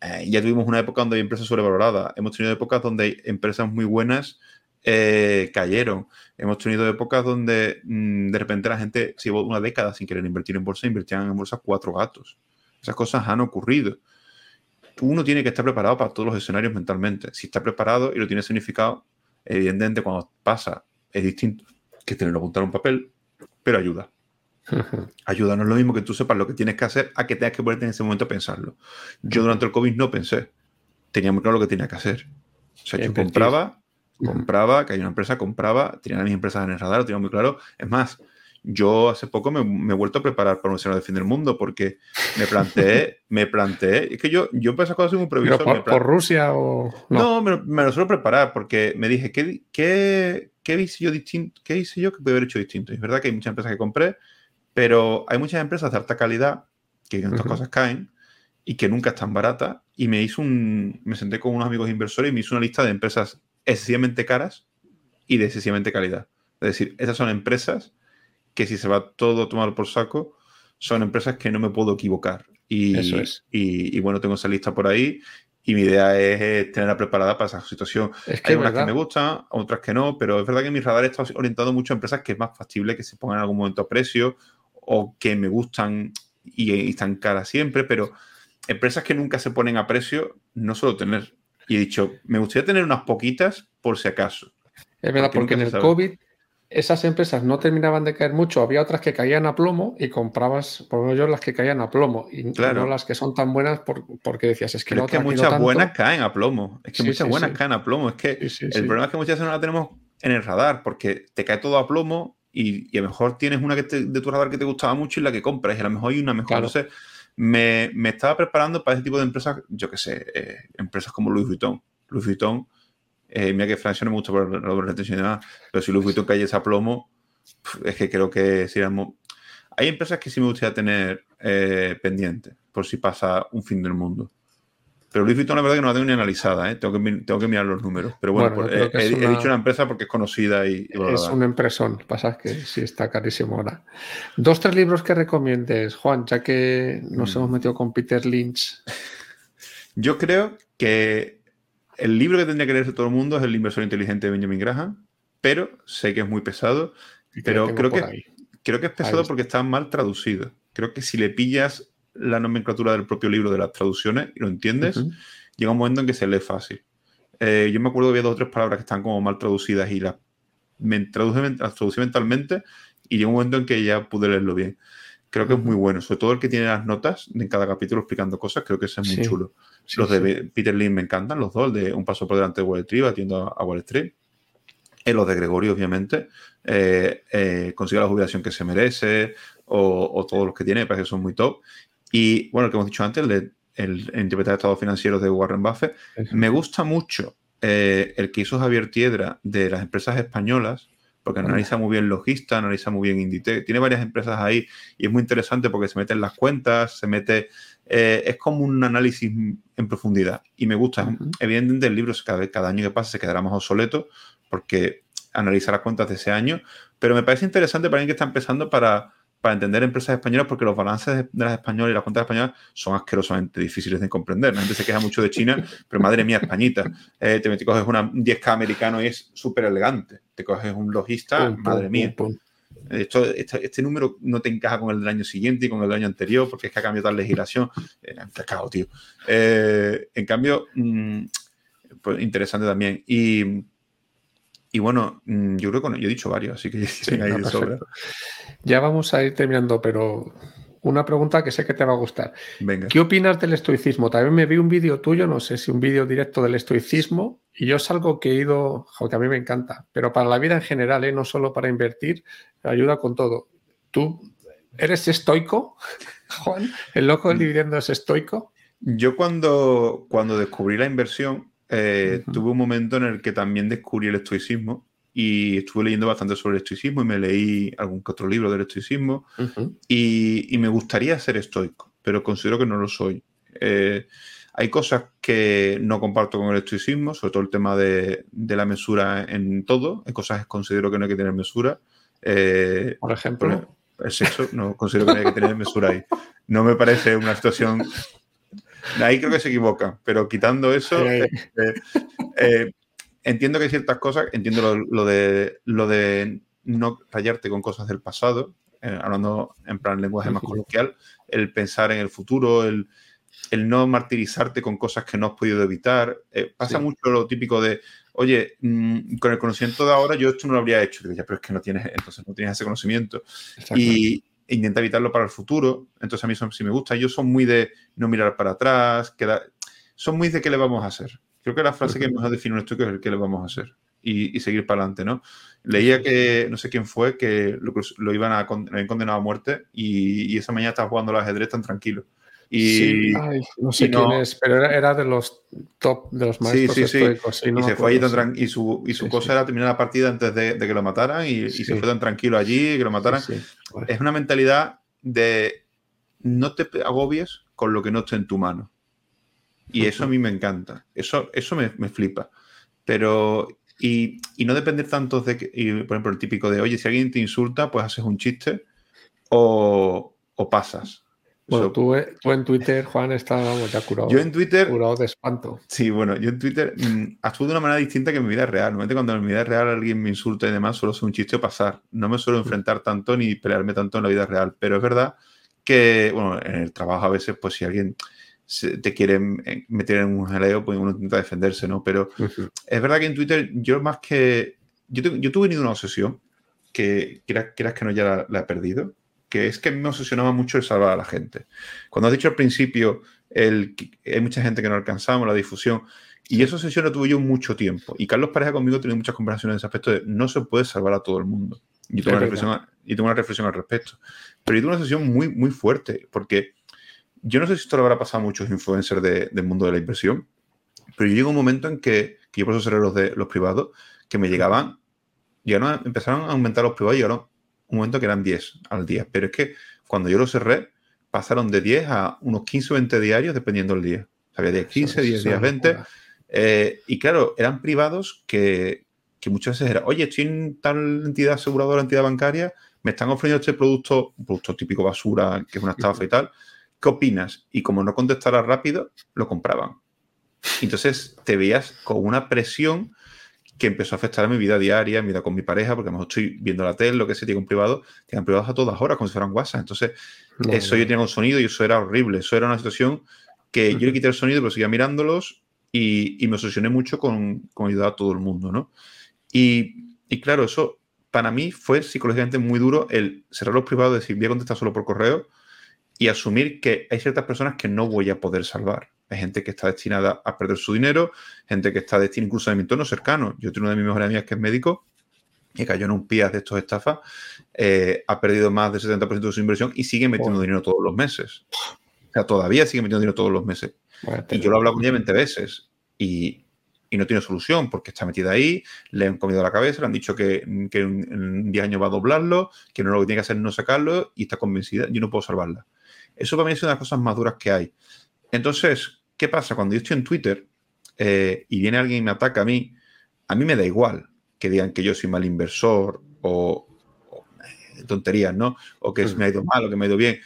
[0.01, 2.13] Eh, ya tuvimos una época donde hay empresas sobrevaloradas.
[2.15, 4.39] Hemos tenido épocas donde hay empresas muy buenas
[4.89, 6.07] eh, cayeron.
[6.37, 10.25] Hemos tenido épocas donde mm, de repente la gente se llevó una década sin querer
[10.25, 12.37] invertir en bolsa, invertían en bolsa cuatro gatos.
[12.81, 13.97] Esas cosas han ocurrido.
[15.01, 17.33] Uno tiene que estar preparado para todos los escenarios mentalmente.
[17.33, 19.05] Si está preparado y lo tiene significado,
[19.43, 21.65] evidentemente cuando pasa es distinto
[22.05, 23.11] que tenerlo apuntado en un papel,
[23.63, 24.09] pero ayuda.
[25.25, 27.35] Ayuda, no es lo mismo que tú sepas lo que tienes que hacer a que
[27.35, 28.77] tengas que ponerte en ese momento a pensarlo.
[29.21, 30.51] Yo durante el COVID no pensé.
[31.11, 32.27] Tenía muy claro lo que tenía que hacer.
[32.73, 33.81] O sea, yo compraba,
[34.17, 37.29] compraba, que hay una empresa, compraba, tenía mis empresas en el radar, lo tenía muy
[37.29, 37.57] claro.
[37.77, 38.19] Es más,
[38.63, 41.57] yo hace poco me, he vuelto a preparar para un escenario de fin del mundo
[41.57, 41.99] porque
[42.37, 45.63] me planteé, me planteé, es que yo, yo empecé a cosas muy previsto.
[45.63, 46.93] Por, Rusia o...?
[47.09, 51.61] No, me, lo suelo preparar porque me dije, ¿qué, qué, qué hice yo distinto?
[51.63, 52.91] ¿Qué hice yo que puede haber hecho distinto?
[52.91, 54.17] es verdad que hay muchas empresas que compré,
[54.73, 56.65] pero hay muchas empresas de alta calidad
[57.09, 58.11] que en estas cosas caen
[58.65, 59.77] y que nunca están baratas.
[59.95, 62.83] Y me hizo un, me senté con unos amigos inversores y me hizo una lista
[62.83, 64.65] de empresas excesivamente caras
[65.27, 66.27] y de excesivamente calidad.
[66.61, 67.93] Es decir, esas son empresas
[68.55, 70.35] que si se va todo a tomar por saco,
[70.79, 72.45] son empresas que no me puedo equivocar.
[72.67, 73.45] Y, Eso es.
[73.51, 75.21] y, bueno, tengo esa lista por ahí
[75.63, 78.11] y mi idea es eh, tenerla preparada para esa situación.
[78.25, 80.79] Es que Hay unas que me gustan, otras que no, pero es verdad que mi
[80.79, 83.57] radar está orientado mucho a empresas que es más factible que se pongan en algún
[83.57, 84.37] momento a precio
[84.73, 86.13] o que me gustan
[86.43, 88.11] y, y están caras siempre, pero
[88.67, 91.35] empresas que nunca se ponen a precio no suelo tener.
[91.67, 94.53] Y he dicho, me gustaría tener unas poquitas por si acaso.
[95.01, 96.11] Es verdad, porque, en el COVID
[96.69, 100.85] esas empresas no terminaban de caer mucho, había otras que caían a plomo y comprabas,
[100.89, 103.53] por lo menos yo, las que caían a plomo y no las que son tan
[103.53, 103.81] buenas
[104.21, 107.27] porque decías, es que, no es que muchas buenas caen a plomo, es que muchas
[107.27, 109.89] buenas caen a plomo, es que el problema es que muchas veces no la tenemos
[110.21, 113.75] en el radar porque te cae todo a plomo y, a lo mejor tienes una
[113.75, 115.91] que de tu radar que te gustaba mucho y la que compras y a lo
[115.91, 116.87] mejor hay una mejor, no sé
[117.37, 121.47] me, estaba preparando para ese tipo de empresas, yo qué sé, eh, empresas como Louis
[121.47, 121.81] Vuitton.
[122.09, 122.67] Louis Vuitton,
[123.29, 126.03] eh, mira que Francia no me gusta por la retención y demás, pero si Louis
[126.03, 127.11] Vuitton cae ese plomo,
[127.85, 129.13] es que creo que seríamos...
[129.77, 133.93] Hay empresas que sí me gustaría tener eh, pendientes por si pasa un fin del
[133.93, 134.31] mundo.
[135.11, 136.75] Pero Louis Vuitton, la verdad que no la tengo ni analizada, ¿eh?
[136.75, 138.13] tengo, que, tengo que mirar los números.
[138.19, 140.87] Pero bueno, pues, he, dicho una empresa porque es conocida y.
[140.91, 143.83] es una impresión, pasa que sí está carísimo ahora.
[144.35, 147.37] Dos, tres libros que recomiendes, Juan, ya que nos mm.
[147.37, 148.83] hemos metido con Peter Lynch.
[149.95, 151.41] Yo creo que
[151.97, 154.59] el libro que tendría que leerse todo el mundo es El inversor inteligente de Benjamin
[154.59, 155.07] Graham,
[155.41, 156.93] pero sé que es muy pesado.
[157.43, 158.25] Pero creo que,
[158.63, 160.51] creo que es pesado porque está mal traducido.
[160.73, 164.47] Creo que si le pillas la nomenclatura del propio libro de las traducciones y lo
[164.47, 165.03] entiendes,
[165.55, 166.83] llega un momento en que se lee fácil.
[167.39, 169.91] Eh, yo me acuerdo que había dos o tres palabras que están como mal traducidas
[169.91, 170.15] y las,
[170.79, 172.63] me traduce, las traducí mentalmente
[173.09, 174.77] y llega un momento en que ya pude leerlo bien.
[175.29, 178.01] Creo que es muy bueno, sobre todo el que tiene las notas en cada capítulo
[178.01, 179.53] explicando cosas, creo que ese es muy chulo.
[179.97, 182.67] los de Peter Lynn me encantan, los dos, el de Un paso por delante de
[182.67, 184.13] Wall Street, batiendo a Wall Street.
[185.07, 186.27] Eh, los de Gregorio, obviamente,
[186.65, 189.35] eh, eh, consigue la jubilación que se merece,
[189.65, 191.61] o, o, todos los que tiene, me parece que son muy top.
[192.11, 195.63] Y bueno, el que hemos dicho antes, el, de, el, interpretar estados financieros de Warren
[195.63, 195.95] Buffett.
[196.31, 200.89] Me gusta mucho eh, el que hizo Javier Tiedra de las empresas españolas,
[201.23, 203.65] porque analiza muy bien Logista, analiza muy bien Inditex.
[203.65, 204.65] Tiene varias empresas ahí
[204.97, 207.49] y es muy interesante porque se mete en las cuentas, se mete.
[207.85, 211.17] Eh, es como un análisis en profundidad y me gusta.
[211.39, 214.07] Evidentemente, el libro cada, cada año que pasa se quedará más obsoleto
[214.49, 215.03] porque
[215.33, 216.61] analiza las cuentas de ese año,
[216.97, 219.13] pero me parece interesante para alguien que está empezando para
[219.47, 222.95] para entender empresas españolas porque los balances de las españolas y las cuentas españolas son
[222.97, 224.53] asquerosamente difíciles de comprender.
[224.53, 226.91] La gente se queja mucho de China, pero madre mía, Españita.
[227.17, 230.19] Eh, te, coges una, un 10K americano y es súper elegante.
[230.35, 232.13] Te coges un logista, madre mía.
[232.89, 235.95] Esto, este, número no te encaja con el del año siguiente y con el del
[235.99, 237.69] año anterior porque es que ha cambiado tal legislación.
[237.73, 238.87] Un tío.
[239.29, 241.23] Eh, en cambio, mm,
[242.01, 243.01] pues interesante también.
[243.07, 243.63] Y,
[244.71, 246.87] y bueno, mm, yo creo que yo he dicho varios, así que
[248.63, 250.33] Ya vamos a ir terminando, pero
[250.81, 252.33] una pregunta que sé que te va a gustar.
[252.59, 252.87] Venga.
[252.87, 254.09] ¿Qué opinas del estoicismo?
[254.09, 257.65] También me vi un vídeo tuyo, no sé si un vídeo directo del estoicismo, y
[257.65, 260.55] yo es algo que he ido, que a mí me encanta, pero para la vida
[260.55, 261.11] en general, ¿eh?
[261.11, 262.23] no solo para invertir,
[262.63, 263.49] ayuda con todo.
[263.91, 264.19] ¿Tú
[264.77, 265.77] eres estoico,
[266.43, 266.71] Juan?
[266.93, 268.53] ¿El loco del dividendo es estoico?
[268.79, 274.07] Yo cuando, cuando descubrí la inversión, eh, tuve un momento en el que también descubrí
[274.07, 278.27] el estoicismo y estuve leyendo bastante sobre el estoicismo y me leí algún que otro
[278.27, 279.25] libro del estoicismo
[279.87, 283.23] y, me gustaría ser estoico, pero considero que no lo soy.
[283.59, 284.07] Eh,
[284.53, 289.23] hay cosas que no comparto con el estoicismo, sobre todo el tema de, la mesura
[289.23, 290.03] en todo.
[290.05, 291.79] Hay cosas que considero que no hay que tener mesura.
[292.21, 293.75] Eh, por ejemplo.
[293.99, 296.03] el sexo, no considero que no hay que tener mesura ahí.
[296.47, 297.83] No me parece una situación
[299.01, 301.29] Ahí creo que se equivoca, pero quitando eso, eh,
[302.37, 302.71] eh,
[303.23, 308.01] entiendo que hay ciertas cosas, entiendo lo, de, lo de no rayarte con cosas del
[308.01, 310.95] pasado, eh, hablando en plan lenguaje más coloquial,
[311.27, 312.87] el pensar en el futuro, el,
[313.51, 316.17] no martirizarte con cosas que no has podido evitar.
[316.57, 317.81] pasa mucho lo típico de,
[318.13, 321.03] oye, mm, con el conocimiento de ahora yo esto no lo habría hecho.
[321.03, 323.23] pero es que no tienes, entonces no tienes ese conocimiento.
[323.75, 325.87] Y, e intenta evitarlo para el futuro.
[325.99, 326.95] Entonces a mí son, si me gusta.
[326.95, 329.15] Ellos son muy de no mirar para atrás,
[329.95, 331.19] son muy de qué le vamos a hacer.
[331.41, 333.75] Creo que la frase que más define esto es el qué le vamos a hacer
[334.01, 335.21] y, seguir para adelante, ¿no?
[335.63, 340.37] Leía que, no sé quién fue, que lo, iban a, habían condenado a muerte y,
[340.37, 342.05] esa mañana estaba jugando al ajedrez tan tranquilo.
[342.49, 343.11] Y,
[343.57, 345.43] no sé quién es, pero era, de los
[345.79, 347.49] top de los maestros sí, sí, sí.
[347.49, 350.33] y se fue allí tan y su, y su cosa era terminar la partida antes
[350.33, 353.21] de, que lo mataran y, se fue tan tranquilo allí que lo mataran.
[353.87, 355.65] Es una mentalidad de
[356.21, 358.71] no te agobies con lo que no esté en tu mano.
[359.69, 360.85] Y eso a mí me encanta.
[360.95, 362.29] Eso, eso me, flipa.
[362.85, 363.47] Pero,
[363.79, 367.19] y, no depender tanto de que, por ejemplo, el típico de, oye, si alguien te
[367.19, 368.65] insulta, pues haces un chiste
[369.29, 371.03] o, o pasas.
[371.47, 374.09] Bueno, tú, eh, tú, en Twitter, Juan, estás ya curado.
[374.09, 374.67] Yo en Twitter.
[374.67, 375.59] Curado de espanto.
[375.67, 378.45] Sí, bueno, yo en Twitter mm, actúo de una manera distinta que en mi vida
[378.45, 378.73] real.
[378.73, 381.37] Normalmente cuando en mi vida real alguien me insulta y demás, suelo ser un chiste
[381.37, 381.81] o pasar.
[381.91, 382.43] No me suelo mm.
[382.43, 384.55] enfrentar tanto ni pelearme tanto en la vida real.
[384.59, 385.15] Pero es verdad
[385.63, 387.95] que, bueno, en el trabajo a veces, pues si alguien
[388.81, 391.81] te quiere eh, meter en un jaleo, pues uno intenta defenderse, ¿no?
[391.81, 394.57] Pero es verdad que en Twitter yo más que...
[394.89, 396.19] Yo, yo tuve ni una obsesión
[396.73, 398.93] que quieras, que no ya la he perdido
[399.29, 401.47] que es que me obsesionaba mucho el salvar a la gente.
[401.89, 403.75] Cuando has dicho al principio, el,
[404.05, 405.83] hay mucha gente que no alcanzamos, la difusión,
[406.29, 407.95] y esa obsesión la tuve yo mucho tiempo.
[407.97, 410.93] Y Carlos Pareja conmigo tiene muchas conversaciones en ese aspecto de no se puede salvar
[410.93, 411.61] a todo el mundo.
[411.89, 413.97] Y tengo, una reflexión, y tengo una reflexión al respecto.
[414.43, 416.53] Pero yo tengo una obsesión muy, muy fuerte, porque
[417.21, 419.77] yo no sé si esto le habrá pasado a muchos influencers del mundo de la
[419.77, 420.27] inversión,
[420.97, 423.27] pero yo llegó un momento en que, que yo por eso seré los, de, los
[423.27, 423.69] privados,
[424.09, 424.79] que me llegaban,
[425.43, 427.27] llegaron, empezaron a aumentar los privados y llegaron
[427.67, 429.07] un momento que eran 10 al día.
[429.11, 429.55] Pero es que
[429.87, 430.71] cuando yo lo cerré,
[431.11, 434.07] pasaron de 10 a unos 15 o 20 diarios dependiendo del día.
[434.35, 435.77] había 10, 15, 10 días, 20.
[436.29, 438.85] Eh, y claro, eran privados que,
[439.27, 442.53] muchas veces era, oye, estoy en tal entidad aseguradora, entidad bancaria,
[442.83, 446.31] me están ofreciendo este producto, un producto típico basura, que es una estafa y tal.
[446.79, 447.45] ¿Qué opinas?
[447.51, 449.71] Y como no contestara rápido, lo compraban.
[450.61, 452.95] Entonces te veías con una presión
[453.57, 455.91] que empezó a afectar a mi vida diaria, mi vida con mi pareja, porque a
[455.91, 458.53] lo mejor estoy viendo la tele, lo que sea, tengo un privado, tengan privados a
[458.53, 459.61] todas horas, como si fueran WhatsApp.
[459.61, 459.91] Entonces,
[460.49, 462.19] eso yo tenía un sonido y eso era horrible.
[462.19, 463.03] Eso era una situación
[463.51, 467.67] que yo le quité el sonido, pero seguía mirándolos y, me obsesioné mucho con, con,
[467.67, 468.71] ayudar a todo el mundo, ¿no?
[469.31, 470.79] Y, y, claro, eso
[471.11, 474.73] para mí fue psicológicamente muy duro el cerrar los privados, decir, voy a contestar solo
[474.73, 475.27] por correo
[475.97, 478.89] y asumir que hay ciertas personas que no voy a poder salvar.
[479.09, 481.11] Hay gente que está destinada a perder su dinero,
[481.47, 483.35] gente que está destinada incluso a mi entorno cercano.
[483.39, 484.85] Yo tengo una de mis mejores amigas que es médico
[485.57, 486.99] y cayó en un PIAS de estos estafas,
[487.53, 490.93] eh, ha perdido más del 70% de su inversión y sigue metiendo dinero todos los
[490.93, 491.45] meses.
[492.09, 493.73] O sea, todavía sigue metiendo dinero todos los meses.
[494.29, 496.43] y yo lo he hablado con ella 20 veces y,
[496.91, 500.15] no tiene solución porque está metida ahí, le han comido la cabeza, le han dicho
[500.15, 503.41] que, en 10 años va a doblarlo, que no lo que tiene que hacer es
[503.41, 505.65] no sacarlo y está convencida, yo no puedo salvarla.
[506.15, 507.73] Eso para mí es una de las cosas más duras que hay.
[508.31, 509.55] Entonces, ¿qué pasa?
[509.55, 510.47] Cuando yo estoy en Twitter
[510.97, 512.73] eh, y viene alguien y me ataca a mí,
[513.27, 514.09] a mí me da igual
[514.39, 516.67] que digan que yo soy mal inversor o,
[517.87, 518.57] tonterías, ¿no?
[518.79, 520.19] O que me ha ido mal o que me ha ido bien.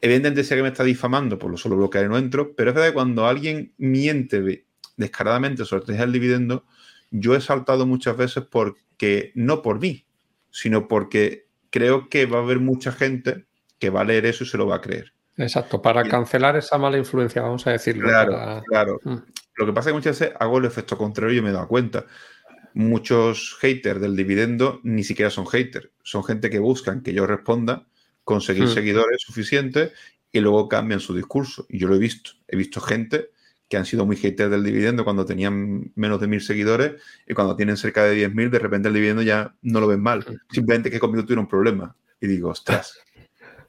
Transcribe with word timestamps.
Evidentemente, 0.00 0.42
si 0.42 0.54
alguien 0.54 0.64
me 0.64 0.70
está 0.70 0.84
difamando, 0.84 1.38
pues 1.38 1.50
lo 1.50 1.56
solo 1.56 1.76
bloquearé 1.76 2.06
y 2.06 2.10
no 2.10 2.18
entro, 2.18 2.54
pero 2.56 2.70
es 2.70 2.74
verdad 2.74 2.88
que 2.88 2.94
cuando 2.94 3.26
alguien 3.26 3.72
miente 3.78 4.64
descaradamente 4.96 5.64
sobre 5.64 5.92
el 5.92 5.98
del 5.98 6.12
dividendo, 6.12 6.64
yo 7.10 7.36
he 7.36 7.40
saltado 7.40 7.86
muchas 7.86 8.16
veces 8.16 8.44
porque, 8.50 9.32
no 9.34 9.62
por 9.62 9.80
mí, 9.80 10.06
sino 10.50 10.88
porque 10.88 11.46
creo 11.70 12.08
que 12.08 12.26
va 12.26 12.38
a 12.38 12.42
haber 12.42 12.58
mucha 12.58 12.90
gente 12.90 13.46
que 13.78 13.90
va 13.90 14.00
a 14.00 14.04
leer 14.04 14.26
eso 14.26 14.44
y 14.44 14.46
se 14.46 14.58
lo 14.58 14.66
va 14.66 14.76
a 14.76 14.80
creer. 14.80 15.12
Exacto, 15.36 15.80
para 15.80 16.04
cancelar 16.04 16.56
esa 16.56 16.78
mala 16.78 16.98
influencia, 16.98 17.42
vamos 17.42 17.66
a 17.66 17.70
decirlo. 17.70 18.08
Claro, 18.08 18.62
claro. 18.66 19.00
Mm. 19.04 19.16
Lo 19.56 19.66
que 19.66 19.72
pasa 19.72 19.88
es 19.88 19.92
que 19.92 19.98
muchas 19.98 20.18
veces 20.18 20.36
hago 20.38 20.58
el 20.58 20.64
efecto 20.64 20.96
contrario 20.96 21.38
y 21.38 21.42
me 21.42 21.50
he 21.50 21.52
dado 21.52 21.68
cuenta. 21.68 22.06
Muchos 22.74 23.56
haters 23.60 24.00
del 24.00 24.16
dividendo 24.16 24.80
ni 24.82 25.04
siquiera 25.04 25.30
son 25.30 25.46
haters, 25.46 25.90
son 26.02 26.24
gente 26.24 26.50
que 26.50 26.58
buscan 26.58 27.02
que 27.02 27.12
yo 27.12 27.26
responda 27.26 27.86
conseguir 28.24 28.64
hmm. 28.64 28.74
seguidores 28.74 29.20
suficientes 29.20 29.92
y 30.30 30.40
luego 30.40 30.68
cambian 30.68 31.00
su 31.00 31.14
discurso. 31.14 31.66
Y 31.68 31.78
yo 31.78 31.88
lo 31.88 31.96
he 31.96 31.98
visto. 31.98 32.32
He 32.48 32.56
visto 32.56 32.80
gente 32.80 33.30
que 33.68 33.76
han 33.76 33.86
sido 33.86 34.04
muy 34.04 34.16
haters 34.16 34.50
del 34.50 34.64
dividendo 34.64 35.04
cuando 35.04 35.24
tenían 35.24 35.92
menos 35.94 36.20
de 36.20 36.26
mil 36.26 36.40
seguidores 36.42 37.00
y 37.26 37.32
cuando 37.32 37.56
tienen 37.56 37.78
cerca 37.78 38.04
de 38.04 38.28
10.000, 38.28 38.50
de 38.50 38.58
repente 38.58 38.88
el 38.88 38.94
dividendo 38.94 39.22
ya 39.22 39.54
no 39.62 39.80
lo 39.80 39.86
ven 39.86 40.00
mal. 40.00 40.24
Simplemente 40.50 40.90
que 40.90 41.00
conmigo 41.00 41.24
tuvieron 41.24 41.44
un 41.44 41.48
problema. 41.48 41.96
Y 42.20 42.26
digo, 42.26 42.50
ostras, 42.50 42.98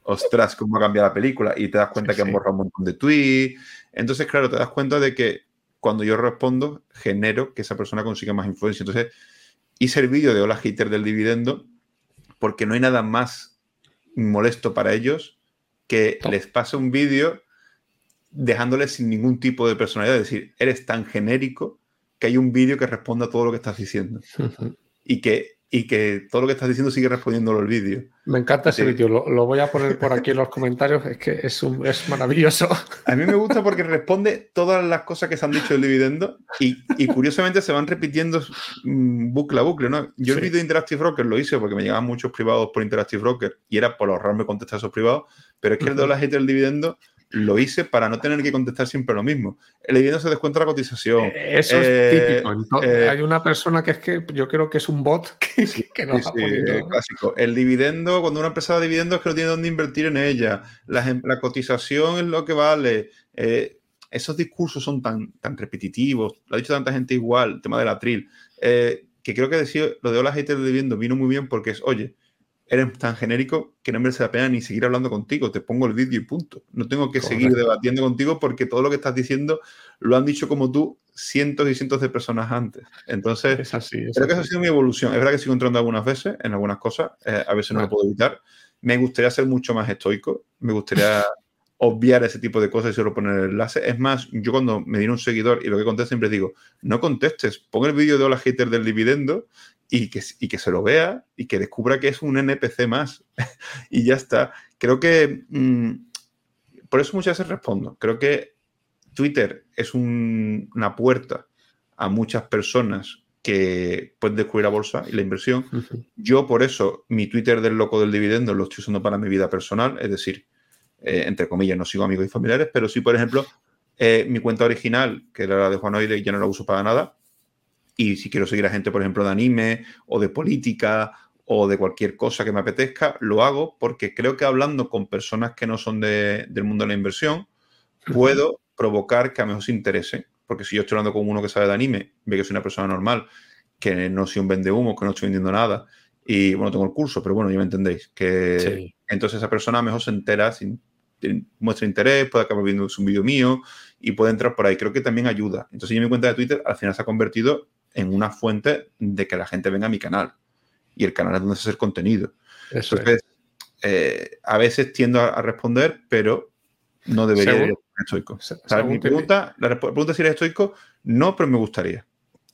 ostras, 0.03 0.55
cómo 0.55 0.77
ha 0.77 0.80
cambiado 0.80 1.07
la 1.07 1.13
película. 1.13 1.53
Y 1.57 1.69
te 1.69 1.77
das 1.77 1.89
cuenta 1.89 2.13
que 2.13 2.21
han 2.21 2.31
borrado 2.31 2.51
un 2.51 2.57
montón 2.57 2.85
de 2.85 2.93
tweets. 2.93 3.59
Entonces, 3.91 4.27
claro, 4.27 4.49
te 4.49 4.57
das 4.57 4.69
cuenta 4.69 4.99
de 4.99 5.15
que 5.15 5.41
cuando 5.80 6.03
yo 6.03 6.15
respondo, 6.15 6.84
genero 6.93 7.53
que 7.53 7.61
esa 7.61 7.75
persona 7.75 8.03
consiga 8.03 8.34
más 8.34 8.47
influencia. 8.47 8.84
Entonces, 8.84 9.13
hice 9.80 9.99
el 9.99 10.07
vídeo 10.07 10.34
de 10.34 10.41
hola 10.41 10.55
hater 10.55 10.89
del 10.89 11.03
dividendo 11.03 11.65
porque 12.39 12.65
no 12.65 12.73
hay 12.73 12.80
nada 12.80 13.01
más 13.01 13.59
molesto 14.15 14.73
para 14.73 14.93
ellos 14.93 15.39
que 15.88 16.19
les 16.30 16.47
pase 16.47 16.77
un 16.77 16.91
vídeo 16.91 17.41
dejándoles 18.31 18.93
sin 18.93 19.09
ningún 19.09 19.39
tipo 19.39 19.67
de 19.67 19.75
personalidad. 19.75 20.17
Es 20.17 20.30
decir, 20.30 20.53
eres 20.57 20.85
tan 20.85 21.05
genérico 21.05 21.80
que 22.19 22.27
hay 22.27 22.38
un 22.38 22.51
vídeo 22.51 22.77
que 22.77 22.88
responda 22.88 23.25
a 23.25 23.30
todo 23.30 23.45
lo 23.45 23.51
que 23.51 23.57
estás 23.57 23.77
diciendo. 23.77 24.19
y 25.03 25.21
que 25.21 25.57
y 25.76 25.88
que 25.88 26.28
todo 26.30 26.44
lo 26.44 26.48
que 26.48 26.54
estás 26.54 26.70
diciendo 26.70 26.91
sigue 26.91 27.10
respondiéndolo 27.10 27.60
el 27.60 27.66
vídeo. 27.66 28.04
Me 28.26 28.38
encanta 28.38 28.70
ese 28.70 28.86
vídeo, 28.86 29.10
lo, 29.10 29.45
voy 29.48 29.58
a 29.58 29.72
poner 29.72 29.98
por 29.98 30.14
aquí 30.14 30.30
en 30.30 30.38
los 30.38 30.50
comentarios, 30.50 31.04
es 31.04 31.18
que 31.18 31.40
es, 31.41 31.64
un, 31.64 31.84
es 31.88 32.08
maravilloso. 32.10 32.70
A 33.08 33.16
mí 33.16 33.26
me 33.26 33.34
gusta 33.34 33.64
porque 33.64 33.82
responde 33.82 34.52
todas 34.54 34.86
las 34.86 35.02
cosas 35.02 35.30
que 35.30 35.36
se 35.36 35.44
han 35.45 35.52
dicho 35.52 35.74
del 35.74 35.82
dividendo 35.82 36.38
y, 36.60 36.78
y 37.00 37.08
curiosamente 37.08 37.60
se 37.60 37.72
van 37.72 37.88
repitiendo 37.88 38.40
mm, 38.84 39.34
bucle 39.34 39.62
a 39.62 39.64
bucle. 39.64 39.90
¿no? 39.90 40.14
Yo 40.16 40.36
el 40.36 40.41
vídeo 40.41 40.58
de 40.58 40.62
Interactive 40.62 41.00
Broker 41.00 41.26
lo 41.26 41.40
hice 41.40 41.58
porque 41.58 41.74
me 41.74 41.82
llegaban 41.82 42.06
muchos 42.06 42.32
privados 42.32 42.70
por 42.72 42.84
Interactive 42.84 43.24
Broker 43.24 43.58
y 43.68 43.80
era 43.80 43.98
por 43.98 44.12
ahorrarme 44.12 44.45
contestar 44.45 44.78
a 44.78 44.78
esos 44.78 44.91
privados, 44.91 45.24
pero 45.60 45.74
es 45.74 45.80
que 45.80 45.90
el 45.90 46.14
gente 46.20 46.38
del 46.38 46.45
dividendo 46.45 47.00
lo 47.34 47.57
hice 47.57 47.84
para 47.84 48.10
no 48.10 48.19
tener 48.19 48.43
que 48.43 48.51
contestar 48.51 48.85
siempre 48.88 49.15
lo 49.15 49.23
mismo. 49.23 49.57
El 49.84 49.95
dividendo 49.95 50.19
se 50.19 50.30
descuenta 50.30 50.60
la 50.60 50.68
cotización. 50.68 51.26
Eh, 51.26 51.57
eso 51.57 51.77
es 51.81 51.88
eh, 51.89 52.43
típico. 52.43 52.84
Eh, 52.84 53.10
hay 53.10 53.22
una 53.22 53.41
persona 53.41 53.84
que 53.84 53.91
es 53.91 53.97
que 53.97 54.23
yo 54.35 54.47
creo 54.47 54.69
que 54.69 54.77
es 54.77 54.88
un 54.88 55.03
bot 55.03 55.35
que, 55.39 55.89
que 55.91 56.05
nos 56.05 56.26
sí, 56.26 56.31
clásico. 56.88 57.35
El 57.35 57.55
dividendo, 57.55 58.22
cuando 58.22 58.39
una 58.39 58.49
empresa 58.49 58.76
da 58.76 58.81
dividendo 58.81 59.15
es 59.15 59.22
que 59.23 59.30
no 59.30 59.35
tiene 59.35 59.49
dónde 59.49 59.68
invertir 59.68 60.05
en 60.05 60.18
ella. 60.18 60.61
La, 60.85 61.19
la 61.23 61.39
cotización 61.39 62.19
es 62.19 62.26
lo 62.26 62.45
que 62.45 62.53
vale. 62.53 63.10
esos 64.11 64.38
discursos 64.38 64.84
son 64.84 65.01
tan, 65.01 65.31
tan 65.39 65.57
repetitivos. 65.57 66.34
Lo 66.45 66.55
ha 66.55 66.60
dicho 66.60 66.73
tanta 66.73 66.93
gente 66.93 67.15
igual, 67.15 67.53
el 67.53 67.61
tema 67.64 67.80
del 67.80 67.88
atril. 67.88 68.30
que 68.61 69.34
creo 69.34 69.49
que 69.49 69.57
decir 69.57 69.97
lo 70.03 70.11
de 70.11 70.19
hola 70.19 70.34
haters 70.34 70.60
de 70.60 70.68
dividendo 70.68 70.97
vino 70.97 71.15
muy 71.15 71.30
bien 71.30 71.49
porque 71.49 71.72
es, 71.72 71.81
oye, 71.84 72.14
eres 72.65 72.98
tan 72.98 73.15
genérico 73.15 73.76
que 73.84 73.91
no 73.91 73.99
merece 73.99 74.23
la 74.23 74.31
pena 74.31 74.49
ni 74.49 74.61
seguir 74.61 74.85
hablando 74.85 75.10
contigo. 75.10 75.52
Te 75.52 75.61
pongo 75.61 75.85
el 75.85 75.94
vídeo 75.94 76.19
y 76.19 76.23
punto. 76.23 76.64
No 76.72 76.88
tengo 76.88 77.11
que 77.11 77.22
seguir 77.22 77.52
debatiendo 77.52 78.02
contigo 78.02 78.40
porque 78.40 78.65
todo 78.65 78.81
lo 78.81 78.90
que 78.90 78.95
estás 78.95 79.14
diciendo 79.14 79.60
lo 79.99 80.15
han 80.15 80.26
dicho 80.26 80.48
como 80.48 80.72
tú 80.72 80.98
cientos 81.14 81.69
y 81.69 81.76
cientos 81.76 82.02
de 82.02 82.10
personas 82.10 82.52
antes. 82.52 82.84
Entonces, 83.07 83.60
es 83.60 83.73
así, 83.73 83.98
creo 84.14 84.27
que 84.27 84.34
esa 84.34 84.41
ha 84.41 84.45
sido 84.45 84.60
mi 84.60 84.68
evolución. 84.68 85.11
Es 85.11 85.18
verdad 85.18 85.31
que 85.31 85.38
sigo 85.38 85.53
entrando 85.53 85.77
algunas 85.80 86.06
veces 86.06 86.35
en 86.41 86.53
algunas 86.53 86.77
cosas. 86.77 87.11
Eh, 87.26 87.44
a 87.45 87.53
veces 87.53 87.73
no 87.73 87.81
lo 87.81 87.90
puedo 87.90 88.07
evitar. 88.07 88.41
Me 88.81 88.98
gustaría 88.98 89.30
ser 89.30 89.45
mucho 89.45 89.73
más 89.73 89.90
estoico. 89.90 90.45
Me 90.60 90.73
gustaría 90.73 91.23
obviar 91.77 92.23
ese 92.23 92.40
tipo 92.40 92.61
de 92.61 92.69
cosas 92.69 92.91
y 92.91 92.95
solo 92.95 93.14
poner 93.14 93.40
el 93.40 93.49
enlace. 93.52 93.88
Es 93.88 93.99
más, 93.99 94.30
yo 94.31 94.52
cuando 94.52 94.80
me 94.80 94.99
viene 94.99 95.14
un 95.14 95.19
seguidor 95.19 95.60
y 95.64 95.68
lo 95.68 95.77
que 95.77 95.84
contesto 95.84 96.10
siempre 96.10 96.30
digo, 96.30 96.53
no 96.81 97.02
contestes, 97.02 97.60
pon 97.60 97.85
el 97.85 97.94
vídeo 97.94 98.18
de 98.18 98.23
hola 98.23 98.38
hater 98.38 98.69
del 98.69 98.85
dividendo 98.85 99.48
y 99.95 100.10
que, 100.10 100.24
y 100.40 100.48
que 100.48 100.57
se 100.57 100.72
lo 100.72 100.82
vea 100.82 101.24
y 101.36 101.45
que 101.45 101.60
descubra 101.60 101.99
que 101.99 102.07
es 102.07 102.24
un 102.24 102.40
NPC 102.40 102.88
más. 102.88 103.24
y 103.91 104.03
ya 104.03 104.15
está. 104.15 104.52
Creo 104.80 104.99
que... 104.99 105.44
Mm, 105.49 106.07
por 106.90 106.99
eso 106.99 107.15
muchas 107.15 107.38
veces 107.38 107.52
respondo. 107.52 107.95
Creo 107.99 108.18
que 108.18 108.56
Twitter 109.14 109.68
es 109.76 109.94
una 109.94 110.95
puerta 110.95 111.45
a 111.95 112.10
muchas 112.10 112.44
personas 112.44 113.24
que 113.44 114.15
pueden 114.18 114.36
descubrir 114.36 114.64
la 114.64 114.70
bolsa 114.70 115.03
y 115.07 115.11
la 115.11 115.22
inversión. 115.22 115.65
Yo 116.15 116.48
por 116.48 116.64
eso 116.64 117.06
mi 117.10 117.28
Twitter 117.28 117.61
del 117.61 117.78
loco 117.78 117.99
del 117.99 118.11
dividendo 118.11 118.56
lo 118.56 118.64
estoy 118.64 118.82
usando 118.82 119.02
para 119.02 119.20
mi 119.20 119.30
vida 119.30 119.49
personal, 119.49 119.98
es 120.02 120.10
decir, 120.10 120.48
eh, 121.02 121.26
entre 121.28 121.48
comillas, 121.48 121.78
no 121.78 121.86
sigo 121.86 122.03
amigos 122.03 122.26
y 122.26 122.30
familiares, 122.30 122.70
pero 122.74 122.90
sí, 122.90 123.02
por 123.02 123.15
ejemplo, 123.15 123.45
eh, 123.98 124.26
mi 124.28 124.40
cuenta 124.40 124.65
original, 124.65 125.28
que 125.34 125.44
era 125.44 125.57
la 125.57 125.70
de 125.70 125.78
Juanoide, 125.78 126.24
ya 126.24 126.32
no 126.32 126.40
la 126.40 126.45
uso 126.48 126.65
para 126.65 126.82
nada, 126.82 127.15
y 127.95 128.15
si 128.18 128.30
quiero 128.30 128.48
seguir 128.48 128.65
a 128.65 128.70
gente, 128.70 128.91
por 128.91 129.02
ejemplo, 129.02 129.24
de 129.24 129.32
anime 129.32 129.86
o 130.06 130.20
de 130.20 130.30
política 130.30 131.11
o 131.45 131.68
de 131.68 131.78
cualquier 131.78 132.15
cosa 132.15 132.44
que 132.44 132.52
me 132.52 132.61
apetezca, 132.61 133.18
lo 133.20 133.44
hago 133.44 133.78
porque 133.80 134.14
creo 134.14 134.38
que 134.38 134.45
hablando 134.45 134.90
con 134.90 135.07
personas 135.07 135.53
que 135.53 135.68
no 135.68 135.78
son 135.78 135.99
del 135.99 136.64
mundo 136.64 136.84
de 136.84 136.90
la 136.90 136.94
inversión, 136.94 137.48
puedo 138.11 138.61
provocar 138.76 139.34
que 139.34 139.41
a 139.41 139.45
mí 139.45 139.53
os 139.53 139.70
interese. 139.70 140.28
Porque 140.48 140.64
si 140.64 140.76
yo 140.76 140.82
estoy 140.82 140.98
hablando 140.98 141.14
con 141.14 141.28
uno 141.28 141.41
que 141.41 141.49
sabe 141.49 141.68
de 141.68 141.74
anime, 141.74 142.14
ve 142.26 142.38
que 142.38 142.44
soy 142.44 142.53
una 142.53 142.64
persona 142.64 142.88
normal, 142.88 143.28
que 143.80 144.10
no 144.10 144.26
soy 144.26 144.41
un 144.41 144.48
vende 144.48 144.72
humo, 144.72 144.95
que 144.95 145.06
no 145.06 145.11
estoy 145.11 145.28
vendiendo 145.28 145.52
nada, 145.52 145.86
y 146.26 146.53
bueno, 146.53 146.72
tengo 146.72 146.86
el 146.86 146.91
curso, 146.91 147.22
pero 147.22 147.36
bueno, 147.36 147.52
ya 147.52 147.57
me 147.57 147.64
entendéis, 147.64 148.10
que 148.14 148.94
entonces 149.07 149.38
esa 149.38 149.49
persona 149.49 149.82
mejor 149.82 150.02
se 150.02 150.11
entera, 150.11 150.52
sin, 150.52 150.82
muestra 151.60 151.88
interés, 151.88 152.30
puede 152.30 152.45
acabar 152.45 152.64
viendo 152.64 152.88
un 152.98 153.06
vídeo 153.06 153.24
mío 153.24 153.61
y 153.99 154.14
puede 154.14 154.32
entrar 154.32 154.56
por 154.56 154.65
ahí. 154.65 154.76
Creo 154.76 154.91
que 154.94 155.02
también 155.02 155.28
ayuda. 155.28 155.68
Entonces 155.72 155.95
yo 155.95 156.02
mi 156.02 156.10
cuenta 156.10 156.28
de 156.28 156.34
Twitter 156.34 156.61
al 156.65 156.76
final 156.76 156.95
se 156.95 157.02
ha 157.02 157.06
convertido 157.06 157.68
en 157.94 158.14
una 158.14 158.32
fuente 158.32 158.91
de 158.99 159.28
que 159.28 159.38
la 159.38 159.45
gente 159.45 159.70
venga 159.70 159.88
a 159.88 159.90
mi 159.90 159.99
canal. 159.99 160.34
Y 160.95 161.06
el 161.06 161.14
canal 161.14 161.36
es 161.36 161.41
donde 161.41 161.56
se 161.56 161.61
hace 161.61 161.70
el 161.72 161.78
contenido. 161.78 162.34
Entonces, 162.72 163.24
eh, 163.82 164.40
a 164.44 164.57
veces 164.57 164.94
tiendo 164.94 165.20
a, 165.20 165.41
responder, 165.41 166.02
pero 166.07 166.52
no 167.06 167.28
debería 167.28 167.53
ser 167.53 167.74
estoico. 167.99 168.40
Mi 168.86 168.99
pregunta, 168.99 169.56
la 169.60 169.80
pregunta 169.80 170.11
es 170.11 170.15
si 170.15 170.22
eres 170.22 170.34
estoico, 170.34 170.74
no, 171.03 171.36
pero 171.36 171.49
me 171.49 171.57
gustaría. 171.57 172.06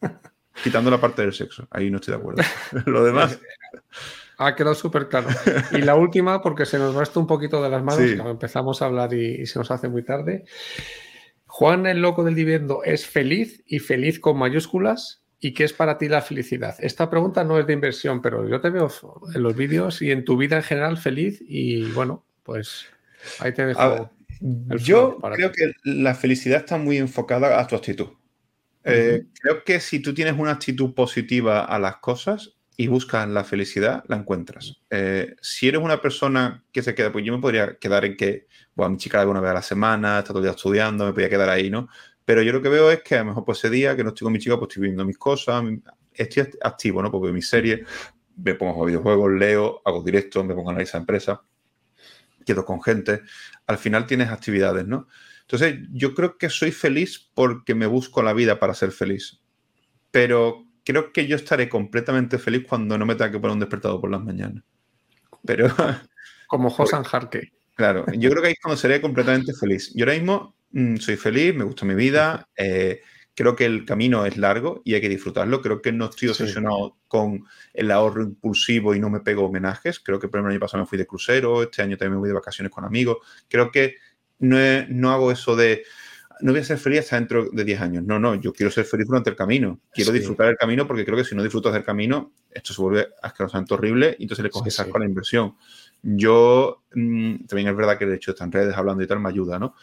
Quitando 0.64 0.92
la 0.92 1.00
parte 1.00 1.22
del 1.22 1.34
sexo. 1.34 1.68
Ahí 1.72 1.90
no 1.90 1.98
estoy 1.98 2.14
de 2.14 2.20
acuerdo. 2.20 2.44
Lo 2.86 3.04
demás. 3.04 3.40
Ha 4.42 4.56
quedado 4.56 4.74
súper 4.74 5.10
claro. 5.10 5.28
Y 5.74 5.80
la 5.80 5.98
última, 5.98 6.42
porque 6.42 6.66
se 6.66 6.80
nos 6.80 6.96
resta 6.96 7.20
un 7.20 7.28
poquito 7.28 7.62
de 7.62 7.70
las 7.70 7.84
manos, 7.84 8.10
empezamos 8.26 8.82
a 8.82 8.86
hablar 8.86 9.14
y, 9.14 9.46
se 9.46 9.60
nos 9.60 9.70
hace 9.70 9.90
muy 9.90 10.02
tarde. 10.02 10.46
Juan, 11.46 11.86
el 11.86 12.02
loco 12.02 12.24
del 12.24 12.36
dividendo, 12.36 12.82
¿es 12.86 13.06
feliz 13.06 13.62
y 13.68 13.80
feliz 13.80 14.18
con 14.18 14.40
mayúsculas? 14.40 15.26
¿Y 15.42 15.54
qué 15.54 15.64
es 15.64 15.74
para 15.74 15.98
ti 15.98 16.10
la 16.10 16.22
felicidad? 16.22 16.76
Esta 16.80 17.10
pregunta 17.10 17.44
no 17.44 17.60
es 17.60 17.66
de 17.66 17.74
inversión, 17.74 18.22
pero 18.22 18.48
yo 18.48 18.60
te 18.60 18.70
veo 18.70 18.90
en 19.34 19.42
los 19.42 19.56
vídeos 19.56 20.02
y 20.02 20.12
en 20.12 20.26
tu 20.26 20.36
vida 20.36 20.58
en 20.58 20.64
general 20.64 20.98
feliz 20.98 21.42
y 21.48 21.84
bueno, 21.92 22.26
pues 22.44 22.88
ahí 23.40 23.54
te 23.54 23.66
dejo. 23.66 24.12
yo 24.78 25.18
creo 25.18 25.52
que 25.52 25.74
la 25.84 26.14
felicidad 26.14 26.60
está 26.60 26.78
muy 26.78 26.98
enfocada 26.98 27.60
a 27.60 27.68
tu 27.68 27.76
actitud. 27.76 28.10
Eh, 28.84 29.26
creo 29.40 29.64
que 29.64 29.80
si 29.80 30.00
tú 30.00 30.14
tienes 30.14 30.36
una 30.38 30.52
actitud 30.52 30.94
positiva 30.94 31.64
a 31.64 31.80
las 31.80 31.98
cosas 31.98 32.56
y 32.76 32.88
buscas 32.88 33.28
la 33.28 33.44
felicidad, 33.44 34.04
la 34.08 34.18
encuentras. 34.18 34.82
Eh, 34.90 35.36
si 35.42 35.68
eres 35.68 35.82
una 35.82 36.02
persona 36.02 36.64
que 36.72 36.82
se 36.82 36.96
queda, 36.96 37.12
pues 37.12 37.26
yo 37.26 37.34
me 37.34 37.42
podría 37.42 37.78
quedar 37.78 38.06
en 38.06 38.16
que, 38.16 38.48
bueno, 38.74 38.92
mi 38.92 38.98
chica 38.98 39.18
la 39.18 39.30
una 39.30 39.42
vez 39.42 39.52
a 39.52 39.56
la 39.56 39.62
semana, 39.62 40.20
está 40.20 40.30
todo 40.30 40.40
el 40.40 40.46
día 40.46 40.52
estudiando, 40.52 41.06
me 41.06 41.12
podría 41.12 41.30
quedar 41.30 41.50
ahí, 41.50 41.70
¿no? 41.70 41.90
Pero 42.30 42.44
yo 42.44 42.54
lo 42.54 42.62
que 42.62 42.70
veo 42.70 42.92
es 42.92 43.02
que 43.02 43.16
a 43.16 43.22
lo 43.22 43.26
mejor 43.26 43.44
pues 43.44 43.58
ese 43.58 43.72
día 43.72 43.96
que 43.96 44.04
no 44.04 44.10
estoy 44.10 44.26
con 44.26 44.34
mi 44.34 44.38
chica, 44.38 44.56
pues 44.56 44.70
estoy 44.70 44.84
viendo 44.84 45.04
mis 45.04 45.18
cosas, 45.18 45.64
estoy 46.14 46.48
activo, 46.62 47.02
¿no? 47.02 47.10
Porque 47.10 47.24
veo 47.24 47.34
mis 47.34 47.50
series, 47.50 47.80
me 48.36 48.54
pongo 48.54 48.84
a 48.84 48.86
videojuegos, 48.86 49.32
leo, 49.32 49.82
hago 49.84 50.04
directo, 50.04 50.44
me 50.44 50.54
pongo 50.54 50.70
a 50.70 50.74
analizar 50.74 51.02
empresas, 51.02 51.40
quedo 52.46 52.64
con 52.64 52.84
gente. 52.84 53.22
Al 53.66 53.80
final 53.80 54.06
tienes 54.06 54.30
actividades, 54.30 54.86
¿no? 54.86 55.08
Entonces, 55.42 55.80
yo 55.92 56.14
creo 56.14 56.38
que 56.38 56.52
soy 56.52 56.72
feliz 56.72 57.32
porque 57.34 57.74
me 57.74 57.88
busco 57.88 58.22
la 58.22 58.34
vida 58.34 58.60
para 58.60 58.76
ser 58.76 58.92
feliz. 58.92 59.42
Pero 60.12 60.68
creo 60.86 61.12
que 61.12 61.26
yo 61.26 61.36
estaré 61.36 61.68
completamente 61.68 62.38
feliz 62.38 62.64
cuando 62.70 62.96
no 62.96 63.08
me 63.08 63.16
tenga 63.16 63.32
que 63.32 63.40
poner 63.40 63.54
un 63.54 63.60
despertador 63.62 64.00
por 64.00 64.12
las 64.12 64.22
mañanas. 64.22 64.64
Pero. 65.44 65.68
Como 66.46 66.70
Josan 66.70 67.06
Harke. 67.12 67.54
Claro, 67.74 68.06
yo 68.12 68.30
creo 68.30 68.44
que 68.44 68.50
ahí 68.50 68.54
es 68.54 68.60
cuando 68.62 68.78
seré 68.78 69.02
completamente 69.02 69.52
feliz. 69.54 69.92
Yo 69.96 70.06
ahora 70.06 70.14
mismo 70.14 70.59
soy 71.00 71.16
feliz, 71.18 71.56
me 71.56 71.64
gusta 71.64 71.86
mi 71.86 71.96
vida, 71.96 72.48
eh, 72.56 73.02
creo 73.36 73.56
que 73.56 73.66
el 73.66 73.86
camino 73.86 74.26
es 74.26 74.38
largo 74.38 74.82
y 74.84 74.94
hay 74.96 75.02
que 75.02 75.10
disfrutarlo. 75.10 75.62
Creo 75.62 75.82
que 75.82 75.92
no 75.92 76.06
estoy 76.06 76.30
obsesionado 76.30 76.98
con 77.08 77.46
el 77.74 77.92
ahorro 77.92 78.24
impulsivo 78.24 78.94
y 78.94 79.00
no 79.00 79.10
me 79.10 79.22
pego 79.22 79.46
homenajes. 79.46 80.00
Creo 80.00 80.20
que 80.20 80.28
el 80.28 80.32
primer 80.32 80.52
año 80.52 80.60
pasado 80.60 80.84
me 80.84 80.88
fui 80.88 80.98
de 80.98 81.08
crucero, 81.08 81.64
este 81.64 81.82
año 81.82 81.98
también 81.98 82.14
me 82.14 82.20
voy 82.20 82.30
de 82.30 82.36
vacaciones 82.36 82.72
con 82.72 82.84
amigos. 82.84 83.18
Creo 83.48 83.72
que 83.72 83.96
no, 84.40 84.58
no 84.90 85.12
hago 85.12 85.32
eso 85.32 85.56
de 85.56 85.84
no 86.42 86.52
voy 86.52 86.62
a 86.62 86.64
ser 86.64 86.78
feliz 86.78 87.00
hasta 87.02 87.18
dentro 87.18 87.50
de 87.50 87.64
10 87.64 87.82
años. 87.82 88.04
No, 88.04 88.20
no, 88.20 88.36
yo 88.36 88.54
quiero 88.54 88.72
ser 88.72 88.86
feliz 88.86 89.08
durante 89.08 89.30
el 89.30 89.36
camino. 89.36 89.80
Quiero 89.92 90.12
disfrutar 90.12 90.48
del 90.48 90.58
camino 90.58 90.88
porque 90.88 91.06
creo 91.06 91.18
que 91.18 91.24
si 91.24 91.36
no 91.36 91.44
disfrutas 91.44 91.74
del 91.74 91.84
camino, 91.84 92.32
esto 92.50 92.74
se 92.74 92.82
vuelve 92.82 93.10
asquerosamente 93.22 93.74
horrible 93.74 94.16
y 94.20 94.24
entonces 94.24 94.44
le 94.44 94.50
coges 94.50 94.74
sí, 94.74 94.84
con 94.90 95.02
la 95.02 95.08
inversión. 95.08 95.56
Yo, 96.02 96.84
mmm, 96.94 97.46
también 97.46 97.68
es 97.70 97.76
verdad 97.76 97.98
que 97.98 98.06
el 98.06 98.14
hecho 98.14 98.32
de 98.32 98.36
estar 98.36 98.46
en 98.48 98.52
redes 98.54 98.76
hablando 98.76 99.04
y 99.04 99.08
tal 99.08 99.20
me 99.20 99.30
ayuda, 99.30 99.60
¿no? 99.60 99.76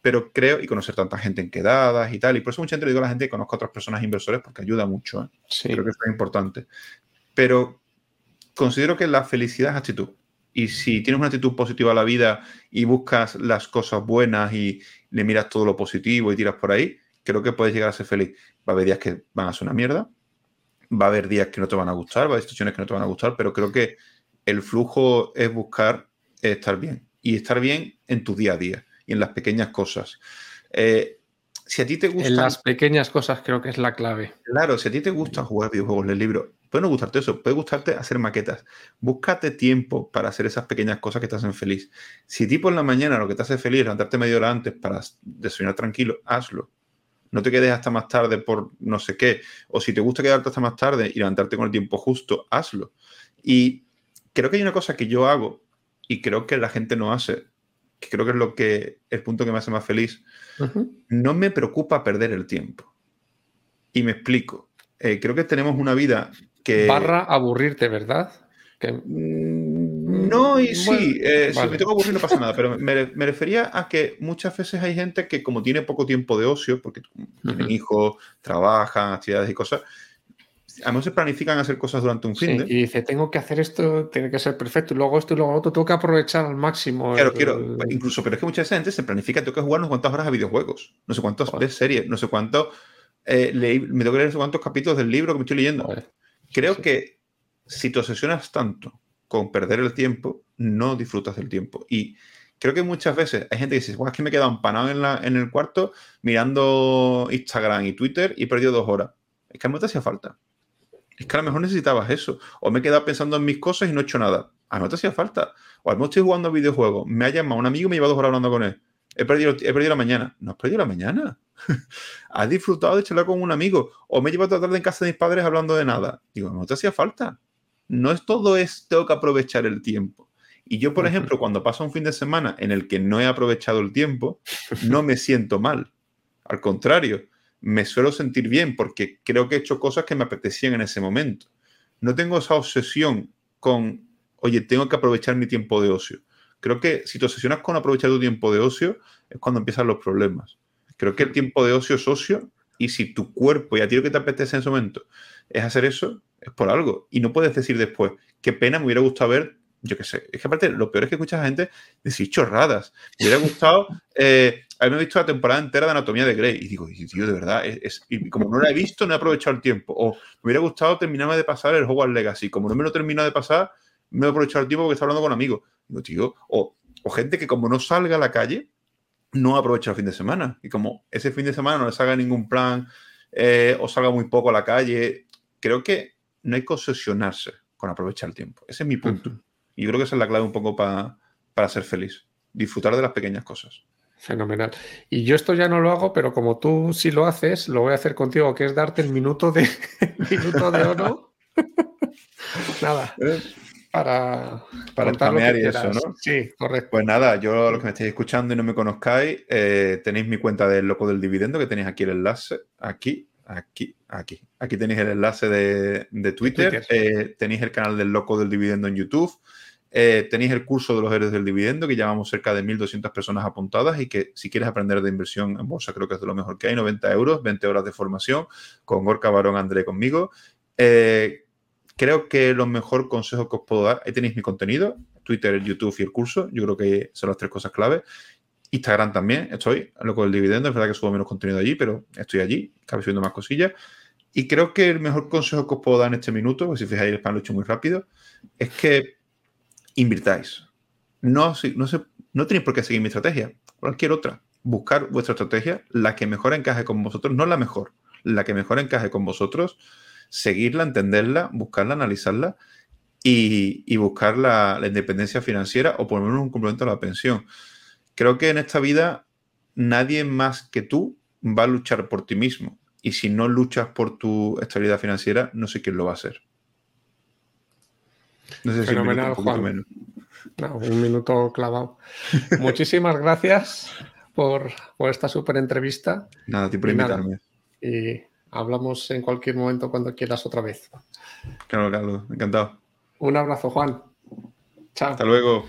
Pero 0.00 0.32
creo, 0.32 0.60
y 0.60 0.66
conocer 0.66 0.94
tanta 0.94 1.18
gente 1.18 1.40
en 1.40 1.50
quedadas 1.50 2.12
y 2.12 2.18
tal, 2.18 2.36
y 2.36 2.40
por 2.40 2.52
eso 2.52 2.62
mucha 2.62 2.76
gente 2.76 2.86
le 2.86 2.92
digo 2.92 3.00
a 3.00 3.02
la 3.02 3.08
gente 3.08 3.24
que 3.24 3.30
conozca 3.30 3.56
a 3.56 3.58
otras 3.58 3.70
personas 3.72 4.02
inversores 4.02 4.40
porque 4.42 4.62
ayuda 4.62 4.86
mucho. 4.86 5.22
¿eh? 5.22 5.28
Sí. 5.48 5.68
Creo 5.68 5.84
que 5.84 5.90
es 5.90 5.96
importante. 6.06 6.66
Pero 7.34 7.82
considero 8.54 8.96
que 8.96 9.06
la 9.06 9.24
felicidad 9.24 9.72
es 9.72 9.78
actitud. 9.78 10.10
Y 10.52 10.68
si 10.68 11.02
tienes 11.02 11.18
una 11.18 11.26
actitud 11.26 11.54
positiva 11.54 11.92
a 11.92 11.94
la 11.94 12.04
vida 12.04 12.42
y 12.70 12.84
buscas 12.84 13.36
las 13.36 13.68
cosas 13.68 14.04
buenas 14.04 14.52
y 14.52 14.80
le 15.10 15.24
miras 15.24 15.48
todo 15.48 15.64
lo 15.64 15.76
positivo 15.76 16.32
y 16.32 16.36
tiras 16.36 16.56
por 16.56 16.72
ahí, 16.72 16.98
creo 17.22 17.42
que 17.42 17.52
puedes 17.52 17.74
llegar 17.74 17.90
a 17.90 17.92
ser 17.92 18.06
feliz. 18.06 18.36
Va 18.68 18.72
a 18.72 18.74
haber 18.74 18.86
días 18.86 18.98
que 18.98 19.24
van 19.34 19.48
a 19.48 19.52
ser 19.52 19.66
una 19.68 19.74
mierda, 19.74 20.10
va 20.90 21.06
a 21.06 21.08
haber 21.08 21.28
días 21.28 21.48
que 21.48 21.60
no 21.60 21.68
te 21.68 21.76
van 21.76 21.88
a 21.88 21.92
gustar, 21.92 22.24
va 22.24 22.30
a 22.30 22.32
haber 22.32 22.42
situaciones 22.42 22.74
que 22.74 22.82
no 22.82 22.86
te 22.86 22.94
van 22.94 23.02
a 23.02 23.06
gustar, 23.06 23.36
pero 23.36 23.52
creo 23.52 23.70
que 23.70 23.96
el 24.46 24.62
flujo 24.62 25.32
es 25.36 25.52
buscar 25.52 26.08
estar 26.40 26.80
bien 26.80 27.06
y 27.20 27.36
estar 27.36 27.60
bien 27.60 27.98
en 28.06 28.24
tu 28.24 28.34
día 28.34 28.54
a 28.54 28.56
día 28.56 28.86
y 29.08 29.14
en 29.14 29.20
las 29.20 29.30
pequeñas 29.30 29.68
cosas. 29.68 30.20
Eh, 30.70 31.18
si 31.66 31.82
a 31.82 31.86
ti 31.86 31.96
te 31.96 32.08
gusta. 32.08 32.28
En 32.28 32.36
las 32.36 32.58
pequeñas 32.58 33.10
cosas 33.10 33.40
creo 33.44 33.60
que 33.60 33.70
es 33.70 33.78
la 33.78 33.94
clave. 33.94 34.34
Claro, 34.44 34.78
si 34.78 34.88
a 34.88 34.92
ti 34.92 35.00
te 35.00 35.10
gusta 35.10 35.42
jugar 35.44 35.70
videojuegos, 35.70 36.06
leer 36.06 36.18
libros, 36.18 36.46
puede 36.68 36.82
no 36.82 36.88
gustarte 36.88 37.18
eso, 37.18 37.42
puede 37.42 37.56
gustarte 37.56 37.94
hacer 37.94 38.18
maquetas. 38.18 38.64
Búscate 39.00 39.50
tiempo 39.50 40.10
para 40.12 40.28
hacer 40.28 40.44
esas 40.44 40.66
pequeñas 40.66 40.98
cosas 40.98 41.20
que 41.20 41.28
te 41.28 41.36
hacen 41.36 41.54
feliz. 41.54 41.90
Si 42.26 42.46
tipo 42.46 42.68
en 42.68 42.76
la 42.76 42.82
mañana 42.82 43.18
lo 43.18 43.26
que 43.26 43.34
te 43.34 43.42
hace 43.42 43.56
feliz 43.56 43.80
es 43.80 43.86
levantarte 43.86 44.18
media 44.18 44.36
hora 44.36 44.50
antes 44.50 44.74
para 44.74 45.00
desayunar 45.22 45.74
tranquilo, 45.74 46.18
hazlo. 46.26 46.70
No 47.30 47.42
te 47.42 47.50
quedes 47.50 47.72
hasta 47.72 47.90
más 47.90 48.08
tarde 48.08 48.38
por 48.38 48.72
no 48.78 48.98
sé 48.98 49.16
qué. 49.16 49.40
O 49.68 49.80
si 49.80 49.94
te 49.94 50.02
gusta 50.02 50.22
quedarte 50.22 50.50
hasta 50.50 50.60
más 50.60 50.76
tarde 50.76 51.10
y 51.14 51.18
levantarte 51.18 51.56
con 51.56 51.64
el 51.64 51.70
tiempo 51.70 51.96
justo, 51.96 52.46
hazlo. 52.50 52.92
Y 53.42 53.86
creo 54.34 54.50
que 54.50 54.56
hay 54.56 54.62
una 54.62 54.72
cosa 54.72 54.96
que 54.96 55.06
yo 55.06 55.26
hago 55.28 55.62
y 56.08 56.20
creo 56.20 56.46
que 56.46 56.58
la 56.58 56.68
gente 56.68 56.96
no 56.96 57.12
hace, 57.12 57.46
que 57.98 58.08
creo 58.08 58.24
que 58.24 58.30
es 58.32 58.36
lo 58.36 58.54
que 58.54 58.98
el 59.10 59.22
punto 59.22 59.44
que 59.44 59.52
me 59.52 59.58
hace 59.58 59.70
más 59.70 59.84
feliz. 59.84 60.22
Uh 60.58 60.64
-huh. 60.64 60.90
No 61.08 61.34
me 61.34 61.50
preocupa 61.50 62.04
perder 62.04 62.32
el 62.32 62.46
tiempo. 62.46 62.94
Y 63.92 64.02
me 64.02 64.12
explico. 64.12 64.70
Eh, 64.98 65.18
creo 65.20 65.34
que 65.34 65.44
tenemos 65.44 65.76
una 65.76 65.94
vida 65.94 66.30
que. 66.62 66.86
Barra 66.86 67.20
aburrirte, 67.20 67.88
¿verdad? 67.88 68.32
Que... 68.78 68.92
No, 68.92 70.60
y 70.60 70.74
sí, 70.74 70.86
bueno, 70.86 71.02
eh, 71.22 71.52
vale. 71.54 71.66
si 71.66 71.70
me 71.72 71.78
tengo 71.78 71.90
aburrir 71.90 72.14
no 72.14 72.20
pasa 72.20 72.38
nada, 72.38 72.54
pero 72.54 72.78
me, 72.78 73.06
me, 73.06 73.26
refería 73.26 73.70
a 73.72 73.88
que 73.88 74.16
muchas 74.20 74.56
veces 74.56 74.82
hay 74.82 74.94
gente 74.94 75.26
que 75.26 75.42
como 75.42 75.62
tiene 75.62 75.82
poco 75.82 76.06
tiempo 76.06 76.38
de 76.38 76.46
ocio, 76.46 76.80
porque 76.80 77.02
tienen 77.42 77.62
uh 77.62 77.66
-huh. 77.66 77.70
hijos, 77.70 78.16
trabajan, 78.40 79.12
actividades 79.12 79.50
y 79.50 79.54
cosas, 79.54 79.82
además 80.84 81.04
se 81.04 81.10
planifican 81.10 81.58
hacer 81.58 81.78
cosas 81.78 82.02
durante 82.02 82.26
un 82.26 82.36
fin 82.36 82.58
de. 82.58 82.66
Sí, 82.66 82.72
y 82.72 82.76
dice, 82.82 83.02
tengo 83.02 83.30
que 83.30 83.38
hacer 83.38 83.60
esto, 83.60 84.08
tiene 84.08 84.30
que 84.30 84.38
ser 84.38 84.56
perfecto, 84.56 84.94
y 84.94 84.96
luego 84.96 85.18
esto 85.18 85.34
y 85.34 85.36
luego 85.36 85.54
otro, 85.54 85.72
tengo 85.72 85.84
que 85.84 85.92
aprovechar 85.92 86.46
al 86.46 86.56
máximo. 86.56 87.14
Claro, 87.14 87.30
el... 87.30 87.36
quiero, 87.36 87.76
incluso, 87.88 88.22
pero 88.22 88.34
es 88.34 88.40
que 88.40 88.46
mucha 88.46 88.64
gente 88.64 88.92
se 88.92 89.02
planifica, 89.02 89.40
tengo 89.40 89.54
que 89.54 89.60
jugar 89.60 89.80
no 89.80 89.86
sé 89.86 89.90
cuántas 89.90 90.12
horas 90.12 90.26
a 90.26 90.30
videojuegos, 90.30 90.94
no 91.06 91.14
sé 91.14 91.20
cuántas 91.20 91.48
Joder. 91.48 91.70
series, 91.70 92.06
no 92.08 92.16
sé 92.16 92.28
cuánto, 92.28 92.70
eh, 93.24 93.52
leí, 93.54 93.80
me 93.80 94.04
tengo 94.04 94.12
que 94.12 94.18
leer 94.18 94.28
no 94.28 94.32
sé 94.32 94.38
cuántos 94.38 94.60
capítulos 94.60 94.96
del 94.96 95.10
libro 95.10 95.32
que 95.32 95.38
me 95.38 95.44
estoy 95.44 95.56
leyendo. 95.56 95.94
Creo 96.52 96.74
sí. 96.74 96.82
que 96.82 97.20
si 97.66 97.90
te 97.90 97.98
obsesionas 97.98 98.50
tanto 98.50 99.00
con 99.28 99.52
perder 99.52 99.80
el 99.80 99.92
tiempo, 99.92 100.42
no 100.56 100.96
disfrutas 100.96 101.36
del 101.36 101.48
tiempo. 101.48 101.86
Y 101.88 102.16
creo 102.58 102.74
que 102.74 102.82
muchas 102.82 103.14
veces 103.14 103.46
hay 103.50 103.58
gente 103.58 103.74
que 103.74 103.80
dice, 103.80 103.92
es 103.92 104.12
que 104.12 104.22
me 104.22 104.30
he 104.30 104.32
quedado 104.32 104.50
empanado 104.50 104.90
en, 104.90 105.00
la, 105.00 105.20
en 105.22 105.36
el 105.36 105.50
cuarto 105.50 105.92
mirando 106.22 107.28
Instagram 107.30 107.86
y 107.86 107.92
Twitter 107.92 108.34
y 108.36 108.44
he 108.44 108.46
perdido 108.46 108.72
dos 108.72 108.88
horas. 108.88 109.10
Es 109.48 109.60
que 109.60 109.66
a 109.66 109.70
mí 109.70 109.78
te 109.78 109.86
hacía 109.86 110.02
falta. 110.02 110.38
Es 111.18 111.26
que 111.26 111.36
a 111.36 111.40
lo 111.40 111.44
mejor 111.44 111.60
necesitabas 111.60 112.10
eso. 112.10 112.38
O 112.60 112.70
me 112.70 112.78
he 112.78 112.82
quedado 112.82 113.04
pensando 113.04 113.36
en 113.36 113.44
mis 113.44 113.58
cosas 113.58 113.88
y 113.88 113.92
no 113.92 114.00
he 114.00 114.02
hecho 114.04 114.18
nada. 114.18 114.50
A 114.68 114.76
lo 114.76 114.80
mejor 114.80 114.90
te 114.90 114.94
hacía 114.96 115.12
falta. 115.12 115.52
O 115.82 115.90
a 115.90 115.94
lo 115.94 115.98
mejor 115.98 116.10
estoy 116.10 116.22
jugando 116.22 116.48
a 116.48 116.52
videojuegos. 116.52 117.06
Me 117.06 117.24
ha 117.24 117.30
llamado 117.30 117.58
un 117.58 117.66
amigo 117.66 117.88
y 117.88 117.90
me 117.90 117.96
lleva 117.96 118.08
dos 118.08 118.16
horas 118.16 118.28
hablando 118.28 118.50
con 118.50 118.62
él. 118.62 118.80
He 119.16 119.24
perdido, 119.24 119.52
he 119.52 119.72
perdido 119.72 119.90
la 119.90 119.96
mañana. 119.96 120.36
No 120.38 120.52
has 120.52 120.56
perdido 120.56 120.78
la 120.78 120.86
mañana. 120.86 121.38
has 122.30 122.48
disfrutado 122.48 122.96
de 122.96 123.02
charlar 123.02 123.26
con 123.26 123.42
un 123.42 123.50
amigo. 123.50 123.90
O 124.06 124.22
me 124.22 124.30
he 124.30 124.32
llevado 124.32 124.56
a 124.56 124.60
tarde 124.60 124.76
en 124.76 124.82
casa 124.82 125.04
de 125.04 125.12
mis 125.12 125.18
padres 125.18 125.44
hablando 125.44 125.74
de 125.74 125.84
nada. 125.84 126.22
Digo, 126.34 126.50
no 126.50 126.64
te 126.66 126.74
hacía 126.74 126.92
falta. 126.92 127.40
No 127.88 128.12
es 128.12 128.24
todo 128.24 128.56
es 128.56 128.86
tengo 128.88 129.06
que 129.06 129.14
aprovechar 129.14 129.66
el 129.66 129.82
tiempo. 129.82 130.28
Y 130.64 130.78
yo, 130.78 130.92
por 130.92 131.06
ejemplo, 131.06 131.38
cuando 131.38 131.62
pasa 131.62 131.82
un 131.82 131.92
fin 131.92 132.04
de 132.04 132.12
semana 132.12 132.54
en 132.58 132.70
el 132.70 132.86
que 132.86 133.00
no 133.00 133.20
he 133.20 133.26
aprovechado 133.26 133.80
el 133.80 133.92
tiempo, 133.92 134.40
no 134.84 135.02
me 135.02 135.16
siento 135.16 135.58
mal. 135.58 135.92
Al 136.44 136.60
contrario, 136.60 137.22
me 137.60 137.84
suelo 137.84 138.12
sentir 138.12 138.48
bien 138.48 138.76
porque 138.76 139.20
creo 139.24 139.48
que 139.48 139.56
he 139.56 139.58
hecho 139.58 139.80
cosas 139.80 140.04
que 140.04 140.14
me 140.14 140.24
apetecían 140.24 140.74
en 140.74 140.82
ese 140.82 141.00
momento. 141.00 141.46
No 142.00 142.14
tengo 142.14 142.38
esa 142.38 142.54
obsesión 142.54 143.32
con, 143.60 144.08
oye, 144.36 144.60
tengo 144.60 144.88
que 144.88 144.96
aprovechar 144.96 145.36
mi 145.36 145.46
tiempo 145.46 145.82
de 145.82 145.90
ocio. 145.90 146.20
Creo 146.60 146.80
que 146.80 147.02
si 147.06 147.18
te 147.18 147.26
obsesionas 147.26 147.60
con 147.60 147.76
aprovechar 147.76 148.10
tu 148.10 148.20
tiempo 148.20 148.52
de 148.52 148.60
ocio 148.60 148.98
es 149.30 149.38
cuando 149.38 149.60
empiezan 149.60 149.86
los 149.86 149.98
problemas. 149.98 150.58
Creo 150.96 151.14
que 151.14 151.22
el 151.24 151.32
tiempo 151.32 151.64
de 151.64 151.72
ocio 151.72 151.96
es 151.96 152.08
ocio 152.08 152.50
y 152.78 152.90
si 152.90 153.12
tu 153.12 153.32
cuerpo 153.32 153.76
y 153.76 153.80
a 153.80 153.88
ti 153.88 153.96
lo 153.96 154.02
que 154.02 154.10
te 154.10 154.18
apetece 154.18 154.56
en 154.56 154.60
ese 154.60 154.70
momento 154.70 155.06
es 155.48 155.64
hacer 155.64 155.84
eso, 155.84 156.22
es 156.40 156.52
por 156.52 156.70
algo. 156.70 157.08
Y 157.10 157.20
no 157.20 157.32
puedes 157.32 157.54
decir 157.54 157.78
después, 157.78 158.12
qué 158.40 158.52
pena, 158.52 158.78
me 158.78 158.86
hubiera 158.86 159.00
gustado 159.00 159.30
ver 159.30 159.57
yo 159.82 159.96
qué 159.96 160.04
sé, 160.04 160.28
es 160.32 160.40
que 160.40 160.48
aparte 160.48 160.68
lo 160.70 160.90
peor 160.90 161.04
es 161.04 161.10
que 161.10 161.16
escuchas 161.16 161.40
a 161.40 161.44
gente 161.44 161.70
decir 162.02 162.30
chorradas. 162.30 162.92
Me 163.18 163.26
hubiera 163.26 163.40
gustado 163.40 163.88
eh, 164.14 164.64
haberme 164.78 165.00
visto 165.00 165.18
la 165.18 165.26
temporada 165.26 165.60
entera 165.60 165.86
de 165.86 165.92
Anatomía 165.92 166.24
de 166.24 166.34
Grey. 166.34 166.58
Y 166.60 166.68
digo, 166.68 166.86
tío, 166.86 167.26
de 167.26 167.32
verdad, 167.32 167.64
como 168.30 168.50
no 168.50 168.60
la 168.60 168.70
he 168.70 168.74
visto, 168.74 169.06
no 169.06 169.14
he 169.14 169.16
aprovechado 169.16 169.56
el 169.56 169.62
tiempo. 169.62 169.94
O 169.96 170.12
me 170.12 170.18
hubiera 170.42 170.60
gustado 170.60 170.98
terminarme 170.98 171.36
de 171.36 171.44
pasar 171.44 171.74
el 171.74 171.84
Hogwarts 171.84 172.12
Legacy. 172.12 172.50
Como 172.50 172.68
no 172.68 172.74
me 172.74 172.84
lo 172.84 172.92
termino 172.92 173.22
de 173.24 173.32
pasar, 173.32 173.70
me 174.10 174.26
he 174.26 174.30
aprovechado 174.30 174.62
el 174.62 174.68
tiempo 174.68 174.84
porque 174.84 174.94
está 174.94 175.04
hablando 175.04 175.22
con 175.22 175.32
amigos. 175.32 175.60
Digo, 175.86 176.02
tío, 176.02 176.34
o, 176.48 176.76
o 177.02 177.10
gente 177.10 177.38
que 177.38 177.46
como 177.46 177.68
no 177.68 177.78
salga 177.80 178.16
a 178.16 178.18
la 178.18 178.30
calle, 178.30 178.70
no 179.32 179.56
aprovecha 179.56 179.90
el 179.90 179.96
fin 179.96 180.06
de 180.06 180.12
semana. 180.12 180.58
Y 180.62 180.68
como 180.68 181.06
ese 181.10 181.32
fin 181.32 181.44
de 181.44 181.52
semana 181.52 181.78
no 181.78 181.86
le 181.86 181.92
salga 181.92 182.16
ningún 182.16 182.48
plan 182.48 182.88
eh, 183.32 183.76
o 183.80 183.88
salga 183.88 184.10
muy 184.10 184.28
poco 184.28 184.50
a 184.50 184.52
la 184.52 184.64
calle, 184.64 185.26
creo 185.60 185.82
que 185.82 186.14
no 186.42 186.56
hay 186.56 186.64
que 186.64 186.72
obsesionarse 186.72 187.52
con 187.76 187.90
aprovechar 187.90 188.30
el 188.30 188.34
tiempo. 188.34 188.64
Ese 188.66 188.82
es 188.82 188.86
mi 188.88 188.96
punto. 188.96 189.30
Y 189.78 189.84
yo 189.84 189.90
creo 189.90 190.00
que 190.00 190.06
esa 190.06 190.16
es 190.16 190.18
la 190.18 190.26
clave 190.26 190.44
un 190.44 190.50
poco 190.50 190.74
pa, 190.74 191.20
para 191.54 191.68
ser 191.68 191.84
feliz. 191.84 192.26
Disfrutar 192.52 192.96
de 192.96 193.02
las 193.02 193.12
pequeñas 193.12 193.44
cosas. 193.44 193.84
Fenomenal. 194.16 194.72
Y 195.08 195.22
yo 195.22 195.36
esto 195.36 195.54
ya 195.54 195.68
no 195.68 195.80
lo 195.80 195.92
hago, 195.92 196.12
pero 196.12 196.34
como 196.34 196.58
tú 196.58 196.92
sí 196.92 197.12
lo 197.12 197.26
haces, 197.26 197.68
lo 197.68 197.82
voy 197.82 197.92
a 197.92 197.94
hacer 197.94 198.16
contigo, 198.16 198.52
que 198.56 198.64
es 198.64 198.74
darte 198.74 199.02
el 199.02 199.10
minuto 199.10 199.52
de, 199.52 199.68
minuto 200.30 200.72
de 200.72 200.82
oro. 200.82 201.32
nada. 202.82 203.14
Para, 203.92 204.64
para 204.96 205.56
y 205.56 205.64
eso, 205.64 205.92
¿no? 205.92 206.16
Sí, 206.18 206.50
correcto. 206.58 206.88
Pues 206.90 207.04
nada, 207.04 207.36
yo 207.36 207.70
los 207.70 207.78
que 207.78 207.84
me 207.84 207.90
estéis 207.90 208.08
escuchando 208.08 208.54
y 208.54 208.56
no 208.56 208.64
me 208.64 208.74
conozcáis, 208.74 209.44
eh, 209.48 210.00
tenéis 210.02 210.26
mi 210.26 210.38
cuenta 210.38 210.66
del 210.66 210.88
Loco 210.88 211.06
del 211.06 211.20
Dividendo, 211.20 211.56
que 211.56 211.68
tenéis 211.68 211.86
aquí 211.86 212.02
el 212.02 212.10
enlace, 212.10 212.62
aquí, 212.80 213.28
aquí, 213.46 213.94
aquí. 214.08 214.42
Aquí 214.58 214.76
tenéis 214.76 214.98
el 214.98 215.10
enlace 215.10 215.48
de, 215.48 216.08
de 216.10 216.32
Twitter, 216.32 216.70
Twitter. 216.70 216.86
Eh, 216.90 217.36
tenéis 217.38 217.62
el 217.62 217.70
canal 217.70 217.96
del 217.96 218.08
Loco 218.08 218.36
del 218.36 218.50
Dividendo 218.50 218.88
en 218.88 218.96
YouTube, 218.96 219.32
eh, 219.90 220.28
tenéis 220.30 220.52
el 220.52 220.64
curso 220.64 220.94
de 220.94 221.02
los 221.02 221.12
héroes 221.12 221.32
del 221.32 221.44
dividendo, 221.44 221.88
que 221.88 221.96
llevamos 221.96 222.28
cerca 222.28 222.52
de 222.52 222.62
1.200 222.62 223.10
personas 223.12 223.44
apuntadas 223.44 224.00
y 224.00 224.06
que 224.06 224.32
si 224.34 224.50
quieres 224.50 224.68
aprender 224.68 225.00
de 225.00 225.08
inversión 225.08 225.58
en 225.58 225.66
bolsa, 225.66 225.94
creo 225.94 226.08
que 226.08 226.14
es 226.14 226.20
de 226.20 226.26
lo 226.26 226.34
mejor 226.34 226.58
que 226.58 226.68
hay, 226.68 226.76
90 226.76 227.10
euros, 227.12 227.42
20 227.42 227.66
horas 227.66 227.84
de 227.84 227.92
formación, 227.92 228.46
con 228.84 229.04
Gorka 229.04 229.30
Barón, 229.30 229.56
André 229.56 229.84
conmigo. 229.84 230.30
Eh, 230.76 231.44
creo 231.96 232.28
que 232.28 232.52
los 232.52 232.68
mejores 232.68 233.06
consejos 233.08 233.48
que 233.48 233.56
os 233.56 233.62
puedo 233.66 233.84
dar, 233.84 234.02
ahí 234.04 234.12
tenéis 234.12 234.36
mi 234.36 234.42
contenido, 234.42 234.96
Twitter, 235.22 235.62
YouTube 235.62 235.94
y 235.98 236.02
el 236.02 236.12
curso, 236.12 236.48
yo 236.52 236.64
creo 236.64 236.76
que 236.76 237.10
son 237.14 237.28
las 237.28 237.36
tres 237.36 237.50
cosas 237.50 237.72
clave. 237.72 238.02
Instagram 238.70 239.12
también, 239.12 239.48
estoy, 239.50 239.92
loco 240.02 240.22
del 240.22 240.32
dividendo, 240.32 240.68
es 240.68 240.74
verdad 240.74 240.88
que 240.88 240.94
subo 240.94 241.10
menos 241.10 241.26
contenido 241.26 241.58
allí, 241.58 241.74
pero 241.74 242.04
estoy 242.16 242.40
allí, 242.40 242.74
acabo 242.82 243.02
subiendo 243.02 243.22
más 243.22 243.32
cosillas. 243.32 243.72
Y 244.34 244.46
creo 244.46 244.74
que 244.74 244.88
el 244.90 245.00
mejor 245.00 245.28
consejo 245.28 245.66
que 245.66 245.74
os 245.74 245.80
puedo 245.82 245.98
dar 245.98 246.08
en 246.08 246.20
este 246.20 246.32
minuto, 246.32 246.66
pues 246.66 246.80
si 246.80 246.86
fijáis 246.86 247.12
el 247.12 247.22
pan 247.22 247.32
lo 247.32 247.40
he 247.40 247.42
hecho 247.42 247.54
muy 247.54 247.64
rápido, 247.64 248.06
es 248.58 248.68
que 248.70 249.17
invirtáis. 250.00 250.64
No, 251.20 251.54
no, 251.74 251.86
no 252.32 252.46
tenéis 252.46 252.64
por 252.64 252.74
qué 252.74 252.82
seguir 252.82 253.00
mi 253.00 253.08
estrategia, 253.08 253.52
cualquier 253.80 254.12
otra. 254.12 254.42
Buscar 254.62 255.10
vuestra 255.10 255.32
estrategia, 255.32 255.84
la 255.90 256.14
que 256.14 256.26
mejor 256.26 256.54
encaje 256.54 256.84
con 256.84 257.02
vosotros, 257.02 257.34
no 257.34 257.46
la 257.46 257.56
mejor, 257.56 257.92
la 258.22 258.44
que 258.44 258.54
mejor 258.54 258.78
encaje 258.78 259.10
con 259.10 259.24
vosotros, 259.24 259.78
seguirla, 260.28 260.82
entenderla, 260.82 261.50
buscarla, 261.52 261.94
analizarla 261.94 262.56
y, 263.24 263.82
y 263.86 263.96
buscar 263.96 264.38
la, 264.38 264.78
la, 264.80 264.86
independencia 264.86 265.42
financiera 265.42 265.96
o 265.98 266.06
por 266.06 266.20
lo 266.20 266.26
menos 266.26 266.42
un 266.42 266.50
complemento 266.50 266.84
a 266.84 266.88
la 266.88 267.00
pensión. 267.00 267.46
Creo 268.14 268.38
que 268.38 268.50
en 268.50 268.58
esta 268.58 268.78
vida 268.78 269.26
nadie 269.74 270.24
más 270.24 270.62
que 270.62 270.82
tú 270.82 271.18
va 271.42 271.64
a 271.64 271.68
luchar 271.68 272.08
por 272.08 272.26
ti 272.26 272.36
mismo. 272.36 272.78
Y 273.02 273.12
si 273.12 273.30
no 273.30 273.48
luchas 273.48 273.88
por 273.88 274.18
tu 274.18 274.58
estabilidad 274.60 275.00
financiera, 275.00 275.50
no 275.54 275.66
sé 275.66 275.82
quién 275.82 275.96
lo 275.96 276.04
va 276.04 276.12
a 276.12 276.14
hacer. 276.14 276.42
No 278.64 278.72
sé 278.72 278.86
si 278.86 278.94
un, 278.94 279.06
minuto, 279.06 279.40
un 279.40 279.62
menos. 279.62 279.86
No, 280.56 280.76
un 280.76 281.02
minuto 281.02 281.52
clavado. 281.52 281.98
Muchísimas 282.60 283.16
gracias 283.16 283.90
por, 284.34 284.72
esta 284.98 285.28
súper 285.28 285.56
entrevista. 285.56 286.28
Nada, 286.46 286.70
ti 286.70 286.78
por 286.78 286.90
invitarme. 286.90 287.40
y 287.80 288.22
hablamos 288.50 289.10
en 289.10 289.22
cualquier 289.22 289.56
momento 289.56 289.90
cuando 289.90 290.14
quieras 290.14 290.44
otra 290.46 290.60
vez. 290.60 290.90
Claro, 291.66 291.90
claro, 291.90 292.26
encantado. 292.30 292.78
Un 293.18 293.36
abrazo, 293.36 293.70
Juan. 293.70 294.02
Chao. 294.94 295.10
Hasta 295.10 295.24
luego. 295.24 295.66